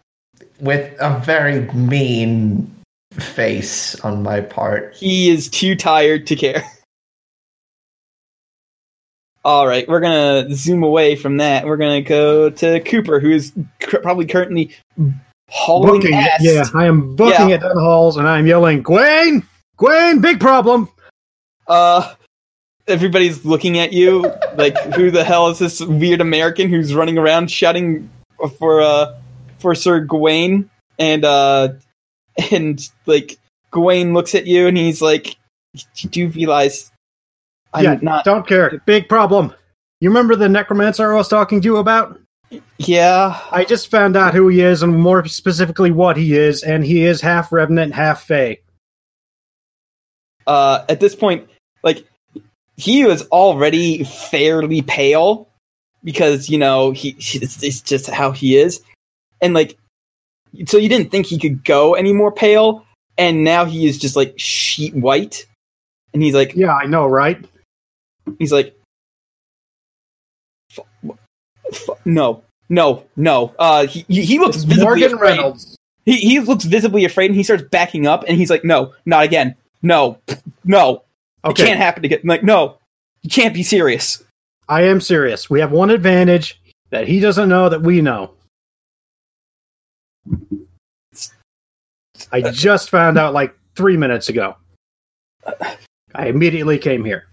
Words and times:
with 0.60 0.94
a 1.00 1.18
very 1.20 1.62
mean 1.72 2.70
face 3.12 3.98
on 4.00 4.22
my 4.22 4.40
part. 4.42 4.94
He 4.94 5.30
is 5.30 5.48
too 5.48 5.74
tired 5.74 6.26
to 6.28 6.36
care. 6.36 6.62
All 9.44 9.66
right, 9.66 9.88
we're 9.88 10.00
gonna 10.00 10.54
zoom 10.54 10.82
away 10.82 11.16
from 11.16 11.38
that. 11.38 11.64
We're 11.64 11.76
gonna 11.76 12.02
go 12.02 12.50
to 12.50 12.80
Cooper, 12.80 13.20
who 13.20 13.30
is 13.30 13.52
cur- 13.80 14.00
probably 14.00 14.26
currently 14.26 14.70
hauling 15.48 16.00
Booking, 16.00 16.14
ass. 16.14 16.40
yeah, 16.42 16.64
I 16.74 16.86
am 16.86 17.14
booking 17.16 17.48
Yeah. 17.50 17.54
at 17.56 17.60
the 17.62 17.80
halls, 17.80 18.16
and 18.16 18.28
I'm 18.28 18.46
yelling, 18.46 18.82
"Gwen, 18.82 19.42
Gwen, 19.76 20.20
big 20.20 20.40
problem!" 20.40 20.88
Uh, 21.66 22.12
everybody's 22.86 23.44
looking 23.44 23.78
at 23.78 23.92
you 23.92 24.30
like, 24.56 24.76
who 24.94 25.10
the 25.10 25.22
hell 25.24 25.48
is 25.48 25.58
this 25.58 25.80
weird 25.80 26.20
American 26.20 26.68
who's 26.68 26.94
running 26.94 27.16
around 27.18 27.50
shouting 27.50 28.10
for 28.58 28.80
uh 28.80 29.14
for 29.58 29.74
Sir 29.74 30.00
Gawain? 30.00 30.68
And 30.98 31.24
uh, 31.24 31.68
and 32.50 32.86
like 33.06 33.38
Gawain 33.70 34.14
looks 34.14 34.34
at 34.34 34.46
you 34.46 34.66
and 34.66 34.76
he's 34.76 35.00
like, 35.00 35.36
"Do 36.10 36.20
"You 36.20 36.28
realize 36.28 36.90
I'm 37.74 37.84
yeah, 37.84 37.98
not? 38.02 38.24
don't 38.24 38.46
care. 38.46 38.82
Big 38.86 39.08
problem. 39.08 39.54
You 40.00 40.10
remember 40.10 40.36
the 40.36 40.48
necromancer 40.48 41.12
I 41.12 41.16
was 41.16 41.28
talking 41.28 41.60
to 41.60 41.66
you 41.66 41.76
about? 41.78 42.18
Yeah, 42.78 43.40
I 43.50 43.64
just 43.64 43.90
found 43.90 44.16
out 44.16 44.32
who 44.34 44.48
he 44.48 44.60
is, 44.60 44.82
and 44.82 44.98
more 44.98 45.26
specifically 45.26 45.90
what 45.90 46.16
he 46.16 46.36
is, 46.36 46.62
and 46.62 46.84
he 46.84 47.04
is 47.04 47.20
half 47.20 47.52
revenant, 47.52 47.94
half 47.94 48.22
fey. 48.24 48.60
uh, 50.48 50.84
at 50.88 50.98
this 50.98 51.14
point, 51.14 51.48
like 51.84 52.04
he 52.76 53.04
was 53.04 53.22
already 53.28 54.02
fairly 54.04 54.82
pale 54.82 55.48
because 56.02 56.48
you 56.48 56.58
know 56.58 56.90
he 56.90 57.10
it's, 57.18 57.62
it's 57.62 57.80
just 57.82 58.08
how 58.08 58.32
he 58.32 58.56
is, 58.56 58.80
and 59.40 59.54
like 59.54 59.78
so 60.66 60.78
you 60.78 60.88
didn't 60.88 61.10
think 61.10 61.26
he 61.26 61.38
could 61.38 61.62
go 61.64 61.94
any 61.94 62.12
more 62.12 62.32
pale, 62.32 62.84
and 63.18 63.44
now 63.44 63.64
he 63.64 63.86
is 63.86 63.98
just 63.98 64.16
like 64.16 64.34
sheet 64.38 64.94
white, 64.94 65.44
and 66.14 66.22
he's 66.22 66.34
like 66.34 66.54
Yeah, 66.54 66.74
I 66.74 66.86
know, 66.86 67.06
right? 67.06 67.44
He's 68.38 68.52
like 68.52 68.76
"F- 70.70 70.84
f- 71.72 71.88
no 72.04 72.42
no 72.68 73.04
no 73.16 73.54
uh 73.58 73.86
he 73.86 74.04
he 74.08 74.38
looks 74.38 74.58
visibly 74.58 74.84
Morgan 74.84 75.14
afraid. 75.14 75.30
Reynolds. 75.30 75.76
He 76.04 76.16
he 76.16 76.40
looks 76.40 76.64
visibly 76.64 77.04
afraid 77.04 77.26
and 77.30 77.36
he 77.36 77.42
starts 77.42 77.62
backing 77.64 78.06
up 78.06 78.24
and 78.26 78.36
he's 78.36 78.50
like 78.50 78.64
no 78.64 78.92
not 79.06 79.24
again 79.24 79.54
no 79.82 80.18
no 80.64 81.02
it 81.44 81.56
can't 81.56 81.78
happen 81.78 82.04
again. 82.04 82.20
I'm 82.22 82.28
like, 82.28 82.42
no, 82.42 82.78
you 83.22 83.30
can't 83.30 83.54
be 83.54 83.62
serious. 83.62 84.22
I 84.68 84.82
am 84.82 85.00
serious. 85.00 85.48
We 85.48 85.60
have 85.60 85.72
one 85.72 85.90
advantage 85.90 86.60
that 86.90 87.08
he 87.08 87.20
doesn't 87.20 87.48
know 87.48 87.68
that 87.68 87.82
we 87.82 88.00
know. 88.00 88.32
I 92.32 92.50
just 92.50 92.90
found 92.90 93.18
out 93.18 93.32
like 93.32 93.54
three 93.76 93.96
minutes 93.96 94.28
ago. 94.28 94.56
I 96.14 96.26
immediately 96.26 96.78
came 96.78 97.04
here. 97.04 97.27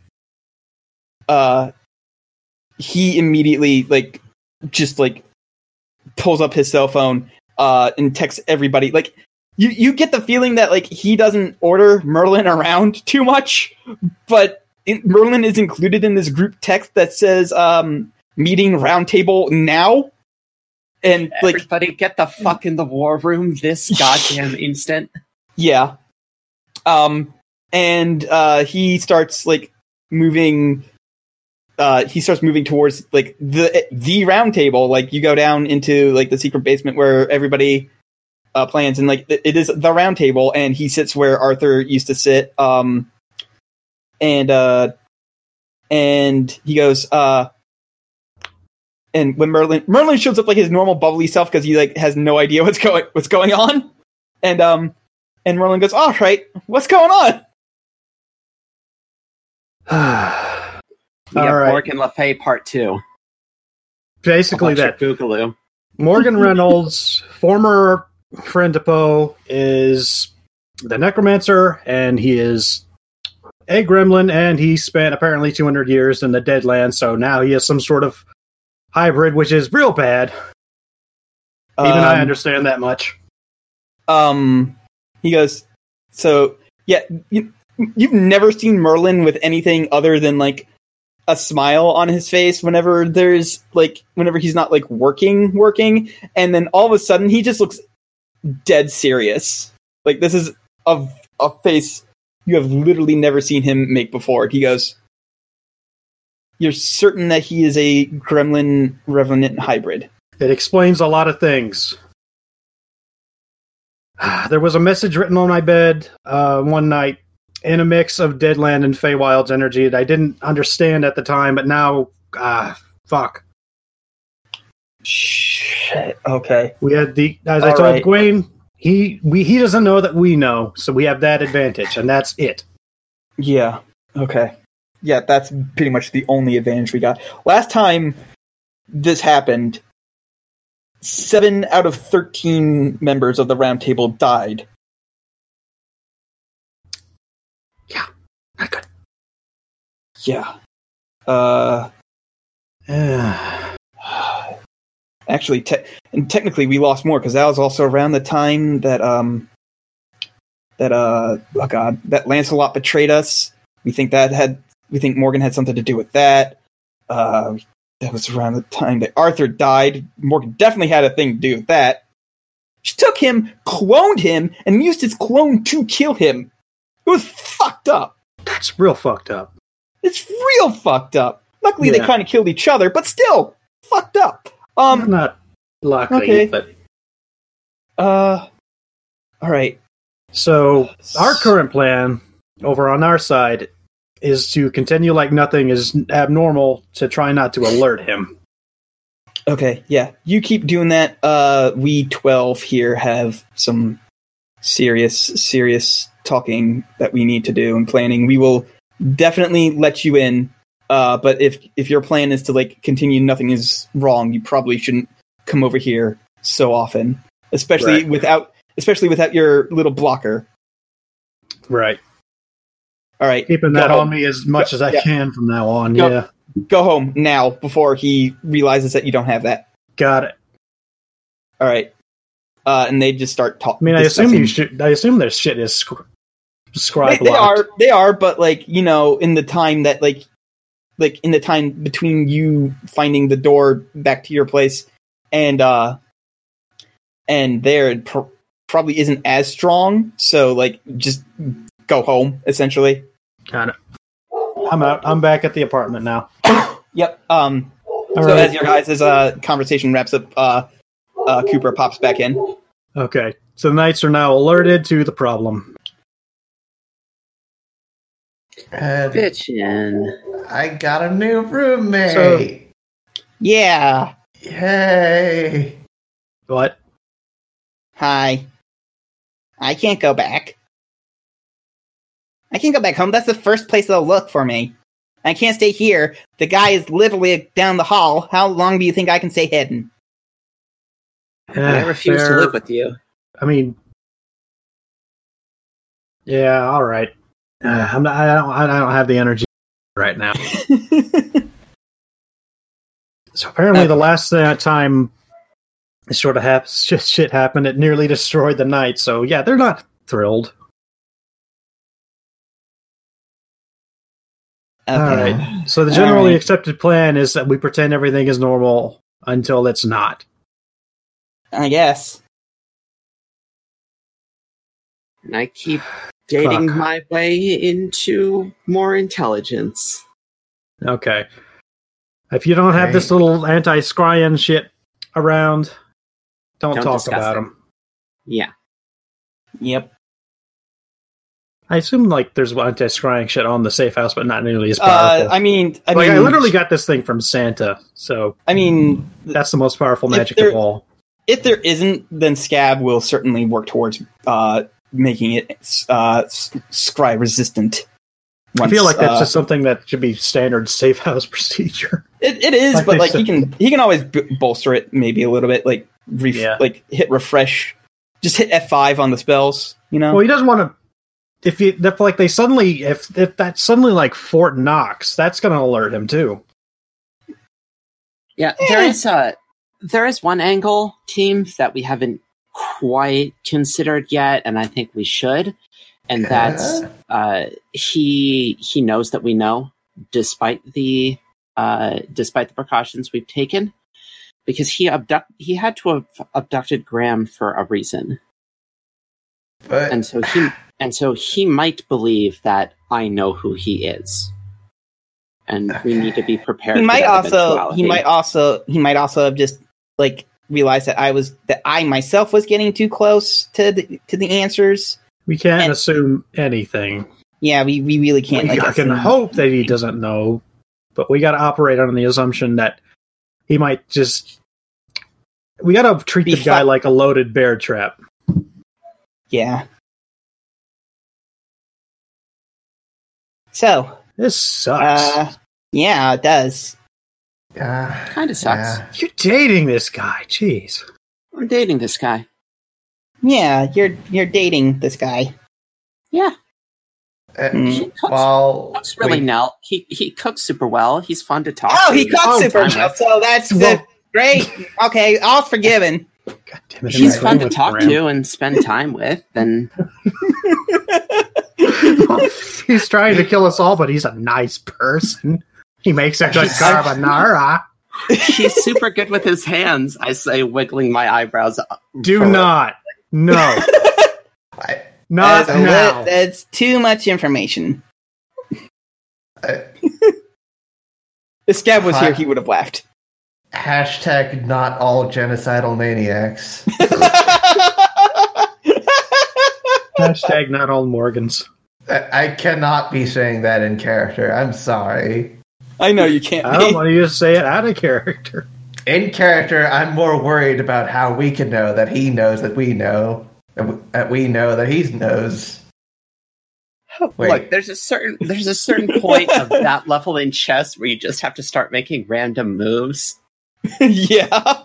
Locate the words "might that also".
406.87-407.37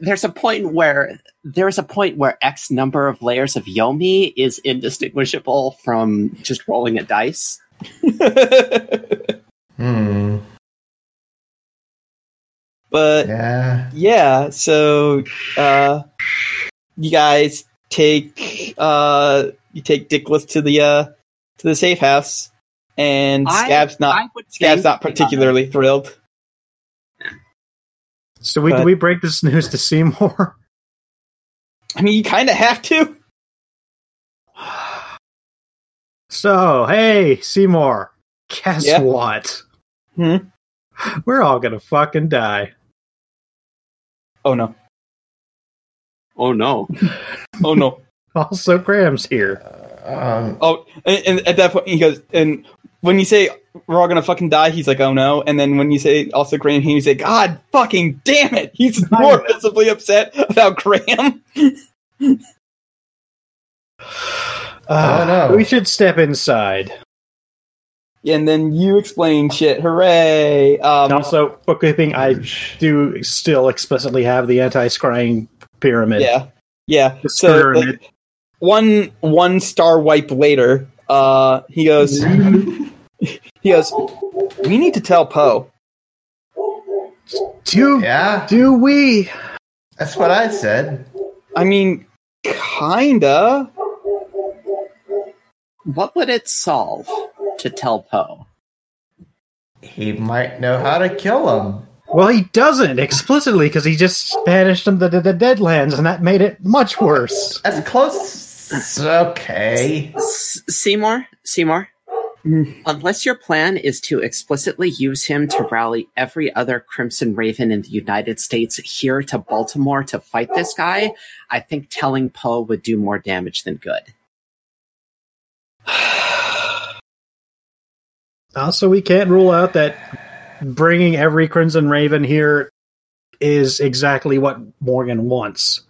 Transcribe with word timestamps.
There's 0.00 0.22
a 0.22 0.28
point 0.28 0.72
where 0.72 1.18
there's 1.42 1.78
a 1.78 1.82
point 1.82 2.18
where 2.18 2.38
X 2.42 2.70
number 2.70 3.08
of 3.08 3.20
layers 3.22 3.56
of 3.56 3.64
Yomi 3.64 4.32
is 4.36 4.58
indistinguishable 4.60 5.72
from 5.82 6.36
just 6.42 6.68
rolling 6.68 6.98
a 6.98 7.02
dice. 7.02 7.60
Hmm. 9.78 10.38
but 12.90 13.28
Yeah. 13.28 13.90
yeah, 13.94 14.50
so 14.50 15.22
uh, 15.56 16.02
you 16.96 17.10
guys 17.12 17.64
take 17.90 18.74
uh, 18.76 19.44
you 19.72 19.82
take 19.82 20.08
Dickless 20.08 20.48
to 20.50 20.62
the 20.62 20.80
uh, 20.80 21.04
to 21.04 21.66
the 21.68 21.76
safe 21.76 21.98
house, 22.00 22.50
and 22.96 23.46
I- 23.48 23.64
Scab's 23.66 24.00
not 24.00 24.30
Scab's 24.48 24.82
not 24.84 25.00
particularly 25.00 25.66
thrilled. 25.70 26.18
So 28.40 28.60
we 28.60 28.70
But- 28.72 28.78
do 28.78 28.84
we 28.84 28.94
break 28.94 29.20
this 29.20 29.42
news 29.44 29.68
to 29.68 29.78
Seymour? 29.78 30.56
I 31.96 32.02
mean, 32.02 32.14
you 32.14 32.24
kind 32.24 32.48
of 32.50 32.56
have 32.56 32.82
to. 32.82 33.16
So 36.30 36.86
hey, 36.86 37.40
Seymour, 37.40 38.12
guess 38.48 38.84
Yeah? 38.86 39.00
what? 39.00 39.62
Hmm? 40.18 40.36
We're 41.24 41.42
all 41.42 41.60
gonna 41.60 41.78
fucking 41.78 42.28
die. 42.28 42.72
Oh 44.44 44.54
no! 44.54 44.74
Oh 46.36 46.52
no! 46.52 46.88
Oh 47.64 47.74
no! 47.74 48.00
Also, 48.34 48.78
Graham's 48.78 49.26
here. 49.26 49.62
Um, 50.04 50.58
Oh, 50.60 50.86
and, 51.04 51.24
and 51.26 51.48
at 51.48 51.56
that 51.56 51.72
point, 51.72 51.86
he 51.88 51.98
goes, 51.98 52.20
and 52.32 52.64
when 53.00 53.18
you 53.20 53.24
say 53.24 53.48
we're 53.86 54.00
all 54.00 54.08
gonna 54.08 54.22
fucking 54.22 54.48
die, 54.48 54.70
he's 54.70 54.88
like, 54.88 54.98
oh 54.98 55.12
no. 55.12 55.42
And 55.42 55.58
then 55.58 55.76
when 55.76 55.92
you 55.92 56.00
say 56.00 56.30
also 56.30 56.56
Graham, 56.56 56.82
he's 56.82 57.06
like, 57.06 57.18
God 57.18 57.60
fucking 57.70 58.20
damn 58.24 58.54
it! 58.54 58.72
He's 58.74 59.08
more 59.10 59.44
visibly 59.46 59.88
upset 59.88 60.32
about 60.50 60.76
Graham. 60.78 61.42
Uh, 64.88 65.24
no. 65.48 65.48
We 65.56 65.64
should 65.64 65.86
step 65.86 66.18
inside. 66.18 66.92
And 68.26 68.48
then 68.48 68.72
you 68.72 68.98
explain 68.98 69.48
shit. 69.50 69.80
Hooray! 69.80 70.78
Um, 70.80 71.12
Also, 71.12 71.58
bookkeeping, 71.66 72.14
I 72.14 72.34
do 72.78 73.22
still 73.22 73.68
explicitly 73.68 74.24
have 74.24 74.48
the 74.48 74.60
anti-scrying 74.60 75.46
pyramid. 75.80 76.22
yeah, 76.22 76.46
yeah. 76.86 77.16
The 77.22 77.28
So 77.30 77.52
pyramid. 77.52 78.00
like, 78.00 78.10
one 78.58 79.12
one 79.20 79.60
star 79.60 80.00
wipe 80.00 80.30
later, 80.32 80.88
uh, 81.08 81.60
he 81.68 81.84
goes, 81.84 82.20
he 83.20 83.70
goes, 83.70 83.92
we 84.64 84.76
need 84.78 84.94
to 84.94 85.00
tell 85.00 85.24
Poe. 85.24 85.70
Do 87.64 88.00
yeah, 88.00 88.46
do 88.48 88.72
we? 88.72 89.30
that's 89.96 90.16
what 90.16 90.30
I 90.32 90.48
said. 90.50 91.06
I 91.54 91.62
mean, 91.64 92.04
kinda. 92.42 93.70
What 95.84 96.14
would 96.16 96.28
it 96.28 96.48
solve 96.48 97.08
to 97.58 97.70
tell 97.70 98.02
Poe? 98.02 98.46
He 99.82 100.12
might 100.12 100.60
know 100.60 100.78
how 100.78 100.98
to 100.98 101.14
kill 101.14 101.60
him. 101.60 101.86
Well, 102.12 102.28
he 102.28 102.44
doesn't 102.52 102.98
explicitly 102.98 103.68
because 103.68 103.84
he 103.84 103.94
just 103.94 104.36
banished 104.46 104.86
him 104.86 104.98
to 104.98 105.08
the, 105.08 105.20
the 105.20 105.34
Deadlands, 105.34 105.96
and 105.96 106.06
that 106.06 106.22
made 106.22 106.40
it 106.40 106.64
much 106.64 107.00
worse. 107.00 107.60
As 107.64 107.84
close. 107.86 108.98
Okay. 108.98 110.14
Seymour, 110.68 111.26
Seymour. 111.44 111.88
Mm. 112.44 112.82
Unless 112.86 113.26
your 113.26 113.34
plan 113.34 113.76
is 113.76 114.00
to 114.02 114.20
explicitly 114.20 114.90
use 114.90 115.24
him 115.24 115.48
to 115.48 115.68
rally 115.70 116.08
every 116.16 116.54
other 116.54 116.80
Crimson 116.80 117.34
Raven 117.34 117.72
in 117.72 117.82
the 117.82 117.88
United 117.88 118.40
States 118.40 118.76
here 118.76 119.22
to 119.22 119.38
Baltimore 119.38 120.04
to 120.04 120.20
fight 120.20 120.48
this 120.54 120.72
guy, 120.72 121.12
I 121.50 121.60
think 121.60 121.88
telling 121.90 122.30
Poe 122.30 122.60
would 122.60 122.82
do 122.82 122.96
more 122.96 123.18
damage 123.18 123.64
than 123.64 123.76
good. 123.76 124.02
Uh, 128.58 128.64
also, 128.64 128.88
we 128.88 129.00
can't 129.00 129.30
rule 129.30 129.50
out 129.50 129.72
that 129.74 129.96
bringing 130.60 131.16
every 131.16 131.48
Crimson 131.48 131.88
Raven 131.88 132.24
here 132.24 132.70
is 133.40 133.80
exactly 133.80 134.38
what 134.38 134.58
Morgan 134.80 135.28
wants. 135.28 135.82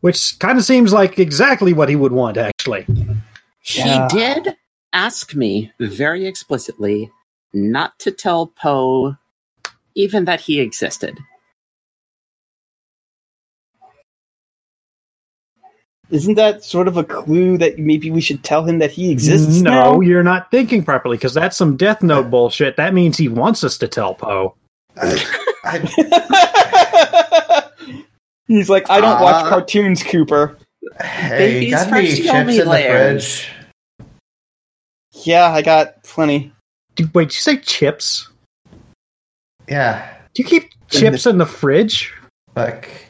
Which 0.00 0.38
kind 0.38 0.56
of 0.56 0.64
seems 0.64 0.92
like 0.92 1.18
exactly 1.18 1.72
what 1.72 1.88
he 1.88 1.96
would 1.96 2.12
want, 2.12 2.36
actually. 2.38 2.86
Yeah. 3.74 4.08
He 4.08 4.18
did 4.18 4.56
ask 4.92 5.34
me 5.34 5.72
very 5.78 6.26
explicitly 6.26 7.10
not 7.52 7.98
to 7.98 8.10
tell 8.10 8.46
Poe 8.46 9.16
even 9.94 10.24
that 10.24 10.40
he 10.40 10.60
existed. 10.60 11.18
Isn't 16.10 16.34
that 16.34 16.64
sort 16.64 16.88
of 16.88 16.96
a 16.96 17.04
clue 17.04 17.56
that 17.58 17.78
maybe 17.78 18.10
we 18.10 18.20
should 18.20 18.42
tell 18.42 18.64
him 18.64 18.78
that 18.80 18.90
he 18.90 19.10
exists 19.12 19.60
no, 19.60 19.70
now? 19.70 20.00
you're 20.00 20.24
not 20.24 20.50
thinking 20.50 20.84
properly 20.84 21.16
because 21.16 21.34
that's 21.34 21.56
some 21.56 21.76
Death 21.76 22.02
Note 22.02 22.30
bullshit. 22.30 22.76
That 22.76 22.94
means 22.94 23.16
he 23.16 23.28
wants 23.28 23.62
us 23.62 23.78
to 23.78 23.86
tell 23.88 24.14
Poe. 24.14 24.54
He's 28.48 28.68
like, 28.68 28.90
I 28.90 29.00
don't 29.00 29.20
watch 29.20 29.44
Uh, 29.44 29.48
cartoons, 29.48 30.02
Cooper. 30.02 30.58
hey, 31.00 31.60
Baby's 31.60 31.70
got 31.74 31.92
any 31.92 32.08
chips 32.08 32.28
Yomi 32.28 32.60
in 32.60 32.68
the 32.68 32.82
fridge? 32.88 33.48
Yeah, 35.24 35.50
I 35.52 35.62
got 35.62 36.02
plenty. 36.02 36.52
Dude, 36.96 37.14
wait, 37.14 37.28
did 37.28 37.34
you 37.36 37.40
say 37.40 37.58
chips? 37.58 38.28
Yeah, 39.68 40.12
Do 40.34 40.42
you 40.42 40.48
keep 40.48 40.70
chips 40.90 41.26
in 41.26 41.38
the 41.38 41.46
fridge? 41.46 42.12
like, 42.56 43.06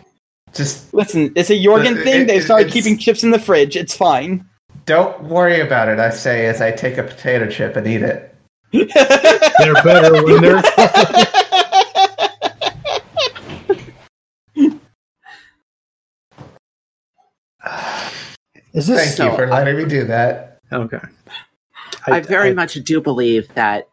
just 0.55 0.93
Listen, 0.95 1.33
it's 1.37 1.51
a 1.51 1.55
Jorgen 1.55 2.03
thing. 2.03 2.23
it- 2.23 2.27
They 2.27 2.41
started 2.41 2.73
keeping 2.73 2.99
chips 2.99 3.23
in 3.23 3.31
the 3.31 3.39
fridge. 3.39 3.77
It's 3.77 3.97
fine. 3.97 4.45
don't 4.87 5.23
worry 5.25 5.61
about 5.61 5.89
it. 5.89 5.99
I 6.01 6.11
say 6.11 6.47
as 6.47 6.61
I 6.61 6.73
take 6.73 6.99
a 6.99 7.03
potato 7.03 7.49
chip 7.49 7.77
and 7.77 7.87
eat 7.87 8.03
it. 8.03 8.35
They're 8.73 9.75
better 9.83 10.23
when 10.25 10.43
they're. 10.43 10.63
Is 18.73 18.87
this 18.87 19.17
Thank 19.17 19.31
you 19.31 19.37
for 19.37 19.47
letting 19.49 19.77
me 19.77 19.85
do 19.85 20.05
that. 20.05 20.59
okay? 20.73 20.99
I, 22.07 22.21
very 22.21 22.55
much 22.55 22.75
do 22.75 23.01
believe 23.01 23.53
that 23.55 23.89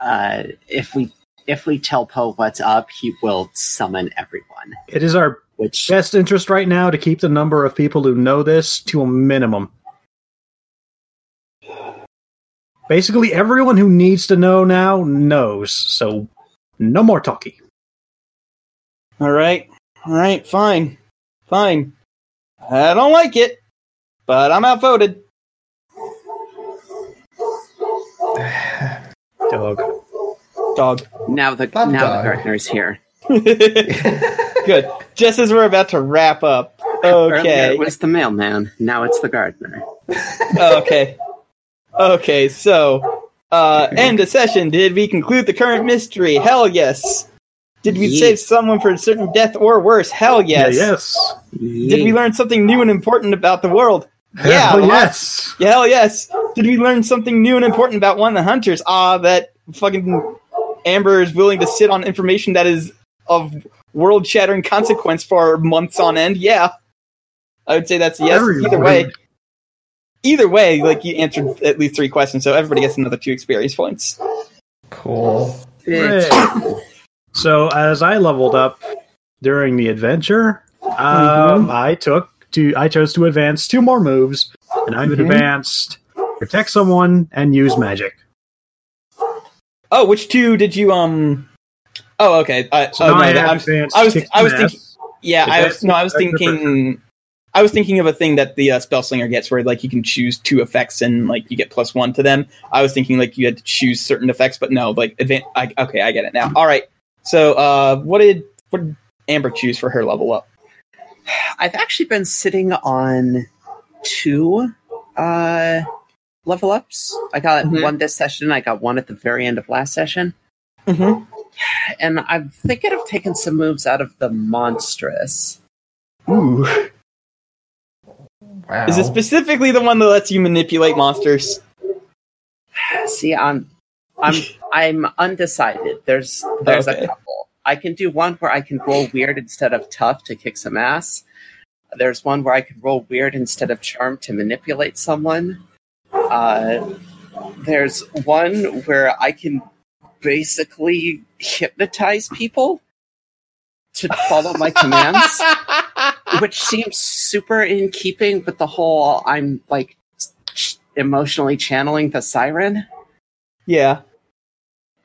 uh, 0.00 0.44
if 0.68 0.94
we 0.94 1.12
if 1.46 1.66
we 1.66 1.78
tell 1.78 2.06
Poe 2.06 2.32
what's 2.34 2.60
up, 2.60 2.88
he 2.90 3.12
will 3.22 3.50
summon 3.54 4.10
everyone. 4.16 4.74
It 4.86 5.02
is 5.02 5.14
our 5.14 5.38
Which 5.58 5.88
best 5.88 6.14
interest 6.14 6.48
right 6.48 6.66
now 6.66 6.90
to 6.90 6.96
keep 6.96 7.20
the 7.20 7.28
number 7.28 7.64
of 7.64 7.74
people 7.74 8.02
who 8.02 8.14
know 8.14 8.42
this 8.42 8.80
to 8.84 9.02
a 9.02 9.06
minimum. 9.06 9.70
basically 12.88 13.32
everyone 13.32 13.76
who 13.76 13.88
needs 13.88 14.26
to 14.28 14.36
know 14.36 14.64
now 14.64 15.04
knows. 15.04 15.70
So 15.72 16.26
no 16.78 17.02
more 17.02 17.20
talking. 17.20 17.52
All 19.20 19.30
right, 19.30 19.68
all 20.06 20.14
right, 20.14 20.46
fine, 20.46 20.96
fine. 21.46 21.92
I 22.70 22.94
don't 22.94 23.12
like 23.12 23.36
it, 23.36 23.58
but 24.26 24.50
I'm 24.52 24.64
outvoted. 24.64 25.22
Dog. 29.50 29.80
Dog. 30.76 31.06
Now 31.28 31.54
the 31.54 31.66
Bob 31.66 31.88
now 31.88 32.00
dog. 32.00 32.24
the 32.24 32.30
gardener's 32.30 32.66
here. 32.66 33.00
Good. 34.68 34.90
Just 35.14 35.38
as 35.38 35.50
we're 35.50 35.64
about 35.64 35.88
to 35.90 36.00
wrap 36.02 36.42
up. 36.42 36.78
Earlier 37.02 37.36
Okay. 37.38 37.72
it 37.72 37.78
was 37.78 37.96
the 37.96 38.06
mailman. 38.06 38.70
Now 38.78 39.04
it's 39.04 39.18
the 39.20 39.30
gardener. 39.30 39.82
okay. 40.58 41.16
Okay, 41.98 42.48
so 42.50 43.30
uh 43.50 43.88
end 43.96 44.20
of 44.20 44.28
session. 44.28 44.68
Did 44.68 44.92
we 44.94 45.08
conclude 45.08 45.46
the 45.46 45.54
current 45.54 45.86
mystery? 45.86 46.34
Hell 46.34 46.68
yes. 46.68 47.28
Did 47.82 47.96
we 47.96 48.14
save 48.14 48.38
someone 48.38 48.78
from 48.78 48.98
certain 48.98 49.32
death 49.32 49.56
or 49.56 49.80
worse? 49.80 50.10
Hell 50.10 50.42
yes. 50.42 50.76
Yeah, 50.76 50.90
yes. 50.90 51.34
Did 51.52 52.04
we 52.04 52.12
learn 52.12 52.34
something 52.34 52.66
new 52.66 52.82
and 52.82 52.90
important 52.90 53.32
about 53.32 53.62
the 53.62 53.70
world? 53.70 54.06
Yeah, 54.44 54.72
Hell 54.72 54.80
lots. 54.80 54.90
yes. 54.90 55.54
Yeah, 55.58 55.68
hell 55.70 55.86
yes. 55.88 56.28
Did 56.54 56.66
we 56.66 56.76
learn 56.76 57.02
something 57.02 57.40
new 57.40 57.56
and 57.56 57.64
important 57.64 57.96
about 57.96 58.18
one 58.18 58.36
of 58.36 58.44
the 58.44 58.50
hunters? 58.50 58.82
Ah, 58.86 59.16
that 59.18 59.52
fucking 59.72 60.36
Amber 60.84 61.22
is 61.22 61.32
willing 61.32 61.60
to 61.60 61.66
sit 61.66 61.88
on 61.88 62.04
information 62.04 62.52
that 62.52 62.66
is 62.66 62.92
of 63.28 63.54
world 63.92 64.26
shattering 64.26 64.62
consequence 64.62 65.22
for 65.24 65.58
months 65.58 65.98
on 66.00 66.16
end? 66.16 66.36
Yeah. 66.36 66.72
I 67.66 67.74
would 67.74 67.88
say 67.88 67.98
that's 67.98 68.20
a 68.20 68.24
yes. 68.24 68.40
Everyone. 68.40 68.66
Either 68.66 68.80
way. 68.80 69.12
Either 70.22 70.48
way, 70.48 70.82
like 70.82 71.04
you 71.04 71.14
answered 71.16 71.62
at 71.62 71.78
least 71.78 71.94
three 71.94 72.08
questions, 72.08 72.42
so 72.42 72.52
everybody 72.52 72.80
gets 72.80 72.96
another 72.96 73.16
two 73.16 73.30
experience 73.30 73.74
points. 73.74 74.20
Cool. 74.90 75.56
Bitch. 75.86 76.80
So 77.34 77.68
as 77.68 78.02
I 78.02 78.16
leveled 78.16 78.54
up 78.56 78.82
during 79.42 79.76
the 79.76 79.88
adventure, 79.88 80.64
um, 80.82 81.70
I 81.70 81.94
took 81.94 82.30
to 82.52 82.74
I 82.76 82.88
chose 82.88 83.12
to 83.12 83.26
advance 83.26 83.68
two 83.68 83.80
more 83.80 84.00
moves, 84.00 84.50
and 84.86 84.96
I've 84.96 85.10
Mhm. 85.10 85.20
advanced 85.20 85.98
protect 86.38 86.70
someone 86.70 87.28
and 87.32 87.54
use 87.54 87.76
magic. 87.76 88.14
Oh, 89.90 90.04
which 90.04 90.28
two 90.28 90.56
did 90.56 90.74
you 90.74 90.92
um 90.92 91.47
Oh, 92.18 92.40
okay. 92.40 92.68
I, 92.72 92.90
So 92.90 93.06
oh, 93.06 93.08
no, 93.08 93.14
I 93.14 93.32
that- 93.32 93.46
I'm- 93.48 93.60
I 93.94 94.04
was- 94.04 94.16
I 94.32 94.42
was 94.42 94.52
thinking- 94.52 94.80
Yeah, 95.22 95.46
I 95.48 95.64
was 95.64 95.82
no, 95.82 95.94
I 95.94 96.02
was 96.04 96.14
thinking. 96.14 97.00
I 97.54 97.62
was 97.62 97.72
thinking 97.72 97.98
of 97.98 98.06
a 98.06 98.12
thing 98.12 98.36
that 98.36 98.54
the 98.56 98.70
uh, 98.72 98.78
spell 98.78 99.02
slinger 99.02 99.26
gets, 99.26 99.50
where 99.50 99.64
like 99.64 99.82
you 99.82 99.90
can 99.90 100.02
choose 100.02 100.38
two 100.38 100.60
effects 100.60 101.02
and 101.02 101.26
like 101.26 101.50
you 101.50 101.56
get 101.56 101.70
plus 101.70 101.92
one 101.94 102.12
to 102.12 102.22
them. 102.22 102.46
I 102.72 102.82
was 102.82 102.92
thinking 102.92 103.18
like 103.18 103.36
you 103.38 103.46
had 103.46 103.56
to 103.56 103.62
choose 103.64 104.00
certain 104.00 104.30
effects, 104.30 104.58
but 104.58 104.70
no, 104.70 104.90
like 104.92 105.16
advan- 105.16 105.42
I, 105.56 105.72
okay, 105.78 106.02
I 106.02 106.12
get 106.12 106.24
it 106.24 106.34
now. 106.34 106.52
All 106.54 106.66
right, 106.66 106.84
so 107.22 107.54
uh, 107.54 107.96
what 108.02 108.18
did 108.18 108.44
what 108.70 108.84
did 108.84 108.96
Amber 109.26 109.50
choose 109.50 109.76
for 109.78 109.90
her 109.90 110.04
level 110.04 110.32
up? 110.32 110.46
I've 111.58 111.74
actually 111.74 112.06
been 112.06 112.24
sitting 112.24 112.72
on 112.74 113.46
two 114.04 114.72
uh, 115.16 115.80
level 116.44 116.70
ups. 116.70 117.16
I 117.32 117.40
got 117.40 117.64
Mhm. 117.64 117.82
one 117.82 117.98
this 117.98 118.14
session. 118.14 118.52
I 118.52 118.60
got 118.60 118.80
one 118.82 118.98
at 118.98 119.08
the 119.08 119.14
very 119.14 119.46
end 119.46 119.58
of 119.58 119.68
last 119.68 119.94
session, 119.94 120.34
Mm-hmm. 120.86 121.24
And 122.00 122.20
I'm 122.20 122.50
thinking 122.50 122.92
of 122.92 123.04
taking 123.06 123.34
some 123.34 123.56
moves 123.56 123.86
out 123.86 124.00
of 124.00 124.16
the 124.18 124.30
monstrous. 124.30 125.60
Ooh, 126.28 126.66
Wow. 128.68 128.86
is 128.86 128.98
it 128.98 129.04
specifically 129.04 129.70
the 129.70 129.80
one 129.80 129.98
that 129.98 130.06
lets 130.06 130.30
you 130.30 130.40
manipulate 130.40 130.96
monsters? 130.96 131.60
See, 133.06 133.34
I'm 133.34 133.70
I'm 134.18 134.34
I'm 134.72 135.06
undecided. 135.18 135.98
There's 136.04 136.44
there's 136.62 136.86
Okay. 136.88 137.04
a 137.04 137.06
couple. 137.06 137.48
I 137.64 137.76
can 137.76 137.94
do 137.94 138.10
one 138.10 138.34
where 138.34 138.50
I 138.50 138.60
can 138.60 138.78
roll 138.86 139.08
weird 139.12 139.38
instead 139.38 139.72
of 139.72 139.88
tough 139.90 140.24
to 140.24 140.34
kick 140.34 140.56
some 140.56 140.76
ass. 140.76 141.24
There's 141.96 142.24
one 142.24 142.42
where 142.42 142.54
I 142.54 142.60
can 142.60 142.78
roll 142.80 143.06
weird 143.08 143.34
instead 143.34 143.70
of 143.70 143.80
charm 143.80 144.18
to 144.18 144.32
manipulate 144.32 144.98
someone. 144.98 145.62
Uh, 146.12 146.94
there's 147.58 148.00
one 148.24 148.64
where 148.82 149.20
I 149.20 149.32
can 149.32 149.62
basically 150.20 151.22
hypnotize 151.38 152.28
people 152.28 152.80
to 153.94 154.08
follow 154.28 154.52
my 154.54 154.70
commands, 154.70 155.40
which 156.40 156.60
seems 156.62 156.96
super 156.98 157.62
in 157.62 157.90
keeping 157.90 158.44
with 158.44 158.58
the 158.58 158.66
whole 158.66 159.22
I'm 159.26 159.60
like 159.68 159.96
emotionally 160.96 161.56
channeling 161.56 162.10
the 162.10 162.20
siren. 162.22 162.86
Yeah. 163.66 164.02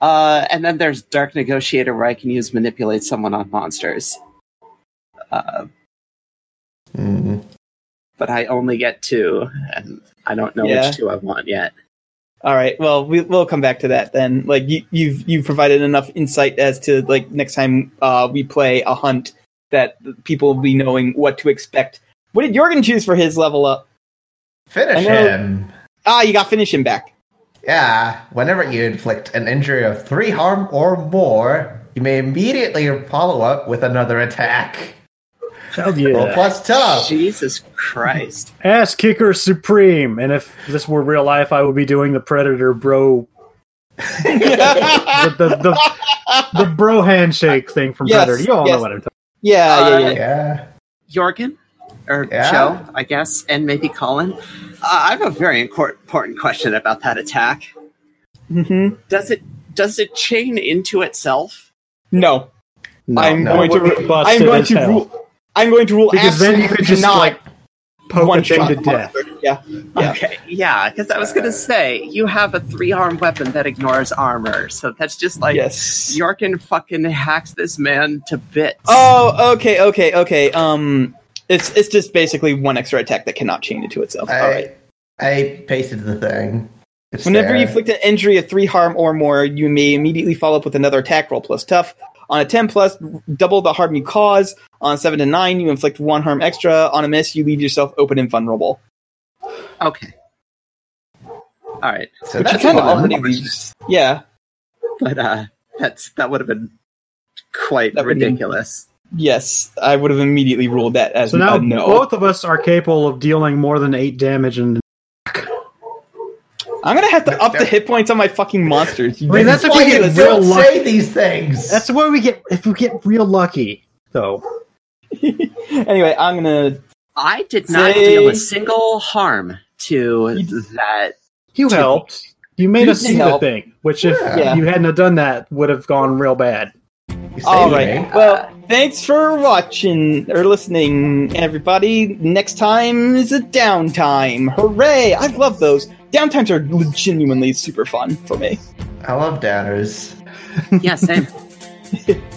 Uh, 0.01 0.45
and 0.51 0.65
then 0.65 0.77
there's 0.77 1.01
Dark 1.01 1.33
Negotiator, 1.33 1.95
where 1.95 2.05
I 2.05 2.13
can 2.13 2.29
use 2.29 2.53
manipulate 2.53 3.03
someone 3.03 3.33
on 3.33 3.49
monsters. 3.49 4.17
Uh, 5.31 5.65
Hmm. 6.95 7.39
but 8.17 8.29
I 8.29 8.45
only 8.45 8.77
get 8.77 9.01
two, 9.01 9.49
and 9.75 9.99
I 10.27 10.35
don't 10.35 10.55
know 10.55 10.65
Yeah. 10.65 10.87
which 10.87 10.97
two 10.97 11.09
I 11.09 11.15
want 11.15 11.47
yet. 11.47 11.73
All 12.43 12.55
right. 12.55 12.77
Well, 12.79 13.05
we, 13.05 13.21
we'll 13.21 13.45
come 13.45 13.61
back 13.61 13.79
to 13.79 13.87
that 13.87 14.11
then. 14.11 14.43
Like 14.45 14.67
you, 14.67 14.85
you've 14.91 15.27
you've 15.27 15.45
provided 15.45 15.81
enough 15.81 16.09
insight 16.13 16.59
as 16.59 16.79
to 16.81 17.01
like 17.03 17.31
next 17.31 17.55
time 17.55 17.91
uh, 18.01 18.27
we 18.31 18.43
play 18.43 18.81
a 18.81 18.93
hunt 18.93 19.33
that 19.71 19.97
people 20.25 20.53
will 20.53 20.61
be 20.61 20.75
knowing 20.75 21.13
what 21.13 21.37
to 21.39 21.49
expect. 21.49 22.01
What 22.33 22.43
did 22.43 22.53
Jorgen 22.53 22.83
choose 22.83 23.05
for 23.05 23.15
his 23.15 23.37
level 23.37 23.65
up? 23.65 23.87
Finish 24.67 25.05
know- 25.07 25.27
him. 25.27 25.71
Ah, 26.05 26.21
you 26.21 26.33
got 26.33 26.49
finish 26.49 26.73
him 26.73 26.83
back. 26.83 27.13
Yeah, 27.63 28.19
whenever 28.33 28.69
you 28.69 28.83
inflict 28.83 29.33
an 29.33 29.47
injury 29.47 29.85
of 29.85 30.05
three 30.05 30.29
harm 30.29 30.67
or 30.71 30.97
more, 30.97 31.79
you 31.95 32.01
may 32.01 32.17
immediately 32.17 32.99
follow 33.03 33.41
up 33.41 33.69
with 33.69 33.83
another 33.83 34.19
attack. 34.19 34.95
Hell 35.73 35.85
Roll 35.93 35.97
yeah. 36.27 36.33
plus 36.33 36.65
tough. 36.65 37.07
Jesus 37.07 37.61
Christ! 37.75 38.53
Ass 38.63 38.95
kicker 38.95 39.33
supreme. 39.33 40.19
And 40.19 40.31
if 40.31 40.53
this 40.67 40.87
were 40.87 41.01
real 41.01 41.23
life, 41.23 41.51
I 41.51 41.61
would 41.61 41.75
be 41.75 41.85
doing 41.85 42.13
the 42.13 42.19
predator 42.19 42.73
bro 42.73 43.27
the, 43.97 45.35
the, 45.37 45.47
the, 45.57 45.79
the 46.57 46.65
bro 46.75 47.01
handshake 47.01 47.71
thing 47.71 47.93
from 47.93 48.07
Yes, 48.07 48.25
Predator. 48.25 48.43
You 48.43 48.53
all 48.53 48.67
yes. 48.67 48.75
know 48.75 48.81
what 48.81 48.91
I'm 48.91 49.01
talking 49.01 49.09
yeah, 49.41 49.89
yeah, 49.89 49.99
yeah. 49.99 50.11
Yeah. 50.13 50.65
Jorgen, 51.11 51.57
or 52.07 52.27
Yeah? 52.31 52.51
Joe, 52.51 52.91
I 52.95 53.03
guess, 53.03 53.43
and 53.49 53.65
maybe 53.65 53.89
Colin. 53.89 54.33
Uh, 54.33 54.39
I 54.83 55.09
have 55.11 55.21
a 55.21 55.29
very 55.29 55.59
important 55.61 56.39
question 56.39 56.75
about 56.75 57.01
that 57.01 57.17
attack. 57.17 57.73
hmm 58.47 58.89
Does 59.09 59.31
it 59.31 59.41
does 59.75 59.99
it 59.99 60.15
chain 60.15 60.57
into 60.57 61.01
itself? 61.01 61.71
No, 62.11 62.49
No, 63.07 63.21
I'm 63.21 63.43
no. 63.43 63.53
going 63.55 63.71
to. 63.71 63.85
It 63.85 64.07
would 64.07 64.11
I'm 64.27 64.39
going 64.39 64.63
to 64.65 64.77
hell. 64.79 64.89
rule. 64.89 65.22
I'm 65.55 65.69
going 65.69 65.87
to 65.87 65.95
rule 65.95 66.09
Because 66.11 66.39
then 66.39 66.61
you 66.61 66.67
could 66.67 66.85
just 66.85 67.03
like 67.03 67.39
poke 68.09 68.27
one 68.27 68.39
a 68.39 68.43
thing 68.43 68.67
to 68.67 68.75
death. 68.75 69.15
Yeah, 69.41 69.61
yeah. 69.67 70.11
Okay, 70.11 70.37
yeah, 70.47 70.89
because 70.89 71.09
I 71.09 71.17
was 71.17 71.33
gonna 71.33 71.51
say 71.51 72.03
you 72.03 72.25
have 72.25 72.55
a 72.55 72.59
three 72.59 72.91
harm 72.91 73.17
weapon 73.17 73.51
that 73.51 73.65
ignores 73.65 74.11
armor, 74.11 74.69
so 74.69 74.91
that's 74.91 75.15
just 75.15 75.41
like 75.41 75.55
yes. 75.55 76.15
Jorgen 76.17 76.61
fucking 76.61 77.03
hacks 77.05 77.53
this 77.53 77.77
man 77.77 78.23
to 78.27 78.37
bits. 78.37 78.79
Oh, 78.87 79.53
okay, 79.55 79.81
okay, 79.81 80.13
okay. 80.13 80.51
Um, 80.51 81.15
it's 81.49 81.71
it's 81.71 81.89
just 81.89 82.13
basically 82.13 82.53
one 82.53 82.77
extra 82.77 82.99
attack 82.99 83.25
that 83.25 83.35
cannot 83.35 83.61
chain 83.61 83.83
into 83.83 84.01
itself. 84.01 84.29
I, 84.29 84.39
All 84.39 84.49
right. 84.49 84.77
I 85.19 85.63
pasted 85.67 86.03
the 86.03 86.15
thing. 86.15 86.69
It's 87.11 87.25
Whenever 87.25 87.49
there. 87.49 87.57
you 87.57 87.61
inflict 87.63 87.89
an 87.89 87.97
injury 88.03 88.37
of 88.37 88.49
three 88.49 88.65
harm 88.65 88.95
or 88.97 89.13
more, 89.13 89.45
you 89.45 89.69
may 89.69 89.93
immediately 89.93 90.33
follow 90.33 90.57
up 90.57 90.65
with 90.65 90.75
another 90.75 90.99
attack 90.99 91.29
roll 91.29 91.41
plus 91.41 91.63
tough. 91.63 91.93
On 92.29 92.39
a 92.39 92.45
10 92.45 92.67
plus, 92.69 92.97
double 93.35 93.61
the 93.61 93.73
harm 93.73 93.95
you 93.95 94.03
cause. 94.03 94.55
On 94.81 94.97
7 94.97 95.19
to 95.19 95.25
9, 95.25 95.59
you 95.59 95.69
inflict 95.69 95.99
one 95.99 96.21
harm 96.23 96.41
extra. 96.41 96.89
On 96.93 97.03
a 97.03 97.07
miss, 97.07 97.35
you 97.35 97.43
leave 97.43 97.61
yourself 97.61 97.93
open 97.97 98.17
and 98.19 98.29
vulnerable. 98.29 98.79
Okay. 99.81 100.13
All 101.25 101.91
right, 101.91 102.09
so 102.23 102.39
Which 102.39 102.47
that's 102.47 102.63
kind 102.63 102.77
of 102.77 102.85
fun. 102.85 102.97
already 102.99 103.17
leaves. 103.19 103.73
Yeah. 103.89 104.21
but 105.01 105.17
uh, 105.17 105.45
that's 105.79 106.11
that 106.11 106.29
would 106.31 106.39
have 106.39 106.47
been 106.47 106.71
quite 107.67 107.95
That 107.95 108.05
would 108.05 108.19
be- 108.19 108.25
ridiculous. 108.25 108.87
Yes, 109.15 109.71
I 109.81 109.95
would 109.95 110.09
have 110.09 110.19
immediately 110.21 110.67
ruled 110.67 110.93
that 110.93 111.11
as 111.11 111.31
So 111.31 111.37
now 111.37 111.57
a 111.57 111.61
no. 111.61 111.85
both 111.85 112.13
of 112.13 112.23
us 112.23 112.43
are 112.43 112.57
capable 112.57 113.07
of 113.07 113.19
dealing 113.19 113.57
more 113.57 113.77
than 113.79 113.93
eight 113.93 114.17
damage 114.17 114.57
and 114.57 114.79
I'm 116.83 116.95
gonna 116.95 117.09
have 117.09 117.25
to 117.25 117.41
up 117.41 117.53
the 117.53 117.65
hit 117.65 117.87
points 117.87 118.11
on 118.11 118.17
my 118.17 118.27
fucking 118.27 118.67
monsters. 118.67 119.21
I 119.21 119.25
mean, 119.27 119.45
that's 119.45 119.63
if 119.63 119.71
we 119.73 119.85
get 119.85 120.01
ridiculous. 120.01 120.17
real 120.17 120.39
Don't 120.41 120.49
lucky. 120.49 120.63
say 120.63 120.83
these 120.83 121.11
things. 121.13 121.69
That's 121.71 121.89
why 121.89 122.09
we 122.09 122.19
get 122.19 122.43
if 122.51 122.65
we 122.65 122.73
get 122.73 123.05
real 123.05 123.25
lucky 123.25 123.85
though. 124.11 124.43
anyway, 125.21 126.15
I'm 126.17 126.35
gonna. 126.35 126.79
I 127.15 127.43
did 127.49 127.69
not 127.69 127.93
Say- 127.93 128.05
deal 128.17 128.27
a 128.29 128.35
single 128.35 128.99
harm 128.99 129.57
to 129.79 130.35
that. 130.73 131.13
You 131.55 131.69
Two. 131.69 131.75
helped. 131.75 132.33
You 132.57 132.69
made 132.69 132.85
You 132.85 132.91
us 132.91 133.01
did 133.01 133.07
see 133.07 133.17
the 133.17 133.39
thing, 133.39 133.73
which 133.81 134.05
if 134.05 134.17
Yeah. 134.37 134.55
you 134.55 134.65
hadn't 134.65 134.83
have 134.85 134.95
done 134.95 135.15
that 135.15 135.51
would 135.51 135.69
have 135.69 135.87
gone 135.87 136.17
real 136.19 136.35
bad. 136.35 136.71
All 137.45 137.71
right. 137.71 138.01
me. 138.03 138.09
Well, 138.13 138.49
thanks 138.69 139.03
for 139.03 139.35
watching 139.37 140.29
or 140.31 140.43
listening, 140.45 141.35
everybody. 141.35 142.15
Next 142.19 142.57
time 142.59 143.15
is 143.15 143.31
a 143.31 143.39
downtime. 143.39 144.53
Hooray! 144.55 145.13
I 145.15 145.27
love 145.27 145.59
those. 145.59 145.87
Downtimes 146.13 146.49
are 146.49 146.59
genuinely 146.91 147.51
super 147.53 147.85
fun 147.85 148.15
for 148.15 148.37
me. 148.37 148.59
I 149.05 149.13
love 149.13 149.39
downers. 149.41 150.15
Yeah, 150.81 150.95
same. 150.95 151.27